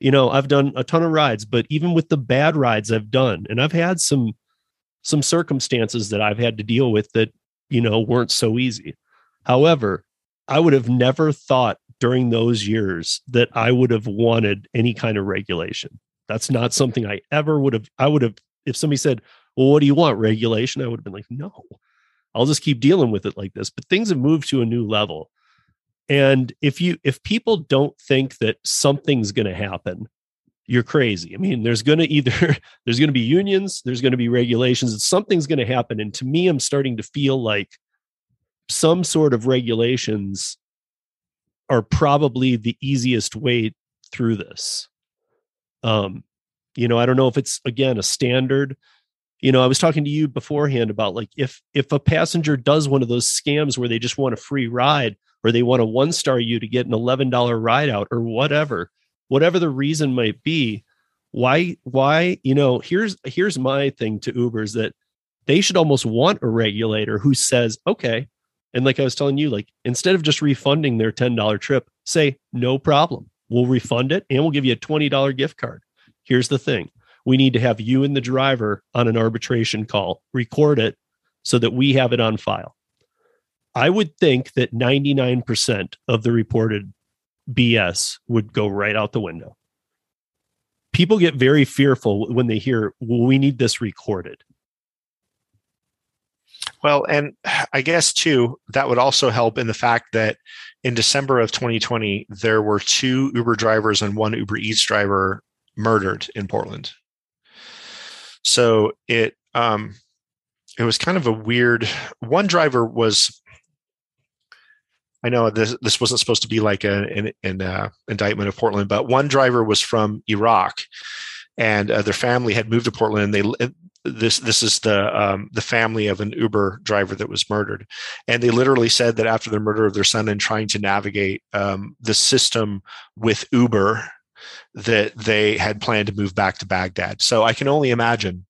you 0.00 0.10
know, 0.10 0.30
I've 0.30 0.48
done 0.48 0.72
a 0.74 0.82
ton 0.82 1.02
of 1.02 1.12
rides, 1.12 1.44
but 1.44 1.66
even 1.68 1.92
with 1.92 2.08
the 2.08 2.16
bad 2.16 2.56
rides 2.56 2.90
I've 2.90 3.10
done, 3.10 3.46
and 3.48 3.60
I've 3.60 3.72
had 3.72 4.00
some 4.00 4.32
some 5.02 5.22
circumstances 5.22 6.08
that 6.10 6.20
I've 6.20 6.38
had 6.38 6.58
to 6.58 6.64
deal 6.64 6.90
with 6.90 7.12
that, 7.12 7.32
you 7.70 7.80
know, 7.80 8.00
weren't 8.00 8.32
so 8.32 8.58
easy. 8.58 8.94
However, 9.44 10.04
I 10.48 10.58
would 10.58 10.72
have 10.72 10.88
never 10.88 11.32
thought 11.32 11.78
during 12.00 12.30
those 12.30 12.66
years 12.66 13.22
that 13.28 13.48
I 13.54 13.70
would 13.70 13.90
have 13.90 14.06
wanted 14.06 14.66
any 14.74 14.94
kind 14.94 15.16
of 15.16 15.26
regulation. 15.26 16.00
That's 16.26 16.50
not 16.50 16.74
something 16.74 17.06
I 17.06 17.20
ever 17.30 17.60
would 17.60 17.72
have. 17.74 17.88
I 17.98 18.08
would 18.08 18.22
have, 18.22 18.36
if 18.66 18.76
somebody 18.76 18.96
said, 18.96 19.22
Well, 19.56 19.68
what 19.68 19.80
do 19.80 19.86
you 19.86 19.94
want? 19.94 20.18
Regulation? 20.18 20.82
I 20.82 20.88
would 20.88 20.98
have 20.98 21.04
been 21.04 21.12
like, 21.12 21.26
No, 21.30 21.64
I'll 22.34 22.46
just 22.46 22.62
keep 22.62 22.80
dealing 22.80 23.10
with 23.10 23.26
it 23.26 23.36
like 23.36 23.54
this. 23.54 23.70
But 23.70 23.86
things 23.86 24.08
have 24.08 24.18
moved 24.18 24.48
to 24.48 24.62
a 24.62 24.66
new 24.66 24.86
level 24.86 25.30
and 26.08 26.52
if 26.62 26.80
you 26.80 26.98
if 27.04 27.22
people 27.22 27.56
don't 27.56 27.98
think 28.00 28.38
that 28.38 28.56
something's 28.64 29.32
going 29.32 29.46
to 29.46 29.54
happen 29.54 30.08
you're 30.70 30.82
crazy. 30.82 31.34
I 31.34 31.38
mean 31.38 31.62
there's 31.62 31.82
going 31.82 31.98
to 31.98 32.06
either 32.06 32.56
there's 32.84 32.98
going 32.98 33.08
to 33.08 33.12
be 33.12 33.20
unions 33.20 33.82
there's 33.84 34.02
going 34.02 34.12
to 34.12 34.18
be 34.18 34.28
regulations 34.28 35.02
something's 35.02 35.48
going 35.48 35.58
to 35.58 35.66
happen. 35.66 35.98
And 35.98 36.14
to 36.14 36.24
me 36.24 36.46
i'm 36.46 36.60
starting 36.60 36.98
to 36.98 37.02
feel 37.02 37.42
like 37.42 37.70
some 38.68 39.02
sort 39.02 39.32
of 39.32 39.46
regulations 39.46 40.58
are 41.70 41.82
probably 41.82 42.56
the 42.56 42.76
easiest 42.80 43.34
way 43.34 43.74
through 44.12 44.36
this. 44.36 44.88
Um 45.82 46.22
you 46.76 46.86
know 46.86 46.98
i 46.98 47.06
don't 47.06 47.16
know 47.16 47.28
if 47.28 47.38
it's 47.38 47.60
again 47.64 47.98
a 47.98 48.02
standard. 48.02 48.76
You 49.40 49.52
know 49.52 49.62
i 49.62 49.66
was 49.66 49.78
talking 49.78 50.04
to 50.04 50.10
you 50.10 50.28
beforehand 50.28 50.90
about 50.90 51.14
like 51.14 51.30
if 51.36 51.62
if 51.72 51.92
a 51.92 51.98
passenger 51.98 52.56
does 52.56 52.88
one 52.88 53.02
of 53.02 53.08
those 53.08 53.26
scams 53.26 53.78
where 53.78 53.88
they 53.88 53.98
just 53.98 54.18
want 54.18 54.34
a 54.34 54.36
free 54.36 54.66
ride 54.66 55.16
or 55.44 55.52
they 55.52 55.62
want 55.62 55.80
to 55.80 55.84
one 55.84 56.12
star 56.12 56.38
you 56.38 56.58
to 56.60 56.66
get 56.66 56.86
an 56.86 56.92
$11 56.92 57.62
ride 57.62 57.88
out 57.88 58.08
or 58.10 58.20
whatever 58.20 58.90
whatever 59.28 59.58
the 59.58 59.68
reason 59.68 60.14
might 60.14 60.42
be 60.42 60.82
why 61.32 61.76
why 61.82 62.38
you 62.42 62.54
know 62.54 62.78
here's 62.78 63.16
here's 63.24 63.58
my 63.58 63.90
thing 63.90 64.18
to 64.18 64.34
uber 64.34 64.62
is 64.62 64.72
that 64.72 64.94
they 65.46 65.60
should 65.60 65.76
almost 65.76 66.06
want 66.06 66.38
a 66.40 66.46
regulator 66.46 67.18
who 67.18 67.34
says 67.34 67.76
okay 67.86 68.26
and 68.72 68.86
like 68.86 68.98
i 68.98 69.04
was 69.04 69.14
telling 69.14 69.36
you 69.36 69.50
like 69.50 69.68
instead 69.84 70.14
of 70.14 70.22
just 70.22 70.40
refunding 70.40 70.96
their 70.96 71.12
$10 71.12 71.60
trip 71.60 71.90
say 72.08 72.36
no 72.52 72.78
problem. 72.78 73.30
We'll 73.50 73.66
refund 73.66 74.12
it 74.12 74.24
and 74.28 74.42
we'll 74.42 74.50
give 74.50 74.64
you 74.64 74.72
a 74.72 74.76
$20 74.76 75.36
gift 75.36 75.56
card. 75.56 75.82
Here's 76.24 76.48
the 76.48 76.58
thing. 76.58 76.90
We 77.24 77.36
need 77.36 77.52
to 77.52 77.60
have 77.60 77.80
you 77.80 78.04
and 78.04 78.16
the 78.16 78.20
driver 78.20 78.82
on 78.94 79.08
an 79.08 79.16
arbitration 79.16 79.84
call 79.84 80.22
record 80.32 80.78
it 80.78 80.96
so 81.44 81.58
that 81.58 81.72
we 81.72 81.92
have 81.94 82.12
it 82.12 82.20
on 82.20 82.36
file 82.36 82.74
I 83.78 83.90
would 83.90 84.16
think 84.18 84.54
that 84.54 84.74
99% 84.74 85.94
of 86.08 86.24
the 86.24 86.32
reported 86.32 86.92
BS 87.48 88.18
would 88.26 88.52
go 88.52 88.66
right 88.66 88.96
out 88.96 89.12
the 89.12 89.20
window. 89.20 89.56
People 90.92 91.18
get 91.18 91.36
very 91.36 91.64
fearful 91.64 92.26
when 92.34 92.48
they 92.48 92.58
hear, 92.58 92.92
well, 92.98 93.24
we 93.24 93.38
need 93.38 93.58
this 93.58 93.80
recorded. 93.80 94.42
Well, 96.82 97.04
and 97.08 97.34
I 97.72 97.82
guess 97.82 98.12
too, 98.12 98.58
that 98.72 98.88
would 98.88 98.98
also 98.98 99.30
help 99.30 99.58
in 99.58 99.68
the 99.68 99.74
fact 99.74 100.06
that 100.12 100.38
in 100.82 100.94
December 100.94 101.38
of 101.38 101.52
2020, 101.52 102.26
there 102.28 102.60
were 102.60 102.80
two 102.80 103.30
Uber 103.36 103.54
drivers 103.54 104.02
and 104.02 104.16
one 104.16 104.32
Uber 104.32 104.56
Eats 104.56 104.84
driver 104.84 105.44
murdered 105.76 106.26
in 106.34 106.48
Portland. 106.48 106.90
So 108.42 108.92
it 109.06 109.36
um, 109.54 109.94
it 110.78 110.82
was 110.82 110.98
kind 110.98 111.16
of 111.16 111.28
a 111.28 111.32
weird. 111.32 111.88
One 112.20 112.48
driver 112.48 112.84
was 112.84 113.40
I 115.24 115.28
know 115.28 115.50
this 115.50 115.76
this 115.82 116.00
wasn't 116.00 116.20
supposed 116.20 116.42
to 116.42 116.48
be 116.48 116.60
like 116.60 116.84
a, 116.84 117.04
an, 117.08 117.32
an 117.42 117.62
uh, 117.62 117.90
indictment 118.08 118.48
of 118.48 118.56
Portland, 118.56 118.88
but 118.88 119.08
one 119.08 119.28
driver 119.28 119.64
was 119.64 119.80
from 119.80 120.22
Iraq, 120.28 120.82
and 121.56 121.90
uh, 121.90 122.02
their 122.02 122.12
family 122.12 122.54
had 122.54 122.70
moved 122.70 122.84
to 122.84 122.92
Portland. 122.92 123.34
And 123.34 123.34
they 123.34 123.68
this 124.04 124.38
this 124.38 124.62
is 124.62 124.78
the 124.80 125.20
um, 125.20 125.50
the 125.52 125.60
family 125.60 126.06
of 126.06 126.20
an 126.20 126.30
Uber 126.32 126.80
driver 126.82 127.14
that 127.16 127.28
was 127.28 127.50
murdered, 127.50 127.86
and 128.28 128.42
they 128.42 128.50
literally 128.50 128.88
said 128.88 129.16
that 129.16 129.26
after 129.26 129.50
the 129.50 129.60
murder 129.60 129.86
of 129.86 129.94
their 129.94 130.04
son 130.04 130.28
and 130.28 130.40
trying 130.40 130.68
to 130.68 130.78
navigate 130.78 131.42
um, 131.52 131.96
the 132.00 132.14
system 132.14 132.82
with 133.16 133.44
Uber, 133.52 134.08
that 134.74 135.16
they 135.16 135.58
had 135.58 135.80
planned 135.80 136.06
to 136.08 136.16
move 136.16 136.34
back 136.34 136.58
to 136.58 136.66
Baghdad. 136.66 137.22
So 137.22 137.42
I 137.42 137.54
can 137.54 137.68
only 137.68 137.90
imagine 137.90 138.46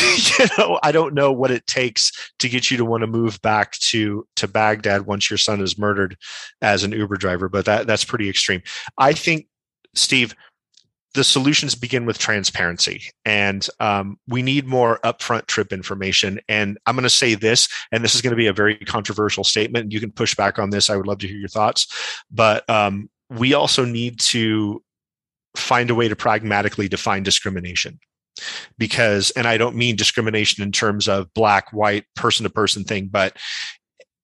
you 0.38 0.46
know 0.56 0.78
i 0.82 0.90
don't 0.92 1.14
know 1.14 1.30
what 1.32 1.50
it 1.50 1.66
takes 1.66 2.32
to 2.38 2.48
get 2.48 2.70
you 2.70 2.76
to 2.76 2.84
want 2.84 3.02
to 3.02 3.06
move 3.06 3.40
back 3.42 3.72
to 3.72 4.26
to 4.36 4.48
baghdad 4.48 5.06
once 5.06 5.30
your 5.30 5.38
son 5.38 5.60
is 5.60 5.78
murdered 5.78 6.16
as 6.62 6.84
an 6.84 6.92
uber 6.92 7.16
driver 7.16 7.48
but 7.48 7.64
that 7.64 7.86
that's 7.86 8.04
pretty 8.04 8.28
extreme. 8.28 8.62
I 8.98 9.12
think 9.12 9.46
steve 9.94 10.34
the 11.14 11.24
solutions 11.24 11.74
begin 11.74 12.06
with 12.06 12.18
transparency 12.18 13.02
and 13.24 13.66
um, 13.80 14.16
we 14.28 14.42
need 14.42 14.64
more 14.64 15.00
upfront 15.02 15.46
trip 15.46 15.72
information. 15.72 16.38
And 16.48 16.78
i'm 16.86 16.94
going 16.94 17.02
to 17.02 17.10
say 17.10 17.34
this 17.34 17.68
and 17.90 18.04
this 18.04 18.14
is 18.14 18.22
going 18.22 18.30
to 18.30 18.36
be 18.36 18.46
a 18.46 18.52
very 18.52 18.76
controversial 18.76 19.42
statement 19.42 19.92
you 19.92 20.00
can 20.00 20.12
push 20.12 20.34
back 20.34 20.58
on 20.58 20.70
this. 20.70 20.88
I 20.88 20.96
would 20.96 21.06
love 21.06 21.18
to 21.18 21.28
hear 21.28 21.36
your 21.36 21.48
thoughts. 21.48 21.88
But 22.30 22.68
um, 22.70 23.10
we 23.28 23.54
also 23.54 23.84
need 23.84 24.20
to 24.20 24.82
find 25.56 25.90
a 25.90 25.96
way 25.96 26.06
to 26.08 26.14
pragmatically 26.14 26.88
define 26.88 27.24
discrimination 27.24 27.98
because 28.78 29.30
and 29.32 29.46
i 29.46 29.56
don't 29.56 29.76
mean 29.76 29.96
discrimination 29.96 30.62
in 30.62 30.72
terms 30.72 31.08
of 31.08 31.32
black 31.34 31.72
white 31.72 32.04
person 32.16 32.44
to 32.44 32.50
person 32.50 32.84
thing 32.84 33.08
but 33.08 33.36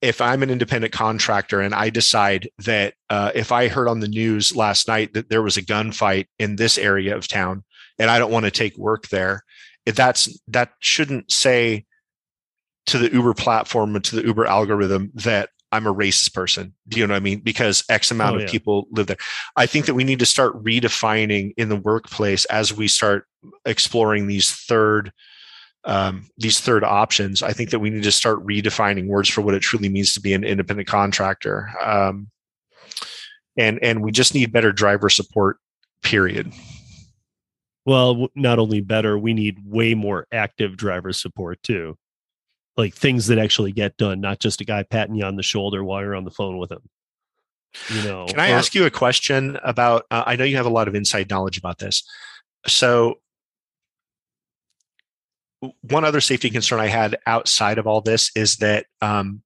if 0.03 0.21
i'm 0.21 0.43
an 0.43 0.51
independent 0.51 0.93
contractor 0.93 1.61
and 1.61 1.75
i 1.75 1.91
decide 1.91 2.49
that 2.59 2.95
uh, 3.11 3.31
if 3.35 3.53
i 3.53 3.69
heard 3.69 3.89
on 3.89 4.01
the 4.01 4.09
news 4.09 4.55
last 4.55 4.89
night 4.89 5.13
that 5.15 5.29
there 5.29 5.43
was 5.43 5.57
a 5.57 5.63
gunfight 5.63 6.27
in 6.39 6.57
this 6.57 6.79
area 6.79 7.17
of 7.17 7.27
town 7.29 7.65
and 7.99 8.11
i 8.11 8.19
don't 8.19 8.33
want 8.33 8.45
to 8.45 8.51
take 8.51 8.77
work 8.77 9.09
there 9.09 9.43
that's 9.87 10.39
that 10.49 10.71
shouldn't 10.81 11.31
say 11.31 11.85
to 12.87 12.99
the 12.99 13.13
uber 13.13 13.35
platform 13.35 13.95
and 13.95 14.05
to 14.05 14.17
the 14.17 14.27
uber 14.27 14.47
algorithm 14.47 15.11
that 15.15 15.51
I'm 15.77 15.87
a 15.87 15.95
racist 15.95 16.33
person. 16.33 16.73
Do 16.89 16.99
you 16.99 17.07
know 17.07 17.13
what 17.13 17.19
I 17.19 17.21
mean? 17.21 17.41
Because 17.41 17.85
X 17.91 18.11
amount 18.11 18.37
oh, 18.37 18.45
of 18.45 18.51
people 18.51 18.89
live 18.91 19.07
there. 19.07 19.19
I 19.57 19.67
think 19.67 19.85
that 19.87 19.95
we 19.95 20.05
need 20.05 20.19
to 20.21 20.27
start 20.27 20.63
redefining 20.65 21.53
in 21.59 21.69
the 21.69 21.77
workplace 21.77 22.47
as 22.47 22.73
we 22.73 22.89
start 22.89 23.27
exploring 23.67 24.27
these 24.27 24.51
third 24.51 25.13
um, 25.85 26.27
these 26.39 26.59
third 26.59 26.83
options. 26.83 27.43
I 27.43 27.53
think 27.53 27.71
that 27.71 27.79
we 27.79 27.91
need 27.91 28.03
to 28.03 28.11
start 28.11 28.45
redefining 28.45 29.07
words 29.07 29.29
for 29.29 29.43
what 29.43 29.55
it 29.55 29.61
truly 29.61 29.89
means 29.89 30.15
to 30.15 30.21
be 30.21 30.33
an 30.33 30.43
independent 30.43 30.89
contractor. 30.89 31.71
Um, 31.85 32.29
and 33.59 33.79
and 33.83 34.03
we 34.03 34.13
just 34.13 34.35
need 34.35 34.53
better 34.53 34.73
driver 34.73 35.11
support. 35.11 35.59
Period. 36.03 36.53
Well, 37.85 38.29
not 38.35 38.59
only 38.59 38.81
better, 38.81 39.19
we 39.19 39.35
need 39.35 39.59
way 39.65 39.95
more 39.95 40.27
active 40.33 40.77
driver 40.77 41.13
support 41.13 41.63
too 41.63 41.99
like 42.77 42.95
things 42.95 43.27
that 43.29 43.39
actually 43.39 43.73
get 43.73 43.97
done, 43.97 44.21
not 44.21 44.39
just 44.39 44.61
a 44.61 44.65
guy 44.65 44.83
patting 44.83 45.15
you 45.15 45.25
on 45.25 45.37
the 45.37 45.43
shoulder 45.43 45.83
while 45.83 46.03
you're 46.03 46.17
on 46.17 46.25
the 46.25 46.31
phone 46.31 46.59
with 46.59 46.71
him. 46.71 46.83
You 47.91 48.03
know. 48.05 48.27
Can 48.27 48.41
I 48.41 48.51
or, 48.51 48.55
ask 48.55 48.75
you 48.75 48.85
a 48.85 48.91
question 48.91 49.59
about? 49.63 50.07
Uh, 50.11 50.25
I 50.27 50.37
know 50.37 50.45
you 50.45 50.57
have 50.57 50.67
a 50.67 50.71
lot 50.71 50.89
of 50.89 50.95
inside 50.95 51.31
knowledge 51.31 51.59
about 51.59 51.79
this. 51.79 52.03
So, 52.67 53.17
one 55.83 56.05
other 56.05 56.21
safety 56.21 56.51
concern 56.51 56.81
I 56.81 56.87
had 56.87 57.17
outside 57.27 57.79
of 57.79 57.87
all 57.87 58.01
this 58.01 58.31
is 58.35 58.57
that 58.57 58.87
um, 59.01 59.43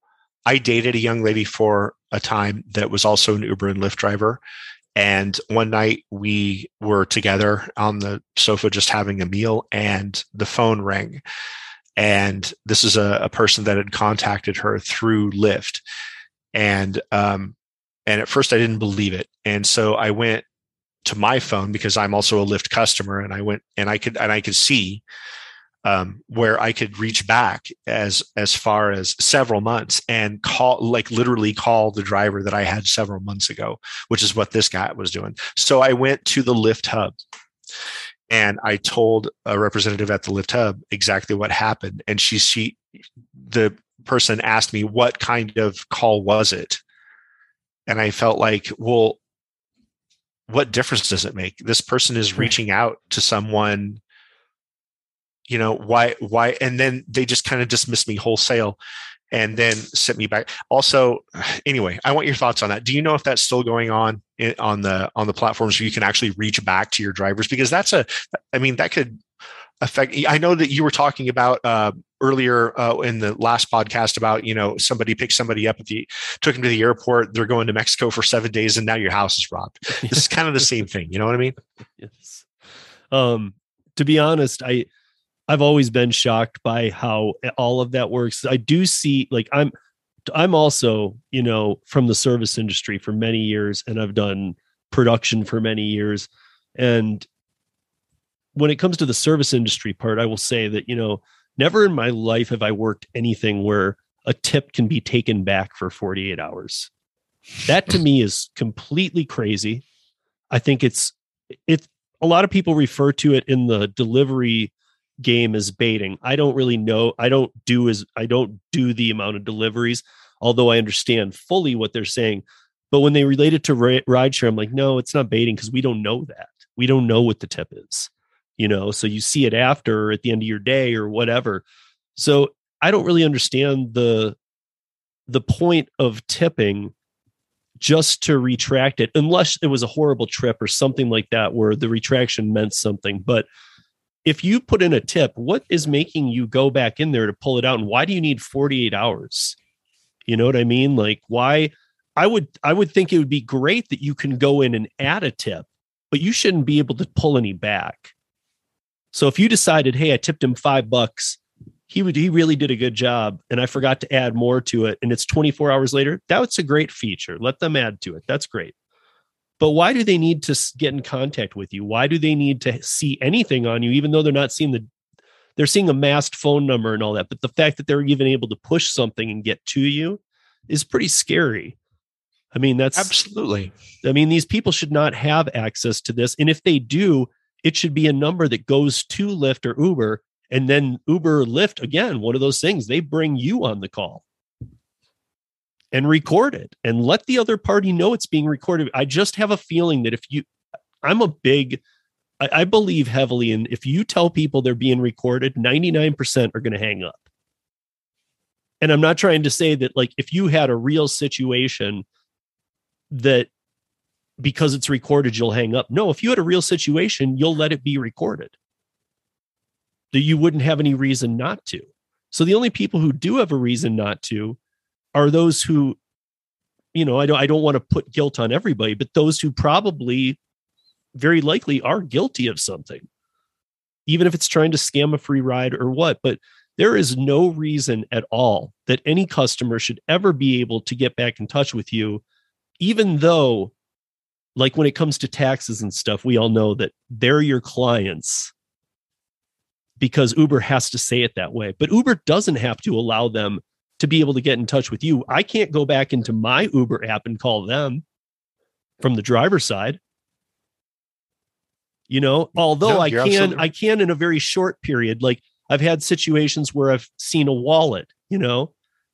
I 0.46 0.58
dated 0.58 0.94
a 0.94 0.98
young 1.00 1.22
lady 1.22 1.44
for 1.44 1.94
a 2.12 2.20
time 2.20 2.64
that 2.72 2.90
was 2.90 3.04
also 3.04 3.34
an 3.34 3.42
Uber 3.42 3.68
and 3.68 3.80
Lyft 3.80 3.96
driver. 3.96 4.40
And 4.96 5.38
one 5.48 5.70
night 5.70 6.04
we 6.10 6.68
were 6.80 7.04
together 7.04 7.68
on 7.76 8.00
the 8.00 8.22
sofa 8.36 8.70
just 8.70 8.90
having 8.90 9.22
a 9.22 9.26
meal, 9.26 9.66
and 9.70 10.22
the 10.34 10.46
phone 10.46 10.82
rang. 10.82 11.22
And 11.96 12.52
this 12.64 12.84
is 12.84 12.96
a, 12.96 13.18
a 13.22 13.28
person 13.28 13.64
that 13.64 13.76
had 13.76 13.92
contacted 13.92 14.56
her 14.58 14.78
through 14.78 15.32
Lyft. 15.32 15.80
And 16.54 17.00
um, 17.12 17.56
and 18.06 18.20
at 18.20 18.28
first 18.28 18.52
I 18.52 18.58
didn't 18.58 18.78
believe 18.78 19.12
it. 19.12 19.28
And 19.44 19.66
so 19.66 19.94
I 19.94 20.10
went 20.10 20.44
to 21.06 21.18
my 21.18 21.40
phone 21.40 21.72
because 21.72 21.96
I'm 21.96 22.14
also 22.14 22.42
a 22.42 22.46
Lyft 22.46 22.70
customer, 22.70 23.20
and 23.20 23.32
I 23.32 23.42
went 23.42 23.62
and 23.76 23.88
I 23.88 23.98
could 23.98 24.16
and 24.16 24.32
I 24.32 24.40
could 24.40 24.56
see 24.56 25.02
um, 25.84 26.22
where 26.28 26.60
I 26.60 26.72
could 26.72 26.98
reach 26.98 27.26
back 27.26 27.66
as 27.86 28.22
as 28.36 28.54
far 28.54 28.90
as 28.90 29.16
several 29.22 29.60
months 29.60 30.02
and 30.08 30.42
call 30.42 30.78
like 30.80 31.10
literally 31.10 31.54
call 31.54 31.90
the 31.90 32.02
driver 32.02 32.42
that 32.42 32.54
I 32.54 32.64
had 32.64 32.86
several 32.86 33.20
months 33.20 33.48
ago, 33.50 33.78
which 34.08 34.22
is 34.22 34.36
what 34.36 34.50
this 34.50 34.68
guy 34.68 34.92
was 34.92 35.10
doing. 35.10 35.36
So 35.56 35.80
I 35.80 35.92
went 35.92 36.24
to 36.26 36.42
the 36.42 36.54
Lyft 36.54 36.86
hub 36.86 37.14
and 38.30 38.58
I 38.62 38.76
told 38.76 39.28
a 39.44 39.58
representative 39.58 40.10
at 40.10 40.22
the 40.22 40.30
Lyft 40.30 40.52
hub 40.52 40.80
exactly 40.90 41.34
what 41.34 41.50
happened. 41.50 42.02
And 42.06 42.20
she 42.20 42.38
she 42.38 42.76
the 43.34 43.76
person 44.04 44.40
asked 44.40 44.72
me 44.72 44.84
what 44.84 45.18
kind 45.18 45.56
of 45.56 45.88
call 45.88 46.22
was 46.22 46.52
it? 46.52 46.78
And 47.86 48.00
I 48.00 48.10
felt 48.10 48.38
like, 48.38 48.68
well, 48.78 49.18
what 50.46 50.72
difference 50.72 51.08
does 51.08 51.24
it 51.24 51.34
make? 51.34 51.58
This 51.58 51.80
person 51.80 52.16
is 52.16 52.38
reaching 52.38 52.70
out 52.70 52.98
to 53.10 53.20
someone 53.20 54.00
you 55.48 55.58
know 55.58 55.74
why 55.74 56.14
why 56.20 56.56
and 56.60 56.78
then 56.78 57.04
they 57.08 57.26
just 57.26 57.44
kind 57.44 57.60
of 57.60 57.66
dismiss 57.66 58.06
me 58.06 58.14
wholesale 58.14 58.78
and 59.32 59.56
then 59.56 59.74
sent 59.74 60.18
me 60.18 60.26
back. 60.26 60.48
Also 60.68 61.24
anyway 61.66 61.98
i 62.04 62.12
want 62.12 62.26
your 62.26 62.36
thoughts 62.36 62.62
on 62.62 62.68
that. 62.70 62.84
Do 62.84 62.94
you 62.94 63.02
know 63.02 63.14
if 63.14 63.22
that's 63.22 63.42
still 63.42 63.62
going 63.62 63.90
on 63.90 64.22
in, 64.38 64.54
on 64.58 64.82
the 64.82 65.10
on 65.16 65.26
the 65.26 65.34
platforms 65.34 65.78
where 65.78 65.84
you 65.86 65.92
can 65.92 66.02
actually 66.02 66.30
reach 66.32 66.64
back 66.64 66.90
to 66.92 67.02
your 67.02 67.12
drivers? 67.12 67.48
Because 67.48 67.70
that's 67.70 67.92
a 67.92 68.06
i 68.52 68.58
mean 68.58 68.76
that 68.76 68.92
could 68.92 69.18
affect 69.80 70.14
i 70.28 70.38
know 70.38 70.54
that 70.54 70.70
you 70.70 70.84
were 70.84 70.90
talking 70.90 71.28
about 71.28 71.58
uh, 71.64 71.92
earlier 72.20 72.78
uh, 72.78 72.98
in 72.98 73.18
the 73.18 73.34
last 73.34 73.70
podcast 73.70 74.16
about 74.16 74.44
you 74.44 74.54
know 74.54 74.76
somebody 74.76 75.14
picked 75.14 75.32
somebody 75.32 75.66
up 75.66 75.80
at 75.80 75.86
the 75.86 76.06
took 76.42 76.54
them 76.54 76.62
to 76.62 76.68
the 76.68 76.82
airport 76.82 77.32
they're 77.32 77.46
going 77.46 77.66
to 77.66 77.72
mexico 77.72 78.10
for 78.10 78.22
seven 78.22 78.50
days 78.50 78.76
and 78.76 78.86
now 78.86 78.94
your 78.94 79.10
house 79.10 79.38
is 79.38 79.50
robbed. 79.50 79.78
This 80.02 80.18
is 80.18 80.28
kind 80.28 80.46
of 80.48 80.54
the 80.54 80.60
same 80.74 80.86
thing 80.86 81.08
you 81.10 81.18
know 81.18 81.26
what 81.26 81.34
i 81.34 81.38
mean? 81.38 81.54
Yes. 81.98 82.44
Um 83.10 83.54
to 83.96 84.04
be 84.04 84.18
honest 84.18 84.62
i 84.62 84.84
I've 85.50 85.62
always 85.62 85.90
been 85.90 86.12
shocked 86.12 86.62
by 86.62 86.90
how 86.90 87.34
all 87.58 87.80
of 87.80 87.90
that 87.90 88.08
works. 88.08 88.46
I 88.46 88.56
do 88.56 88.86
see 88.86 89.26
like 89.32 89.48
I'm 89.52 89.72
I'm 90.32 90.54
also, 90.54 91.16
you 91.32 91.42
know, 91.42 91.80
from 91.86 92.06
the 92.06 92.14
service 92.14 92.56
industry 92.56 92.98
for 92.98 93.10
many 93.10 93.38
years 93.38 93.82
and 93.88 94.00
I've 94.00 94.14
done 94.14 94.54
production 94.92 95.44
for 95.44 95.60
many 95.60 95.82
years 95.82 96.28
and 96.76 97.26
when 98.54 98.70
it 98.70 98.76
comes 98.76 98.96
to 98.98 99.06
the 99.06 99.14
service 99.14 99.52
industry 99.52 99.92
part, 99.92 100.20
I 100.20 100.26
will 100.26 100.36
say 100.36 100.68
that, 100.68 100.88
you 100.88 100.94
know, 100.94 101.20
never 101.58 101.84
in 101.84 101.94
my 101.94 102.10
life 102.10 102.50
have 102.50 102.62
I 102.62 102.70
worked 102.70 103.08
anything 103.16 103.64
where 103.64 103.96
a 104.26 104.32
tip 104.32 104.72
can 104.72 104.86
be 104.86 105.00
taken 105.00 105.42
back 105.42 105.74
for 105.76 105.90
48 105.90 106.38
hours. 106.38 106.92
That 107.66 107.88
to 107.90 107.98
me 107.98 108.22
is 108.22 108.50
completely 108.54 109.24
crazy. 109.24 109.82
I 110.48 110.60
think 110.60 110.84
it's 110.84 111.12
it 111.66 111.88
a 112.20 112.26
lot 112.28 112.44
of 112.44 112.50
people 112.50 112.76
refer 112.76 113.10
to 113.14 113.34
it 113.34 113.44
in 113.48 113.66
the 113.66 113.88
delivery 113.88 114.72
game 115.22 115.54
is 115.54 115.70
baiting. 115.70 116.18
I 116.22 116.36
don't 116.36 116.54
really 116.54 116.76
know. 116.76 117.12
I 117.18 117.28
don't 117.28 117.52
do 117.64 117.88
as 117.88 118.04
I 118.16 118.26
don't 118.26 118.60
do 118.72 118.92
the 118.92 119.10
amount 119.10 119.36
of 119.36 119.44
deliveries, 119.44 120.02
although 120.40 120.70
I 120.70 120.78
understand 120.78 121.34
fully 121.34 121.74
what 121.74 121.92
they're 121.92 122.04
saying. 122.04 122.44
But 122.90 123.00
when 123.00 123.12
they 123.12 123.24
relate 123.24 123.54
it 123.54 123.64
to 123.64 123.74
rideshare, 123.76 124.48
I'm 124.48 124.56
like, 124.56 124.72
no, 124.72 124.98
it's 124.98 125.14
not 125.14 125.30
baiting 125.30 125.54
because 125.54 125.70
we 125.70 125.80
don't 125.80 126.02
know 126.02 126.24
that. 126.24 126.48
We 126.76 126.86
don't 126.86 127.06
know 127.06 127.22
what 127.22 127.40
the 127.40 127.46
tip 127.46 127.68
is, 127.72 128.10
you 128.56 128.66
know. 128.66 128.90
So 128.90 129.06
you 129.06 129.20
see 129.20 129.46
it 129.46 129.54
after 129.54 130.08
or 130.08 130.12
at 130.12 130.22
the 130.22 130.32
end 130.32 130.42
of 130.42 130.48
your 130.48 130.58
day 130.58 130.94
or 130.94 131.08
whatever. 131.08 131.64
So 132.16 132.48
I 132.82 132.90
don't 132.90 133.04
really 133.04 133.24
understand 133.24 133.94
the 133.94 134.36
the 135.28 135.40
point 135.40 135.88
of 135.98 136.26
tipping 136.26 136.92
just 137.78 138.22
to 138.24 138.38
retract 138.38 139.00
it 139.00 139.10
unless 139.14 139.56
it 139.62 139.68
was 139.68 139.82
a 139.82 139.88
horrible 139.88 140.26
trip 140.26 140.60
or 140.60 140.66
something 140.66 141.08
like 141.08 141.28
that 141.30 141.54
where 141.54 141.74
the 141.74 141.88
retraction 141.88 142.52
meant 142.52 142.74
something 142.74 143.20
but 143.20 143.46
if 144.24 144.44
you 144.44 144.60
put 144.60 144.82
in 144.82 144.92
a 144.92 145.00
tip, 145.00 145.32
what 145.34 145.64
is 145.70 145.86
making 145.86 146.28
you 146.28 146.46
go 146.46 146.70
back 146.70 147.00
in 147.00 147.12
there 147.12 147.26
to 147.26 147.32
pull 147.32 147.58
it 147.58 147.64
out? 147.64 147.78
And 147.78 147.88
why 147.88 148.04
do 148.04 148.12
you 148.12 148.20
need 148.20 148.42
48 148.42 148.92
hours? 148.92 149.56
You 150.26 150.36
know 150.36 150.46
what 150.46 150.56
I 150.56 150.64
mean? 150.64 150.96
Like 150.96 151.20
why 151.28 151.70
I 152.16 152.26
would 152.26 152.48
I 152.62 152.72
would 152.72 152.90
think 152.90 153.12
it 153.12 153.18
would 153.18 153.28
be 153.28 153.40
great 153.40 153.88
that 153.88 154.02
you 154.02 154.14
can 154.14 154.36
go 154.36 154.60
in 154.60 154.74
and 154.74 154.88
add 154.98 155.24
a 155.24 155.30
tip, 155.30 155.66
but 156.10 156.20
you 156.20 156.32
shouldn't 156.32 156.66
be 156.66 156.78
able 156.78 156.96
to 156.96 157.08
pull 157.16 157.38
any 157.38 157.52
back. 157.52 158.10
So 159.12 159.26
if 159.26 159.38
you 159.38 159.48
decided, 159.48 159.96
hey, 159.96 160.14
I 160.14 160.18
tipped 160.18 160.44
him 160.44 160.54
five 160.54 160.88
bucks, 160.88 161.38
he 161.88 162.02
would 162.02 162.14
he 162.14 162.28
really 162.28 162.56
did 162.56 162.70
a 162.70 162.76
good 162.76 162.94
job, 162.94 163.40
and 163.50 163.60
I 163.60 163.66
forgot 163.66 164.00
to 164.02 164.12
add 164.12 164.34
more 164.34 164.60
to 164.62 164.86
it, 164.86 164.98
and 165.02 165.10
it's 165.10 165.26
24 165.26 165.72
hours 165.72 165.92
later, 165.92 166.20
that's 166.28 166.58
a 166.58 166.62
great 166.62 166.92
feature. 166.92 167.36
Let 167.38 167.58
them 167.58 167.74
add 167.74 168.00
to 168.02 168.14
it. 168.14 168.24
That's 168.28 168.46
great. 168.46 168.74
But 169.60 169.70
why 169.70 169.92
do 169.92 170.02
they 170.02 170.18
need 170.18 170.42
to 170.44 170.58
get 170.78 170.94
in 170.94 171.02
contact 171.02 171.54
with 171.54 171.72
you? 171.72 171.84
Why 171.84 172.06
do 172.06 172.18
they 172.18 172.34
need 172.34 172.62
to 172.62 172.82
see 172.82 173.18
anything 173.20 173.66
on 173.66 173.82
you, 173.82 173.92
even 173.92 174.10
though 174.10 174.22
they're 174.22 174.32
not 174.32 174.52
seeing 174.52 174.72
the 174.72 174.84
they're 175.56 175.66
seeing 175.66 175.90
a 175.90 175.94
masked 175.94 176.36
phone 176.36 176.66
number 176.66 176.94
and 176.94 177.02
all 177.02 177.12
that. 177.12 177.28
But 177.28 177.42
the 177.42 177.48
fact 177.48 177.76
that 177.76 177.86
they're 177.86 178.00
even 178.00 178.26
able 178.26 178.48
to 178.48 178.56
push 178.56 178.88
something 178.88 179.30
and 179.30 179.44
get 179.44 179.62
to 179.66 179.80
you 179.80 180.18
is 180.68 180.84
pretty 180.84 181.08
scary. 181.08 181.76
I 182.54 182.58
mean, 182.58 182.78
that's 182.78 182.98
absolutely. 182.98 183.70
I 184.06 184.12
mean, 184.12 184.30
these 184.30 184.46
people 184.46 184.72
should 184.72 184.90
not 184.90 185.14
have 185.14 185.50
access 185.52 186.00
to 186.02 186.14
this. 186.14 186.34
And 186.38 186.48
if 186.48 186.62
they 186.62 186.78
do, 186.78 187.26
it 187.62 187.76
should 187.76 187.92
be 187.92 188.06
a 188.06 188.12
number 188.12 188.48
that 188.48 188.64
goes 188.64 189.04
to 189.04 189.28
Lyft 189.28 189.66
or 189.66 189.78
Uber. 189.78 190.22
And 190.50 190.68
then 190.68 190.98
Uber 191.06 191.42
or 191.42 191.44
Lyft, 191.44 191.82
again, 191.82 192.20
one 192.20 192.34
of 192.34 192.40
those 192.40 192.60
things, 192.60 192.86
they 192.86 193.00
bring 193.00 193.36
you 193.36 193.64
on 193.66 193.80
the 193.80 193.88
call 193.88 194.24
and 195.92 196.08
record 196.08 196.54
it 196.54 196.74
and 196.84 197.02
let 197.02 197.26
the 197.26 197.38
other 197.38 197.56
party 197.56 197.92
know 197.92 198.14
it's 198.14 198.26
being 198.26 198.46
recorded. 198.46 198.90
I 198.94 199.04
just 199.04 199.36
have 199.36 199.50
a 199.50 199.56
feeling 199.56 200.04
that 200.04 200.14
if 200.14 200.22
you, 200.28 200.44
I'm 201.02 201.20
a 201.20 201.28
big, 201.28 201.80
I, 202.40 202.48
I 202.52 202.64
believe 202.64 203.08
heavily 203.08 203.50
in 203.50 203.66
if 203.70 203.84
you 203.86 204.04
tell 204.04 204.30
people 204.30 204.62
they're 204.62 204.74
being 204.74 205.00
recorded, 205.00 205.54
99% 205.54 206.50
are 206.54 206.60
going 206.60 206.72
to 206.72 206.78
hang 206.78 207.02
up. 207.02 207.18
And 208.80 208.92
I'm 208.92 209.00
not 209.00 209.18
trying 209.18 209.42
to 209.42 209.50
say 209.50 209.74
that, 209.74 209.96
like, 209.96 210.12
if 210.16 210.32
you 210.32 210.46
had 210.46 210.70
a 210.70 210.76
real 210.76 211.06
situation 211.06 212.04
that 213.10 213.48
because 214.40 214.74
it's 214.74 214.88
recorded, 214.88 215.36
you'll 215.36 215.50
hang 215.50 215.74
up. 215.74 215.90
No, 215.90 216.08
if 216.08 216.22
you 216.22 216.30
had 216.30 216.38
a 216.38 216.42
real 216.42 216.62
situation, 216.62 217.36
you'll 217.36 217.56
let 217.56 217.72
it 217.72 217.84
be 217.84 217.98
recorded. 217.98 218.56
That 220.12 220.20
you 220.20 220.38
wouldn't 220.38 220.62
have 220.62 220.80
any 220.80 220.94
reason 220.94 221.36
not 221.36 221.64
to. 221.66 221.80
So 222.30 222.44
the 222.44 222.54
only 222.54 222.70
people 222.70 223.00
who 223.00 223.12
do 223.12 223.36
have 223.36 223.52
a 223.52 223.56
reason 223.56 223.96
not 223.96 224.22
to 224.22 224.56
are 225.14 225.30
those 225.30 225.62
who 225.62 225.96
you 226.94 227.04
know 227.04 227.18
i 227.18 227.26
don't 227.26 227.38
i 227.38 227.46
don't 227.46 227.62
want 227.62 227.74
to 227.74 227.80
put 227.80 228.10
guilt 228.10 228.38
on 228.38 228.52
everybody 228.52 228.94
but 228.94 229.12
those 229.14 229.40
who 229.40 229.50
probably 229.50 230.38
very 231.14 231.40
likely 231.40 231.80
are 231.80 232.00
guilty 232.00 232.46
of 232.46 232.60
something. 232.60 233.08
Even 234.06 234.26
if 234.26 234.34
it's 234.34 234.48
trying 234.48 234.70
to 234.72 234.78
scam 234.78 235.14
a 235.14 235.18
free 235.18 235.40
ride 235.40 235.74
or 235.74 235.90
what 235.90 236.18
but 236.22 236.38
there 236.78 236.96
is 236.96 237.16
no 237.16 237.48
reason 237.48 238.04
at 238.10 238.24
all 238.30 238.72
that 238.86 239.02
any 239.04 239.26
customer 239.26 239.78
should 239.78 240.00
ever 240.08 240.32
be 240.32 240.60
able 240.60 240.80
to 240.80 240.94
get 240.94 241.16
back 241.16 241.38
in 241.38 241.46
touch 241.46 241.74
with 241.74 241.92
you 241.92 242.22
even 242.78 243.18
though 243.18 243.72
like 244.56 244.76
when 244.76 244.86
it 244.86 244.94
comes 244.94 245.18
to 245.18 245.28
taxes 245.28 245.82
and 245.82 245.92
stuff 245.92 246.24
we 246.24 246.36
all 246.36 246.48
know 246.48 246.74
that 246.74 246.92
they're 247.10 247.42
your 247.42 247.60
clients 247.60 248.52
because 249.98 250.36
uber 250.36 250.60
has 250.60 250.88
to 250.90 250.98
say 250.98 251.22
it 251.22 251.34
that 251.36 251.52
way. 251.52 251.74
But 251.78 251.92
uber 251.92 252.22
doesn't 252.24 252.56
have 252.56 252.78
to 252.78 252.98
allow 252.98 253.28
them 253.28 253.60
to 254.00 254.06
be 254.06 254.20
able 254.20 254.34
to 254.34 254.40
get 254.40 254.58
in 254.58 254.66
touch 254.66 254.90
with 254.90 255.04
you. 255.04 255.24
I 255.28 255.42
can't 255.42 255.70
go 255.70 255.84
back 255.84 256.12
into 256.12 256.32
my 256.32 256.68
Uber 256.72 257.04
app 257.04 257.22
and 257.26 257.38
call 257.38 257.66
them 257.66 258.04
from 259.00 259.14
the 259.14 259.22
driver's 259.22 259.64
side. 259.64 260.00
You 262.08 262.20
know, 262.20 262.50
although 262.56 262.94
no, 262.94 263.00
I 263.00 263.10
can 263.10 263.18
absolutely. 263.20 263.56
I 263.58 263.68
can 263.68 264.00
in 264.00 264.10
a 264.10 264.16
very 264.16 264.40
short 264.40 264.80
period. 264.82 265.22
Like 265.22 265.40
I've 265.70 265.80
had 265.80 266.02
situations 266.02 266.74
where 266.74 266.90
I've 266.90 267.08
seen 267.18 267.46
a 267.46 267.52
wallet, 267.52 268.08
you 268.28 268.38
know, 268.38 268.72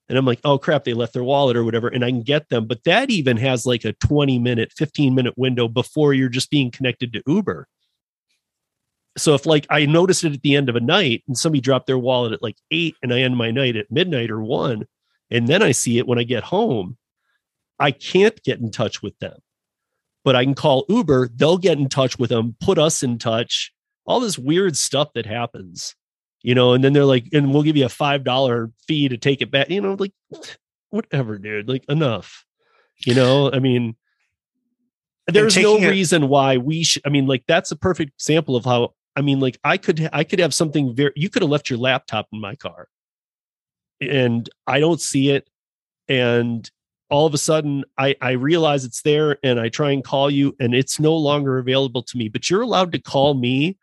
and 0.09 0.17
I'm 0.17 0.25
like, 0.25 0.41
"Oh 0.45 0.57
crap, 0.57 0.85
they 0.85 0.95
left 0.95 1.13
their 1.13 1.23
wallet 1.23 1.59
or 1.59 1.65
whatever," 1.65 1.89
and 1.89 2.03
I 2.03 2.11
can 2.11 2.23
get 2.23 2.49
them, 2.49 2.67
but 2.67 2.85
that 2.85 3.11
even 3.11 3.37
has 3.37 3.67
like 3.67 3.85
a 3.85 3.93
20 3.93 4.39
minute, 4.39 4.73
15 4.75 5.15
minute 5.15 5.35
window 5.37 5.69
before 5.69 6.15
you're 6.15 6.31
just 6.31 6.51
being 6.51 6.71
connected 6.71 7.13
to 7.13 7.23
Uber 7.27 7.69
so 9.17 9.35
if 9.35 9.47
like 9.47 9.67
I 9.71 9.87
noticed 9.87 10.25
it 10.25 10.35
at 10.35 10.43
the 10.43 10.57
end 10.57 10.69
of 10.69 10.77
a 10.77 10.81
night 10.81 11.25
and 11.27 11.37
somebody 11.37 11.61
dropped 11.61 11.87
their 11.87 11.99
wallet 11.99 12.33
at 12.33 12.43
like 12.43 12.57
eight 12.71 12.97
and 13.03 13.13
I 13.13 13.21
end 13.21 13.37
my 13.37 13.51
night 13.51 13.77
at 13.77 13.91
midnight 13.91 14.31
or 14.31 14.43
one, 14.43 14.87
and 15.31 15.49
then 15.49 15.63
I 15.63 15.73
see 15.73 15.99
it 15.99 16.07
when 16.07 16.19
I 16.19 16.25
get 16.25 16.45
home, 16.45 16.97
I 17.79 17.91
can't 17.91 18.43
get 18.43 18.61
in 18.61 18.71
touch 18.71 19.03
with 19.03 19.19
them. 19.19 19.39
But 20.25 20.37
I 20.37 20.45
can 20.45 20.55
call 20.55 20.85
Uber, 20.89 21.31
they'll 21.35 21.59
get 21.59 21.79
in 21.79 21.89
touch 21.89 22.19
with 22.19 22.31
them, 22.31 22.57
put 22.61 22.79
us 22.79 23.03
in 23.03 23.19
touch, 23.19 23.73
all 24.07 24.21
this 24.21 24.39
weird 24.39 24.77
stuff 24.77 25.13
that 25.15 25.27
happens, 25.27 25.95
you 26.43 26.55
know, 26.55 26.73
and 26.73 26.83
then 26.83 26.93
they're 26.93 27.05
like, 27.05 27.27
and 27.33 27.53
we'll 27.53 27.63
give 27.63 27.77
you 27.77 27.87
a 27.87 27.89
$5 27.89 28.73
fee 28.87 29.09
to 29.09 29.17
take 29.17 29.41
it 29.41 29.51
back, 29.51 29.71
you 29.71 29.81
know, 29.81 29.97
like 29.99 30.13
whatever, 30.91 31.39
dude. 31.39 31.69
Like 31.69 31.85
enough. 31.89 32.45
You 33.05 33.15
know, 33.15 33.53
I 33.53 33.59
mean, 33.59 33.97
there's 35.27 35.57
no 35.57 35.79
reason 35.79 36.29
why 36.29 36.57
we 36.57 36.85
should. 36.85 37.03
I 37.05 37.09
mean, 37.09 37.27
like 37.27 37.45
that's 37.47 37.71
a 37.71 37.77
perfect 37.77 38.13
example 38.15 38.57
of 38.57 38.65
how. 38.65 38.95
I 39.17 39.23
mean, 39.23 39.41
like 39.41 39.59
I 39.65 39.79
could, 39.79 40.09
I 40.13 40.25
could 40.25 40.39
have 40.39 40.55
something 40.55 40.95
very. 40.95 41.13
You 41.17 41.31
could 41.31 41.43
have 41.43 41.51
left 41.51 41.71
your 41.71 41.79
laptop 41.79 42.29
in 42.33 42.41
my 42.41 42.55
car, 42.55 42.89
and 44.01 44.49
I 44.67 44.79
don't 44.79 45.01
see 45.01 45.31
it, 45.31 45.49
and 46.07 46.71
all 47.09 47.27
of 47.27 47.35
a 47.35 47.39
sudden 47.39 47.85
I 47.97 48.15
I 48.21 48.33
realize 48.33 48.85
it's 48.85 49.03
there, 49.03 49.39
and 49.43 49.59
I 49.59 49.71
try 49.71 49.93
and 49.93 50.05
call 50.05 50.31
you, 50.31 50.55
and 50.61 50.75
it's 50.75 51.01
no 51.01 51.17
longer 51.17 51.59
available 51.59 52.03
to 52.03 52.19
me. 52.19 52.29
But 52.29 52.51
you're 52.51 52.63
allowed 52.63 52.93
to 52.93 52.99
call 52.99 53.35
me 53.35 53.79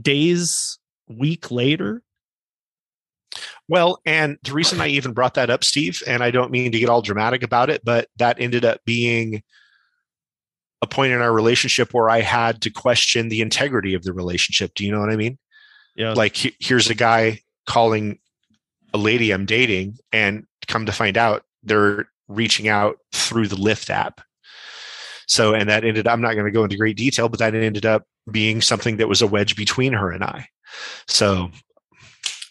days, 0.00 0.78
week 1.08 1.50
later. 1.50 2.02
Well, 3.68 4.00
and 4.06 4.38
the 4.44 4.52
reason 4.52 4.80
I 4.80 4.88
even 4.88 5.12
brought 5.12 5.34
that 5.34 5.50
up, 5.50 5.62
Steve, 5.62 6.02
and 6.06 6.22
I 6.22 6.30
don't 6.30 6.50
mean 6.50 6.72
to 6.72 6.78
get 6.78 6.88
all 6.88 7.02
dramatic 7.02 7.42
about 7.42 7.70
it, 7.70 7.84
but 7.84 8.08
that 8.16 8.40
ended 8.40 8.64
up 8.64 8.80
being 8.86 9.42
a 10.82 10.86
point 10.86 11.12
in 11.12 11.20
our 11.20 11.32
relationship 11.32 11.92
where 11.92 12.08
I 12.08 12.20
had 12.20 12.62
to 12.62 12.70
question 12.70 13.28
the 13.28 13.40
integrity 13.40 13.94
of 13.94 14.04
the 14.04 14.12
relationship. 14.12 14.74
Do 14.74 14.84
you 14.84 14.92
know 14.92 15.00
what 15.00 15.10
I 15.10 15.16
mean? 15.16 15.38
Yeah. 15.96 16.12
Like, 16.12 16.36
here's 16.60 16.88
a 16.88 16.94
guy 16.94 17.40
calling 17.66 18.18
a 18.94 18.98
lady 18.98 19.32
I'm 19.32 19.44
dating, 19.44 19.98
and 20.12 20.46
come 20.66 20.86
to 20.86 20.92
find 20.92 21.16
out 21.16 21.44
they're 21.62 22.08
reaching 22.28 22.68
out 22.68 22.98
through 23.12 23.48
the 23.48 23.56
Lyft 23.56 23.90
app. 23.90 24.20
So, 25.26 25.54
and 25.54 25.68
that 25.68 25.84
ended, 25.84 26.06
I'm 26.08 26.20
not 26.20 26.34
going 26.34 26.46
to 26.46 26.52
go 26.52 26.64
into 26.64 26.76
great 26.76 26.96
detail, 26.96 27.28
but 27.28 27.38
that 27.40 27.54
ended 27.54 27.84
up 27.84 28.04
being 28.30 28.62
something 28.62 28.96
that 28.96 29.08
was 29.08 29.20
a 29.20 29.26
wedge 29.26 29.56
between 29.56 29.92
her 29.92 30.10
and 30.10 30.24
I. 30.24 30.46
So, 31.06 31.50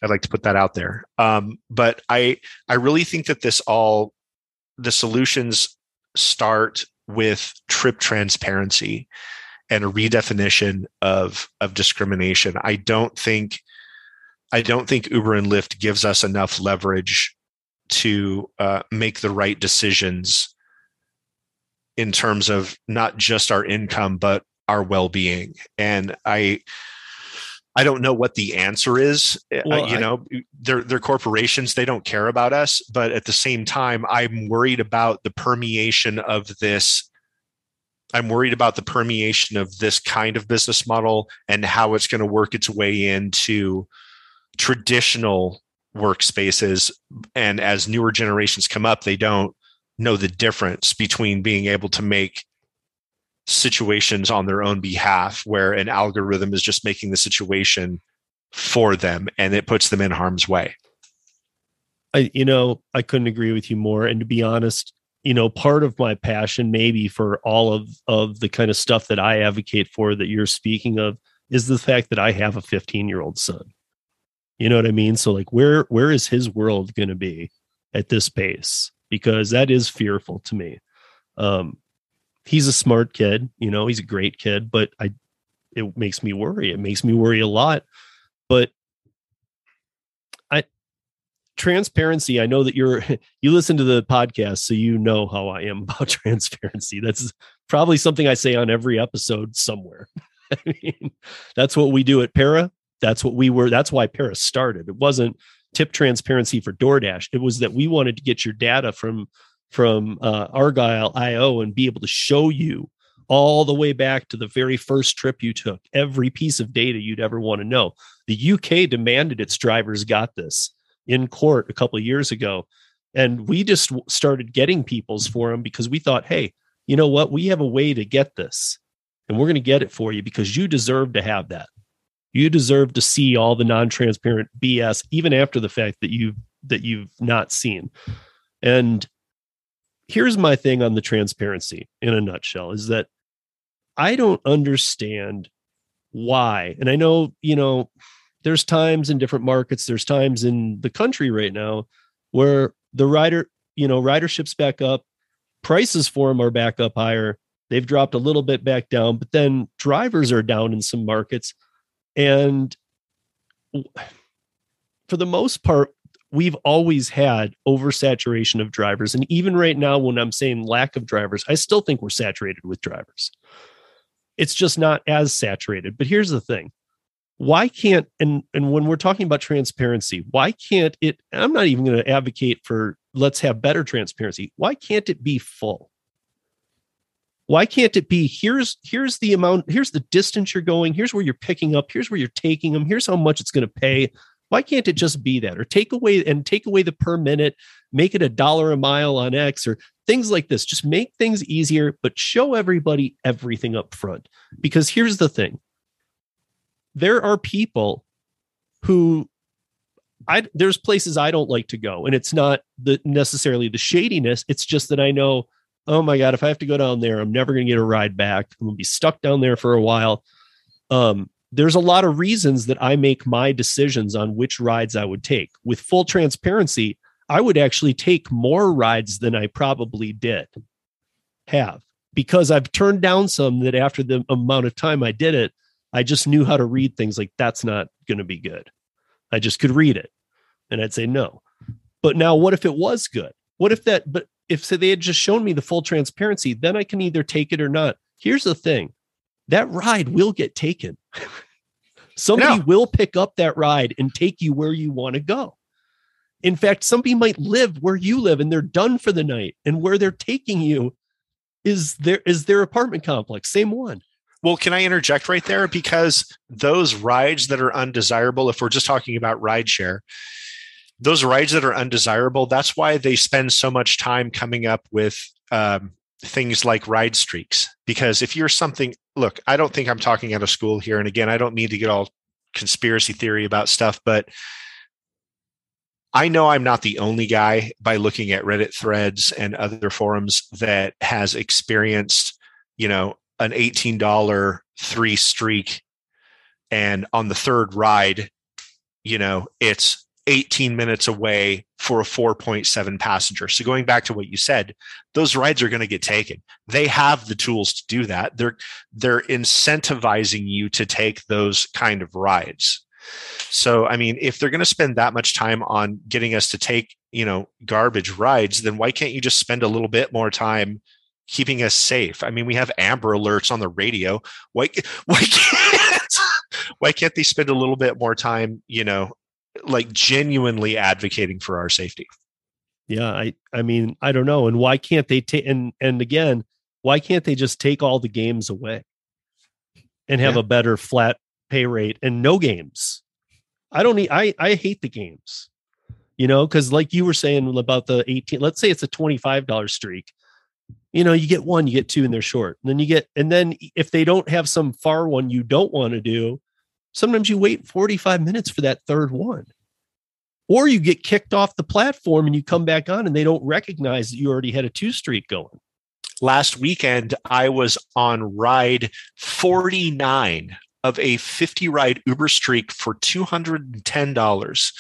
I'd 0.03 0.09
like 0.09 0.21
to 0.21 0.30
put 0.30 0.43
that 0.43 0.55
out 0.55 0.75
there. 0.75 1.05
Um, 1.17 1.57
but 1.69 2.01
I 2.09 2.39
I 2.67 2.75
really 2.75 3.03
think 3.03 3.25
that 3.25 3.41
this 3.41 3.61
all 3.61 4.13
the 4.78 4.91
solutions 4.91 5.75
start 6.15 6.86
with 7.07 7.53
trip 7.67 7.99
transparency 7.99 9.07
and 9.69 9.83
a 9.83 9.91
redefinition 9.91 10.85
of 11.01 11.49
of 11.61 11.73
discrimination. 11.73 12.55
I 12.61 12.75
don't 12.75 13.17
think 13.17 13.59
I 14.51 14.61
don't 14.61 14.87
think 14.87 15.09
Uber 15.09 15.33
and 15.33 15.47
Lyft 15.47 15.79
gives 15.79 16.05
us 16.05 16.23
enough 16.23 16.59
leverage 16.59 17.35
to 17.89 18.49
uh, 18.59 18.83
make 18.91 19.19
the 19.19 19.29
right 19.29 19.59
decisions 19.59 20.53
in 21.95 22.11
terms 22.11 22.49
of 22.49 22.77
not 22.87 23.17
just 23.17 23.51
our 23.51 23.65
income 23.65 24.17
but 24.17 24.43
our 24.67 24.83
well-being. 24.83 25.55
And 25.77 26.15
I 26.25 26.61
I 27.78 27.84
don't 27.84 28.01
know 28.01 28.13
what 28.13 28.34
the 28.34 28.57
answer 28.57 28.97
is. 28.97 29.39
Uh, 29.53 29.61
you 29.63 29.73
I- 29.75 29.99
know, 29.99 30.25
they're 30.59 30.84
they're 30.84 30.99
corporations; 30.99 31.75
they 31.75 31.86
don't 31.86 32.03
care 32.03 32.28
about 32.28 32.51
us. 32.51 32.82
But 32.91 33.11
at 33.11 33.25
the 33.25 33.32
same 33.32 33.65
time, 33.65 34.03
I'm 34.09 34.49
worried 34.49 34.80
about 34.80 35.21
the 35.23 35.30
permeation 35.30 36.17
of 36.17 36.47
this. 36.57 37.07
I'm 38.15 38.30
worried 38.30 38.53
about 38.53 38.78
the 38.78 38.82
permeation 38.82 39.57
of 39.57 39.78
this 39.78 39.99
kind 39.99 40.38
of 40.38 40.47
business 40.47 40.88
model 40.88 41.30
and 41.47 41.63
how 41.63 41.93
it's 41.93 42.07
going 42.07 42.19
to 42.19 42.25
work 42.25 42.55
its 42.55 42.69
way 42.69 43.05
into 43.05 43.88
traditional 44.57 45.61
workspaces. 45.95 46.91
And 47.36 47.59
as 47.59 47.88
newer 47.88 48.11
generations 48.11 48.67
come 48.67 48.88
up, 48.88 49.03
they 49.03 49.17
don't 49.17 49.55
know 49.99 50.17
the 50.17 50.30
difference 50.30 50.93
between 50.93 51.43
being 51.43 51.67
able 51.67 51.89
to 51.89 52.01
make 52.01 52.43
situations 53.47 54.29
on 54.29 54.45
their 54.45 54.61
own 54.61 54.81
behalf 54.81 55.41
where 55.45 55.73
an 55.73 55.89
algorithm 55.89 56.53
is 56.53 56.61
just 56.61 56.85
making 56.85 57.11
the 57.11 57.17
situation 57.17 58.01
for 58.51 58.95
them 58.95 59.27
and 59.37 59.53
it 59.53 59.65
puts 59.65 59.89
them 59.89 60.01
in 60.01 60.11
harm's 60.11 60.47
way. 60.47 60.75
I, 62.13 62.29
you 62.33 62.45
know, 62.45 62.81
I 62.93 63.01
couldn't 63.01 63.27
agree 63.27 63.51
with 63.51 63.69
you 63.69 63.77
more. 63.77 64.05
And 64.05 64.19
to 64.19 64.25
be 64.25 64.43
honest, 64.43 64.93
you 65.23 65.33
know, 65.33 65.49
part 65.49 65.83
of 65.83 65.97
my 65.99 66.15
passion, 66.15 66.71
maybe 66.71 67.07
for 67.07 67.39
all 67.43 67.73
of 67.73 67.89
of 68.07 68.39
the 68.39 68.49
kind 68.49 68.69
of 68.69 68.77
stuff 68.77 69.07
that 69.07 69.19
I 69.19 69.41
advocate 69.41 69.87
for 69.87 70.15
that 70.15 70.27
you're 70.27 70.45
speaking 70.45 70.99
of, 70.99 71.17
is 71.49 71.67
the 71.67 71.77
fact 71.77 72.09
that 72.09 72.19
I 72.19 72.31
have 72.31 72.55
a 72.55 72.61
15 72.61 73.09
year 73.09 73.21
old 73.21 73.37
son. 73.37 73.73
You 74.57 74.69
know 74.69 74.77
what 74.77 74.87
I 74.87 74.91
mean? 74.91 75.15
So, 75.15 75.33
like, 75.33 75.51
where 75.51 75.85
where 75.89 76.11
is 76.11 76.27
his 76.27 76.49
world 76.49 76.93
going 76.95 77.09
to 77.09 77.15
be 77.15 77.51
at 77.93 78.09
this 78.09 78.29
pace? 78.29 78.91
Because 79.09 79.49
that 79.51 79.69
is 79.69 79.89
fearful 79.89 80.39
to 80.45 80.55
me. 80.55 80.79
Um, 81.37 81.77
he's 82.47 82.67
a 82.67 82.73
smart 82.73 83.13
kid. 83.13 83.49
You 83.59 83.69
know, 83.69 83.87
he's 83.87 83.99
a 83.99 84.03
great 84.03 84.37
kid, 84.37 84.71
but 84.71 84.89
I, 84.99 85.13
it 85.75 85.97
makes 85.97 86.23
me 86.23 86.33
worry. 86.33 86.71
It 86.71 86.79
makes 86.79 87.03
me 87.03 87.13
worry 87.13 87.41
a 87.41 87.47
lot. 87.47 87.83
But 88.49 88.71
I 90.49 90.63
transparency 91.57 92.39
i 92.39 92.45
know 92.45 92.63
that 92.63 92.75
you're 92.75 93.03
you 93.41 93.51
listen 93.51 93.75
to 93.77 93.83
the 93.83 94.03
podcast 94.03 94.59
so 94.59 94.75
you 94.75 94.95
know 94.95 95.27
how 95.27 95.47
i 95.47 95.61
am 95.61 95.81
about 95.89 96.07
transparency 96.07 96.99
that's 96.99 97.33
probably 97.67 97.97
something 97.97 98.27
i 98.27 98.35
say 98.35 98.53
on 98.53 98.69
every 98.69 98.99
episode 98.99 99.55
somewhere 99.55 100.07
i 100.51 100.57
mean 100.83 101.11
that's 101.55 101.75
what 101.75 101.91
we 101.91 102.03
do 102.03 102.21
at 102.21 102.33
para 102.35 102.71
that's 103.01 103.23
what 103.23 103.33
we 103.33 103.49
were 103.49 103.71
that's 103.71 103.91
why 103.91 104.05
para 104.05 104.35
started 104.35 104.87
it 104.87 104.95
wasn't 104.97 105.35
tip 105.73 105.91
transparency 105.91 106.59
for 106.59 106.73
doordash 106.73 107.27
it 107.33 107.41
was 107.41 107.57
that 107.57 107.73
we 107.73 107.87
wanted 107.87 108.15
to 108.15 108.21
get 108.21 108.45
your 108.45 108.53
data 108.53 108.91
from 108.91 109.27
from 109.72 110.18
uh, 110.22 110.47
argyle 110.51 111.11
io 111.15 111.61
and 111.61 111.76
be 111.76 111.86
able 111.86 112.01
to 112.01 112.07
show 112.07 112.49
you 112.49 112.89
all 113.28 113.65
the 113.65 113.74
way 113.74 113.91
back 113.91 114.28
to 114.30 114.38
the 114.38 114.47
very 114.47 114.78
first 114.78 115.18
trip 115.18 115.43
you 115.43 115.53
took 115.53 115.82
every 115.93 116.30
piece 116.30 116.59
of 116.59 116.72
data 116.72 116.97
you'd 116.97 117.20
ever 117.20 117.39
want 117.39 117.59
to 117.59 117.68
know. 117.68 117.91
The 118.28 118.53
uk 118.53 118.89
demanded 118.89 119.41
its 119.41 119.57
drivers 119.57 120.03
got 120.03 120.36
this 120.36 120.74
in 121.07 121.28
court 121.28 121.70
a 121.70 121.74
couple 121.74 121.97
of 121.97 122.05
years 122.05 122.32
ago 122.32 122.65
and 123.13 123.47
we 123.47 123.63
just 123.63 123.91
started 124.07 124.53
getting 124.53 124.84
people's 124.84 125.28
for 125.28 125.51
them 125.51 125.61
because 125.61 125.89
we 125.89 125.99
thought 125.99 126.26
hey 126.26 126.53
you 126.88 126.95
know 126.95 127.07
what? 127.07 127.32
We 127.32 127.47
have 127.47 127.59
a 127.59 127.68
way 127.68 127.93
to 127.93 128.05
get 128.05 128.36
this 128.36 128.80
and 129.28 129.38
we're 129.38 129.45
going 129.45 129.55
to 129.55 129.61
get 129.61 129.84
it 129.84 129.91
for 129.91 130.13
you 130.13 130.24
because 130.24 130.55
you 130.55 130.68
deserve 130.68 131.13
to 131.13 131.22
have 131.22 131.49
that. 131.49 131.68
You 132.34 132.49
deserve 132.49 132.93
to 132.93 133.01
see 133.01 133.36
all 133.36 133.55
the 133.55 133.63
non-transparent 133.63 134.49
bs 134.59 135.05
even 135.11 135.34
after 135.34 135.59
the 135.59 135.70
fact 135.70 135.97
that 136.01 136.11
you've 136.11 136.36
that 136.63 136.84
you've 136.84 137.11
not 137.20 137.51
seen. 137.51 137.91
And 138.61 139.05
here's 140.07 140.37
my 140.37 140.55
thing 140.55 140.81
on 140.81 140.95
the 140.95 141.01
transparency 141.01 141.87
in 142.01 142.13
a 142.13 142.21
nutshell 142.21 142.71
is 142.71 142.87
that 142.87 143.07
i 143.97 144.15
don't 144.15 144.41
understand 144.45 145.49
why. 146.11 146.75
And 146.79 146.89
i 146.89 146.95
know 146.95 147.33
you 147.41 147.55
know 147.55 147.89
there's 148.43 148.63
times 148.63 149.09
in 149.09 149.17
different 149.17 149.45
markets 149.45 149.85
there's 149.85 150.05
times 150.05 150.43
in 150.43 150.79
the 150.81 150.89
country 150.89 151.29
right 151.29 151.53
now 151.53 151.87
where 152.31 152.73
the 152.93 153.05
rider 153.05 153.49
you 153.75 153.87
know 153.87 154.01
ridership's 154.01 154.55
back 154.55 154.81
up 154.81 155.03
prices 155.63 156.07
for 156.07 156.29
them 156.29 156.41
are 156.41 156.49
back 156.49 156.79
up 156.79 156.93
higher 156.95 157.37
they've 157.69 157.85
dropped 157.85 158.13
a 158.13 158.19
little 158.19 158.41
bit 158.41 158.63
back 158.63 158.89
down 158.89 159.17
but 159.17 159.31
then 159.31 159.67
drivers 159.77 160.31
are 160.31 160.43
down 160.43 160.73
in 160.73 160.81
some 160.81 161.05
markets. 161.05 161.53
And 162.15 162.75
for 165.07 165.17
the 165.17 165.25
most 165.25 165.63
part 165.63 165.93
we've 166.32 166.55
always 166.55 167.09
had 167.09 167.53
oversaturation 167.67 168.61
of 168.61 168.71
drivers. 168.71 169.15
And 169.15 169.25
even 169.32 169.55
right 169.55 169.78
now 169.78 169.97
when 169.97 170.17
i'm 170.17 170.32
saying 170.32 170.63
lack 170.63 170.95
of 170.95 171.05
drivers 171.05 171.43
i 171.47 171.55
still 171.55 171.82
think 171.82 172.01
we're 172.01 172.09
saturated 172.09 172.63
with 172.63 172.82
drivers. 172.82 173.32
It's 174.38 174.53
just 174.53 174.78
not 174.78 175.01
as 175.07 175.34
saturated. 175.34 175.97
But 175.97 176.05
here's 176.05 176.30
the 176.30 176.41
thing. 176.41 176.71
Why 177.38 177.67
can't 177.67 178.07
and 178.19 178.43
and 178.53 178.71
when 178.71 178.86
we're 178.86 178.95
talking 178.95 179.25
about 179.25 179.41
transparency 179.41 180.25
why 180.32 180.51
can't 180.51 180.97
it 181.01 181.19
i'm 181.32 181.53
not 181.53 181.67
even 181.67 181.86
going 181.86 181.97
to 181.97 182.09
advocate 182.09 182.61
for 182.63 182.97
let's 183.17 183.39
have 183.41 183.61
better 183.61 183.84
transparency. 183.84 184.53
Why 184.55 184.75
can't 184.75 185.09
it 185.09 185.23
be 185.23 185.39
full? 185.39 185.89
Why 187.47 187.65
can't 187.65 187.95
it 187.95 188.09
be 188.09 188.28
here's 188.28 188.78
here's 188.84 189.19
the 189.19 189.34
amount 189.34 189.71
here's 189.71 189.91
the 189.91 190.01
distance 190.11 190.53
you're 190.53 190.61
going 190.61 190.93
here's 190.93 191.13
where 191.13 191.23
you're 191.23 191.34
picking 191.34 191.75
up 191.78 191.89
here's 191.91 192.11
where 192.11 192.19
you're 192.19 192.28
taking 192.36 192.73
them 192.73 192.86
here's 192.86 193.07
how 193.07 193.15
much 193.15 193.39
it's 193.39 193.51
going 193.51 193.65
to 193.65 193.73
pay 193.73 194.11
why 194.49 194.61
can't 194.61 194.87
it 194.87 194.93
just 194.93 195.23
be 195.23 195.39
that? 195.41 195.57
Or 195.57 195.65
take 195.65 195.91
away 195.91 196.23
and 196.25 196.45
take 196.45 196.65
away 196.65 196.83
the 196.83 196.91
per 196.91 197.17
minute 197.17 197.55
make 197.91 198.15
it 198.15 198.21
a 198.21 198.29
dollar 198.29 198.71
a 198.71 198.77
mile 198.77 199.17
on 199.17 199.33
x 199.33 199.65
or 199.67 199.77
things 200.05 200.31
like 200.31 200.47
this. 200.47 200.65
Just 200.65 200.85
make 200.85 201.13
things 201.17 201.43
easier 201.45 201.97
but 202.01 202.17
show 202.17 202.53
everybody 202.53 203.15
everything 203.23 203.75
up 203.75 203.93
front 203.93 204.27
because 204.59 204.89
here's 204.89 205.17
the 205.17 205.29
thing. 205.29 205.59
There 206.95 207.23
are 207.23 207.37
people 207.37 208.05
who 208.83 209.29
I 210.27 210.47
there's 210.53 210.77
places 210.77 211.17
I 211.17 211.31
don't 211.31 211.49
like 211.49 211.67
to 211.67 211.77
go 211.77 212.05
and 212.05 212.15
it's 212.15 212.33
not 212.33 212.61
the 212.81 212.99
necessarily 213.05 213.69
the 213.69 213.77
shadiness. 213.77 214.43
It's 214.47 214.65
just 214.65 214.89
that 214.89 214.99
I 214.99 215.11
know 215.11 215.47
oh 215.87 216.01
my 216.01 216.17
god 216.17 216.33
if 216.33 216.43
I 216.43 216.47
have 216.49 216.59
to 216.59 216.65
go 216.65 216.77
down 216.77 216.99
there 216.99 217.19
I'm 217.19 217.31
never 217.31 217.53
going 217.53 217.65
to 217.65 217.71
get 217.71 217.79
a 217.79 217.83
ride 217.83 218.17
back. 218.17 218.53
I'm 218.59 218.67
going 218.67 218.75
to 218.75 218.77
be 218.77 218.83
stuck 218.83 219.21
down 219.21 219.41
there 219.41 219.55
for 219.55 219.73
a 219.73 219.81
while. 219.81 220.23
Um 220.89 221.29
there's 221.57 221.75
a 221.75 221.79
lot 221.79 222.05
of 222.05 222.19
reasons 222.19 222.67
that 222.67 222.81
I 222.81 222.95
make 222.95 223.25
my 223.25 223.51
decisions 223.51 224.15
on 224.15 224.35
which 224.35 224.59
rides 224.59 224.95
I 224.95 225.05
would 225.05 225.23
take 225.23 225.51
with 225.63 225.79
full 225.79 226.05
transparency 226.05 226.97
I 227.29 227.41
would 227.41 227.57
actually 227.57 227.93
take 227.93 228.31
more 228.31 228.71
rides 228.73 229.19
than 229.19 229.35
I 229.35 229.47
probably 229.47 230.13
did 230.13 230.47
have 231.47 231.81
because 232.13 232.51
I've 232.51 232.71
turned 232.71 233.01
down 233.01 233.27
some 233.27 233.59
that 233.61 233.75
after 233.75 234.01
the 234.01 234.23
amount 234.29 234.65
of 234.65 234.75
time 234.75 235.03
I 235.03 235.11
did 235.11 235.35
it 235.35 235.51
I 235.93 236.03
just 236.03 236.27
knew 236.27 236.45
how 236.45 236.57
to 236.57 236.65
read 236.65 236.95
things 236.95 237.17
like 237.17 237.31
that's 237.37 237.63
not 237.63 237.87
going 238.07 238.17
to 238.17 238.23
be 238.23 238.37
good. 238.37 238.69
I 239.31 239.39
just 239.39 239.59
could 239.59 239.71
read 239.71 239.97
it 239.97 240.11
and 240.69 240.81
I'd 240.81 240.93
say 240.93 241.05
no. 241.05 241.41
But 242.01 242.15
now, 242.15 242.35
what 242.35 242.53
if 242.53 242.65
it 242.65 242.75
was 242.75 243.07
good? 243.07 243.31
What 243.57 243.71
if 243.71 243.83
that, 243.85 244.11
but 244.11 244.27
if 244.49 244.63
say 244.63 244.77
they 244.77 244.89
had 244.89 244.99
just 244.99 245.19
shown 245.19 245.43
me 245.43 245.53
the 245.53 245.61
full 245.61 245.81
transparency, 245.81 246.53
then 246.53 246.77
I 246.77 246.83
can 246.83 247.01
either 247.01 247.23
take 247.23 247.51
it 247.51 247.61
or 247.61 247.69
not. 247.69 247.97
Here's 248.17 248.43
the 248.43 248.55
thing 248.55 248.93
that 249.47 249.69
ride 249.69 250.09
will 250.09 250.31
get 250.31 250.55
taken. 250.55 250.97
Somebody 252.18 252.57
Yeah. 252.57 252.63
will 252.65 252.88
pick 252.88 253.15
up 253.15 253.36
that 253.36 253.55
ride 253.57 253.93
and 253.97 254.13
take 254.13 254.41
you 254.41 254.53
where 254.53 254.74
you 254.74 254.91
want 254.91 255.13
to 255.13 255.20
go. 255.22 255.55
In 256.43 256.55
fact, 256.55 256.84
somebody 256.84 257.15
might 257.15 257.38
live 257.39 257.82
where 257.82 257.95
you 257.95 258.20
live 258.20 258.39
and 258.39 258.51
they're 258.51 258.61
done 258.61 258.97
for 258.97 259.11
the 259.11 259.24
night. 259.24 259.55
And 259.65 259.82
where 259.82 259.97
they're 259.97 260.11
taking 260.11 260.61
you 260.61 260.95
is 261.63 261.95
their 261.95 262.22
is 262.26 262.45
their 262.45 262.61
apartment 262.61 263.03
complex. 263.03 263.49
Same 263.49 263.72
one. 263.72 264.01
Well, 264.43 264.55
can 264.57 264.72
I 264.72 264.84
interject 264.84 265.30
right 265.30 265.43
there? 265.43 265.68
Because 265.68 266.26
those 266.49 266.93
rides 266.95 267.47
that 267.47 267.59
are 267.59 267.76
undesirable, 267.76 268.49
if 268.49 268.61
we're 268.61 268.70
just 268.70 268.86
talking 268.86 269.18
about 269.18 269.41
rideshare, 269.41 269.99
those 270.99 271.24
rides 271.24 271.51
that 271.53 271.65
are 271.65 271.76
undesirable, 271.76 272.45
that's 272.45 272.78
why 272.78 272.97
they 272.97 273.15
spend 273.15 273.51
so 273.51 273.72
much 273.72 273.97
time 273.97 274.30
coming 274.30 274.65
up 274.68 274.82
with 274.91 275.20
um, 275.51 275.93
things 276.24 276.65
like 276.65 276.88
ride 276.88 277.15
streaks. 277.15 277.74
Because 277.86 278.22
if 278.22 278.36
you're 278.36 278.49
something, 278.49 278.95
look, 279.15 279.39
I 279.47 279.57
don't 279.57 279.74
think 279.74 279.89
I'm 279.89 279.99
talking 279.99 280.34
out 280.34 280.43
of 280.43 280.49
school 280.49 280.80
here. 280.80 280.99
And 280.99 281.07
again, 281.07 281.30
I 281.30 281.38
don't 281.38 281.55
mean 281.55 281.70
to 281.70 281.78
get 281.78 281.89
all 281.89 282.09
conspiracy 282.53 283.13
theory 283.13 283.45
about 283.45 283.70
stuff, 283.70 283.99
but 284.03 284.28
I 286.13 286.30
know 286.30 286.49
I'm 286.49 286.63
not 286.63 286.82
the 286.82 286.99
only 286.99 287.28
guy 287.28 287.72
by 287.80 287.97
looking 287.97 288.32
at 288.32 288.43
Reddit 288.43 288.74
threads 288.74 289.32
and 289.32 289.53
other 289.55 289.89
forums 289.89 290.47
that 290.59 290.95
has 291.01 291.36
experienced, 291.36 292.38
you 292.78 292.88
know, 292.88 293.15
an 293.39 293.51
$18 293.51 294.59
three 294.80 295.15
streak. 295.15 295.84
And 296.72 297.05
on 297.13 297.28
the 297.28 297.36
third 297.36 297.76
ride, 297.76 298.32
you 299.03 299.20
know, 299.20 299.47
it's 299.59 300.06
18 300.28 300.75
minutes 300.75 301.07
away 301.07 301.65
for 301.80 302.01
a 302.01 302.03
4.7 302.03 302.99
passenger. 302.99 303.47
So 303.47 303.63
going 303.63 303.86
back 303.86 304.03
to 304.05 304.13
what 304.13 304.28
you 304.28 304.38
said, 304.38 304.75
those 305.13 305.36
rides 305.36 305.63
are 305.63 305.69
going 305.69 305.82
to 305.82 305.88
get 305.88 306.01
taken. 306.01 306.43
They 306.67 306.88
have 306.88 307.28
the 307.28 307.36
tools 307.36 307.73
to 307.73 307.84
do 307.88 308.05
that. 308.05 308.38
They're 308.38 308.57
they're 308.93 309.21
incentivizing 309.21 310.43
you 310.45 310.69
to 310.69 310.86
take 310.86 311.25
those 311.25 311.65
kind 311.67 312.01
of 312.01 312.13
rides. 312.13 312.86
So 313.49 313.88
I 313.88 313.97
mean, 313.97 314.17
if 314.19 314.38
they're 314.38 314.49
going 314.49 314.59
to 314.59 314.65
spend 314.65 314.97
that 314.97 315.13
much 315.13 315.34
time 315.34 315.63
on 315.63 315.99
getting 316.07 316.36
us 316.36 316.49
to 316.49 316.57
take, 316.57 316.95
you 317.11 317.25
know, 317.25 317.47
garbage 317.65 318.11
rides, 318.11 318.61
then 318.61 318.78
why 318.78 318.91
can't 318.91 319.13
you 319.13 319.21
just 319.21 319.39
spend 319.39 319.63
a 319.63 319.67
little 319.67 319.88
bit 319.88 320.11
more 320.11 320.30
time 320.30 320.82
keeping 321.28 321.63
us 321.63 321.73
safe? 321.73 322.23
I 322.23 322.32
mean, 322.32 322.45
we 322.45 322.55
have 322.55 322.71
amber 322.78 323.15
alerts 323.15 323.51
on 323.51 323.61
the 323.61 323.69
radio. 323.69 324.21
Why 324.51 324.69
why 325.05 325.21
can't 325.21 326.17
why 326.80 326.91
can't 326.91 327.15
they 327.15 327.23
spend 327.23 327.49
a 327.49 327.55
little 327.55 327.75
bit 327.75 327.99
more 327.99 328.15
time, 328.15 328.61
you 328.67 328.84
know, 328.84 329.13
like 329.65 329.91
genuinely 329.91 330.77
advocating 330.77 331.39
for 331.39 331.57
our 331.57 331.69
safety? 331.69 332.07
Yeah, 332.87 333.09
I 333.11 333.33
I 333.53 333.61
mean, 333.63 333.97
I 334.01 334.11
don't 334.11 334.25
know. 334.25 334.47
And 334.47 334.57
why 334.57 334.77
can't 334.77 335.07
they 335.07 335.21
take 335.21 335.45
and 335.45 335.73
and 335.81 336.01
again, 336.01 336.43
why 336.81 336.99
can't 336.99 337.23
they 337.23 337.35
just 337.35 337.59
take 337.59 337.83
all 337.83 337.99
the 337.99 338.07
games 338.09 338.49
away 338.49 338.83
and 340.07 340.21
have 340.21 340.35
Yeah. 340.35 340.39
a 340.41 340.43
better 340.43 340.77
flat 340.77 341.17
pay 341.49 341.65
rate 341.65 341.97
and 342.01 342.21
no 342.21 342.39
games? 342.39 343.03
I 343.71 343.83
don't 343.83 343.95
need 343.97 344.09
I 344.11 344.33
I 344.39 344.55
hate 344.55 344.81
the 344.81 344.89
games. 344.89 345.49
You 346.17 346.27
know, 346.27 346.47
because 346.47 346.73
like 346.73 346.93
you 346.93 347.05
were 347.05 347.13
saying 347.13 347.55
about 347.57 347.85
the 347.85 348.03
18, 348.07 348.39
let's 348.39 348.59
say 348.59 348.71
it's 348.71 348.81
a 348.81 348.87
$25 348.87 349.69
streak. 349.69 350.11
You 350.91 351.03
know, 351.03 351.13
you 351.13 351.27
get 351.27 351.43
one, 351.43 351.67
you 351.67 351.73
get 351.73 351.89
two, 351.89 352.03
and 352.05 352.11
they're 352.11 352.23
short. 352.23 352.57
And 352.63 352.69
then 352.71 352.79
you 352.79 352.87
get, 352.87 353.07
and 353.15 353.31
then 353.31 353.53
if 353.75 353.91
they 353.91 354.03
don't 354.03 354.27
have 354.27 354.49
some 354.49 354.73
far 354.73 355.07
one 355.07 355.29
you 355.29 355.43
don't 355.43 355.71
want 355.71 355.93
to 355.93 356.01
do, 356.01 356.41
sometimes 356.93 357.29
you 357.29 357.38
wait 357.38 357.67
45 357.67 358.21
minutes 358.21 358.49
for 358.49 358.61
that 358.61 358.79
third 358.88 359.11
one 359.11 359.45
or 360.47 360.67
you 360.67 360.79
get 360.79 361.03
kicked 361.03 361.33
off 361.33 361.55
the 361.55 361.63
platform 361.63 362.25
and 362.25 362.35
you 362.35 362.43
come 362.43 362.65
back 362.65 362.89
on 362.89 363.05
and 363.05 363.15
they 363.15 363.23
don't 363.23 363.43
recognize 363.45 364.09
that 364.09 364.17
you 364.17 364.29
already 364.29 364.51
had 364.51 364.65
a 364.65 364.69
two 364.69 364.91
streak 364.91 365.27
going. 365.27 365.59
last 366.21 366.57
weekend 366.57 367.13
I 367.25 367.49
was 367.49 367.77
on 367.95 368.35
ride 368.35 368.89
49 369.17 370.55
of 370.83 370.97
a 370.99 371.17
50 371.17 371.67
ride 371.67 372.01
Uber 372.05 372.27
streak 372.29 372.71
for 372.71 372.95
$210. 372.95 374.73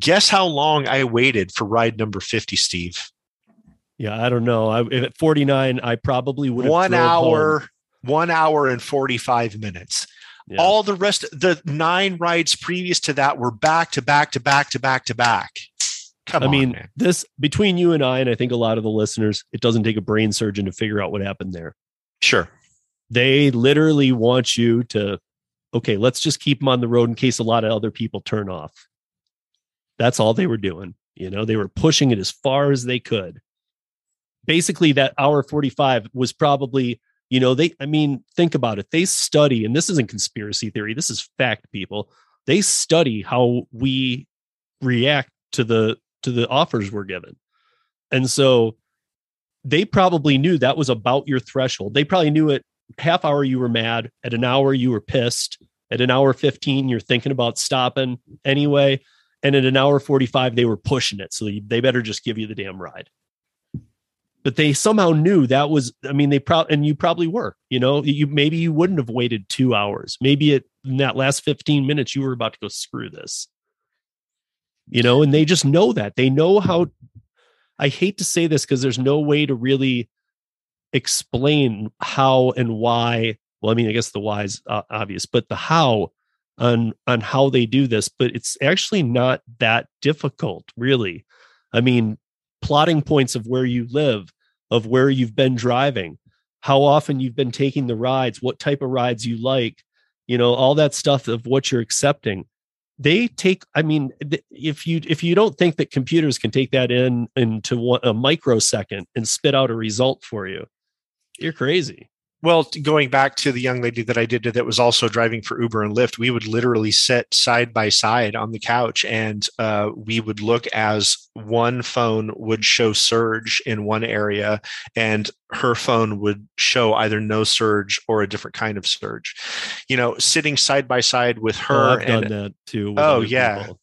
Guess 0.00 0.28
how 0.28 0.46
long 0.46 0.88
I 0.88 1.04
waited 1.04 1.52
for 1.52 1.64
ride 1.64 1.98
number 1.98 2.20
50, 2.20 2.56
Steve? 2.56 3.10
Yeah, 3.98 4.24
I 4.24 4.28
don't 4.30 4.44
know. 4.44 4.68
I, 4.70 4.82
at 4.86 5.16
49, 5.18 5.80
I 5.80 5.96
probably 5.96 6.48
would 6.48 6.64
have 6.64 6.72
One 6.72 6.90
drove 6.90 7.02
home. 7.02 7.34
hour, 7.34 7.68
one 8.02 8.30
hour 8.30 8.66
and 8.68 8.80
45 8.82 9.60
minutes. 9.60 10.06
Yeah. 10.50 10.60
All 10.60 10.82
the 10.82 10.94
rest, 10.94 11.22
the 11.30 11.62
nine 11.64 12.16
rides 12.16 12.56
previous 12.56 12.98
to 13.00 13.12
that 13.12 13.38
were 13.38 13.52
back 13.52 13.92
to 13.92 14.02
back 14.02 14.32
to 14.32 14.40
back 14.40 14.70
to 14.70 14.80
back 14.80 15.04
to 15.04 15.14
back. 15.14 15.52
Come 16.26 16.42
I 16.42 16.46
on, 16.46 16.52
mean, 16.52 16.72
man. 16.72 16.88
this 16.96 17.24
between 17.38 17.78
you 17.78 17.92
and 17.92 18.04
I, 18.04 18.18
and 18.18 18.28
I 18.28 18.34
think 18.34 18.50
a 18.50 18.56
lot 18.56 18.76
of 18.76 18.82
the 18.82 18.90
listeners, 18.90 19.44
it 19.52 19.60
doesn't 19.60 19.84
take 19.84 19.96
a 19.96 20.00
brain 20.00 20.32
surgeon 20.32 20.64
to 20.64 20.72
figure 20.72 21.00
out 21.00 21.12
what 21.12 21.20
happened 21.20 21.52
there. 21.52 21.76
Sure. 22.20 22.48
They 23.10 23.52
literally 23.52 24.10
want 24.10 24.56
you 24.56 24.82
to, 24.84 25.20
okay, 25.72 25.96
let's 25.96 26.18
just 26.18 26.40
keep 26.40 26.58
them 26.58 26.68
on 26.68 26.80
the 26.80 26.88
road 26.88 27.08
in 27.08 27.14
case 27.14 27.38
a 27.38 27.44
lot 27.44 27.62
of 27.62 27.70
other 27.70 27.92
people 27.92 28.20
turn 28.20 28.48
off. 28.48 28.88
That's 29.98 30.18
all 30.18 30.34
they 30.34 30.48
were 30.48 30.56
doing. 30.56 30.94
You 31.14 31.30
know, 31.30 31.44
they 31.44 31.56
were 31.56 31.68
pushing 31.68 32.10
it 32.10 32.18
as 32.18 32.32
far 32.32 32.72
as 32.72 32.84
they 32.84 32.98
could. 32.98 33.40
Basically, 34.46 34.90
that 34.92 35.14
hour 35.16 35.44
45 35.44 36.08
was 36.12 36.32
probably, 36.32 37.00
you 37.30 37.38
know, 37.38 37.54
they, 37.54 37.72
I 37.80 37.86
mean, 37.86 38.24
think 38.34 38.54
about 38.54 38.78
it. 38.78 38.90
They 38.90 39.04
study, 39.04 39.64
and 39.64 39.74
this 39.74 39.88
isn't 39.88 40.08
conspiracy 40.08 40.68
theory, 40.70 40.92
this 40.94 41.10
is 41.10 41.30
fact, 41.38 41.70
people. 41.72 42.10
They 42.46 42.60
study 42.60 43.22
how 43.22 43.62
we 43.72 44.26
react 44.82 45.30
to 45.52 45.64
the 45.64 45.96
to 46.22 46.32
the 46.32 46.48
offers 46.48 46.92
we're 46.92 47.04
given. 47.04 47.36
And 48.10 48.28
so 48.28 48.76
they 49.64 49.84
probably 49.84 50.36
knew 50.36 50.58
that 50.58 50.76
was 50.76 50.90
about 50.90 51.28
your 51.28 51.40
threshold. 51.40 51.94
They 51.94 52.04
probably 52.04 52.30
knew 52.30 52.50
at 52.50 52.62
half 52.98 53.24
hour 53.24 53.44
you 53.44 53.58
were 53.58 53.68
mad, 53.68 54.10
at 54.24 54.34
an 54.34 54.44
hour 54.44 54.74
you 54.74 54.90
were 54.90 55.00
pissed, 55.00 55.62
at 55.90 56.00
an 56.00 56.10
hour 56.10 56.32
15 56.32 56.88
you're 56.88 57.00
thinking 57.00 57.32
about 57.32 57.58
stopping 57.58 58.18
anyway, 58.44 59.00
and 59.42 59.54
at 59.54 59.64
an 59.64 59.76
hour 59.76 60.00
45 60.00 60.56
they 60.56 60.64
were 60.64 60.76
pushing 60.76 61.20
it. 61.20 61.32
So 61.32 61.48
they 61.66 61.80
better 61.80 62.02
just 62.02 62.24
give 62.24 62.36
you 62.36 62.46
the 62.46 62.54
damn 62.54 62.80
ride. 62.80 63.08
But 64.42 64.56
they 64.56 64.72
somehow 64.72 65.10
knew 65.10 65.46
that 65.46 65.68
was 65.68 65.92
I 66.08 66.12
mean 66.12 66.30
they 66.30 66.38
probably 66.38 66.72
and 66.74 66.86
you 66.86 66.94
probably 66.94 67.26
were, 67.26 67.56
you 67.68 67.78
know, 67.78 68.02
you 68.02 68.26
maybe 68.26 68.56
you 68.56 68.72
wouldn't 68.72 68.98
have 68.98 69.10
waited 69.10 69.48
2 69.48 69.74
hours. 69.74 70.16
Maybe 70.20 70.52
it 70.54 70.64
in 70.84 70.96
that 70.96 71.16
last 71.16 71.44
15 71.44 71.86
minutes 71.86 72.14
you 72.14 72.22
were 72.22 72.32
about 72.32 72.54
to 72.54 72.58
go 72.62 72.68
screw 72.68 73.10
this. 73.10 73.48
You 74.88 75.02
know, 75.02 75.22
and 75.22 75.32
they 75.32 75.44
just 75.44 75.64
know 75.64 75.92
that. 75.92 76.16
They 76.16 76.30
know 76.30 76.58
how 76.58 76.86
I 77.78 77.88
hate 77.88 78.18
to 78.18 78.24
say 78.24 78.46
this 78.46 78.64
because 78.64 78.82
there's 78.82 78.98
no 78.98 79.20
way 79.20 79.46
to 79.46 79.54
really 79.54 80.10
explain 80.92 81.90
how 82.00 82.52
and 82.56 82.76
why. 82.76 83.38
Well, 83.60 83.72
I 83.72 83.74
mean, 83.74 83.88
I 83.88 83.92
guess 83.92 84.10
the 84.10 84.20
why 84.20 84.44
is 84.44 84.62
uh, 84.66 84.82
obvious, 84.90 85.26
but 85.26 85.48
the 85.48 85.56
how 85.56 86.12
on 86.58 86.92
on 87.06 87.20
how 87.20 87.50
they 87.50 87.66
do 87.66 87.86
this, 87.86 88.08
but 88.08 88.34
it's 88.34 88.56
actually 88.62 89.02
not 89.02 89.42
that 89.58 89.88
difficult, 90.02 90.64
really. 90.76 91.24
I 91.72 91.80
mean, 91.80 92.18
plotting 92.62 93.02
points 93.02 93.34
of 93.34 93.46
where 93.46 93.64
you 93.64 93.86
live, 93.90 94.32
of 94.70 94.86
where 94.86 95.10
you've 95.10 95.34
been 95.34 95.54
driving, 95.54 96.18
how 96.60 96.82
often 96.82 97.20
you've 97.20 97.36
been 97.36 97.52
taking 97.52 97.86
the 97.86 97.96
rides, 97.96 98.42
what 98.42 98.58
type 98.58 98.82
of 98.82 98.90
rides 98.90 99.26
you 99.26 99.42
like, 99.42 99.82
you 100.26 100.38
know, 100.38 100.54
all 100.54 100.74
that 100.76 100.94
stuff 100.94 101.28
of 101.28 101.46
what 101.46 101.72
you're 101.72 101.80
accepting. 101.80 102.46
They 102.98 103.28
take 103.28 103.64
i 103.74 103.80
mean 103.80 104.10
if 104.50 104.86
you 104.86 105.00
if 105.08 105.22
you 105.22 105.34
don't 105.34 105.56
think 105.56 105.76
that 105.76 105.90
computers 105.90 106.36
can 106.36 106.50
take 106.50 106.70
that 106.72 106.90
in 106.90 107.28
into 107.34 107.78
one, 107.78 108.00
a 108.02 108.12
microsecond 108.12 109.06
and 109.16 109.26
spit 109.26 109.54
out 109.54 109.70
a 109.70 109.74
result 109.74 110.22
for 110.22 110.46
you 110.46 110.66
you're 111.38 111.54
crazy 111.54 112.10
Well, 112.42 112.66
going 112.82 113.10
back 113.10 113.36
to 113.36 113.52
the 113.52 113.60
young 113.60 113.82
lady 113.82 114.02
that 114.02 114.16
I 114.16 114.24
did 114.24 114.44
that 114.44 114.64
was 114.64 114.78
also 114.78 115.08
driving 115.08 115.42
for 115.42 115.60
Uber 115.60 115.82
and 115.82 115.94
Lyft, 115.94 116.16
we 116.16 116.30
would 116.30 116.46
literally 116.46 116.90
sit 116.90 117.32
side 117.34 117.74
by 117.74 117.90
side 117.90 118.34
on 118.34 118.52
the 118.52 118.58
couch 118.58 119.04
and 119.04 119.46
uh, 119.58 119.90
we 119.94 120.20
would 120.20 120.40
look 120.40 120.66
as 120.68 121.28
one 121.34 121.82
phone 121.82 122.32
would 122.36 122.64
show 122.64 122.94
surge 122.94 123.60
in 123.66 123.84
one 123.84 124.04
area 124.04 124.62
and 124.96 125.30
her 125.52 125.74
phone 125.74 126.18
would 126.20 126.48
show 126.56 126.94
either 126.94 127.20
no 127.20 127.44
surge 127.44 128.00
or 128.08 128.22
a 128.22 128.28
different 128.28 128.54
kind 128.54 128.78
of 128.78 128.86
surge. 128.86 129.34
You 129.88 129.98
know, 129.98 130.16
sitting 130.16 130.56
side 130.56 130.88
by 130.88 131.00
side 131.00 131.40
with 131.40 131.56
oh, 131.68 131.74
her 131.74 131.90
i've 132.00 132.08
and 132.08 132.22
done 132.22 132.30
that 132.30 132.54
too 132.66 132.92
with 132.92 132.98
Oh, 133.04 133.20
yeah. 133.20 133.58
people. 133.60 133.80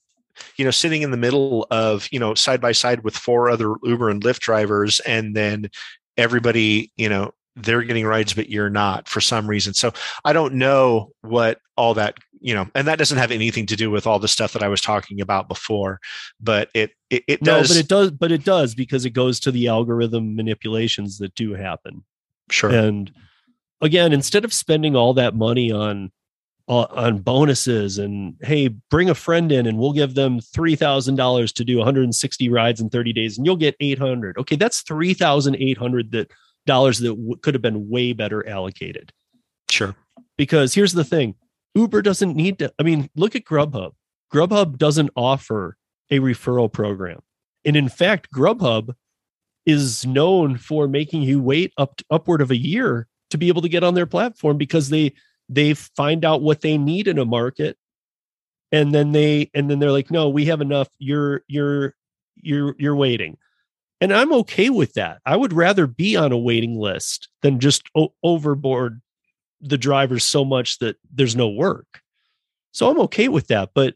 you 0.58 0.66
know, 0.66 0.72
sitting 0.72 1.04
in 1.04 1.12
the 1.12 1.18
middle 1.18 1.68
of, 1.70 2.08
you 2.12 2.20
know, 2.20 2.34
side 2.34 2.62
by 2.62 2.72
side 2.72 3.04
with 3.04 3.16
four 3.16 3.52
other 3.52 3.76
Uber 3.84 4.10
and 4.10 4.24
Lyft 4.24 4.40
drivers, 4.40 5.00
and 5.02 5.36
then 5.36 5.70
everybody, 6.18 6.92
you 6.98 7.10
know, 7.10 7.32
they're 7.58 7.84
getting 7.84 8.06
rides, 8.06 8.34
but 8.34 8.50
you're 8.50 8.70
not 8.70 9.08
for 9.08 9.22
some 9.22 9.48
reason. 9.48 9.74
So 9.74 9.92
I 10.24 10.34
don't 10.34 10.56
know 10.56 11.12
what 11.22 11.60
all 11.76 11.94
that, 11.96 12.18
you 12.40 12.54
know, 12.54 12.68
and 12.76 12.88
that 12.88 13.00
doesn't 13.00 13.18
have 13.18 13.32
anything 13.32 13.66
to 13.68 13.76
do 13.76 13.90
with 13.90 14.08
all 14.08 14.20
the 14.20 14.28
stuff 14.28 14.54
that 14.54 14.64
I 14.64 14.68
was 14.68 14.82
talking 14.82 15.22
about 15.22 15.48
before, 15.48 16.00
but 16.40 16.70
it 16.74 16.92
it, 17.10 17.24
it 17.28 17.42
no 17.42 17.60
does 17.60 17.70
but 17.70 17.78
it 17.78 17.88
does 17.88 18.12
but 18.12 18.32
it 18.32 18.44
does 18.44 18.76
because 18.76 19.06
it 19.06 19.12
goes 19.12 19.40
to 19.42 19.52
the 19.52 19.68
algorithm 19.68 20.36
manipulations 20.36 21.18
that 21.20 21.34
do 21.36 21.54
happen 21.54 22.04
sure. 22.52 22.70
and 22.70 23.14
again 23.80 24.12
instead 24.12 24.44
of 24.44 24.54
spending 24.54 24.94
all 24.94 25.14
that 25.14 25.34
money 25.34 25.72
on 25.72 26.12
uh, 26.70 26.86
on 26.92 27.20
bonuses 27.20 27.98
and 27.98 28.36
hey, 28.42 28.68
bring 28.68 29.10
a 29.10 29.16
friend 29.16 29.52
in 29.52 29.66
and 29.66 29.78
we'll 29.78 29.94
give 29.94 30.16
them 30.16 30.42
three 30.42 30.76
thousand 30.76 31.16
dollars 31.16 31.54
to 31.54 31.64
do 31.64 31.78
160 31.78 32.50
rides 32.50 32.82
in 32.82 32.90
30 32.90 33.14
days 33.14 33.38
and 33.38 33.46
you'll 33.46 33.56
get 33.56 33.76
800. 33.80 34.38
Okay, 34.38 34.56
that's 34.56 34.82
three 34.82 35.14
thousand 35.14 35.56
eight 35.58 35.78
hundred 35.78 36.12
that 36.12 36.32
dollars 36.68 37.00
that 37.00 37.10
w- 37.10 37.38
could 37.38 37.56
have 37.56 37.64
been 37.64 37.90
way 37.90 38.14
better 38.14 38.48
allocated. 38.48 39.12
Sure. 39.72 39.96
Because 40.38 40.76
here's 40.76 40.94
the 40.94 41.04
thing, 41.04 41.34
Uber 41.74 42.04
doesn't 42.04 42.36
need 42.36 42.60
to. 42.60 42.72
I 42.78 42.84
mean, 42.84 43.10
look 43.16 43.36
at 43.36 43.46
Grubhub. 43.46 43.94
Grubhub 44.32 44.78
doesn't 44.78 45.10
offer 45.16 45.78
a 46.12 46.20
referral 46.20 46.72
program, 46.72 47.22
and 47.66 47.76
in 47.76 47.90
fact, 47.90 48.32
Grubhub 48.32 48.94
is 49.66 50.06
known 50.06 50.58
for 50.58 50.88
making 50.88 51.24
you 51.24 51.42
wait 51.42 51.74
up 51.78 51.98
to, 51.98 52.06
upward 52.10 52.42
of 52.42 52.52
a 52.52 52.58
year 52.58 53.08
to 53.30 53.38
be 53.38 53.50
able 53.50 53.62
to 53.62 53.70
get 53.70 53.84
on 53.84 53.94
their 53.94 54.06
platform 54.06 54.58
because 54.58 54.90
they 54.90 55.14
they 55.50 55.74
find 55.74 56.24
out 56.24 56.42
what 56.42 56.62
they 56.62 56.78
need 56.78 57.08
in 57.08 57.18
a 57.18 57.26
market 57.26 57.78
and 58.72 58.94
then 58.94 59.12
they 59.12 59.50
and 59.54 59.70
then 59.70 59.80
they're 59.80 59.92
like 59.92 60.12
no 60.12 60.30
we 60.30 60.46
have 60.46 60.62
enough 60.62 60.88
you're 61.00 61.44
you're 61.48 61.94
you're 62.36 62.76
you're 62.78 62.96
waiting 62.96 63.38
and 64.02 64.14
i'm 64.14 64.34
okay 64.34 64.70
with 64.70 64.94
that 64.94 65.20
i 65.26 65.36
would 65.36 65.54
rather 65.54 65.88
be 65.88 66.16
on 66.16 66.32
a 66.32 66.38
waiting 66.38 66.78
list 66.78 67.30
than 67.42 67.60
just 67.60 67.84
o- 67.96 68.14
overboard 68.24 69.02
the 69.62 69.78
drivers 69.78 70.24
so 70.24 70.46
much 70.46 70.80
that 70.80 70.98
there's 71.14 71.36
no 71.36 71.48
work 71.48 72.02
so 72.72 72.90
i'm 72.90 73.00
okay 73.00 73.28
with 73.28 73.48
that 73.48 73.70
but 73.74 73.96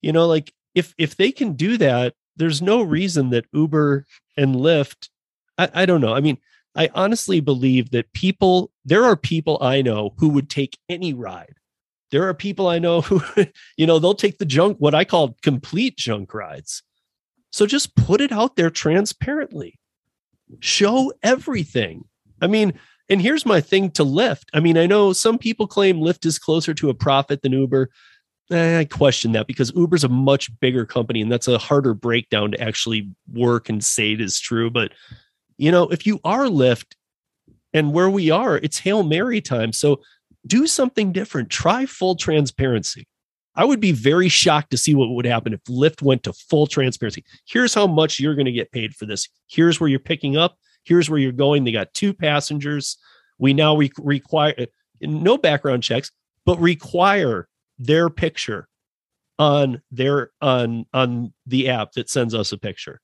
you 0.00 0.12
know 0.12 0.26
like 0.26 0.52
if 0.74 0.94
if 0.98 1.16
they 1.16 1.32
can 1.32 1.54
do 1.54 1.76
that 1.76 2.14
there's 2.36 2.62
no 2.62 2.82
reason 2.82 3.30
that 3.30 3.46
uber 3.52 4.06
and 4.36 4.54
lyft 4.54 5.08
i, 5.58 5.68
I 5.74 5.86
don't 5.86 6.00
know 6.00 6.14
i 6.14 6.20
mean 6.20 6.38
I 6.74 6.88
honestly 6.94 7.40
believe 7.40 7.90
that 7.90 8.12
people, 8.12 8.70
there 8.84 9.04
are 9.04 9.16
people 9.16 9.58
I 9.60 9.82
know 9.82 10.14
who 10.18 10.28
would 10.30 10.48
take 10.48 10.78
any 10.88 11.12
ride. 11.12 11.56
There 12.10 12.28
are 12.28 12.34
people 12.34 12.68
I 12.68 12.78
know 12.78 13.00
who, 13.00 13.20
you 13.76 13.86
know, 13.86 13.98
they'll 13.98 14.14
take 14.14 14.38
the 14.38 14.44
junk, 14.44 14.78
what 14.78 14.94
I 14.94 15.04
call 15.04 15.36
complete 15.42 15.96
junk 15.96 16.32
rides. 16.32 16.82
So 17.52 17.66
just 17.66 17.94
put 17.94 18.20
it 18.20 18.32
out 18.32 18.56
there 18.56 18.70
transparently. 18.70 19.78
Show 20.60 21.12
everything. 21.22 22.04
I 22.40 22.46
mean, 22.46 22.78
and 23.08 23.20
here's 23.20 23.46
my 23.46 23.60
thing 23.60 23.90
to 23.92 24.04
Lyft. 24.04 24.44
I 24.54 24.60
mean, 24.60 24.78
I 24.78 24.86
know 24.86 25.12
some 25.12 25.38
people 25.38 25.66
claim 25.66 25.98
Lyft 25.98 26.24
is 26.24 26.38
closer 26.38 26.72
to 26.74 26.88
a 26.88 26.94
profit 26.94 27.42
than 27.42 27.52
Uber. 27.52 27.90
Eh, 28.50 28.80
I 28.80 28.84
question 28.86 29.32
that 29.32 29.46
because 29.46 29.72
Uber's 29.76 30.04
a 30.04 30.08
much 30.08 30.50
bigger 30.60 30.84
company 30.84 31.20
and 31.20 31.30
that's 31.30 31.48
a 31.48 31.58
harder 31.58 31.94
breakdown 31.94 32.52
to 32.52 32.60
actually 32.60 33.10
work 33.32 33.68
and 33.68 33.84
say 33.84 34.12
it 34.12 34.20
is 34.20 34.40
true. 34.40 34.70
But 34.70 34.92
you 35.58 35.70
know, 35.70 35.88
if 35.88 36.06
you 36.06 36.20
are 36.24 36.46
Lyft 36.46 36.94
and 37.72 37.92
where 37.92 38.10
we 38.10 38.30
are, 38.30 38.56
it's 38.56 38.78
Hail 38.78 39.02
Mary 39.02 39.40
time. 39.40 39.72
So 39.72 40.00
do 40.46 40.66
something 40.66 41.12
different. 41.12 41.50
Try 41.50 41.86
full 41.86 42.16
transparency. 42.16 43.06
I 43.54 43.64
would 43.64 43.80
be 43.80 43.92
very 43.92 44.28
shocked 44.28 44.70
to 44.70 44.76
see 44.76 44.94
what 44.94 45.10
would 45.10 45.26
happen 45.26 45.52
if 45.52 45.62
Lyft 45.64 46.00
went 46.00 46.22
to 46.22 46.32
full 46.32 46.66
transparency. 46.66 47.24
Here's 47.46 47.74
how 47.74 47.86
much 47.86 48.18
you're 48.18 48.34
going 48.34 48.46
to 48.46 48.52
get 48.52 48.72
paid 48.72 48.94
for 48.94 49.04
this. 49.04 49.28
Here's 49.48 49.78
where 49.78 49.88
you're 49.90 49.98
picking 49.98 50.36
up. 50.36 50.56
Here's 50.84 51.10
where 51.10 51.18
you're 51.18 51.32
going. 51.32 51.64
They 51.64 51.72
got 51.72 51.92
two 51.92 52.14
passengers. 52.14 52.96
We 53.38 53.52
now 53.52 53.76
re- 53.76 53.92
require 53.98 54.54
no 55.00 55.36
background 55.36 55.82
checks, 55.82 56.10
but 56.46 56.58
require 56.58 57.48
their 57.78 58.08
picture 58.08 58.68
on 59.38 59.82
their 59.90 60.30
on 60.40 60.86
on 60.92 61.32
the 61.46 61.68
app 61.68 61.92
that 61.92 62.08
sends 62.08 62.34
us 62.34 62.52
a 62.52 62.58
picture. 62.58 63.00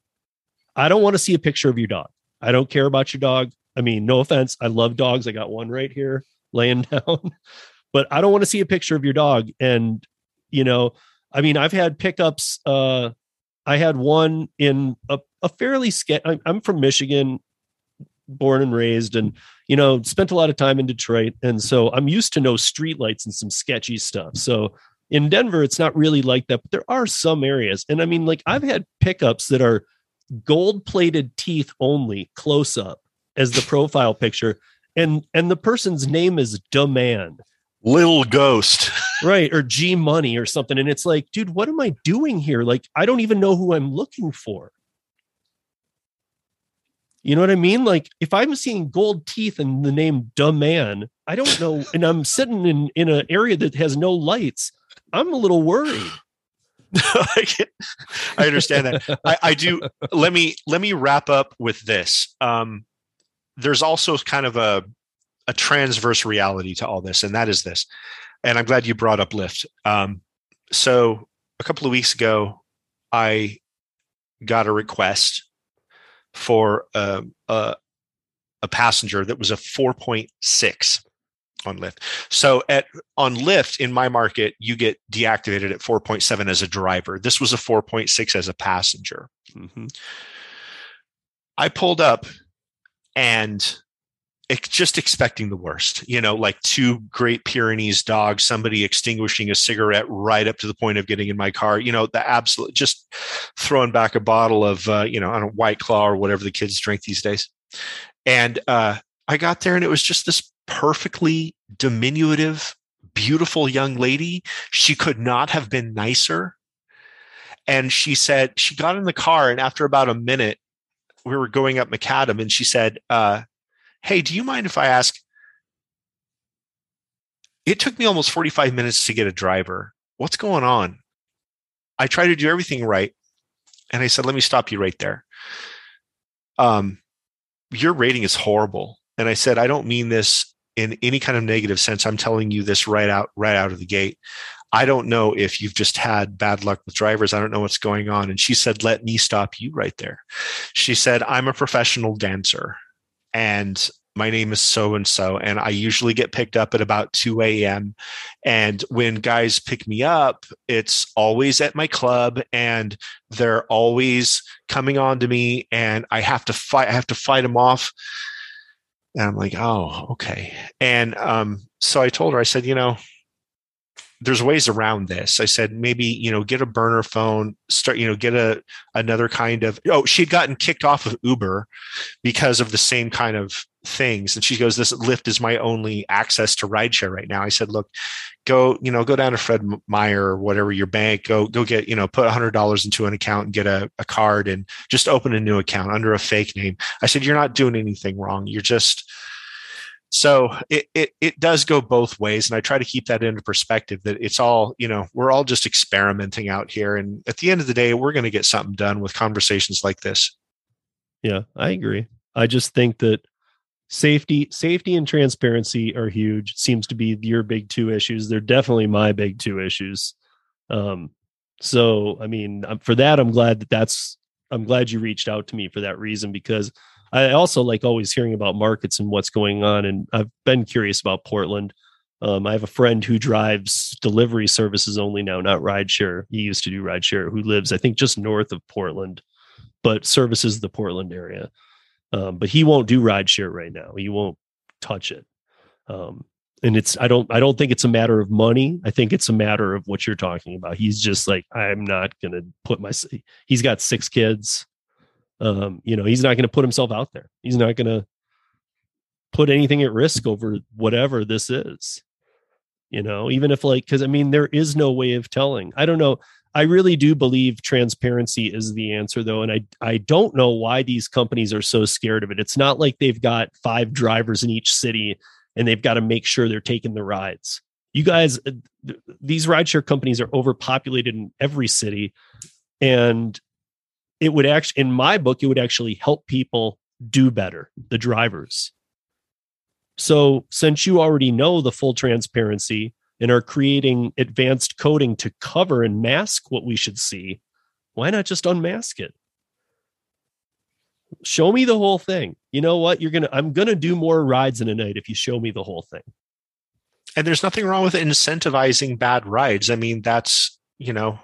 I 0.76 0.88
don't 0.88 1.02
want 1.02 1.14
to 1.14 1.18
see 1.18 1.34
a 1.34 1.38
picture 1.38 1.68
of 1.68 1.78
your 1.78 1.88
dog. 1.88 2.08
I 2.40 2.52
don't 2.52 2.70
care 2.70 2.86
about 2.86 3.12
your 3.12 3.20
dog. 3.20 3.52
I 3.76 3.80
mean, 3.80 4.06
no 4.06 4.20
offense. 4.20 4.56
I 4.60 4.68
love 4.68 4.96
dogs. 4.96 5.26
I 5.26 5.32
got 5.32 5.50
one 5.50 5.68
right 5.68 5.90
here 5.90 6.24
laying 6.52 6.82
down, 6.90 7.30
but 7.92 8.06
I 8.10 8.20
don't 8.20 8.32
want 8.32 8.42
to 8.42 8.46
see 8.46 8.60
a 8.60 8.66
picture 8.66 8.96
of 8.96 9.04
your 9.04 9.12
dog. 9.12 9.50
And, 9.60 10.04
you 10.50 10.64
know, 10.64 10.92
I 11.32 11.40
mean, 11.40 11.56
I've 11.56 11.72
had 11.72 11.98
pickups. 11.98 12.60
Uh, 12.64 13.10
I 13.66 13.76
had 13.76 13.96
one 13.96 14.48
in 14.58 14.96
a, 15.08 15.18
a 15.42 15.48
fairly 15.48 15.90
sketch. 15.90 16.22
I'm 16.24 16.60
from 16.60 16.80
Michigan, 16.80 17.40
born 18.26 18.62
and 18.62 18.74
raised, 18.74 19.14
and, 19.14 19.32
you 19.66 19.76
know, 19.76 20.02
spent 20.02 20.30
a 20.30 20.34
lot 20.34 20.50
of 20.50 20.56
time 20.56 20.78
in 20.78 20.86
Detroit. 20.86 21.34
And 21.42 21.62
so 21.62 21.90
I'm 21.92 22.08
used 22.08 22.32
to 22.34 22.40
no 22.40 22.54
streetlights 22.54 23.26
and 23.26 23.34
some 23.34 23.50
sketchy 23.50 23.98
stuff. 23.98 24.36
So 24.36 24.74
in 25.10 25.28
Denver, 25.28 25.62
it's 25.62 25.78
not 25.78 25.96
really 25.96 26.22
like 26.22 26.46
that, 26.46 26.62
but 26.62 26.70
there 26.70 26.84
are 26.88 27.06
some 27.06 27.44
areas. 27.44 27.84
And 27.88 28.00
I 28.00 28.06
mean, 28.06 28.26
like 28.26 28.42
I've 28.46 28.62
had 28.62 28.84
pickups 29.00 29.48
that 29.48 29.60
are, 29.60 29.84
gold 30.44 30.84
plated 30.84 31.34
teeth 31.38 31.72
only 31.80 32.30
close 32.34 32.76
up 32.76 33.00
as 33.36 33.52
the 33.52 33.62
profile 33.62 34.12
picture 34.12 34.58
and 34.94 35.26
and 35.32 35.50
the 35.50 35.56
person's 35.56 36.06
name 36.06 36.38
is 36.38 36.60
demand 36.70 37.40
Lil 37.82 38.24
Ghost. 38.24 38.90
right 39.22 39.52
or 39.52 39.62
g 39.62 39.94
money 39.94 40.36
or 40.36 40.46
something 40.46 40.78
and 40.78 40.88
it's 40.88 41.04
like 41.04 41.30
dude 41.32 41.50
what 41.50 41.68
am 41.68 41.80
i 41.80 41.94
doing 42.04 42.38
here 42.38 42.62
like 42.62 42.88
i 42.94 43.04
don't 43.04 43.20
even 43.20 43.40
know 43.40 43.56
who 43.56 43.74
i'm 43.74 43.92
looking 43.92 44.30
for 44.30 44.72
you 47.22 47.34
know 47.34 47.40
what 47.40 47.50
i 47.50 47.56
mean 47.56 47.84
like 47.84 48.08
if 48.20 48.32
i'm 48.32 48.54
seeing 48.54 48.90
gold 48.90 49.26
teeth 49.26 49.58
and 49.58 49.84
the 49.84 49.92
name 49.92 50.30
dumb 50.34 50.58
man 50.58 51.08
i 51.26 51.34
don't 51.34 51.60
know 51.60 51.84
and 51.94 52.04
i'm 52.04 52.24
sitting 52.24 52.66
in 52.66 52.88
in 52.94 53.08
an 53.08 53.26
area 53.28 53.56
that 53.56 53.74
has 53.74 53.96
no 53.96 54.12
lights 54.12 54.72
i'm 55.12 55.32
a 55.32 55.36
little 55.36 55.62
worried 55.62 56.12
I, 56.96 57.44
I 58.38 58.46
understand 58.46 58.86
that. 58.86 59.20
I, 59.22 59.36
I, 59.42 59.52
do. 59.52 59.82
Let 60.10 60.32
me 60.32 60.54
let 60.66 60.80
me 60.80 60.94
wrap 60.94 61.28
up 61.28 61.54
with 61.58 61.82
this. 61.82 62.34
Um, 62.40 62.86
there's 63.58 63.82
also 63.82 64.16
kind 64.16 64.46
of 64.46 64.56
a 64.56 64.84
a 65.48 65.52
transverse 65.52 66.24
reality 66.24 66.74
to 66.76 66.86
all 66.86 67.00
this, 67.00 67.24
and 67.24 67.34
that 67.34 67.48
is 67.48 67.62
this. 67.62 67.86
And 68.44 68.56
I'm 68.56 68.66
glad 68.66 68.86
you 68.86 68.94
brought 68.94 69.18
up 69.18 69.30
Lyft. 69.30 69.66
Um, 69.84 70.20
so 70.70 71.26
a 71.58 71.64
couple 71.64 71.86
of 71.86 71.90
weeks 71.90 72.14
ago, 72.14 72.60
I 73.10 73.58
got 74.44 74.66
a 74.66 74.72
request 74.72 75.48
for 76.34 76.84
a, 76.94 77.24
a, 77.48 77.74
a 78.62 78.68
passenger 78.68 79.24
that 79.24 79.38
was 79.38 79.50
a 79.50 79.56
4.6 79.56 81.04
on 81.66 81.78
Lyft. 81.78 81.98
So 82.30 82.62
at 82.68 82.84
on 83.16 83.34
Lyft 83.34 83.80
in 83.80 83.92
my 83.92 84.08
market, 84.08 84.54
you 84.58 84.76
get 84.76 84.98
deactivated 85.10 85.72
at 85.72 85.80
4.7 85.80 86.48
as 86.48 86.62
a 86.62 86.68
driver. 86.68 87.18
This 87.18 87.40
was 87.40 87.52
a 87.52 87.56
4.6 87.56 88.36
as 88.36 88.48
a 88.48 88.54
passenger. 88.54 89.28
Mm-hmm. 89.56 89.86
I 91.56 91.68
pulled 91.68 92.00
up 92.00 92.26
and 93.16 93.80
just 94.48 94.96
expecting 94.96 95.50
the 95.50 95.56
worst, 95.56 96.08
you 96.08 96.20
know, 96.20 96.34
like 96.34 96.58
two 96.60 97.00
Great 97.10 97.44
Pyrenees 97.44 98.02
dogs, 98.02 98.44
somebody 98.44 98.82
extinguishing 98.82 99.50
a 99.50 99.54
cigarette 99.54 100.06
right 100.08 100.48
up 100.48 100.56
to 100.58 100.66
the 100.66 100.74
point 100.74 100.96
of 100.96 101.06
getting 101.06 101.28
in 101.28 101.36
my 101.36 101.50
car, 101.50 101.78
you 101.78 101.92
know, 101.92 102.06
the 102.06 102.26
absolute, 102.26 102.72
just 102.72 103.12
throwing 103.58 103.92
back 103.92 104.14
a 104.14 104.20
bottle 104.20 104.64
of, 104.64 104.88
uh, 104.88 105.02
you 105.02 105.20
know, 105.20 105.30
on 105.30 105.42
a 105.42 105.48
white 105.48 105.78
claw 105.78 106.08
or 106.08 106.16
whatever 106.16 106.44
the 106.44 106.50
kids 106.50 106.80
drink 106.80 107.02
these 107.02 107.20
days. 107.20 107.48
And 108.24 108.58
uh, 108.66 108.96
I 109.26 109.36
got 109.36 109.60
there 109.60 109.74
and 109.74 109.84
it 109.84 109.88
was 109.88 110.02
just 110.02 110.24
this 110.24 110.50
perfectly 110.66 111.54
diminutive, 111.76 112.74
beautiful 113.14 113.68
young 113.68 113.96
lady. 113.96 114.42
She 114.70 114.94
could 114.94 115.18
not 115.18 115.50
have 115.50 115.68
been 115.68 115.92
nicer. 115.92 116.54
And 117.66 117.92
she 117.92 118.14
said, 118.14 118.58
she 118.58 118.74
got 118.74 118.96
in 118.96 119.04
the 119.04 119.12
car, 119.12 119.50
and 119.50 119.60
after 119.60 119.84
about 119.84 120.08
a 120.08 120.14
minute, 120.14 120.58
we 121.26 121.36
were 121.36 121.48
going 121.48 121.78
up 121.78 121.90
Macadam, 121.90 122.40
and 122.40 122.50
she 122.50 122.64
said, 122.64 122.98
uh, 123.10 123.42
Hey, 124.02 124.22
do 124.22 124.34
you 124.34 124.44
mind 124.44 124.66
if 124.66 124.78
I 124.78 124.86
ask? 124.86 125.14
It 127.66 127.78
took 127.78 127.98
me 127.98 128.06
almost 128.06 128.30
45 128.30 128.72
minutes 128.72 129.06
to 129.06 129.14
get 129.14 129.26
a 129.26 129.32
driver. 129.32 129.92
What's 130.16 130.36
going 130.36 130.64
on? 130.64 130.98
I 131.98 132.06
try 132.06 132.28
to 132.28 132.36
do 132.36 132.48
everything 132.48 132.84
right. 132.84 133.14
And 133.92 134.02
I 134.02 134.06
said, 134.06 134.26
Let 134.26 134.34
me 134.34 134.40
stop 134.40 134.70
you 134.70 134.80
right 134.80 134.98
there. 134.98 135.24
Um, 136.58 136.98
your 137.72 137.92
rating 137.92 138.22
is 138.22 138.34
horrible. 138.34 138.96
And 139.18 139.28
I 139.28 139.34
said, 139.34 139.58
I 139.58 139.66
don't 139.66 139.86
mean 139.86 140.08
this 140.08 140.54
in 140.76 140.96
any 141.02 141.18
kind 141.18 141.36
of 141.36 141.44
negative 141.44 141.80
sense. 141.80 142.06
I'm 142.06 142.16
telling 142.16 142.50
you 142.50 142.62
this 142.62 142.86
right 142.86 143.08
out, 143.08 143.30
right 143.36 143.56
out 143.56 143.72
of 143.72 143.78
the 143.78 143.86
gate. 143.86 144.18
I 144.72 144.84
don't 144.84 145.08
know 145.08 145.32
if 145.32 145.60
you've 145.60 145.74
just 145.74 145.96
had 145.96 146.38
bad 146.38 146.64
luck 146.64 146.80
with 146.84 146.94
drivers. 146.94 147.32
I 147.32 147.40
don't 147.40 147.50
know 147.50 147.60
what's 147.60 147.78
going 147.78 148.08
on. 148.08 148.30
And 148.30 148.38
she 148.38 148.54
said, 148.54 148.84
let 148.84 149.02
me 149.02 149.16
stop 149.16 149.60
you 149.60 149.72
right 149.72 149.96
there. 149.96 150.20
She 150.74 150.94
said, 150.94 151.22
I'm 151.22 151.48
a 151.48 151.54
professional 151.54 152.16
dancer 152.16 152.76
and 153.32 153.90
my 154.16 154.30
name 154.30 154.52
is 154.52 154.60
so 154.60 154.96
and 154.96 155.06
so. 155.06 155.38
And 155.38 155.60
I 155.60 155.68
usually 155.68 156.12
get 156.12 156.32
picked 156.32 156.56
up 156.56 156.74
at 156.74 156.80
about 156.80 157.12
2 157.12 157.40
a.m. 157.40 157.94
And 158.44 158.82
when 158.90 159.16
guys 159.16 159.60
pick 159.60 159.86
me 159.86 160.02
up, 160.02 160.44
it's 160.66 161.10
always 161.14 161.60
at 161.60 161.76
my 161.76 161.86
club 161.86 162.42
and 162.52 162.96
they're 163.30 163.64
always 163.66 164.42
coming 164.68 164.98
on 164.98 165.20
to 165.20 165.28
me 165.28 165.68
and 165.70 166.04
I 166.10 166.20
have 166.20 166.44
to 166.46 166.52
fight, 166.52 166.88
I 166.88 166.92
have 166.92 167.06
to 167.06 167.14
fight 167.14 167.42
them 167.42 167.56
off 167.56 167.92
and 169.14 169.24
I'm 169.24 169.36
like, 169.36 169.54
oh, 169.56 170.08
okay. 170.10 170.54
And 170.80 171.16
um, 171.16 171.62
so 171.80 172.02
I 172.02 172.08
told 172.08 172.34
her, 172.34 172.40
I 172.40 172.44
said, 172.44 172.66
you 172.66 172.74
know, 172.74 172.96
there's 174.20 174.42
ways 174.42 174.68
around 174.68 175.08
this. 175.08 175.38
I 175.38 175.44
said 175.44 175.72
maybe 175.72 176.04
you 176.04 176.30
know 176.30 176.42
get 176.42 176.62
a 176.62 176.66
burner 176.66 177.02
phone, 177.02 177.56
start 177.68 177.98
you 177.98 178.06
know 178.06 178.16
get 178.16 178.34
a 178.34 178.62
another 178.94 179.28
kind 179.28 179.62
of. 179.62 179.78
Oh, 179.88 180.04
she'd 180.04 180.30
gotten 180.30 180.56
kicked 180.56 180.84
off 180.84 181.06
of 181.06 181.16
Uber 181.22 181.66
because 182.22 182.60
of 182.60 182.72
the 182.72 182.78
same 182.78 183.10
kind 183.10 183.36
of 183.36 183.64
things, 183.84 184.34
and 184.34 184.44
she 184.44 184.56
goes, 184.56 184.76
"This 184.76 184.92
Lyft 184.92 185.28
is 185.28 185.40
my 185.40 185.56
only 185.58 186.04
access 186.08 186.56
to 186.56 186.68
rideshare 186.68 187.10
right 187.10 187.28
now." 187.28 187.42
I 187.42 187.48
said, 187.48 187.68
"Look, 187.68 187.88
go 188.44 188.76
you 188.82 188.90
know 188.90 189.04
go 189.04 189.14
down 189.14 189.32
to 189.32 189.38
Fred 189.38 189.62
Meyer 189.86 190.24
or 190.24 190.38
whatever 190.38 190.72
your 190.72 190.86
bank, 190.86 191.24
go 191.24 191.46
go 191.46 191.64
get 191.64 191.88
you 191.88 191.94
know 191.94 192.08
put 192.08 192.28
hundred 192.28 192.50
dollars 192.52 192.84
into 192.84 193.06
an 193.06 193.14
account 193.14 193.46
and 193.46 193.54
get 193.54 193.66
a, 193.68 193.90
a 193.98 194.04
card 194.04 194.48
and 194.48 194.68
just 194.90 195.08
open 195.08 195.34
a 195.34 195.40
new 195.40 195.58
account 195.58 195.92
under 195.92 196.12
a 196.12 196.18
fake 196.18 196.56
name." 196.56 196.76
I 197.02 197.06
said, 197.06 197.24
"You're 197.24 197.36
not 197.36 197.54
doing 197.54 197.76
anything 197.76 198.18
wrong. 198.18 198.46
You're 198.48 198.62
just." 198.62 199.10
So 200.10 200.50
it, 200.70 200.86
it 200.94 201.10
it 201.20 201.38
does 201.38 201.64
go 201.64 201.80
both 201.80 202.18
ways 202.18 202.48
and 202.48 202.56
i 202.56 202.60
try 202.60 202.78
to 202.78 202.84
keep 202.84 203.06
that 203.06 203.22
into 203.22 203.42
perspective 203.42 204.00
that 204.04 204.16
it's 204.20 204.40
all 204.40 204.74
you 204.78 204.88
know 204.88 205.06
we're 205.12 205.30
all 205.30 205.44
just 205.44 205.66
experimenting 205.66 206.48
out 206.48 206.70
here 206.70 206.96
and 206.96 207.22
at 207.26 207.36
the 207.38 207.50
end 207.50 207.60
of 207.60 207.66
the 207.66 207.74
day 207.74 207.92
we're 207.92 208.12
going 208.12 208.24
to 208.24 208.30
get 208.30 208.46
something 208.46 208.74
done 208.74 209.00
with 209.00 209.14
conversations 209.14 209.82
like 209.84 210.00
this. 210.00 210.36
Yeah 211.22 211.42
i 211.56 211.70
agree. 211.70 212.06
I 212.34 212.46
just 212.46 212.74
think 212.74 212.98
that 212.98 213.20
safety 213.88 214.48
safety 214.50 214.94
and 214.94 215.06
transparency 215.06 215.96
are 215.96 216.08
huge 216.08 216.54
seems 216.56 216.86
to 216.86 216.94
be 216.94 217.18
your 217.22 217.42
big 217.42 217.68
two 217.68 217.90
issues. 217.90 218.28
They're 218.28 218.40
definitely 218.40 218.86
my 218.86 219.12
big 219.12 219.38
two 219.38 219.60
issues. 219.60 220.14
Um 220.70 221.10
so 221.60 222.18
i 222.20 222.26
mean 222.26 222.64
for 222.80 222.94
that 222.94 223.18
i'm 223.18 223.30
glad 223.30 223.60
that 223.60 223.68
that's 223.68 224.16
i'm 224.50 224.64
glad 224.64 224.90
you 224.90 225.00
reached 225.00 225.28
out 225.28 225.48
to 225.48 225.56
me 225.56 225.68
for 225.68 225.80
that 225.80 225.98
reason 225.98 226.30
because 226.30 226.72
I 227.12 227.30
also 227.30 227.62
like 227.62 227.84
always 227.84 228.12
hearing 228.12 228.34
about 228.34 228.54
markets 228.54 228.98
and 228.98 229.10
what's 229.10 229.30
going 229.30 229.64
on. 229.64 229.84
And 229.84 230.08
I've 230.12 230.30
been 230.44 230.64
curious 230.64 231.00
about 231.00 231.24
Portland. 231.24 231.72
Um, 232.20 232.46
I 232.46 232.52
have 232.52 232.64
a 232.64 232.68
friend 232.68 233.04
who 233.04 233.18
drives 233.18 233.96
delivery 234.00 234.48
services 234.48 234.98
only 234.98 235.22
now, 235.22 235.40
not 235.40 235.60
rideshare. 235.60 236.24
He 236.30 236.38
used 236.38 236.64
to 236.64 236.70
do 236.70 236.82
rideshare, 236.82 237.30
who 237.30 237.42
lives, 237.42 237.72
I 237.72 237.78
think, 237.78 237.96
just 237.96 238.18
north 238.18 238.50
of 238.50 238.66
Portland, 238.66 239.22
but 239.84 240.04
services 240.04 240.60
the 240.60 240.68
Portland 240.68 241.12
area. 241.12 241.50
Um, 242.12 242.38
but 242.38 242.48
he 242.48 242.64
won't 242.64 242.88
do 242.88 243.00
rideshare 243.00 243.52
right 243.52 243.72
now. 243.72 243.94
He 243.96 244.08
won't 244.08 244.36
touch 244.80 245.12
it. 245.12 245.26
Um, 245.86 246.24
and 246.62 246.76
it's 246.76 246.96
I 247.00 247.08
don't 247.08 247.32
I 247.32 247.40
don't 247.40 247.56
think 247.56 247.70
it's 247.70 247.84
a 247.84 247.88
matter 247.88 248.20
of 248.20 248.30
money. 248.30 248.80
I 248.84 248.90
think 248.90 249.12
it's 249.12 249.28
a 249.28 249.32
matter 249.32 249.74
of 249.74 249.86
what 249.86 250.06
you're 250.06 250.16
talking 250.16 250.56
about. 250.56 250.76
He's 250.76 251.00
just 251.00 251.28
like 251.28 251.46
I'm 251.52 251.84
not 251.84 252.12
to 252.22 252.44
put 252.64 252.80
my. 252.80 252.90
He's 253.46 253.62
got 253.62 253.80
six 253.80 254.08
kids. 254.08 254.66
Um, 255.40 255.80
you 255.84 255.96
know, 255.96 256.04
he's 256.04 256.22
not 256.22 256.34
going 256.34 256.42
to 256.42 256.48
put 256.48 256.64
himself 256.64 256.90
out 256.90 257.12
there. 257.12 257.30
He's 257.42 257.56
not 257.56 257.76
going 257.76 257.86
to 257.86 258.06
put 259.32 259.50
anything 259.50 259.82
at 259.82 259.92
risk 259.92 260.26
over 260.26 260.58
whatever 260.76 261.24
this 261.24 261.50
is. 261.50 262.02
You 262.90 263.02
know, 263.02 263.30
even 263.30 263.50
if 263.50 263.64
like, 263.64 263.84
because 263.84 264.02
I 264.02 264.06
mean, 264.06 264.30
there 264.30 264.46
is 264.46 264.74
no 264.74 264.90
way 264.92 265.14
of 265.14 265.28
telling. 265.28 265.72
I 265.76 265.86
don't 265.86 265.98
know. 265.98 266.18
I 266.54 266.62
really 266.62 266.96
do 266.96 267.14
believe 267.14 267.60
transparency 267.60 268.46
is 268.46 268.72
the 268.72 268.92
answer, 268.94 269.22
though, 269.22 269.42
and 269.42 269.52
I 269.52 269.60
I 269.80 269.98
don't 269.98 270.34
know 270.34 270.48
why 270.48 270.82
these 270.82 271.06
companies 271.06 271.52
are 271.52 271.62
so 271.62 271.84
scared 271.84 272.24
of 272.24 272.30
it. 272.30 272.40
It's 272.40 272.56
not 272.56 272.78
like 272.78 272.98
they've 272.98 273.20
got 273.20 273.54
five 273.62 273.92
drivers 273.92 274.42
in 274.42 274.50
each 274.50 274.72
city 274.72 275.18
and 275.54 275.68
they've 275.68 275.82
got 275.82 275.94
to 275.94 276.00
make 276.00 276.24
sure 276.24 276.48
they're 276.48 276.60
taking 276.60 276.94
the 276.94 277.04
rides. 277.04 277.60
You 277.92 278.04
guys, 278.04 278.38
uh, 278.46 278.52
these 279.20 279.46
rideshare 279.46 279.84
companies 279.84 280.20
are 280.20 280.30
overpopulated 280.32 281.14
in 281.14 281.32
every 281.40 281.68
city, 281.68 282.14
and 282.80 283.38
it 284.20 284.32
would 284.32 284.46
actually 284.46 284.80
in 284.80 284.92
my 284.92 285.18
book 285.18 285.42
it 285.42 285.46
would 285.46 285.58
actually 285.58 285.94
help 285.94 286.26
people 286.26 286.78
do 287.08 287.30
better 287.30 287.70
the 287.90 287.98
drivers. 287.98 288.72
So 289.96 290.46
since 290.50 290.86
you 290.86 291.00
already 291.00 291.32
know 291.32 291.60
the 291.60 291.72
full 291.72 291.94
transparency 291.94 292.94
and 293.20 293.30
are 293.30 293.42
creating 293.42 294.12
advanced 294.16 294.78
coding 294.78 295.16
to 295.16 295.32
cover 295.40 295.82
and 295.82 296.00
mask 296.02 296.50
what 296.50 296.64
we 296.64 296.76
should 296.76 296.98
see 296.98 297.40
why 297.98 298.10
not 298.10 298.26
just 298.26 298.46
unmask 298.46 299.00
it? 299.00 299.12
Show 301.24 301.50
me 301.50 301.64
the 301.64 301.76
whole 301.76 301.98
thing. 301.98 302.36
You 302.52 302.60
know 302.60 302.76
what? 302.76 303.02
You're 303.02 303.10
gonna 303.10 303.28
i'm 303.32 303.52
gonna 303.52 303.74
do 303.74 303.96
more 303.96 304.24
rides 304.24 304.60
in 304.60 304.68
a 304.68 304.74
night 304.74 304.96
if 304.96 305.08
you 305.08 305.16
show 305.16 305.40
me 305.40 305.50
the 305.50 305.64
whole 305.64 305.82
thing. 305.82 306.02
And 307.16 307.26
there's 307.26 307.42
nothing 307.42 307.66
wrong 307.66 307.82
with 307.82 307.94
incentivizing 307.94 309.00
bad 309.00 309.26
rides. 309.26 309.68
I 309.68 309.74
mean 309.74 310.00
that's 310.02 310.56
you 310.78 310.92
know 310.92 311.18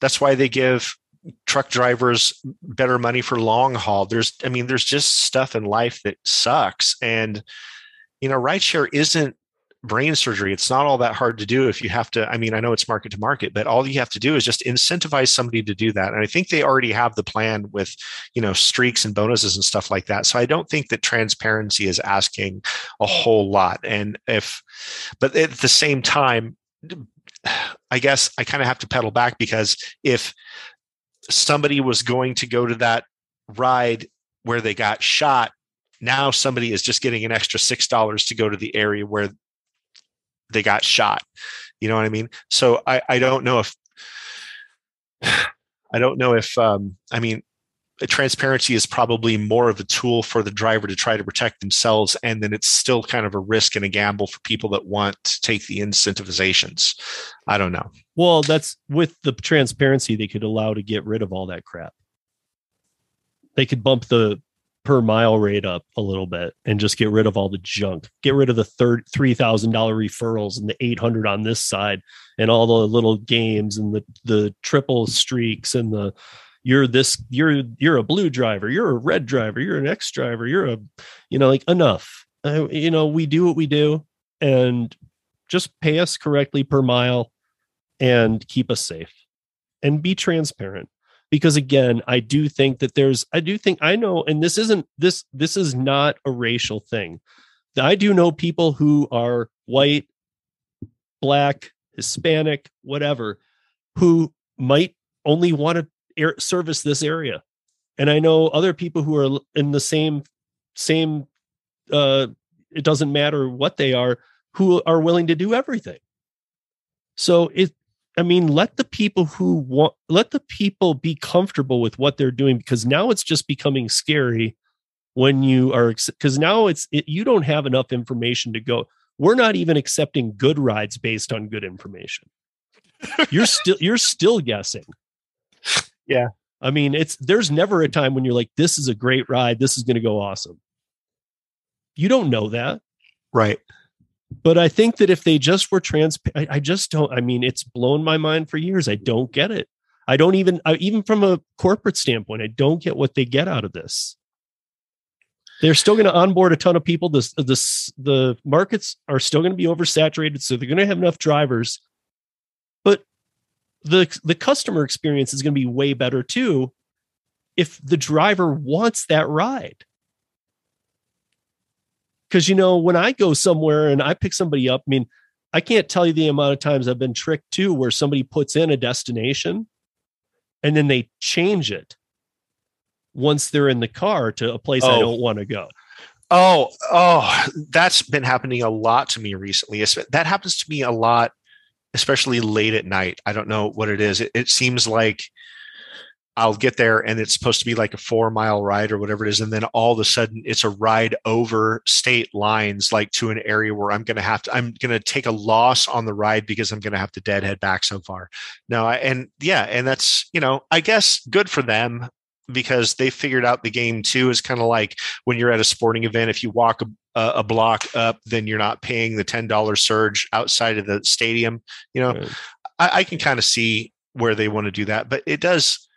that's 0.00 0.20
why 0.20 0.36
they 0.36 0.48
give 0.48 0.96
truck 1.46 1.68
drivers 1.68 2.32
better 2.62 2.98
money 2.98 3.20
for 3.20 3.40
long 3.40 3.74
haul. 3.74 4.06
There's, 4.06 4.34
I 4.44 4.48
mean, 4.48 4.66
there's 4.66 4.84
just 4.84 5.22
stuff 5.22 5.54
in 5.54 5.64
life 5.64 6.00
that 6.04 6.16
sucks. 6.24 6.96
And, 7.02 7.42
you 8.20 8.28
know, 8.28 8.40
rideshare 8.40 8.88
isn't 8.92 9.36
brain 9.84 10.14
surgery. 10.16 10.52
It's 10.52 10.70
not 10.70 10.86
all 10.86 10.98
that 10.98 11.14
hard 11.14 11.38
to 11.38 11.46
do 11.46 11.68
if 11.68 11.82
you 11.82 11.88
have 11.88 12.10
to. 12.10 12.28
I 12.28 12.36
mean, 12.36 12.52
I 12.52 12.60
know 12.60 12.72
it's 12.72 12.88
market 12.88 13.12
to 13.12 13.20
market, 13.20 13.54
but 13.54 13.66
all 13.66 13.86
you 13.86 13.98
have 14.00 14.10
to 14.10 14.18
do 14.18 14.34
is 14.34 14.44
just 14.44 14.64
incentivize 14.64 15.28
somebody 15.28 15.62
to 15.62 15.74
do 15.74 15.92
that. 15.92 16.12
And 16.12 16.22
I 16.22 16.26
think 16.26 16.48
they 16.48 16.64
already 16.64 16.90
have 16.92 17.14
the 17.14 17.22
plan 17.22 17.66
with, 17.70 17.94
you 18.34 18.42
know, 18.42 18.52
streaks 18.52 19.04
and 19.04 19.14
bonuses 19.14 19.54
and 19.54 19.64
stuff 19.64 19.90
like 19.90 20.06
that. 20.06 20.26
So 20.26 20.38
I 20.38 20.46
don't 20.46 20.68
think 20.68 20.88
that 20.88 21.02
transparency 21.02 21.86
is 21.86 22.00
asking 22.00 22.62
a 23.00 23.06
whole 23.06 23.50
lot. 23.50 23.78
And 23.84 24.18
if, 24.26 24.62
but 25.20 25.36
at 25.36 25.52
the 25.52 25.68
same 25.68 26.02
time, 26.02 26.56
I 27.90 28.00
guess 28.00 28.30
I 28.36 28.44
kind 28.44 28.62
of 28.62 28.66
have 28.66 28.78
to 28.80 28.88
pedal 28.88 29.12
back 29.12 29.38
because 29.38 29.76
if 30.02 30.34
somebody 31.30 31.80
was 31.80 32.02
going 32.02 32.34
to 32.34 32.46
go 32.46 32.66
to 32.66 32.74
that 32.76 33.04
ride 33.48 34.06
where 34.42 34.60
they 34.60 34.74
got 34.74 35.02
shot 35.02 35.52
now 36.00 36.30
somebody 36.30 36.72
is 36.72 36.82
just 36.82 37.02
getting 37.02 37.24
an 37.24 37.32
extra 37.32 37.58
six 37.58 37.88
dollars 37.88 38.24
to 38.26 38.34
go 38.34 38.48
to 38.48 38.56
the 38.56 38.74
area 38.74 39.04
where 39.04 39.30
they 40.52 40.62
got 40.62 40.84
shot. 40.84 41.22
You 41.80 41.88
know 41.88 41.96
what 41.96 42.04
i 42.04 42.08
mean? 42.08 42.30
So 42.50 42.82
i 42.86 43.02
i 43.08 43.18
don't 43.18 43.44
know 43.44 43.60
if 43.60 43.74
i 45.22 45.98
don't 45.98 46.18
know 46.18 46.34
if 46.34 46.56
um 46.58 46.96
i 47.12 47.20
mean 47.20 47.42
transparency 48.06 48.74
is 48.74 48.86
probably 48.86 49.36
more 49.36 49.68
of 49.68 49.80
a 49.80 49.84
tool 49.84 50.22
for 50.22 50.42
the 50.42 50.50
driver 50.50 50.86
to 50.86 50.94
try 50.94 51.16
to 51.16 51.24
protect 51.24 51.60
themselves 51.60 52.16
and 52.22 52.42
then 52.42 52.52
it's 52.52 52.68
still 52.68 53.02
kind 53.02 53.26
of 53.26 53.34
a 53.34 53.38
risk 53.38 53.74
and 53.74 53.84
a 53.84 53.88
gamble 53.88 54.26
for 54.28 54.38
people 54.40 54.70
that 54.70 54.86
want 54.86 55.16
to 55.24 55.40
take 55.40 55.66
the 55.66 55.80
incentivizations. 55.80 56.94
I 57.46 57.58
don't 57.58 57.72
know. 57.72 57.90
Well 58.14 58.42
that's 58.42 58.76
with 58.88 59.20
the 59.22 59.32
transparency 59.32 60.14
they 60.14 60.28
could 60.28 60.44
allow 60.44 60.74
to 60.74 60.82
get 60.82 61.04
rid 61.04 61.22
of 61.22 61.32
all 61.32 61.46
that 61.46 61.64
crap. 61.64 61.92
They 63.56 63.66
could 63.66 63.82
bump 63.82 64.06
the 64.06 64.40
per 64.84 65.02
mile 65.02 65.38
rate 65.38 65.66
up 65.66 65.84
a 65.96 66.00
little 66.00 66.26
bit 66.26 66.54
and 66.64 66.80
just 66.80 66.96
get 66.96 67.10
rid 67.10 67.26
of 67.26 67.36
all 67.36 67.48
the 67.48 67.58
junk. 67.58 68.08
Get 68.22 68.34
rid 68.34 68.48
of 68.48 68.56
the 68.56 68.64
third 68.64 69.06
$3000 69.14 69.70
referrals 69.72 70.58
and 70.58 70.68
the 70.68 70.76
800 70.80 71.26
on 71.26 71.42
this 71.42 71.62
side 71.62 72.00
and 72.38 72.50
all 72.50 72.66
the 72.66 72.88
little 72.88 73.16
games 73.18 73.76
and 73.76 73.94
the 73.94 74.04
the 74.24 74.54
triple 74.62 75.06
streaks 75.06 75.74
and 75.74 75.92
the 75.92 76.14
you're 76.68 76.86
this 76.86 77.16
you're 77.30 77.62
you're 77.78 77.96
a 77.96 78.02
blue 78.02 78.28
driver 78.28 78.68
you're 78.68 78.90
a 78.90 78.98
red 78.98 79.24
driver 79.24 79.58
you're 79.58 79.78
an 79.78 79.86
x 79.86 80.10
driver 80.10 80.46
you're 80.46 80.66
a 80.66 80.76
you 81.30 81.38
know 81.38 81.48
like 81.48 81.64
enough. 81.66 82.26
You 82.44 82.90
know 82.90 83.06
we 83.06 83.24
do 83.24 83.46
what 83.46 83.56
we 83.56 83.66
do 83.66 84.04
and 84.42 84.94
just 85.48 85.70
pay 85.80 85.98
us 85.98 86.18
correctly 86.18 86.64
per 86.64 86.82
mile 86.82 87.32
and 88.00 88.46
keep 88.48 88.70
us 88.70 88.82
safe 88.82 89.12
and 89.82 90.02
be 90.02 90.14
transparent. 90.14 90.90
Because 91.30 91.56
again 91.56 92.02
i 92.06 92.20
do 92.20 92.50
think 92.50 92.80
that 92.80 92.94
there's 92.94 93.24
i 93.32 93.40
do 93.40 93.56
think 93.56 93.78
i 93.80 93.96
know 93.96 94.22
and 94.24 94.42
this 94.42 94.58
isn't 94.58 94.86
this 94.98 95.24
this 95.32 95.56
is 95.56 95.74
not 95.74 96.16
a 96.26 96.30
racial 96.30 96.80
thing. 96.80 97.20
I 97.80 97.94
do 97.94 98.12
know 98.12 98.30
people 98.30 98.72
who 98.72 99.08
are 99.10 99.48
white 99.64 100.06
black 101.22 101.70
hispanic 101.94 102.68
whatever 102.82 103.38
who 103.96 104.34
might 104.58 104.94
only 105.24 105.52
want 105.54 105.78
to 105.78 105.86
air, 106.18 106.34
service 106.38 106.82
this 106.82 107.02
area. 107.02 107.42
And 107.96 108.10
i 108.10 108.18
know 108.18 108.48
other 108.48 108.74
people 108.74 109.02
who 109.02 109.16
are 109.16 109.40
in 109.54 109.72
the 109.72 109.80
same 109.80 110.22
same 110.74 111.26
uh 111.90 112.28
it 112.70 112.84
doesn't 112.84 113.12
matter 113.12 113.48
what 113.48 113.76
they 113.76 113.92
are 113.92 114.18
who 114.54 114.82
are 114.86 115.00
willing 115.00 115.26
to 115.28 115.34
do 115.34 115.54
everything. 115.54 115.98
So 117.16 117.50
it 117.54 117.72
i 118.16 118.22
mean 118.22 118.46
let 118.48 118.76
the 118.76 118.84
people 118.84 119.24
who 119.24 119.54
want 119.54 119.94
let 120.08 120.30
the 120.30 120.40
people 120.40 120.94
be 120.94 121.14
comfortable 121.14 121.80
with 121.80 121.98
what 121.98 122.16
they're 122.16 122.30
doing 122.30 122.58
because 122.58 122.86
now 122.86 123.10
it's 123.10 123.24
just 123.24 123.46
becoming 123.46 123.88
scary 123.88 124.56
when 125.14 125.42
you 125.42 125.72
are 125.72 125.94
because 126.06 126.38
now 126.38 126.68
it's 126.68 126.86
it, 126.92 127.08
you 127.08 127.24
don't 127.24 127.42
have 127.42 127.66
enough 127.66 127.92
information 127.92 128.52
to 128.52 128.60
go 128.60 128.86
we're 129.18 129.34
not 129.34 129.56
even 129.56 129.76
accepting 129.76 130.34
good 130.36 130.58
rides 130.58 130.96
based 130.96 131.32
on 131.32 131.48
good 131.48 131.64
information. 131.64 132.30
You're 133.30 133.46
still 133.58 133.76
you're 133.80 133.98
still 133.98 134.40
guessing 134.40 134.84
yeah. 136.08 136.28
I 136.60 136.70
mean, 136.70 136.94
it's 136.94 137.16
there's 137.16 137.50
never 137.50 137.82
a 137.82 137.88
time 137.88 138.14
when 138.14 138.24
you're 138.24 138.34
like, 138.34 138.50
this 138.56 138.78
is 138.78 138.88
a 138.88 138.94
great 138.94 139.28
ride. 139.28 139.60
This 139.60 139.76
is 139.76 139.84
going 139.84 139.94
to 139.94 140.00
go 140.00 140.20
awesome. 140.20 140.60
You 141.94 142.08
don't 142.08 142.30
know 142.30 142.48
that. 142.48 142.80
Right. 143.32 143.58
But 144.42 144.58
I 144.58 144.68
think 144.68 144.96
that 144.96 145.10
if 145.10 145.24
they 145.24 145.38
just 145.38 145.70
were 145.70 145.80
trans, 145.80 146.18
I, 146.34 146.46
I 146.50 146.60
just 146.60 146.90
don't. 146.90 147.12
I 147.12 147.20
mean, 147.20 147.42
it's 147.44 147.62
blown 147.62 148.04
my 148.04 148.16
mind 148.16 148.50
for 148.50 148.56
years. 148.56 148.88
I 148.88 148.96
don't 148.96 149.32
get 149.32 149.50
it. 149.50 149.68
I 150.06 150.16
don't 150.16 150.34
even, 150.34 150.60
I, 150.64 150.74
even 150.74 151.02
from 151.02 151.22
a 151.22 151.40
corporate 151.58 151.96
standpoint, 151.96 152.42
I 152.42 152.46
don't 152.46 152.82
get 152.82 152.96
what 152.96 153.14
they 153.14 153.24
get 153.24 153.46
out 153.46 153.64
of 153.64 153.72
this. 153.72 154.16
They're 155.60 155.74
still 155.74 155.96
going 155.96 156.06
to 156.06 156.14
onboard 156.14 156.52
a 156.52 156.56
ton 156.56 156.76
of 156.76 156.84
people. 156.84 157.08
This, 157.08 157.34
this, 157.36 157.92
the 157.98 158.36
markets 158.44 158.96
are 159.08 159.20
still 159.20 159.40
going 159.40 159.52
to 159.52 159.56
be 159.56 159.64
oversaturated, 159.64 160.40
so 160.40 160.56
they're 160.56 160.68
going 160.68 160.78
to 160.78 160.86
have 160.86 160.98
enough 160.98 161.18
drivers 161.18 161.80
the 163.84 164.18
the 164.24 164.34
customer 164.34 164.84
experience 164.84 165.32
is 165.32 165.42
going 165.42 165.54
to 165.54 165.60
be 165.60 165.66
way 165.66 165.92
better 165.94 166.22
too 166.22 166.72
if 167.56 167.80
the 167.82 167.96
driver 167.96 168.52
wants 168.52 169.06
that 169.06 169.28
ride 169.28 169.84
because 172.28 172.48
you 172.48 172.54
know 172.54 172.76
when 172.78 172.96
i 172.96 173.12
go 173.12 173.34
somewhere 173.34 173.88
and 173.88 174.02
i 174.02 174.14
pick 174.14 174.32
somebody 174.32 174.68
up 174.68 174.82
i 174.86 174.90
mean 174.90 175.06
i 175.52 175.60
can't 175.60 175.88
tell 175.88 176.06
you 176.06 176.12
the 176.12 176.28
amount 176.28 176.52
of 176.52 176.58
times 176.58 176.88
i've 176.88 176.98
been 176.98 177.14
tricked 177.14 177.50
too 177.50 177.72
where 177.72 177.90
somebody 177.90 178.22
puts 178.22 178.56
in 178.56 178.70
a 178.70 178.76
destination 178.76 179.66
and 180.62 180.76
then 180.76 180.88
they 180.88 181.08
change 181.20 181.70
it 181.70 181.96
once 183.14 183.50
they're 183.50 183.68
in 183.68 183.80
the 183.80 183.88
car 183.88 184.32
to 184.32 184.52
a 184.52 184.58
place 184.58 184.84
i 184.84 184.96
Oh. 184.96 185.00
don't 185.00 185.20
want 185.20 185.38
to 185.38 185.44
go 185.44 185.68
Oh, 186.30 186.68
oh, 186.92 187.46
that's 187.70 188.02
been 188.02 188.22
happening 188.22 188.60
a 188.62 188.68
lot 188.68 189.08
to 189.10 189.20
me 189.20 189.32
recently. 189.32 189.82
That 190.12 190.26
happens 190.26 190.58
to 190.58 190.66
me 190.68 190.82
a 190.82 190.90
lot, 190.90 191.32
especially 191.94 192.40
late 192.40 192.74
at 192.74 192.86
night. 192.86 193.20
I 193.26 193.32
don't 193.32 193.48
know 193.48 193.70
what 193.70 193.88
it 193.88 194.00
is. 194.00 194.20
It, 194.20 194.30
it 194.34 194.48
seems 194.48 194.86
like 194.86 195.22
I'll 196.38 196.54
get 196.54 196.76
there 196.76 197.00
and 197.00 197.18
it's 197.18 197.32
supposed 197.32 197.58
to 197.58 197.66
be 197.66 197.74
like 197.74 197.94
a 197.94 197.98
four 197.98 198.30
mile 198.30 198.62
ride 198.62 198.92
or 198.92 198.98
whatever 198.98 199.26
it 199.26 199.28
is. 199.28 199.40
And 199.40 199.52
then 199.52 199.64
all 199.64 199.92
of 199.92 199.98
a 199.98 200.04
sudden 200.04 200.42
it's 200.46 200.62
a 200.62 200.68
ride 200.68 201.16
over 201.24 201.82
state 201.84 202.32
lines, 202.32 202.92
like 202.92 203.10
to 203.12 203.30
an 203.30 203.42
area 203.44 203.74
where 203.74 203.90
I'm 203.90 204.04
going 204.04 204.16
to 204.16 204.22
have 204.22 204.42
to, 204.42 204.54
I'm 204.54 204.72
going 204.78 204.96
to 204.96 205.00
take 205.00 205.26
a 205.26 205.32
loss 205.32 205.88
on 205.88 206.04
the 206.04 206.14
ride 206.14 206.46
because 206.46 206.70
I'm 206.70 206.78
going 206.78 206.92
to 206.92 206.98
have 206.98 207.10
to 207.12 207.20
deadhead 207.20 207.58
back 207.58 207.82
so 207.82 207.98
far. 207.98 208.30
No, 208.68 208.86
I, 208.86 208.96
and 208.96 209.28
yeah, 209.40 209.64
and 209.64 209.84
that's, 209.84 210.30
you 210.32 210.40
know, 210.40 210.60
I 210.70 210.78
guess 210.78 211.26
good 211.28 211.50
for 211.50 211.62
them 211.62 212.08
because 212.50 212.94
they 212.94 213.10
figured 213.10 213.44
out 213.44 213.62
the 213.62 213.70
game 213.70 214.02
too 214.02 214.30
is 214.30 214.40
kind 214.40 214.60
of 214.60 214.66
like 214.66 214.96
when 215.24 215.38
you're 215.38 215.52
at 215.52 215.60
a 215.60 215.64
sporting 215.64 216.04
event, 216.04 216.30
if 216.30 216.42
you 216.42 216.50
walk 216.50 216.82
a, 216.82 216.86
a 217.14 217.42
block 217.42 217.84
up, 217.94 218.18
then 218.26 218.46
you're 218.46 218.58
not 218.58 218.82
paying 218.82 219.16
the 219.16 219.24
$10 219.24 219.78
surge 219.78 220.28
outside 220.32 220.78
of 220.78 220.86
the 220.86 221.00
stadium. 221.04 221.62
You 221.94 222.02
know, 222.02 222.12
Right. 222.14 222.30
I, 222.78 222.90
I 222.94 223.04
can 223.04 223.18
kind 223.18 223.38
of 223.38 223.44
see 223.44 223.92
where 224.12 224.34
they 224.34 224.48
want 224.48 224.66
to 224.66 224.70
do 224.70 224.84
that, 224.86 225.08
but 225.08 225.22
it 225.26 225.40
does. 225.40 225.88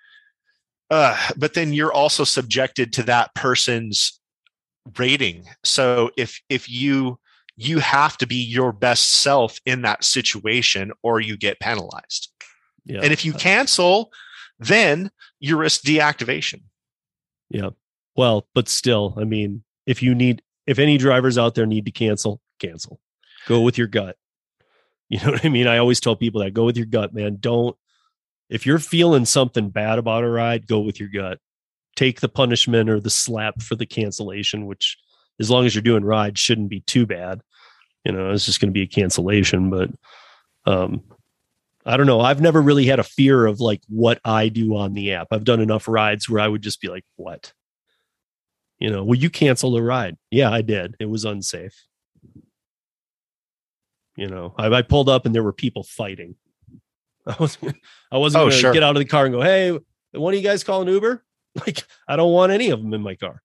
Uh, 0.90 1.18
but 1.38 1.54
then 1.54 1.74
you're 1.74 1.94
also 1.94 2.24
subjected 2.24 2.92
to 2.94 3.04
that 3.04 3.34
person's 3.34 4.20
rating. 4.98 5.46
So 5.64 6.12
if 6.18 6.40
if 6.50 6.70
you 6.70 7.20
you 7.56 7.80
have 7.80 8.18
to 8.18 8.26
be 8.26 8.36
your 8.36 8.72
best 8.72 9.12
self 9.12 9.60
in 9.66 9.84
that 9.84 10.04
situation, 10.04 10.92
or 11.04 11.20
you 11.20 11.38
get 11.38 11.60
penalized. 11.60 12.32
yeah 12.86 13.02
And 13.04 13.14
if 13.14 13.24
you 13.24 13.34
cancel, 13.34 14.12
then 14.60 15.12
you 15.42 15.58
risk 15.58 15.82
deactivation. 15.82 16.62
Yeah. 17.50 17.72
Well, 18.16 18.48
but 18.54 18.70
still, 18.70 19.16
I 19.18 19.26
mean, 19.26 19.64
if 19.86 20.02
you 20.02 20.16
need, 20.16 20.42
if 20.66 20.80
any 20.80 20.98
drivers 20.98 21.38
out 21.38 21.56
there 21.56 21.66
need 21.66 21.86
to 21.86 21.92
cancel, 21.92 22.40
cancel. 22.60 23.02
Go 23.48 23.62
with 23.62 23.78
your 23.78 23.88
gut. 23.88 24.16
You 25.10 25.20
know 25.20 25.32
what 25.32 25.44
I 25.46 25.50
mean? 25.50 25.68
I 25.68 25.78
always 25.78 26.00
tell 26.00 26.16
people 26.16 26.42
that 26.42 26.54
go 26.54 26.64
with 26.64 26.78
your 26.78 26.86
gut, 26.86 27.14
man. 27.14 27.38
Don't, 27.40 27.76
if 28.50 28.66
you're 28.66 28.80
feeling 28.80 29.26
something 29.26 29.70
bad 29.70 29.98
about 29.98 30.24
a 30.24 30.30
ride, 30.30 30.68
go 30.68 30.80
with 30.80 31.00
your 31.00 31.10
gut. 31.10 31.40
Take 31.96 32.22
the 32.22 32.30
punishment 32.30 32.90
or 32.90 33.00
the 33.00 33.10
slap 33.10 33.62
for 33.62 33.76
the 33.76 33.86
cancellation, 33.86 34.68
which, 34.68 34.98
as 35.40 35.50
long 35.50 35.66
as 35.66 35.74
you're 35.74 35.82
doing 35.82 36.06
rides, 36.06 36.40
shouldn't 36.40 36.70
be 36.70 36.82
too 36.82 37.06
bad. 37.06 37.42
You 38.06 38.12
know, 38.12 38.32
it's 38.32 38.46
just 38.46 38.62
going 38.62 38.70
to 38.70 38.74
be 38.74 38.84
a 38.84 38.88
cancellation, 38.88 39.70
but, 39.70 39.90
um, 40.66 41.04
I 41.86 41.98
don't 41.98 42.06
know. 42.06 42.22
I've 42.22 42.42
never 42.42 42.62
really 42.62 42.86
had 42.86 43.00
a 43.00 43.04
fear 43.04 43.46
of 43.46 43.60
like 43.60 43.82
what 43.88 44.20
I 44.24 44.50
do 44.50 44.76
on 44.78 44.94
the 44.94 45.14
app. 45.14 45.28
I've 45.32 45.44
done 45.44 45.60
enough 45.62 45.88
rides 45.88 46.30
where 46.30 46.40
I 46.42 46.48
would 46.48 46.62
just 46.62 46.80
be 46.82 46.88
like, 46.90 47.06
what? 47.16 47.54
You 48.80 48.90
know, 48.90 49.04
will 49.04 49.18
you 49.18 49.30
cancel 49.30 49.72
the 49.72 49.82
ride? 49.82 50.18
Yeah, 50.30 50.52
I 50.52 50.62
did. 50.62 50.96
It 51.00 51.06
was 51.10 51.26
unsafe. 51.26 51.76
You 54.16 54.28
know, 54.28 54.54
I, 54.58 54.68
I 54.68 54.82
pulled 54.82 55.10
up 55.10 55.26
and 55.26 55.34
there 55.34 55.44
were 55.44 55.54
people 55.54 55.84
fighting. 55.84 56.36
I 57.28 57.36
was 57.40 57.58
I 58.12 58.18
wasn't 58.18 58.42
Oh, 58.42 58.44
going 58.46 58.52
to 58.52 58.58
sure. 58.58 58.74
get 58.74 58.84
out 58.84 58.96
of 58.96 59.00
the 59.00 59.06
car 59.06 59.26
and 59.26 59.34
go, 59.34 59.42
hey, 59.42 59.78
one 60.12 60.34
of 60.34 60.40
you 60.40 60.44
guys 60.46 60.64
call 60.64 60.82
an 60.82 60.88
Uber? 60.88 61.24
Like, 61.68 61.84
I 62.08 62.16
don't 62.16 62.32
want 62.32 62.54
any 62.54 62.70
of 62.70 62.82
them 62.82 62.94
in 62.94 63.02
my 63.02 63.16
car. 63.16 63.42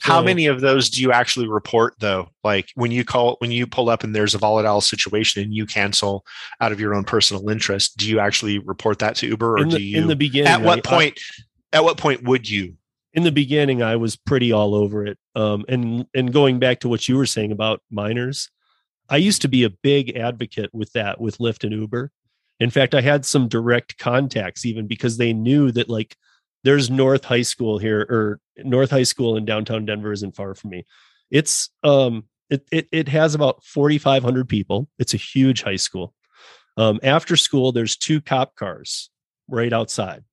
How 0.00 0.22
many 0.22 0.46
of 0.46 0.60
those 0.60 0.90
do 0.90 1.02
you 1.02 1.12
actually 1.12 1.48
report 1.48 1.94
though? 1.98 2.28
Like 2.44 2.70
when 2.74 2.90
you 2.90 3.04
call 3.04 3.36
when 3.38 3.50
you 3.50 3.66
pull 3.66 3.88
up 3.88 4.04
and 4.04 4.14
there's 4.14 4.34
a 4.34 4.38
volatile 4.38 4.80
situation 4.80 5.42
and 5.42 5.54
you 5.54 5.66
cancel 5.66 6.24
out 6.60 6.72
of 6.72 6.80
your 6.80 6.94
own 6.94 7.04
personal 7.04 7.48
interest, 7.48 7.96
do 7.96 8.08
you 8.08 8.20
actually 8.20 8.58
report 8.58 8.98
that 9.00 9.16
to 9.16 9.26
Uber 9.26 9.54
or 9.54 9.58
In 9.58 9.68
do 9.68 9.76
the, 9.76 9.82
you 9.82 9.98
in 9.98 10.06
the 10.08 10.16
beginning, 10.16 10.52
at 10.52 10.62
what 10.62 10.86
I- 10.86 10.90
I- 10.90 10.96
point 10.96 11.20
at 11.72 11.84
what 11.84 11.96
point 11.96 12.22
would 12.24 12.48
you? 12.48 12.74
in 13.12 13.24
the 13.24 13.32
beginning 13.32 13.82
i 13.82 13.96
was 13.96 14.14
pretty 14.14 14.52
all 14.52 14.72
over 14.72 15.04
it 15.04 15.18
um 15.34 15.64
and 15.68 16.06
and 16.14 16.32
going 16.32 16.60
back 16.60 16.78
to 16.78 16.88
what 16.88 17.08
you 17.08 17.16
were 17.16 17.26
saying 17.26 17.50
about 17.50 17.82
minors 17.90 18.48
i 19.08 19.16
used 19.16 19.42
to 19.42 19.48
be 19.48 19.64
a 19.64 19.70
big 19.82 20.16
advocate 20.16 20.70
with 20.72 20.92
that 20.92 21.20
with 21.20 21.38
lyft 21.38 21.64
and 21.64 21.72
uber 21.72 22.12
in 22.60 22.70
fact 22.70 22.94
i 22.94 23.00
had 23.00 23.26
some 23.26 23.48
direct 23.48 23.98
contacts 23.98 24.64
even 24.64 24.86
because 24.86 25.16
they 25.16 25.32
knew 25.32 25.72
that 25.72 25.88
like 25.88 26.14
there's 26.64 26.90
north 26.90 27.24
high 27.24 27.42
school 27.42 27.78
here 27.78 28.00
or 28.08 28.40
north 28.58 28.90
high 28.90 29.02
school 29.02 29.36
in 29.36 29.44
downtown 29.44 29.84
denver 29.84 30.12
isn't 30.12 30.36
far 30.36 30.54
from 30.54 30.70
me 30.70 30.84
it's 31.30 31.70
um 31.82 32.24
it 32.48 32.66
it, 32.70 32.88
it 32.92 33.08
has 33.08 33.34
about 33.34 33.62
4500 33.64 34.48
people 34.48 34.88
it's 34.98 35.14
a 35.14 35.18
huge 35.18 35.62
high 35.62 35.76
school 35.76 36.14
um 36.76 37.00
after 37.02 37.36
school 37.36 37.72
there's 37.72 37.96
two 37.96 38.20
cop 38.20 38.54
cars 38.56 39.10
right 39.48 39.72
outside 39.72 40.24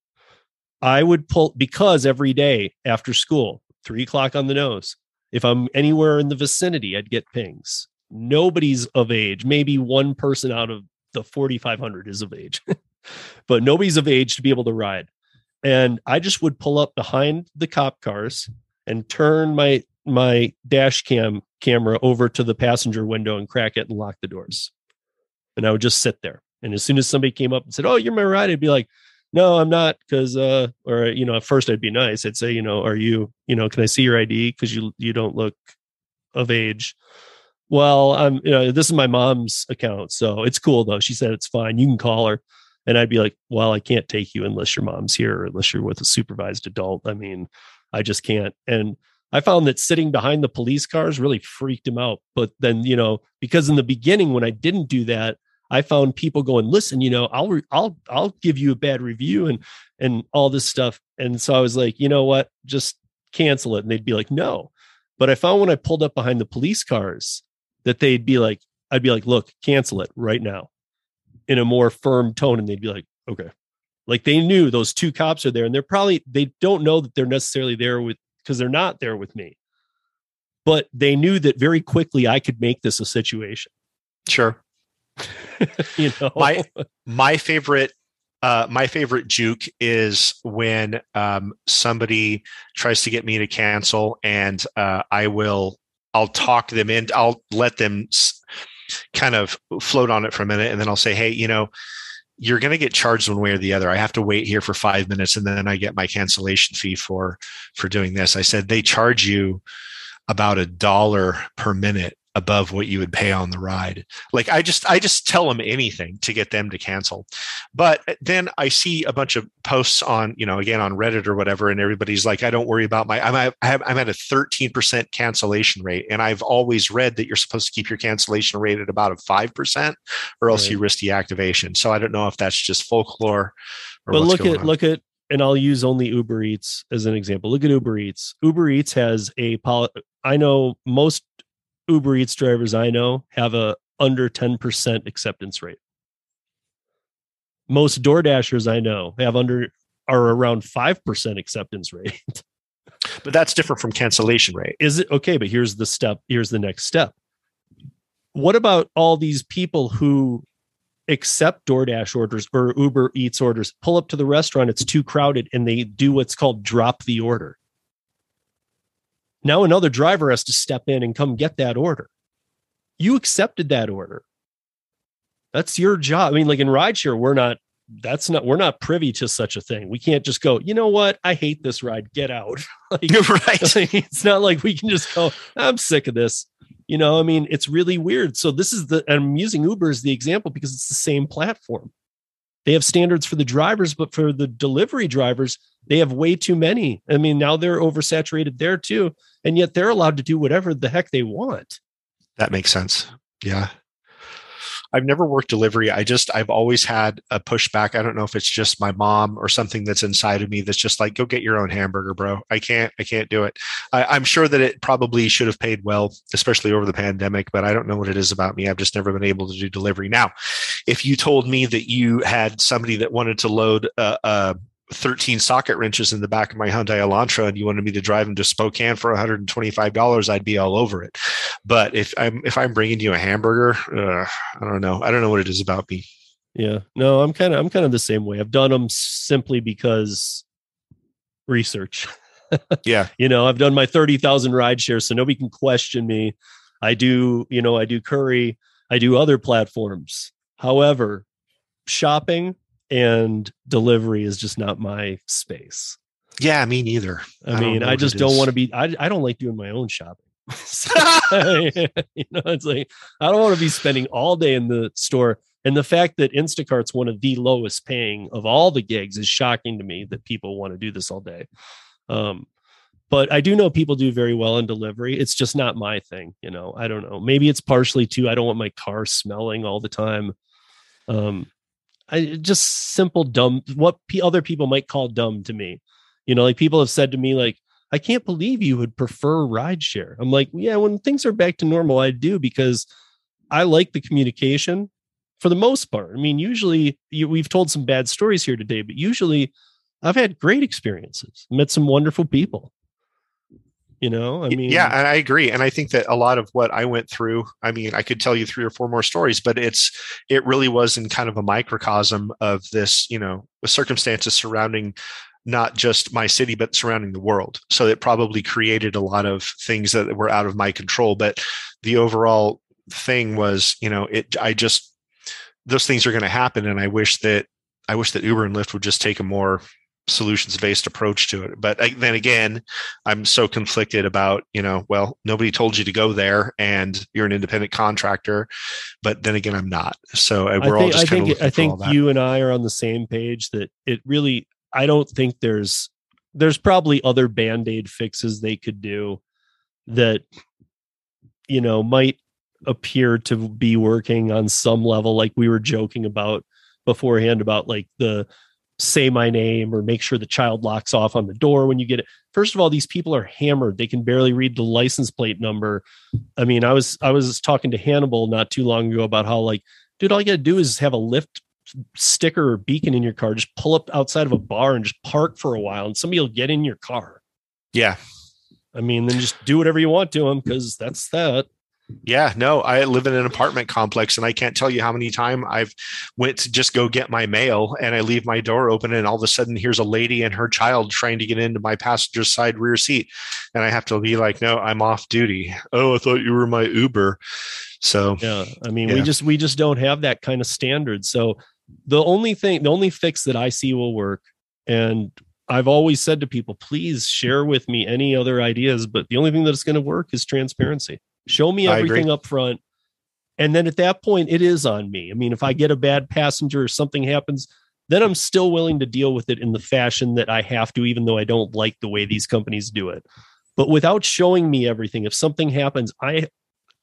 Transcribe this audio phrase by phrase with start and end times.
[0.82, 4.96] I would pull because every day after school, three o'clock on the nose,
[5.32, 7.88] if I'm anywhere in the vicinity, I'd get pings.
[8.12, 9.44] Nobody's of age.
[9.44, 10.84] Maybe one person out of
[11.14, 12.62] the 4,500 is of age,
[13.48, 15.10] but nobody's of age to be able to ride.
[15.64, 18.50] And I just would pull up behind the cop cars
[18.86, 23.90] and turn my my dash cam camera over to the passenger window and crack it
[23.90, 24.72] and lock the doors.
[25.58, 26.42] And I would just sit there.
[26.62, 28.70] And as soon as somebody came up and said, "Oh, you're my ride," I'd be
[28.70, 28.88] like,
[29.34, 32.26] no i'm not because uh or you know at first i'd be nice.
[32.26, 34.94] I'd say you know are you you know can i see your id because you
[34.98, 35.56] you don't look
[36.34, 36.96] of age.
[37.70, 41.00] Well i'm you know this is my mom's account so it's cool though.
[41.00, 41.78] She said it's fine.
[41.78, 42.42] You can call her
[42.88, 45.74] and i'd be like well i can't take you unless your mom's here or unless
[45.74, 47.48] you're with a supervised adult i mean
[47.94, 48.98] i just can't and
[49.32, 52.96] i found that sitting behind the police cars really freaked him out but then you
[52.96, 55.38] know because in the beginning when i didn't do that
[55.70, 59.02] I found people going, listen, you know, I'll, re- I'll, I'll give you a bad
[59.02, 59.60] review and,
[60.00, 61.02] and all this stuff.
[61.18, 62.98] And so I was like, you know what, just
[63.34, 63.84] cancel it.
[63.84, 64.72] And they'd be like, no.
[65.18, 67.44] But I found when I pulled up behind the police cars
[67.84, 68.62] that they'd be like,
[68.92, 70.70] I'd be like, look, cancel it right now
[71.48, 72.60] in a more firm tone.
[72.60, 73.50] And they'd be like, okay.
[74.06, 77.14] Like they knew those two cops are there and they're probably, they don't know that
[77.16, 79.58] they're necessarily there with, because they're not there with me.
[80.66, 83.72] But they knew that very quickly I could make this a situation.
[84.28, 84.62] Sure.
[85.98, 86.64] you know, My-
[87.06, 87.92] my favorite
[88.44, 92.44] uh, my favorite juke is when um, somebody
[92.76, 95.78] tries to get me to cancel and uh, i will
[96.14, 98.08] i'll talk them in i'll let them
[99.14, 101.70] kind of float on it for a minute and then i'll say hey you know
[102.38, 103.90] you're going to get charged one way or the other.
[103.90, 106.96] I have to wait here for five minutes and then i get my cancellation fee
[106.96, 107.40] for
[107.74, 108.36] for doing this.
[108.36, 109.62] I said they charge you
[110.28, 114.06] about a dollar per minute above what you would pay on the ride.
[114.32, 117.26] Like I just I just tell them anything to get them to cancel.
[117.74, 121.26] But eh, then I see a bunch of posts on, you know, again on Reddit
[121.28, 124.08] or whatever and everybody's like I don't worry about my I'm I have, I'm at
[124.08, 128.60] a 13% cancellation rate and I've always read that you're supposed to keep your cancellation
[128.60, 129.96] rate at about a 5%
[130.42, 130.72] or else Right.
[130.72, 131.76] you risk deactivation.
[131.76, 133.54] So I don't know if that's just folklore
[134.06, 134.66] or but look at on.
[134.66, 137.52] look at and I'll use only Uber Eats as an example.
[137.52, 138.36] Look at Uber Eats.
[138.42, 139.90] Uber Eats has a poli-
[140.24, 141.24] I know most
[141.88, 145.80] Uber Eats drivers I know have a under 10% acceptance rate.
[147.68, 149.70] Most DoorDashers I know have under
[150.08, 152.22] are around 5% acceptance rate.
[153.24, 154.76] but that's different from cancellation rate.
[154.80, 155.38] Is it okay?
[155.38, 156.22] But here's the step.
[156.28, 157.14] Here's the next step.
[158.34, 160.44] What about all these people who
[161.08, 165.50] accept DoorDash orders or Uber Eats orders, pull up to the restaurant, it's too crowded,
[165.54, 167.58] and they do what's called drop the order?
[169.44, 172.10] Now another driver has to step in and come get that order.
[173.00, 174.24] You accepted that order.
[175.54, 176.34] That's your job.
[176.34, 177.58] I mean, like in rideshare, we're not,
[178.02, 179.90] that's not, we're not privy to such a thing.
[179.90, 181.20] We can't just go, you know what?
[181.24, 182.12] I hate this ride.
[182.14, 182.66] Get out.
[182.92, 183.94] like, right.
[183.94, 186.48] it's not like we can just go, I'm sick of this.
[186.88, 188.38] You know, I mean, it's really weird.
[188.38, 191.28] So this is the and I'm using Uber as the example because it's the same
[191.28, 191.92] platform.
[192.68, 195.58] They have standards for the drivers, but for the delivery drivers,
[195.88, 197.02] they have way too many.
[197.10, 199.16] I mean, now they're oversaturated there too,
[199.46, 201.80] and yet they're allowed to do whatever the heck they want.
[202.38, 203.08] That makes sense.
[203.42, 203.70] Yeah.
[204.94, 205.92] I've never worked delivery.
[205.92, 207.94] I just, I've always had a pushback.
[207.94, 210.78] I don't know if it's just my mom or something that's inside of me that's
[210.78, 212.40] just like, go get your own hamburger, bro.
[212.50, 213.58] I can't, I can't do it.
[213.92, 217.66] I, I'm sure that it probably should have paid well, especially over the pandemic, but
[217.66, 218.70] I don't know what it is about me.
[218.70, 220.08] I've just never been able to do delivery.
[220.08, 220.32] Now,
[220.88, 224.56] if you told me that you had somebody that wanted to load a, a
[224.94, 228.02] 13 socket wrenches in the back of my Hyundai Elantra and you wanted me to
[228.02, 231.18] drive them to Spokane for $125, I'd be all over it.
[231.66, 234.26] But if I'm if I'm bringing you a hamburger, uh,
[234.60, 235.04] I don't know.
[235.04, 236.06] I don't know what it is about me.
[236.56, 238.40] Yeah, no, I'm kind of I'm kind of the same way.
[238.40, 240.46] I've done them simply because
[241.48, 242.08] research.
[242.86, 243.10] Yeah.
[243.18, 246.34] you know, I've done my 30,000 ride shares, so nobody can question me.
[246.82, 248.56] I do, you know, I do Curri,
[248.90, 250.32] I do other platforms.
[250.58, 251.26] However,
[251.86, 252.56] shopping
[252.90, 255.98] and delivery is just not my space.
[256.40, 257.22] Yeah, me neither.
[257.46, 259.70] I, I mean, I just don't want to be, I, I don't like doing my
[259.70, 260.26] own shopping.
[260.56, 260.94] So,
[262.16, 262.90] you know, it's like,
[263.20, 265.40] I don't want to be spending all day in the store.
[265.66, 269.28] And the fact that Instacart's one of the lowest paying of all the gigs is
[269.28, 271.48] shocking to me that people want to do this all day.
[272.08, 272.48] Um,
[273.10, 275.18] but I do know people do very well in delivery.
[275.18, 276.74] It's just not my thing, you know.
[276.78, 277.20] I don't know.
[277.20, 278.30] Maybe it's partially too.
[278.30, 280.34] I don't want my car smelling all the time.
[281.08, 281.48] Um,
[282.10, 283.62] I just simple dumb.
[283.76, 285.82] What p- other people might call dumb to me,
[286.26, 287.58] you know, like people have said to me, like,
[287.92, 290.16] I can't believe you would prefer rideshare.
[290.20, 292.86] I'm like, yeah, when things are back to normal, I do because
[293.50, 294.90] I like the communication
[295.40, 296.12] for the most part.
[296.14, 299.54] I mean, usually you, we've told some bad stories here today, but usually
[300.02, 302.74] I've had great experiences, met some wonderful people.
[304.00, 305.50] You know, I mean, yeah, and I agree.
[305.50, 308.22] And I think that a lot of what I went through, I mean, I could
[308.22, 309.92] tell you three or four more stories, but it's
[310.30, 314.94] it really was in kind of a microcosm of this, you know, the circumstances surrounding
[315.46, 317.60] not just my city, but surrounding the world.
[317.72, 321.16] So it probably created a lot of things that were out of my control.
[321.16, 321.44] But
[321.84, 322.62] the overall
[322.92, 324.94] thing was, you know, it I just
[325.66, 326.68] those things are going to happen.
[326.68, 327.48] And I wish that
[327.90, 329.62] I wish that Uber and Lyft would just take a more
[330.10, 331.60] solutions based approach to it.
[331.60, 332.62] But I, then again,
[333.06, 337.26] I'm so conflicted about, you know, well, nobody told you to go there and you're
[337.26, 338.48] an independent contractor,
[339.04, 339.98] but then again, I'm not.
[340.14, 342.18] So uh, I we're all think, I just kind of think, I think you and
[342.18, 345.90] I are on the same page that it really, I don't think there's,
[346.34, 349.22] there's probably other band-aid fixes they could do
[349.88, 350.22] that,
[351.50, 352.18] you know, might
[352.66, 355.16] appear to be working on some level.
[355.16, 356.46] Like we were joking about
[356.86, 358.26] beforehand about like the
[358.80, 361.86] say my name or make sure the child locks off on the door when you
[361.86, 362.06] get it.
[362.34, 363.78] First of all, these people are hammered.
[363.78, 365.84] They can barely read the license plate number.
[366.38, 369.40] I mean, I was I was talking to Hannibal not too long ago about how
[369.40, 369.64] like,
[370.00, 371.42] dude, all you gotta do is have a Lyft
[371.96, 373.34] sticker or beacon in your car.
[373.34, 376.20] Just pull up outside of a bar and just park for a while, and somebody
[376.20, 377.22] will get in your car.
[377.74, 377.96] Yeah.
[378.76, 381.48] I mean, then just do whatever you want to them because that's that.
[382.04, 385.10] Yeah, no, I live in an apartment complex and I can't tell you how many
[385.10, 385.74] times I've
[386.18, 389.16] went to just go get my mail and I leave my door open and all
[389.16, 392.26] of a sudden here's a lady and her child trying to get into my passenger
[392.26, 393.08] side rear seat.
[393.54, 395.56] And I have to be like, no, I'm off duty.
[395.72, 397.20] Oh, I thought you were my Uber.
[397.80, 398.44] So Yeah.
[398.66, 401.06] I mean, we just we just don't have that kind of standard.
[401.06, 401.38] So
[401.86, 404.22] the only thing, the only fix that I see will work,
[404.68, 405.12] and
[405.50, 409.32] I've always said to people, please share with me any other ideas, but the only
[409.32, 411.00] thing that's going to work is transparency.
[411.28, 412.62] Show me everything up front.
[413.38, 415.12] And then at that point, it is on me.
[415.12, 417.48] I mean, if I get a bad passenger or something happens,
[417.90, 420.86] then I'm still willing to deal with it in the fashion that I have to,
[420.86, 423.06] even though I don't like the way these companies do it.
[423.56, 426.28] But without showing me everything, if something happens, I,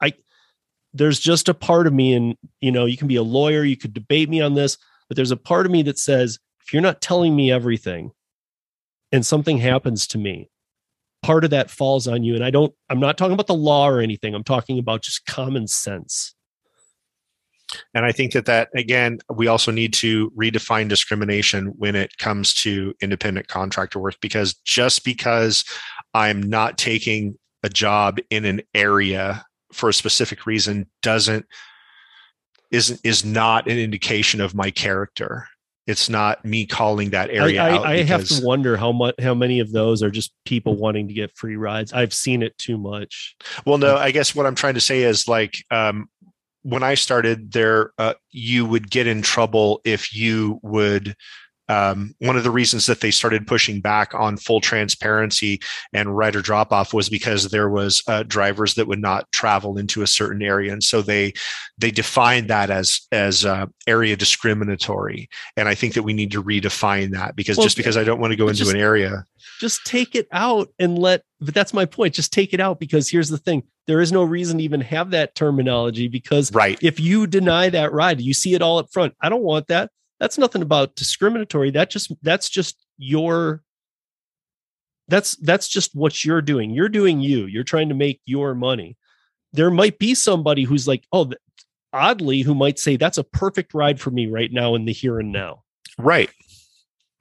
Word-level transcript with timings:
I, 0.01 0.15
there's 0.93 1.21
just 1.21 1.49
a 1.49 1.55
part 1.55 1.87
of 1.87 1.93
me, 1.93 2.15
and 2.15 2.37
you 2.61 2.73
know, 2.73 2.85
you 2.85 2.97
can 2.97 3.09
be 3.09 3.17
a 3.17 3.23
lawyer, 3.23 3.65
you 3.65 3.77
could 3.77 3.95
debate 3.95 4.29
me 4.29 4.41
on 4.41 4.55
this, 4.55 4.79
but 5.09 5.17
there's 5.17 5.31
a 5.31 5.37
part 5.37 5.67
of 5.67 5.73
me 5.73 5.83
that 5.83 5.99
says, 5.99 6.39
if 6.65 6.73
you're 6.73 6.83
not 6.83 7.01
telling 7.01 7.37
me 7.37 7.53
everything 7.53 8.13
and 9.13 9.27
something 9.27 9.59
happens 9.59 10.07
to 10.09 10.19
me, 10.19 10.49
part 11.25 11.43
of 11.43 11.51
that 11.51 11.71
falls 11.71 12.07
on 12.07 12.23
you. 12.23 12.35
And 12.35 12.45
I 12.45 12.51
don't, 12.51 12.75
I'm 12.91 13.01
not 13.01 13.17
talking 13.17 13.33
about 13.33 13.47
the 13.47 13.55
law 13.55 13.89
or 13.89 14.01
anything, 14.01 14.35
I'm 14.35 14.45
talking 14.45 14.79
about 14.79 15.03
just 15.03 15.25
common 15.25 15.67
sense. 15.67 16.35
And 17.95 18.05
I 18.05 18.13
think 18.13 18.33
that 18.33 18.45
that 18.45 18.69
again, 18.77 19.19
we 19.35 19.47
also 19.47 19.73
need 19.73 19.95
to 19.95 20.31
redefine 20.33 20.87
discrimination 20.87 21.69
when 21.79 21.97
it 21.97 22.19
comes 22.19 22.53
to 22.57 22.93
independent 23.01 23.49
contractor 23.49 23.99
work 23.99 24.17
because 24.21 24.53
just 24.65 25.03
because 25.03 25.65
I'm 26.13 26.43
not 26.43 26.77
taking 26.77 27.39
a 27.63 27.71
job 27.71 28.19
in 28.29 28.45
an 28.45 28.61
area 28.75 29.43
for 29.73 29.89
a 29.89 29.95
specific 29.95 30.45
reason 30.45 30.87
doesn't 31.03 31.47
isn't 32.71 33.01
is 33.03 33.25
not 33.25 33.67
an 33.67 33.79
indication 33.79 34.43
of 34.43 34.55
my 34.55 34.71
character. 34.71 35.49
It's 35.87 36.09
not 36.09 36.45
me 36.45 36.65
calling 36.67 37.11
that 37.11 37.31
area 37.31 37.63
I. 37.63 37.69
I, 37.69 37.91
I 37.91 38.03
have 38.05 38.25
to 38.29 38.41
wonder 38.45 38.77
how 38.77 38.91
much, 38.91 39.15
how 39.21 39.35
many 39.35 39.61
of 39.61 39.71
those 39.73 40.03
are 40.03 40.11
just 40.11 40.33
people 40.47 40.77
wanting 40.77 41.09
to 41.09 41.15
get 41.15 41.37
free 41.37 41.57
rides. 41.57 41.93
I've 41.93 42.15
seen 42.15 42.43
it 42.43 42.57
too 42.57 42.79
much. 42.79 43.37
Well, 43.67 43.79
no, 43.79 43.97
I 43.97 44.11
guess 44.11 44.35
what 44.35 44.47
I'm 44.47 44.55
trying 44.55 44.75
to 44.75 44.81
say 44.81 45.03
is 45.03 45.29
like 45.29 45.57
um, 45.71 46.09
when 46.63 46.83
I 46.83 46.95
started 46.95 47.53
there, 47.53 47.93
uh, 47.99 48.15
you 48.31 48.65
would 48.65 48.91
get 48.91 49.07
in 49.07 49.21
trouble 49.21 49.81
if 49.85 50.15
you 50.15 50.59
would. 50.63 51.15
Um, 51.69 52.15
one 52.19 52.37
of 52.37 52.45
the 52.45 52.51
reasons 52.51 52.87
that 52.87 53.01
they 53.01 53.11
started 53.11 53.47
pushing 53.47 53.81
back 53.81 54.15
on 54.15 54.37
full 54.37 54.61
transparency 54.61 55.61
and 55.93 56.17
rider 56.17 56.43
drop 56.43 56.73
off 56.73 56.93
was 56.93 57.09
because 57.09 57.51
there 57.51 57.71
was 57.71 58.03
uh, 58.07 58.23
drivers 58.25 58.75
that 58.75 58.87
would 58.87 59.01
not 59.01 59.31
travel 59.33 59.79
into 59.79 60.03
a 60.03 60.07
certain 60.07 60.43
area, 60.43 60.73
and 60.73 60.83
so 60.83 61.03
they 61.03 61.33
they 61.79 61.91
defined 61.91 62.49
that 62.49 62.71
as 62.71 63.01
as 63.13 63.45
uh, 63.45 63.67
area 63.87 64.17
discriminatory. 64.17 65.29
And 65.57 65.69
I 65.69 65.75
think 65.75 65.95
that 65.95 66.03
we 66.03 66.13
need 66.13 66.33
to 66.33 66.43
redefine 66.43 67.13
that 67.13 67.37
because 67.37 67.57
Well, 67.57 67.65
just 67.65 67.77
because 67.77 67.97
I 67.97 68.05
don't 68.05 68.21
want 68.21 68.33
to 68.33 68.37
go 68.37 68.49
into 68.49 68.59
just- 68.59 68.73
an 68.73 68.81
area, 68.81 69.25
Just 69.61 69.85
take 69.87 70.15
it 70.15 70.27
out 70.33 70.69
and 70.79 70.99
let, 70.99 71.23
but 71.41 71.55
that's 71.55 71.73
my 71.73 71.85
point. 71.85 72.15
Just 72.15 72.33
take 72.33 72.53
it 72.53 72.61
out 72.61 72.79
because 72.81 73.09
here's 73.09 73.29
the 73.29 73.39
thing 73.39 73.63
there 73.87 74.01
is 74.01 74.13
no 74.13 74.23
reason 74.25 74.59
to 74.59 74.65
even 74.65 74.81
have 74.81 75.11
that 75.11 75.35
terminology 75.35 76.09
because 76.09 76.53
right? 76.53 76.79
if 76.83 76.99
you 76.99 77.27
deny 77.27 77.69
that 77.69 77.93
ride, 77.93 78.21
you 78.21 78.35
see 78.35 78.55
it 78.55 78.63
all 78.63 78.79
up 78.79 78.89
front. 78.93 79.15
I 79.21 79.29
don't 79.29 79.43
want 79.43 79.69
that. 79.69 79.91
That's 80.21 80.39
nothing 80.39 80.63
about 80.63 80.97
discriminatory. 80.97 81.71
That 81.71 81.91
just 81.91 82.13
that's 82.23 82.49
just 82.49 82.85
your 82.99 83.63
that's 85.09 85.37
that's 85.37 85.69
just 85.69 85.95
what 85.95 86.25
you're 86.25 86.43
doing. 86.43 86.71
You're 86.71 86.89
doing 86.89 87.21
you. 87.21 87.47
You're 87.47 87.65
trying 87.65 87.89
to 87.89 87.95
make 87.95 88.21
your 88.25 88.55
money. 88.55 88.97
There 89.53 89.71
might 89.71 89.99
be 89.99 90.15
somebody 90.15 90.65
who's 90.65 90.89
like, 90.89 91.05
oh, 91.13 91.33
oddly, 91.93 92.41
who 92.41 92.55
might 92.55 92.79
say 92.79 92.97
that's 92.97 93.19
a 93.19 93.25
perfect 93.25 93.75
ride 93.75 94.01
for 94.01 94.11
me 94.11 94.27
right 94.27 94.53
now 94.53 94.75
in 94.75 94.85
the 94.85 94.93
here 94.93 95.21
and 95.21 95.33
now. 95.33 95.63
Right. 95.99 96.31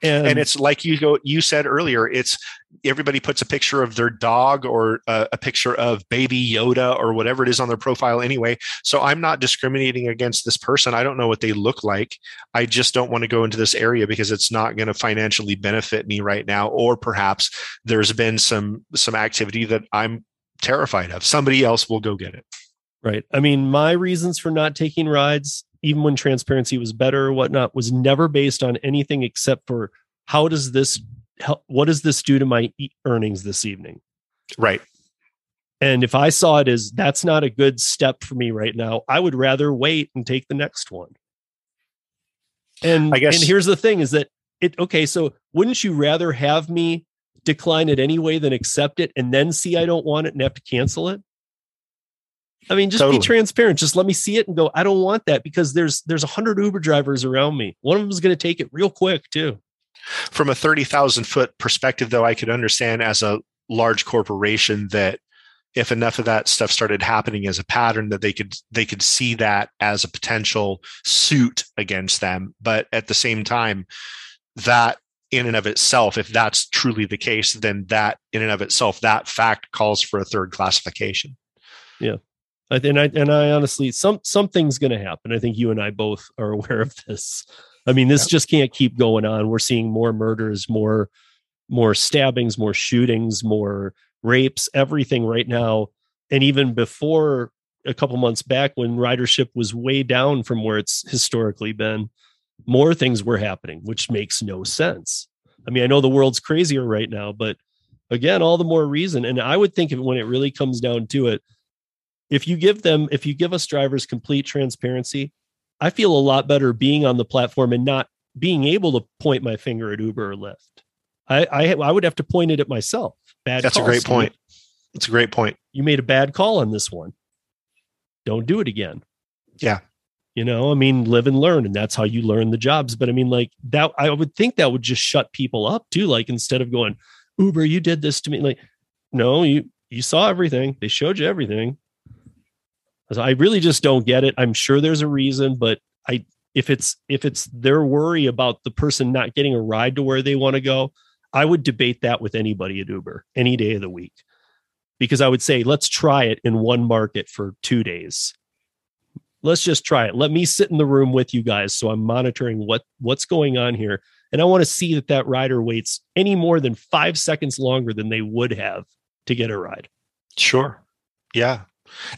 And, 0.04 0.26
and 0.26 0.38
it's 0.38 0.58
like 0.58 0.84
you 0.84 0.98
go 0.98 1.18
you 1.22 1.40
said 1.40 1.66
earlier 1.66 2.08
it's 2.08 2.38
everybody 2.84 3.20
puts 3.20 3.40
a 3.40 3.46
picture 3.46 3.82
of 3.82 3.94
their 3.94 4.10
dog 4.10 4.66
or 4.66 5.00
a, 5.06 5.28
a 5.32 5.38
picture 5.38 5.74
of 5.74 6.06
baby 6.08 6.52
yoda 6.52 6.96
or 6.98 7.14
whatever 7.14 7.42
it 7.42 7.48
is 7.48 7.60
on 7.60 7.68
their 7.68 7.76
profile 7.76 8.20
anyway. 8.20 8.58
So 8.82 9.00
i'm 9.00 9.20
not 9.20 9.40
discriminating 9.40 10.08
against 10.08 10.44
this 10.44 10.56
person. 10.56 10.94
I 10.94 11.02
don't 11.02 11.16
know 11.16 11.28
what 11.28 11.40
they 11.40 11.52
look 11.52 11.82
like. 11.82 12.16
I 12.52 12.66
just 12.66 12.94
don't 12.94 13.10
want 13.10 13.22
to 13.22 13.28
go 13.28 13.44
into 13.44 13.56
this 13.56 13.74
area 13.74 14.06
because 14.06 14.30
it's 14.30 14.52
not 14.52 14.76
going 14.76 14.88
to 14.88 14.94
financially 14.94 15.54
benefit 15.54 16.06
me 16.06 16.20
right 16.20 16.46
now. 16.46 16.68
Or 16.68 16.96
perhaps 16.96 17.50
there's 17.84 18.12
been 18.12 18.38
some 18.38 18.84
some 18.94 19.14
activity 19.14 19.64
that 19.66 19.84
i'm 19.92 20.24
terrified 20.64 21.10
of. 21.10 21.24
Somebody 21.24 21.64
else 21.64 21.88
will 21.88 22.00
go 22.00 22.16
get 22.16 22.34
it. 22.34 22.44
Right. 23.02 23.24
I 23.32 23.40
mean, 23.40 23.70
my 23.70 23.92
reasons 23.92 24.38
for 24.38 24.50
not 24.50 24.74
taking 24.74 25.06
rides, 25.06 25.64
even 25.84 26.02
when 26.02 26.16
transparency 26.16 26.78
was 26.78 26.92
better 26.92 27.26
or 27.26 27.32
whatnot, 27.32 27.74
was 27.74 27.92
never 27.92 28.26
based 28.28 28.62
on 28.62 28.76
anything 28.78 29.22
except 29.22 29.66
for 29.66 29.90
how 30.26 30.48
does 30.48 30.72
this 30.72 31.00
help? 31.40 31.62
What 31.66 31.84
does 31.86 32.02
this 32.02 32.22
do 32.22 32.38
to 32.38 32.46
my 32.46 32.72
e- 32.78 32.90
earnings 33.04 33.42
this 33.42 33.64
evening? 33.64 34.00
right 34.58 34.80
And 35.80 36.04
if 36.04 36.14
I 36.14 36.28
saw 36.28 36.58
it 36.58 36.68
as 36.68 36.90
that's 36.90 37.24
not 37.24 37.44
a 37.44 37.50
good 37.50 37.80
step 37.80 38.22
for 38.22 38.34
me 38.34 38.50
right 38.50 38.74
now, 38.74 39.02
I 39.08 39.20
would 39.20 39.34
rather 39.34 39.72
wait 39.72 40.10
and 40.14 40.26
take 40.26 40.48
the 40.48 40.54
next 40.54 40.90
one. 40.90 41.14
And 42.82 43.14
I 43.14 43.18
guess- 43.18 43.36
and 43.36 43.44
here's 43.44 43.66
the 43.66 43.76
thing 43.76 44.00
is 44.00 44.10
that 44.12 44.28
it 44.60 44.78
okay, 44.78 45.06
so 45.06 45.34
wouldn't 45.52 45.82
you 45.84 45.92
rather 45.92 46.32
have 46.32 46.68
me 46.70 47.04
decline 47.44 47.88
it 47.88 47.98
anyway 47.98 48.38
than 48.38 48.52
accept 48.52 49.00
it 49.00 49.12
and 49.16 49.32
then 49.34 49.52
see 49.52 49.76
I 49.76 49.84
don't 49.84 50.06
want 50.06 50.26
it 50.26 50.32
and 50.32 50.42
have 50.42 50.54
to 50.54 50.62
cancel 50.62 51.08
it? 51.08 51.20
I 52.70 52.74
mean, 52.74 52.90
just 52.90 53.00
Totally. 53.00 53.18
be 53.18 53.24
transparent. 53.24 53.78
Just 53.78 53.96
let 53.96 54.06
me 54.06 54.12
see 54.12 54.36
it 54.36 54.48
and 54.48 54.56
go, 54.56 54.70
I 54.74 54.82
don't 54.82 55.02
want 55.02 55.26
that 55.26 55.42
because 55.42 55.74
there's 55.74 56.02
there's 56.02 56.24
a 56.24 56.28
hundred 56.28 56.58
Uber 56.58 56.80
drivers 56.80 57.24
around 57.24 57.56
me. 57.56 57.76
One 57.82 57.96
of 57.96 58.02
them 58.02 58.10
is 58.10 58.20
going 58.20 58.32
to 58.32 58.36
take 58.36 58.60
it 58.60 58.68
real 58.72 58.90
quick 58.90 59.28
too. 59.30 59.58
from 60.30 60.50
a 60.50 60.54
30,000 60.54 61.24
foot 61.24 61.56
perspective, 61.58 62.10
though, 62.10 62.24
I 62.24 62.34
could 62.34 62.50
understand 62.50 63.02
as 63.02 63.22
a 63.22 63.40
large 63.68 64.04
corporation 64.04 64.88
that 64.92 65.18
if 65.74 65.90
enough 65.90 66.18
of 66.18 66.24
that 66.26 66.46
stuff 66.46 66.70
started 66.70 67.02
happening 67.02 67.46
as 67.46 67.58
a 67.58 67.64
pattern, 67.64 68.08
that 68.10 68.20
they 68.20 68.32
could 68.32 68.54
they 68.70 68.86
could 68.86 69.02
see 69.02 69.34
that 69.34 69.70
as 69.80 70.04
a 70.04 70.10
potential 70.10 70.80
suit 71.04 71.64
against 71.76 72.20
them. 72.20 72.54
But 72.60 72.86
at 72.92 73.08
the 73.08 73.14
same 73.14 73.44
time, 73.44 73.86
that 74.56 74.98
in 75.30 75.46
and 75.46 75.56
of 75.56 75.66
itself, 75.66 76.16
if 76.16 76.28
that's 76.28 76.68
truly 76.68 77.06
the 77.06 77.16
case, 77.16 77.54
then 77.54 77.86
that 77.88 78.18
in 78.32 78.42
and 78.42 78.52
of 78.52 78.62
itself, 78.62 79.00
that 79.00 79.26
fact 79.26 79.72
calls 79.72 80.00
for 80.00 80.20
a 80.20 80.24
third 80.24 80.52
classification. 80.52 81.36
I- 82.70 82.76
And 82.82 82.98
I 82.98 83.04
and 83.14 83.30
I 83.30 83.50
honestly, 83.50 83.90
some 83.92 84.20
something's 84.22 84.78
going 84.78 84.90
to 84.92 84.98
happen. 84.98 85.32
I 85.32 85.38
think 85.38 85.56
you 85.56 85.70
and 85.70 85.80
I 85.80 85.90
both 85.90 86.24
are 86.38 86.50
aware 86.58 86.80
of 86.82 86.94
this. 87.06 87.44
I 87.86 87.92
mean, 87.92 88.08
this 88.08 88.26
just 88.26 88.48
can't 88.48 88.72
keep 88.72 88.96
going 88.98 89.24
on. 89.26 89.48
We're 89.48 89.58
seeing 89.58 89.90
more 89.90 90.12
murders, 90.12 90.68
more 90.68 91.10
more 91.68 91.94
stabbings, 91.94 92.58
more 92.58 92.74
shootings, 92.74 93.42
more 93.44 93.94
rapes, 94.22 94.68
everything 94.74 95.24
right 95.24 95.48
now. 95.48 95.88
And 96.30 96.42
even 96.42 96.74
before 96.74 97.50
a 97.86 97.94
couple 97.94 98.16
months 98.16 98.42
back, 98.42 98.72
when 98.76 98.96
ridership 98.96 99.48
was 99.54 99.74
way 99.74 100.02
down 100.02 100.42
from 100.42 100.64
where 100.64 100.78
it's 100.78 101.08
historically 101.10 101.72
been, 101.72 102.10
more 102.66 102.94
things 102.94 103.22
were 103.22 103.36
happening, 103.38 103.80
which 103.84 104.10
makes 104.10 104.42
no 104.42 104.64
sense. 104.64 105.28
I 105.66 105.70
mean, 105.70 105.82
I 105.82 105.86
know 105.86 106.00
the 106.00 106.08
world's 106.08 106.40
crazier 106.40 106.84
right 106.84 107.08
now, 107.08 107.32
but 107.32 107.56
again, 108.10 108.42
all 108.42 108.56
the 108.58 108.64
more 108.64 108.86
reason. 108.86 109.24
And 109.24 109.40
I 109.40 109.56
would 109.56 109.74
think 109.74 109.92
if 109.92 109.98
when 109.98 110.18
it 110.18 110.22
really 110.26 110.50
comes 110.50 110.80
down 110.80 111.06
to 111.08 111.28
it, 111.28 111.42
if 112.34 112.48
you 112.48 112.56
give 112.56 112.82
them, 112.82 113.08
if 113.12 113.26
you 113.26 113.34
give 113.34 113.52
us 113.52 113.66
drivers 113.66 114.06
complete 114.06 114.46
transparency, 114.46 115.32
I 115.80 115.90
feel 115.90 116.16
a 116.16 116.18
lot 116.18 116.48
better 116.48 116.72
being 116.72 117.04
on 117.04 117.16
the 117.16 117.24
platform 117.24 117.72
and 117.72 117.84
not 117.84 118.08
being 118.38 118.64
able 118.64 118.98
to 118.98 119.06
point 119.20 119.42
my 119.42 119.56
finger 119.56 119.92
at 119.92 120.00
Uber 120.00 120.32
or 120.32 120.36
Lyft. 120.36 120.56
I 121.28 121.46
I, 121.46 121.74
I 121.74 121.90
would 121.90 122.04
have 122.04 122.16
to 122.16 122.24
point 122.24 122.50
it 122.50 122.60
at 122.60 122.68
myself. 122.68 123.14
Bad. 123.44 123.62
That's 123.62 123.76
a 123.76 123.82
great 123.82 124.04
point. 124.04 124.34
It's 124.94 125.08
a 125.08 125.10
great 125.10 125.32
point. 125.32 125.56
You 125.72 125.82
made 125.82 125.98
a 125.98 126.04
bad 126.04 126.34
call 126.34 126.58
on 126.58 126.70
this 126.70 126.90
one. 126.90 127.12
Don't 128.24 128.46
do 128.46 128.60
it 128.60 128.68
again. 128.68 129.02
Yeah. 129.56 129.80
You 130.34 130.44
know, 130.44 130.72
I 130.72 130.74
mean, 130.74 131.04
live 131.04 131.28
and 131.28 131.38
learn, 131.38 131.64
and 131.64 131.74
that's 131.74 131.94
how 131.94 132.02
you 132.02 132.22
learn 132.22 132.50
the 132.50 132.58
jobs. 132.58 132.96
But 132.96 133.08
I 133.08 133.12
mean, 133.12 133.30
like 133.30 133.52
that, 133.70 133.92
I 133.98 134.10
would 134.10 134.34
think 134.34 134.56
that 134.56 134.72
would 134.72 134.82
just 134.82 135.02
shut 135.02 135.32
people 135.32 135.66
up 135.66 135.86
too. 135.90 136.06
Like 136.06 136.28
instead 136.28 136.60
of 136.60 136.72
going, 136.72 136.96
Uber, 137.38 137.64
you 137.64 137.80
did 137.80 138.02
this 138.02 138.20
to 138.22 138.30
me. 138.30 138.40
Like, 138.40 138.58
no, 139.12 139.44
you 139.44 139.70
you 139.90 140.02
saw 140.02 140.28
everything. 140.28 140.76
They 140.80 140.88
showed 140.88 141.18
you 141.18 141.26
everything. 141.26 141.76
So 143.12 143.22
I 143.22 143.30
really 143.30 143.60
just 143.60 143.82
don't 143.82 144.06
get 144.06 144.24
it. 144.24 144.34
I'm 144.38 144.52
sure 144.52 144.80
there's 144.80 145.02
a 145.02 145.08
reason, 145.08 145.56
but 145.56 145.78
I 146.08 146.24
if 146.54 146.70
it's 146.70 146.96
if 147.08 147.24
it's 147.24 147.44
their 147.46 147.84
worry 147.84 148.26
about 148.26 148.62
the 148.64 148.70
person 148.70 149.12
not 149.12 149.34
getting 149.34 149.54
a 149.54 149.60
ride 149.60 149.96
to 149.96 150.02
where 150.02 150.22
they 150.22 150.36
want 150.36 150.54
to 150.54 150.60
go, 150.60 150.92
I 151.32 151.44
would 151.44 151.62
debate 151.62 152.00
that 152.02 152.20
with 152.20 152.34
anybody 152.34 152.80
at 152.80 152.88
Uber 152.88 153.24
any 153.36 153.56
day 153.56 153.74
of 153.74 153.80
the 153.80 153.90
week. 153.90 154.12
Because 154.98 155.20
I 155.20 155.28
would 155.28 155.42
say, 155.42 155.64
let's 155.64 155.88
try 155.88 156.24
it 156.24 156.40
in 156.44 156.58
one 156.58 156.84
market 156.84 157.28
for 157.28 157.54
two 157.62 157.82
days. 157.82 158.32
Let's 159.42 159.62
just 159.62 159.84
try 159.84 160.06
it. 160.06 160.14
Let 160.14 160.30
me 160.30 160.44
sit 160.46 160.70
in 160.70 160.78
the 160.78 160.86
room 160.86 161.12
with 161.12 161.34
you 161.34 161.42
guys 161.42 161.74
so 161.74 161.90
I'm 161.90 162.00
monitoring 162.00 162.58
what 162.66 162.82
what's 163.00 163.26
going 163.26 163.58
on 163.58 163.74
here. 163.74 164.00
And 164.32 164.40
I 164.40 164.46
want 164.46 164.62
to 164.62 164.66
see 164.66 164.94
that 164.94 165.08
that 165.08 165.26
rider 165.26 165.62
waits 165.62 166.00
any 166.16 166.34
more 166.34 166.60
than 166.60 166.74
five 166.74 167.18
seconds 167.18 167.58
longer 167.58 167.92
than 167.92 168.08
they 168.08 168.22
would 168.22 168.52
have 168.52 168.84
to 169.26 169.34
get 169.34 169.50
a 169.50 169.58
ride. 169.58 169.88
Sure. 170.38 170.82
Yeah. 171.34 171.62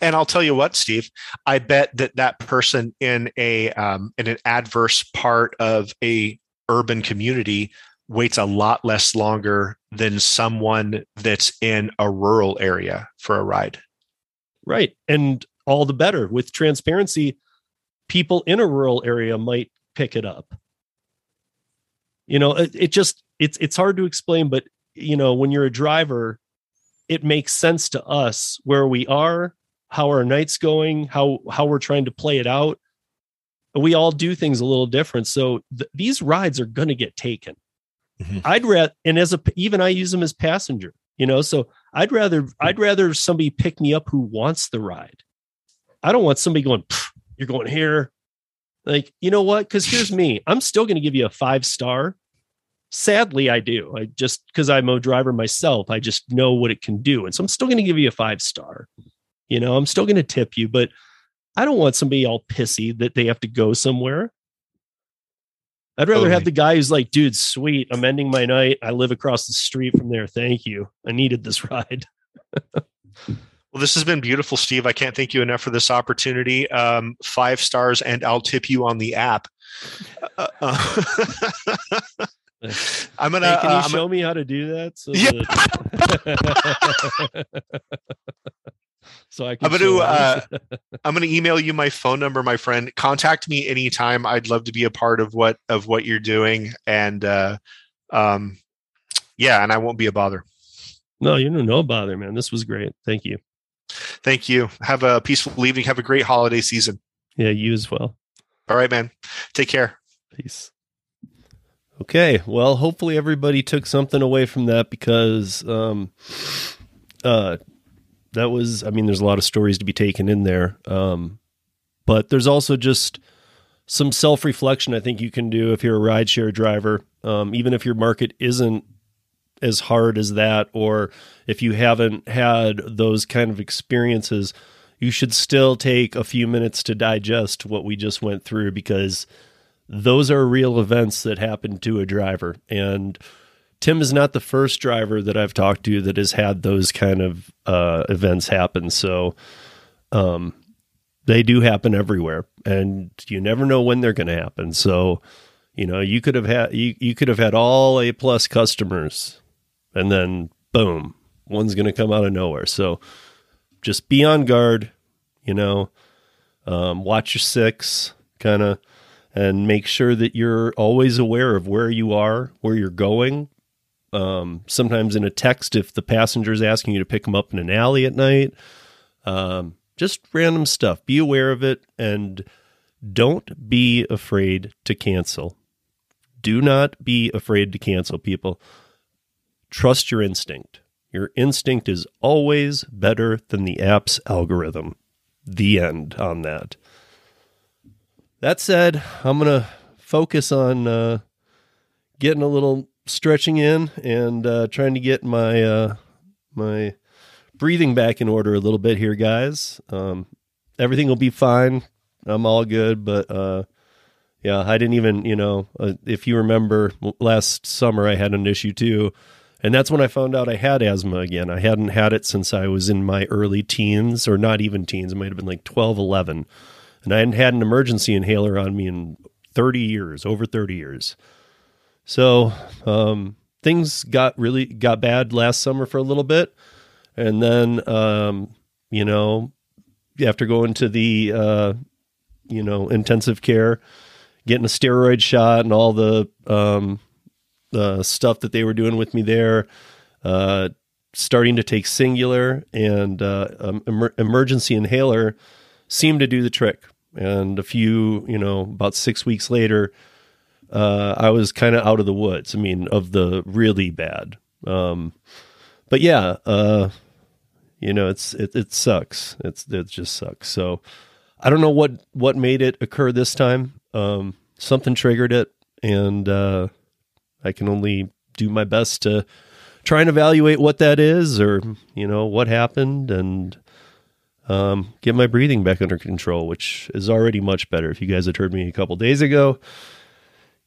And 0.01 0.15
I'll 0.15 0.27
tell 0.27 0.43
you 0.43 0.55
what, 0.55 0.77
Steve, 0.77 1.11
I 1.47 1.59
bet 1.59 1.97
that 1.97 2.17
that 2.17 2.39
person 2.39 2.95
in 3.01 3.31
a 3.37 3.71
um, 3.73 4.13
in 4.19 4.27
an 4.27 4.39
adverse 4.45 5.03
part 5.03 5.55
of 5.59 5.93
a 6.03 6.39
urban 6.69 7.03
community 7.03 7.73
waits 8.09 8.39
a 8.39 8.45
lot 8.45 8.85
less 8.85 9.15
longer 9.15 9.79
than 9.91 10.21
someone 10.21 11.05
that's 11.17 11.53
in 11.61 11.91
a 11.99 12.11
rural 12.11 12.57
area 12.61 13.09
for 13.19 13.39
a 13.39 13.43
ride. 13.43 13.79
Right. 14.65 14.97
And 15.09 15.45
all 15.67 15.85
the 15.85 15.95
better 15.95 16.29
with 16.29 16.53
transparency, 16.53 17.39
people 18.09 18.43
in 18.47 18.61
a 18.61 18.67
rural 18.67 19.03
area 19.05 19.37
might 19.39 19.71
pick 19.95 20.17
it 20.17 20.25
up. 20.25 20.55
You 22.27 22.39
know, 22.39 22.55
it, 22.55 22.75
it 22.75 22.93
just 22.93 23.23
it's 23.39 23.57
it's 23.59 23.77
hard 23.77 23.97
to 23.99 24.05
explain, 24.05 24.49
but 24.49 24.65
you 24.95 25.17
know, 25.17 25.35
when 25.35 25.51
you're 25.51 25.65
a 25.65 25.71
driver, 25.71 26.39
it 27.09 27.25
makes 27.25 27.53
sense 27.53 27.89
to 27.91 28.05
us 28.05 28.61
where 28.65 28.87
we 28.87 29.07
are, 29.07 29.55
how 29.89 30.09
our 30.09 30.25
night's 30.25 30.59
going, 30.59 31.07
how 31.07 31.39
how 31.51 31.65
we're 31.67 31.79
trying 31.79 32.05
to 32.07 32.11
play 32.11 32.39
it 32.39 32.47
out. 32.47 32.79
We 33.75 33.95
all 33.95 34.11
do 34.11 34.35
things 34.35 34.61
a 34.61 34.65
little 34.65 34.87
different. 34.87 35.27
So 35.27 35.61
th- 35.77 35.91
these 35.95 36.23
rides 36.23 36.59
are 36.61 36.67
going 36.67 36.89
to 36.89 36.95
get 36.95 37.15
taken. 37.15 37.57
Mhm. 38.23 38.41
I'd 38.45 38.65
rather, 38.65 38.93
and 39.05 39.19
as 39.19 39.33
a 39.35 39.41
even 39.55 39.81
I 39.81 39.89
use 39.89 40.11
them 40.11 40.23
as 40.23 40.33
passenger, 40.33 40.95
you 41.19 41.27
know. 41.27 41.43
So 41.43 41.69
I'd 41.93 42.11
rather 42.13 42.49
I'd 42.61 42.79
rather 42.79 43.13
somebody 43.15 43.51
pick 43.51 43.81
me 43.81 43.93
up 43.93 44.09
who 44.09 44.21
wants 44.21 44.71
the 44.71 44.81
ride. 44.81 45.23
I 46.03 46.13
don't 46.13 46.25
want 46.25 46.39
somebody 46.39 46.63
going, 46.63 46.85
you're 47.37 47.47
going 47.49 47.67
here. 47.67 48.11
Like, 48.85 49.13
you 49.21 49.31
know 49.31 49.43
what? 49.43 49.69
Because 49.69 49.85
here's 49.85 50.13
me. 50.13 50.41
I'm 50.47 50.61
still 50.61 50.87
going 50.87 50.95
to 50.95 51.01
give 51.01 51.15
you 51.17 51.27
a 51.27 51.31
five 51.31 51.67
star. 51.67 52.17
Sadly, 52.91 53.51
I 53.51 53.61
do. 53.61 53.95
I 53.97 54.07
just 54.07 54.47
because 54.47 54.71
I'm 54.71 54.89
a 54.89 55.01
driver 55.01 55.33
myself, 55.33 55.91
I 55.91 56.01
just 56.01 56.31
know 56.33 56.53
what 56.53 56.71
it 56.71 56.83
can 56.83 57.03
do. 57.03 57.27
And 57.27 57.35
so 57.35 57.43
I'm 57.43 57.49
still 57.49 57.67
going 57.67 57.79
to 57.79 57.83
give 57.83 57.99
you 57.99 58.09
a 58.09 58.13
five 58.13 58.41
star. 58.41 58.89
You 59.49 59.61
know, 59.61 59.77
I'm 59.77 59.87
still 59.87 60.07
going 60.07 60.17
to 60.17 60.23
tip 60.23 60.57
you, 60.57 60.69
but 60.69 60.91
I 61.57 61.65
don't 61.65 61.79
want 61.79 61.95
somebody 61.95 62.25
all 62.25 62.45
pissy 62.49 62.97
that 62.99 63.15
they 63.15 63.27
have 63.27 63.41
to 63.41 63.49
go 63.49 63.73
somewhere. 63.73 64.33
I'd 65.99 66.09
rather 66.09 66.31
have 66.31 66.45
the 66.45 66.51
guy 66.51 66.75
who's 66.75 66.91
like, 66.91 67.11
dude, 67.11 67.35
sweet. 67.35 67.89
I'm 67.91 68.05
ending 68.05 68.31
my 68.31 68.45
night. 68.45 68.79
I 68.83 68.91
live 68.91 69.13
across 69.13 69.47
the 69.47 69.55
street 69.55 69.97
from 69.97 70.11
there. 70.11 70.27
Thank 70.27 70.67
you. 70.67 70.89
I 71.07 71.13
needed 71.13 71.43
this 71.43 71.65
ride. 71.71 72.05
Well, 73.77 73.81
this 73.81 73.95
has 73.95 74.05
been 74.05 74.21
beautiful, 74.21 74.57
Steve. 74.57 74.87
I 74.87 74.93
can't 74.93 75.15
thank 75.15 75.33
you 75.33 75.43
enough 75.43 75.61
for 75.61 75.71
this 75.71 75.91
opportunity. 75.91 76.71
Um, 76.71 77.17
five 77.25 77.61
stars, 77.61 78.03
and 78.03 78.25
I'll 78.25 78.41
tip 78.41 78.69
you 78.69 78.87
on 78.87 78.99
the 78.99 79.15
app. 79.15 79.49
Uh, 80.39 80.49
uh, 80.61 81.03
I'm 83.19 83.33
gonna. 83.33 83.57
Hey, 83.57 83.61
can 83.61 83.71
you 83.71 83.77
uh, 83.77 83.83
I'm 83.85 83.91
show 83.91 84.09
me 84.09 84.21
how 84.21 84.33
to 84.33 84.45
do 84.45 84.75
that? 84.75 84.99
So, 84.99 85.13
Yeah. 85.15 85.31
that- 85.33 87.47
so 89.29 89.47
I 89.47 89.57
can. 89.57 89.67
I'm 89.73 89.79
gonna, 89.79 89.97
uh. 89.99 90.41
I'm 91.05 91.15
going 91.15 91.29
to 91.29 91.35
email 91.35 91.61
you 91.61 91.73
my 91.73 91.91
phone 91.91 92.21
number, 92.21 92.43
my 92.43 92.57
friend. 92.57 92.93
Contact 92.97 93.49
me 93.49 93.67
anytime. 93.69 94.27
I'd 94.27 94.49
love 94.49 94.65
to 94.65 94.73
be 94.73 94.85
a 94.85 94.91
part 94.91 95.21
of 95.21 95.35
what 95.35 95.59
of 95.69 95.87
what 95.87 96.05
you're 96.05 96.19
doing, 96.19 96.73
and 96.87 97.25
uh, 97.25 97.59
um, 98.13 98.59
yeah, 99.37 99.63
and 99.63 99.73
I 99.73 99.79
won't 99.79 99.99
be 99.99 100.07
a 100.07 100.13
bother. 100.13 100.45
no, 101.21 101.37
you 101.37 101.51
know, 101.51 101.63
no 101.63 101.83
bother, 101.83 102.17
man. 102.17 102.35
This 102.35 102.51
was 102.51 102.65
great. 102.65 102.93
Thank 103.05 103.25
you. 103.25 103.39
Thank 103.91 104.49
you. 104.49 104.69
Have 104.81 105.03
a 105.03 105.21
peaceful 105.21 105.65
evening. 105.67 105.85
Have 105.85 105.99
a 105.99 106.03
great 106.03 106.23
holiday 106.23 106.61
season. 106.61 107.01
Yeah, 107.37 107.51
you 107.51 107.73
as 107.73 107.91
well. 107.91 108.17
All 108.69 108.77
right, 108.77 108.91
man. 108.91 109.11
Take 109.55 109.69
care. 109.69 109.99
Peace. 110.35 110.71
Okay, 112.01 112.43
well, 112.47 112.77
hopefully 112.77 113.17
everybody 113.17 113.63
took 113.63 113.87
something 113.87 114.21
away 114.21 114.47
from 114.47 114.67
that 114.67 114.91
because 114.91 115.67
um 115.67 116.13
uh 117.25 117.57
that 118.33 118.51
was 118.51 118.85
I 118.85 118.91
mean 118.91 119.07
there's 119.07 119.21
a 119.21 119.25
lot 119.25 119.39
of 119.39 119.45
stories 119.45 119.79
to 119.79 119.85
be 119.85 119.93
taken 119.93 120.29
in 120.29 120.43
there. 120.43 120.77
Um 120.87 121.39
but 122.05 122.29
there's 122.29 122.47
also 122.47 122.77
just 122.77 123.19
some 123.87 124.13
self-reflection 124.13 124.95
I 124.95 125.01
think 125.01 125.21
you 125.21 125.31
can 125.31 125.49
do 125.49 125.73
if 125.73 125.83
you're 125.83 125.97
a 125.97 126.11
rideshare 126.11 126.53
driver, 126.53 127.03
um 127.25 127.55
even 127.55 127.73
if 127.73 127.87
your 127.87 127.95
market 127.95 128.35
isn't 128.39 128.85
as 129.63 129.81
hard 129.81 130.19
as 130.19 130.35
that 130.35 130.69
or 130.75 131.11
if 131.47 131.63
you 131.63 131.73
haven't 131.73 132.29
had 132.29 132.83
those 132.87 133.25
kind 133.25 133.51
of 133.51 133.59
experiences, 133.59 134.53
you 134.99 135.11
should 135.11 135.33
still 135.33 135.77
take 135.77 136.15
a 136.15 136.25
few 136.25 136.47
minutes 136.47 136.83
to 136.83 136.95
digest 136.95 137.65
what 137.65 137.85
we 137.85 137.97
just 137.97 138.21
went 138.21 138.45
through 138.45 138.73
because 138.73 139.27
those 139.89 140.31
are 140.31 140.47
real 140.47 140.81
events 140.81 141.23
that 141.23 141.39
happen 141.39 141.79
to 141.79 142.01
a 142.01 142.07
driver. 142.07 142.57
And 142.69 143.19
Tim 143.81 144.01
is 144.01 144.13
not 144.13 144.33
the 144.33 144.41
first 144.41 144.81
driver 144.81 145.23
that 145.23 145.37
I've 145.37 145.55
talked 145.55 145.85
to 145.85 146.01
that 146.03 146.17
has 146.17 146.33
had 146.33 146.63
those 146.63 146.93
kind 146.93 147.21
of 147.21 147.51
uh, 147.67 148.05
events 148.09 148.49
happen. 148.49 148.91
So 148.91 149.35
um, 150.13 150.55
they 151.27 151.43
do 151.43 151.61
happen 151.61 151.95
everywhere, 151.95 152.47
and 152.65 153.11
you 153.29 153.41
never 153.41 153.67
know 153.67 153.83
when 153.83 154.01
they're 154.01 154.13
going 154.13 154.29
to 154.29 154.37
happen. 154.37 154.73
So 154.73 155.21
you 155.75 155.87
know 155.87 156.01
you 156.01 156.21
could 156.21 156.35
have 156.35 156.47
had 156.47 156.73
you, 156.73 156.95
you 156.99 157.15
could 157.15 157.29
have 157.29 157.39
had 157.39 157.55
all 157.55 158.01
A 158.01 158.13
plus 158.13 158.49
customers, 158.49 159.41
and 159.95 160.11
then 160.11 160.51
boom, 160.73 161.15
one's 161.47 161.75
going 161.75 161.87
to 161.87 161.93
come 161.93 162.13
out 162.13 162.25
of 162.25 162.33
nowhere. 162.33 162.67
So 162.67 163.01
just 163.83 164.09
be 164.09 164.25
on 164.25 164.45
guard. 164.45 164.91
You 165.45 165.55
know, 165.55 165.91
um, 166.67 167.05
watch 167.05 167.35
your 167.35 167.41
six, 167.41 168.15
kind 168.41 168.63
of 168.63 168.79
and 169.37 169.69
make 169.69 169.87
sure 169.87 170.15
that 170.15 170.35
you're 170.35 170.73
always 170.79 171.19
aware 171.19 171.57
of 171.57 171.69
where 171.69 171.91
you 171.91 172.15
are, 172.15 172.53
where 172.63 172.75
you're 172.75 172.89
going. 172.89 173.51
Um, 174.13 174.65
sometimes 174.67 175.15
in 175.15 175.25
a 175.25 175.31
text, 175.31 175.77
if 175.77 175.93
the 175.93 176.01
passenger 176.01 176.53
is 176.53 176.63
asking 176.63 176.95
you 176.95 177.01
to 177.01 177.05
pick 177.05 177.25
them 177.25 177.35
up 177.35 177.53
in 177.53 177.59
an 177.59 177.71
alley 177.71 178.07
at 178.07 178.15
night, 178.15 178.55
um, 179.27 179.75
just 179.99 180.21
random 180.33 180.65
stuff. 180.65 181.05
Be 181.05 181.19
aware 181.19 181.53
of 181.53 181.63
it 181.63 181.85
and 181.99 182.45
don't 183.13 183.69
be 183.69 184.07
afraid 184.09 184.73
to 184.87 184.95
cancel. 184.95 185.59
Do 186.41 186.63
not 186.63 187.05
be 187.05 187.31
afraid 187.35 187.73
to 187.73 187.79
cancel, 187.79 188.19
people. 188.19 188.59
Trust 189.69 190.11
your 190.11 190.23
instinct. 190.23 190.81
Your 191.13 191.31
instinct 191.37 191.91
is 191.91 192.07
always 192.23 192.85
better 192.85 193.39
than 193.49 193.65
the 193.65 193.81
app's 193.81 194.19
algorithm. 194.27 194.97
The 195.45 195.79
end 195.79 196.15
on 196.15 196.41
that. 196.43 196.77
That 198.47 198.61
said, 198.61 199.03
I'm 199.25 199.41
going 199.41 199.61
to 199.61 199.67
focus 199.99 200.53
on 200.53 200.87
uh, 200.87 201.19
getting 202.21 202.43
a 202.43 202.47
little 202.47 202.89
stretching 203.05 203.57
in 203.57 203.91
and 204.05 204.47
uh, 204.47 204.69
trying 204.69 204.95
to 204.95 205.01
get 205.01 205.25
my 205.25 205.65
uh, 205.65 205.97
my 206.55 206.95
breathing 207.57 207.97
back 207.97 208.21
in 208.21 208.29
order 208.29 208.55
a 208.55 208.61
little 208.61 208.79
bit 208.79 208.99
here, 208.99 209.17
guys. 209.17 209.81
Um, 209.89 210.27
everything 210.79 211.09
will 211.09 211.17
be 211.17 211.29
fine. 211.29 211.83
I'm 212.25 212.47
all 212.47 212.65
good, 212.65 213.05
but 213.05 213.29
uh, 213.29 213.65
yeah, 214.45 214.61
I 214.61 214.79
didn't 214.79 214.95
even, 214.95 215.25
you 215.25 215.35
know, 215.35 215.67
uh, 215.81 215.95
if 216.07 216.29
you 216.29 216.37
remember 216.37 216.93
last 217.19 217.67
summer, 217.67 218.07
I 218.07 218.15
had 218.15 218.33
an 218.33 218.47
issue 218.47 218.73
too. 218.73 219.13
And 219.61 219.75
that's 219.75 219.91
when 219.91 220.01
I 220.01 220.07
found 220.07 220.37
out 220.37 220.49
I 220.49 220.55
had 220.55 220.83
asthma 220.83 221.17
again. 221.17 221.51
I 221.51 221.59
hadn't 221.59 221.89
had 221.89 222.13
it 222.13 222.25
since 222.25 222.55
I 222.55 222.69
was 222.69 222.91
in 222.91 223.03
my 223.03 223.25
early 223.25 223.65
teens, 223.65 224.29
or 224.29 224.39
not 224.39 224.61
even 224.61 224.87
teens. 224.87 225.15
It 225.15 225.17
might 225.17 225.31
have 225.31 225.37
been 225.37 225.47
like 225.47 225.65
12, 225.65 225.99
11 225.99 226.47
and 227.07 227.15
I 227.15 227.19
hadn't 227.21 227.35
had 227.35 227.55
an 227.55 227.63
emergency 227.63 228.15
inhaler 228.15 228.59
on 228.59 228.77
me 228.77 228.89
in 228.89 229.17
30 229.55 229.79
years, 229.81 230.27
over 230.27 230.45
30 230.45 230.75
years. 230.75 231.17
So 232.05 232.53
um, 232.85 233.37
things 233.63 234.05
got 234.05 234.39
really 234.39 234.67
got 234.67 235.01
bad 235.01 235.33
last 235.33 235.61
summer 235.61 235.87
for 235.87 235.99
a 235.99 236.03
little 236.03 236.25
bit, 236.25 236.55
and 237.17 237.43
then 237.43 237.89
um, 237.89 238.55
you 238.91 239.05
know 239.05 239.53
after 240.25 240.47
going 240.47 240.75
to 240.75 240.89
the 240.89 241.33
uh, 241.33 241.73
you 242.49 242.63
know 242.63 242.89
intensive 242.89 243.41
care, 243.41 243.81
getting 244.47 244.65
a 244.65 244.69
steroid 244.69 245.23
shot 245.23 245.61
and 245.61 245.73
all 245.73 245.93
the 245.93 246.29
um, 246.47 247.01
the 247.73 248.03
stuff 248.03 248.41
that 248.41 248.53
they 248.53 248.65
were 248.65 248.75
doing 248.75 248.97
with 248.97 249.15
me 249.15 249.23
there. 249.23 249.67
Uh, 250.23 250.71
starting 251.15 251.57
to 251.57 251.63
take 251.63 251.87
Singulair 251.87 252.65
and 252.73 253.23
uh, 253.23 253.49
um, 253.59 253.83
emer- 253.89 254.15
emergency 254.19 254.75
inhaler 254.75 255.37
seemed 255.89 256.21
to 256.21 256.27
do 256.27 256.43
the 256.43 256.51
trick 256.51 256.85
and 257.17 257.59
a 257.59 257.63
few, 257.63 258.25
you 258.29 258.39
know, 258.39 258.61
about 258.61 258.95
six 258.95 259.27
weeks 259.27 259.51
later, 259.51 259.93
uh, 260.71 261.15
I 261.17 261.31
was 261.31 261.53
kind 261.53 261.77
of 261.77 261.87
out 261.87 262.01
of 262.01 262.07
the 262.07 262.13
woods. 262.13 262.55
I 262.55 262.59
mean, 262.59 262.89
of 262.89 263.13
the 263.13 263.43
really 263.47 263.91
bad. 263.91 264.37
Um, 264.67 265.13
but 265.89 266.01
yeah, 266.01 266.37
uh, 266.45 266.91
you 267.81 267.93
know, 267.93 268.09
it's 268.09 268.35
it, 268.35 268.55
it 268.55 268.73
sucks. 268.73 269.37
It's 269.45 269.67
it 269.69 269.89
just 269.89 270.17
sucks. 270.17 270.49
So 270.49 270.81
I 271.41 271.51
don't 271.51 271.61
know 271.61 271.71
what 271.71 272.05
what 272.13 272.37
made 272.37 272.63
it 272.63 272.77
occur 272.81 273.13
this 273.13 273.35
time. 273.35 273.81
Um, 273.95 274.35
something 274.59 274.95
triggered 274.95 275.33
it, 275.33 275.53
and 275.83 276.29
uh, 276.29 276.69
I 277.45 277.53
can 277.53 277.69
only 277.69 278.11
do 278.37 278.49
my 278.49 278.65
best 278.65 279.03
to 279.03 279.25
try 279.85 280.01
and 280.01 280.11
evaluate 280.11 280.59
what 280.59 280.79
that 280.79 280.99
is, 280.99 281.41
or 281.41 281.63
you 281.95 282.07
know, 282.07 282.27
what 282.27 282.49
happened, 282.49 283.11
and 283.11 283.57
um, 284.49 284.95
get 285.01 285.15
my 285.15 285.27
breathing 285.27 285.65
back 285.65 285.83
under 285.83 285.99
control, 285.99 286.47
which 286.47 286.91
is 286.95 287.11
already 287.11 287.41
much 287.41 287.69
better. 287.71 287.91
If 287.91 288.01
you 288.01 288.07
guys 288.07 288.27
had 288.27 288.37
heard 288.37 288.53
me 288.53 288.69
a 288.69 288.73
couple 288.73 288.97
days 288.97 289.21
ago, 289.21 289.59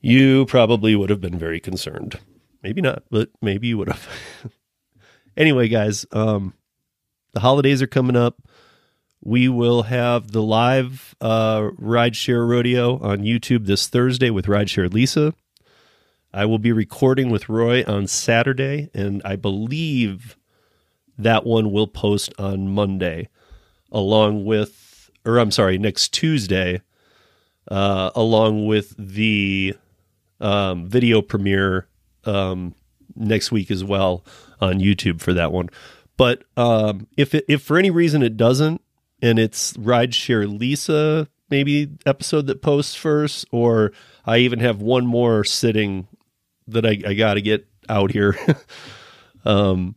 you 0.02 0.46
probably 0.46 0.96
would 0.96 1.10
have 1.10 1.22
been 1.22 1.38
very 1.38 1.60
concerned. 1.60 2.20
Maybe 2.62 2.82
not, 2.82 3.04
but 3.10 3.30
maybe 3.42 3.68
you 3.68 3.78
would 3.78 3.90
have. 3.90 4.08
anyway, 5.38 5.68
guys, 5.68 6.06
um, 6.12 6.54
the 7.34 7.40
holidays 7.40 7.82
are 7.82 7.88
coming 7.88 8.16
up. 8.16 8.42
We 9.22 9.50
will 9.50 9.84
have 9.84 10.32
the 10.32 10.42
live 10.42 11.16
uh, 11.20 11.72
rideshare 11.80 12.48
rodeo 12.48 13.00
on 13.00 13.20
YouTube 13.20 13.66
this 13.66 13.88
Thursday 13.88 14.30
with 14.30 14.46
Rideshare 14.46 14.92
Lisa. 14.92 15.34
I 16.34 16.46
will 16.46 16.60
be 16.60 16.72
recording 16.72 17.30
with 17.30 17.50
Roy 17.50 17.84
on 17.86 18.08
Saturday, 18.08 18.90
and 18.94 19.22
I 19.26 19.36
believe 19.36 20.38
that 21.18 21.46
one 21.46 21.72
will 21.72 21.88
post 21.88 22.34
on 22.38 22.70
Monday. 22.70 23.30
Along 23.92 24.46
with, 24.46 25.10
or 25.26 25.38
I'm 25.40 25.52
sorry, 25.52 25.78
next 25.78 26.14
Tuesday, 26.14 26.82
uh, 27.70 28.12
along 28.16 28.68
with 28.68 28.96
the 28.98 29.76
um, 30.40 30.88
video 30.88 31.22
premiere 31.22 31.88
um, 32.26 32.76
next 33.16 33.52
week 33.52 33.72
as 33.72 33.84
well 33.84 34.24
on 34.62 34.80
YouTube 34.80 35.22
for 35.22 35.34
that 35.34 35.52
one. 35.52 35.70
But 36.18 36.44
um, 36.58 37.08
if 37.16 37.34
it, 37.34 37.46
if 37.48 37.62
for 37.62 37.78
any 37.78 37.90
reason 37.90 38.24
it 38.24 38.38
doesn't, 38.38 38.82
and 39.22 39.38
it's 39.38 39.74
Rideshare 39.74 40.60
Lisa 40.60 41.28
maybe 41.50 41.90
episode 42.06 42.48
that 42.48 42.62
posts 42.62 42.96
first, 42.96 43.46
or 43.52 43.92
I 44.26 44.40
even 44.40 44.60
have 44.60 44.82
one 44.82 45.06
more 45.06 45.44
sitting 45.44 46.08
that 46.68 46.86
I, 46.86 47.02
I 47.06 47.14
got 47.14 47.36
to 47.36 47.42
get 47.42 47.68
out 47.88 48.12
here. 48.12 48.38
um, 49.46 49.96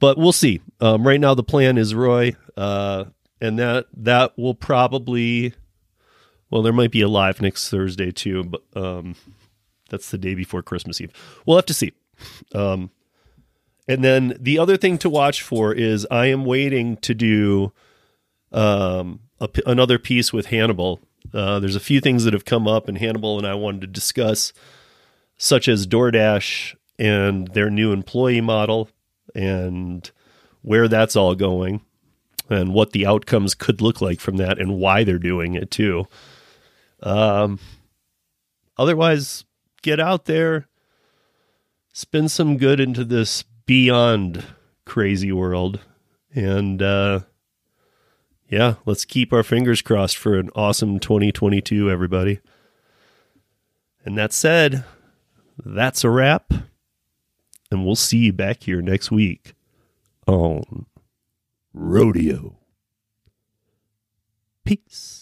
but 0.00 0.18
we'll 0.18 0.32
see. 0.32 0.60
Um, 0.80 1.06
right 1.06 1.20
now, 1.20 1.34
the 1.34 1.42
plan 1.42 1.78
is 1.78 1.94
Roy, 1.94 2.34
uh, 2.56 3.04
and 3.40 3.58
that 3.58 3.86
that 3.94 4.36
will 4.38 4.54
probably, 4.54 5.54
well, 6.50 6.62
there 6.62 6.72
might 6.72 6.90
be 6.90 7.00
a 7.00 7.08
live 7.08 7.40
next 7.40 7.68
Thursday 7.68 8.10
too, 8.10 8.44
but 8.44 8.62
um, 8.74 9.14
that's 9.88 10.10
the 10.10 10.18
day 10.18 10.34
before 10.34 10.62
Christmas 10.62 11.00
Eve. 11.00 11.12
We'll 11.46 11.56
have 11.56 11.66
to 11.66 11.74
see. 11.74 11.92
Um, 12.54 12.90
and 13.88 14.04
then 14.04 14.36
the 14.38 14.58
other 14.58 14.76
thing 14.76 14.98
to 14.98 15.10
watch 15.10 15.42
for 15.42 15.74
is 15.74 16.06
I 16.10 16.26
am 16.26 16.44
waiting 16.44 16.96
to 16.98 17.14
do 17.14 17.72
um, 18.52 19.20
a 19.40 19.48
another 19.66 19.98
piece 19.98 20.32
with 20.32 20.46
Hannibal. 20.46 21.00
Uh, 21.32 21.60
there's 21.60 21.76
a 21.76 21.80
few 21.80 22.00
things 22.00 22.24
that 22.24 22.32
have 22.32 22.44
come 22.44 22.66
up, 22.68 22.88
and 22.88 22.98
Hannibal 22.98 23.38
and 23.38 23.46
I 23.46 23.54
wanted 23.54 23.82
to 23.82 23.86
discuss, 23.86 24.52
such 25.36 25.68
as 25.68 25.86
DoorDash 25.86 26.76
and 26.98 27.48
their 27.48 27.70
new 27.70 27.92
employee 27.92 28.40
model, 28.40 28.88
and 29.34 30.10
where 30.62 30.88
that's 30.88 31.16
all 31.16 31.34
going, 31.34 31.80
and 32.50 32.74
what 32.74 32.92
the 32.92 33.06
outcomes 33.06 33.54
could 33.54 33.80
look 33.80 34.00
like 34.00 34.20
from 34.20 34.36
that, 34.36 34.58
and 34.58 34.78
why 34.78 35.04
they're 35.04 35.18
doing 35.18 35.54
it 35.54 35.70
too. 35.70 36.06
Um, 37.02 37.58
otherwise, 38.76 39.44
get 39.82 39.98
out 40.00 40.26
there, 40.26 40.66
spend 41.92 42.30
some 42.30 42.58
good 42.58 42.80
into 42.80 43.04
this 43.04 43.44
beyond 43.64 44.44
crazy 44.84 45.32
world, 45.32 45.80
and 46.34 46.82
uh, 46.82 47.20
yeah, 48.50 48.74
let's 48.84 49.04
keep 49.04 49.32
our 49.32 49.44
fingers 49.44 49.80
crossed 49.80 50.16
for 50.16 50.36
an 50.36 50.50
awesome 50.56 50.98
2022, 50.98 51.88
everybody. 51.88 52.40
And 54.04 54.18
that 54.18 54.32
said, 54.32 54.84
that's 55.64 56.02
a 56.02 56.10
wrap. 56.10 56.52
And 57.70 57.86
we'll 57.86 57.94
see 57.94 58.18
you 58.18 58.32
back 58.32 58.64
here 58.64 58.82
next 58.82 59.12
week 59.12 59.54
on 60.26 60.86
Rodeo. 61.72 62.58
Peace. 64.64 65.19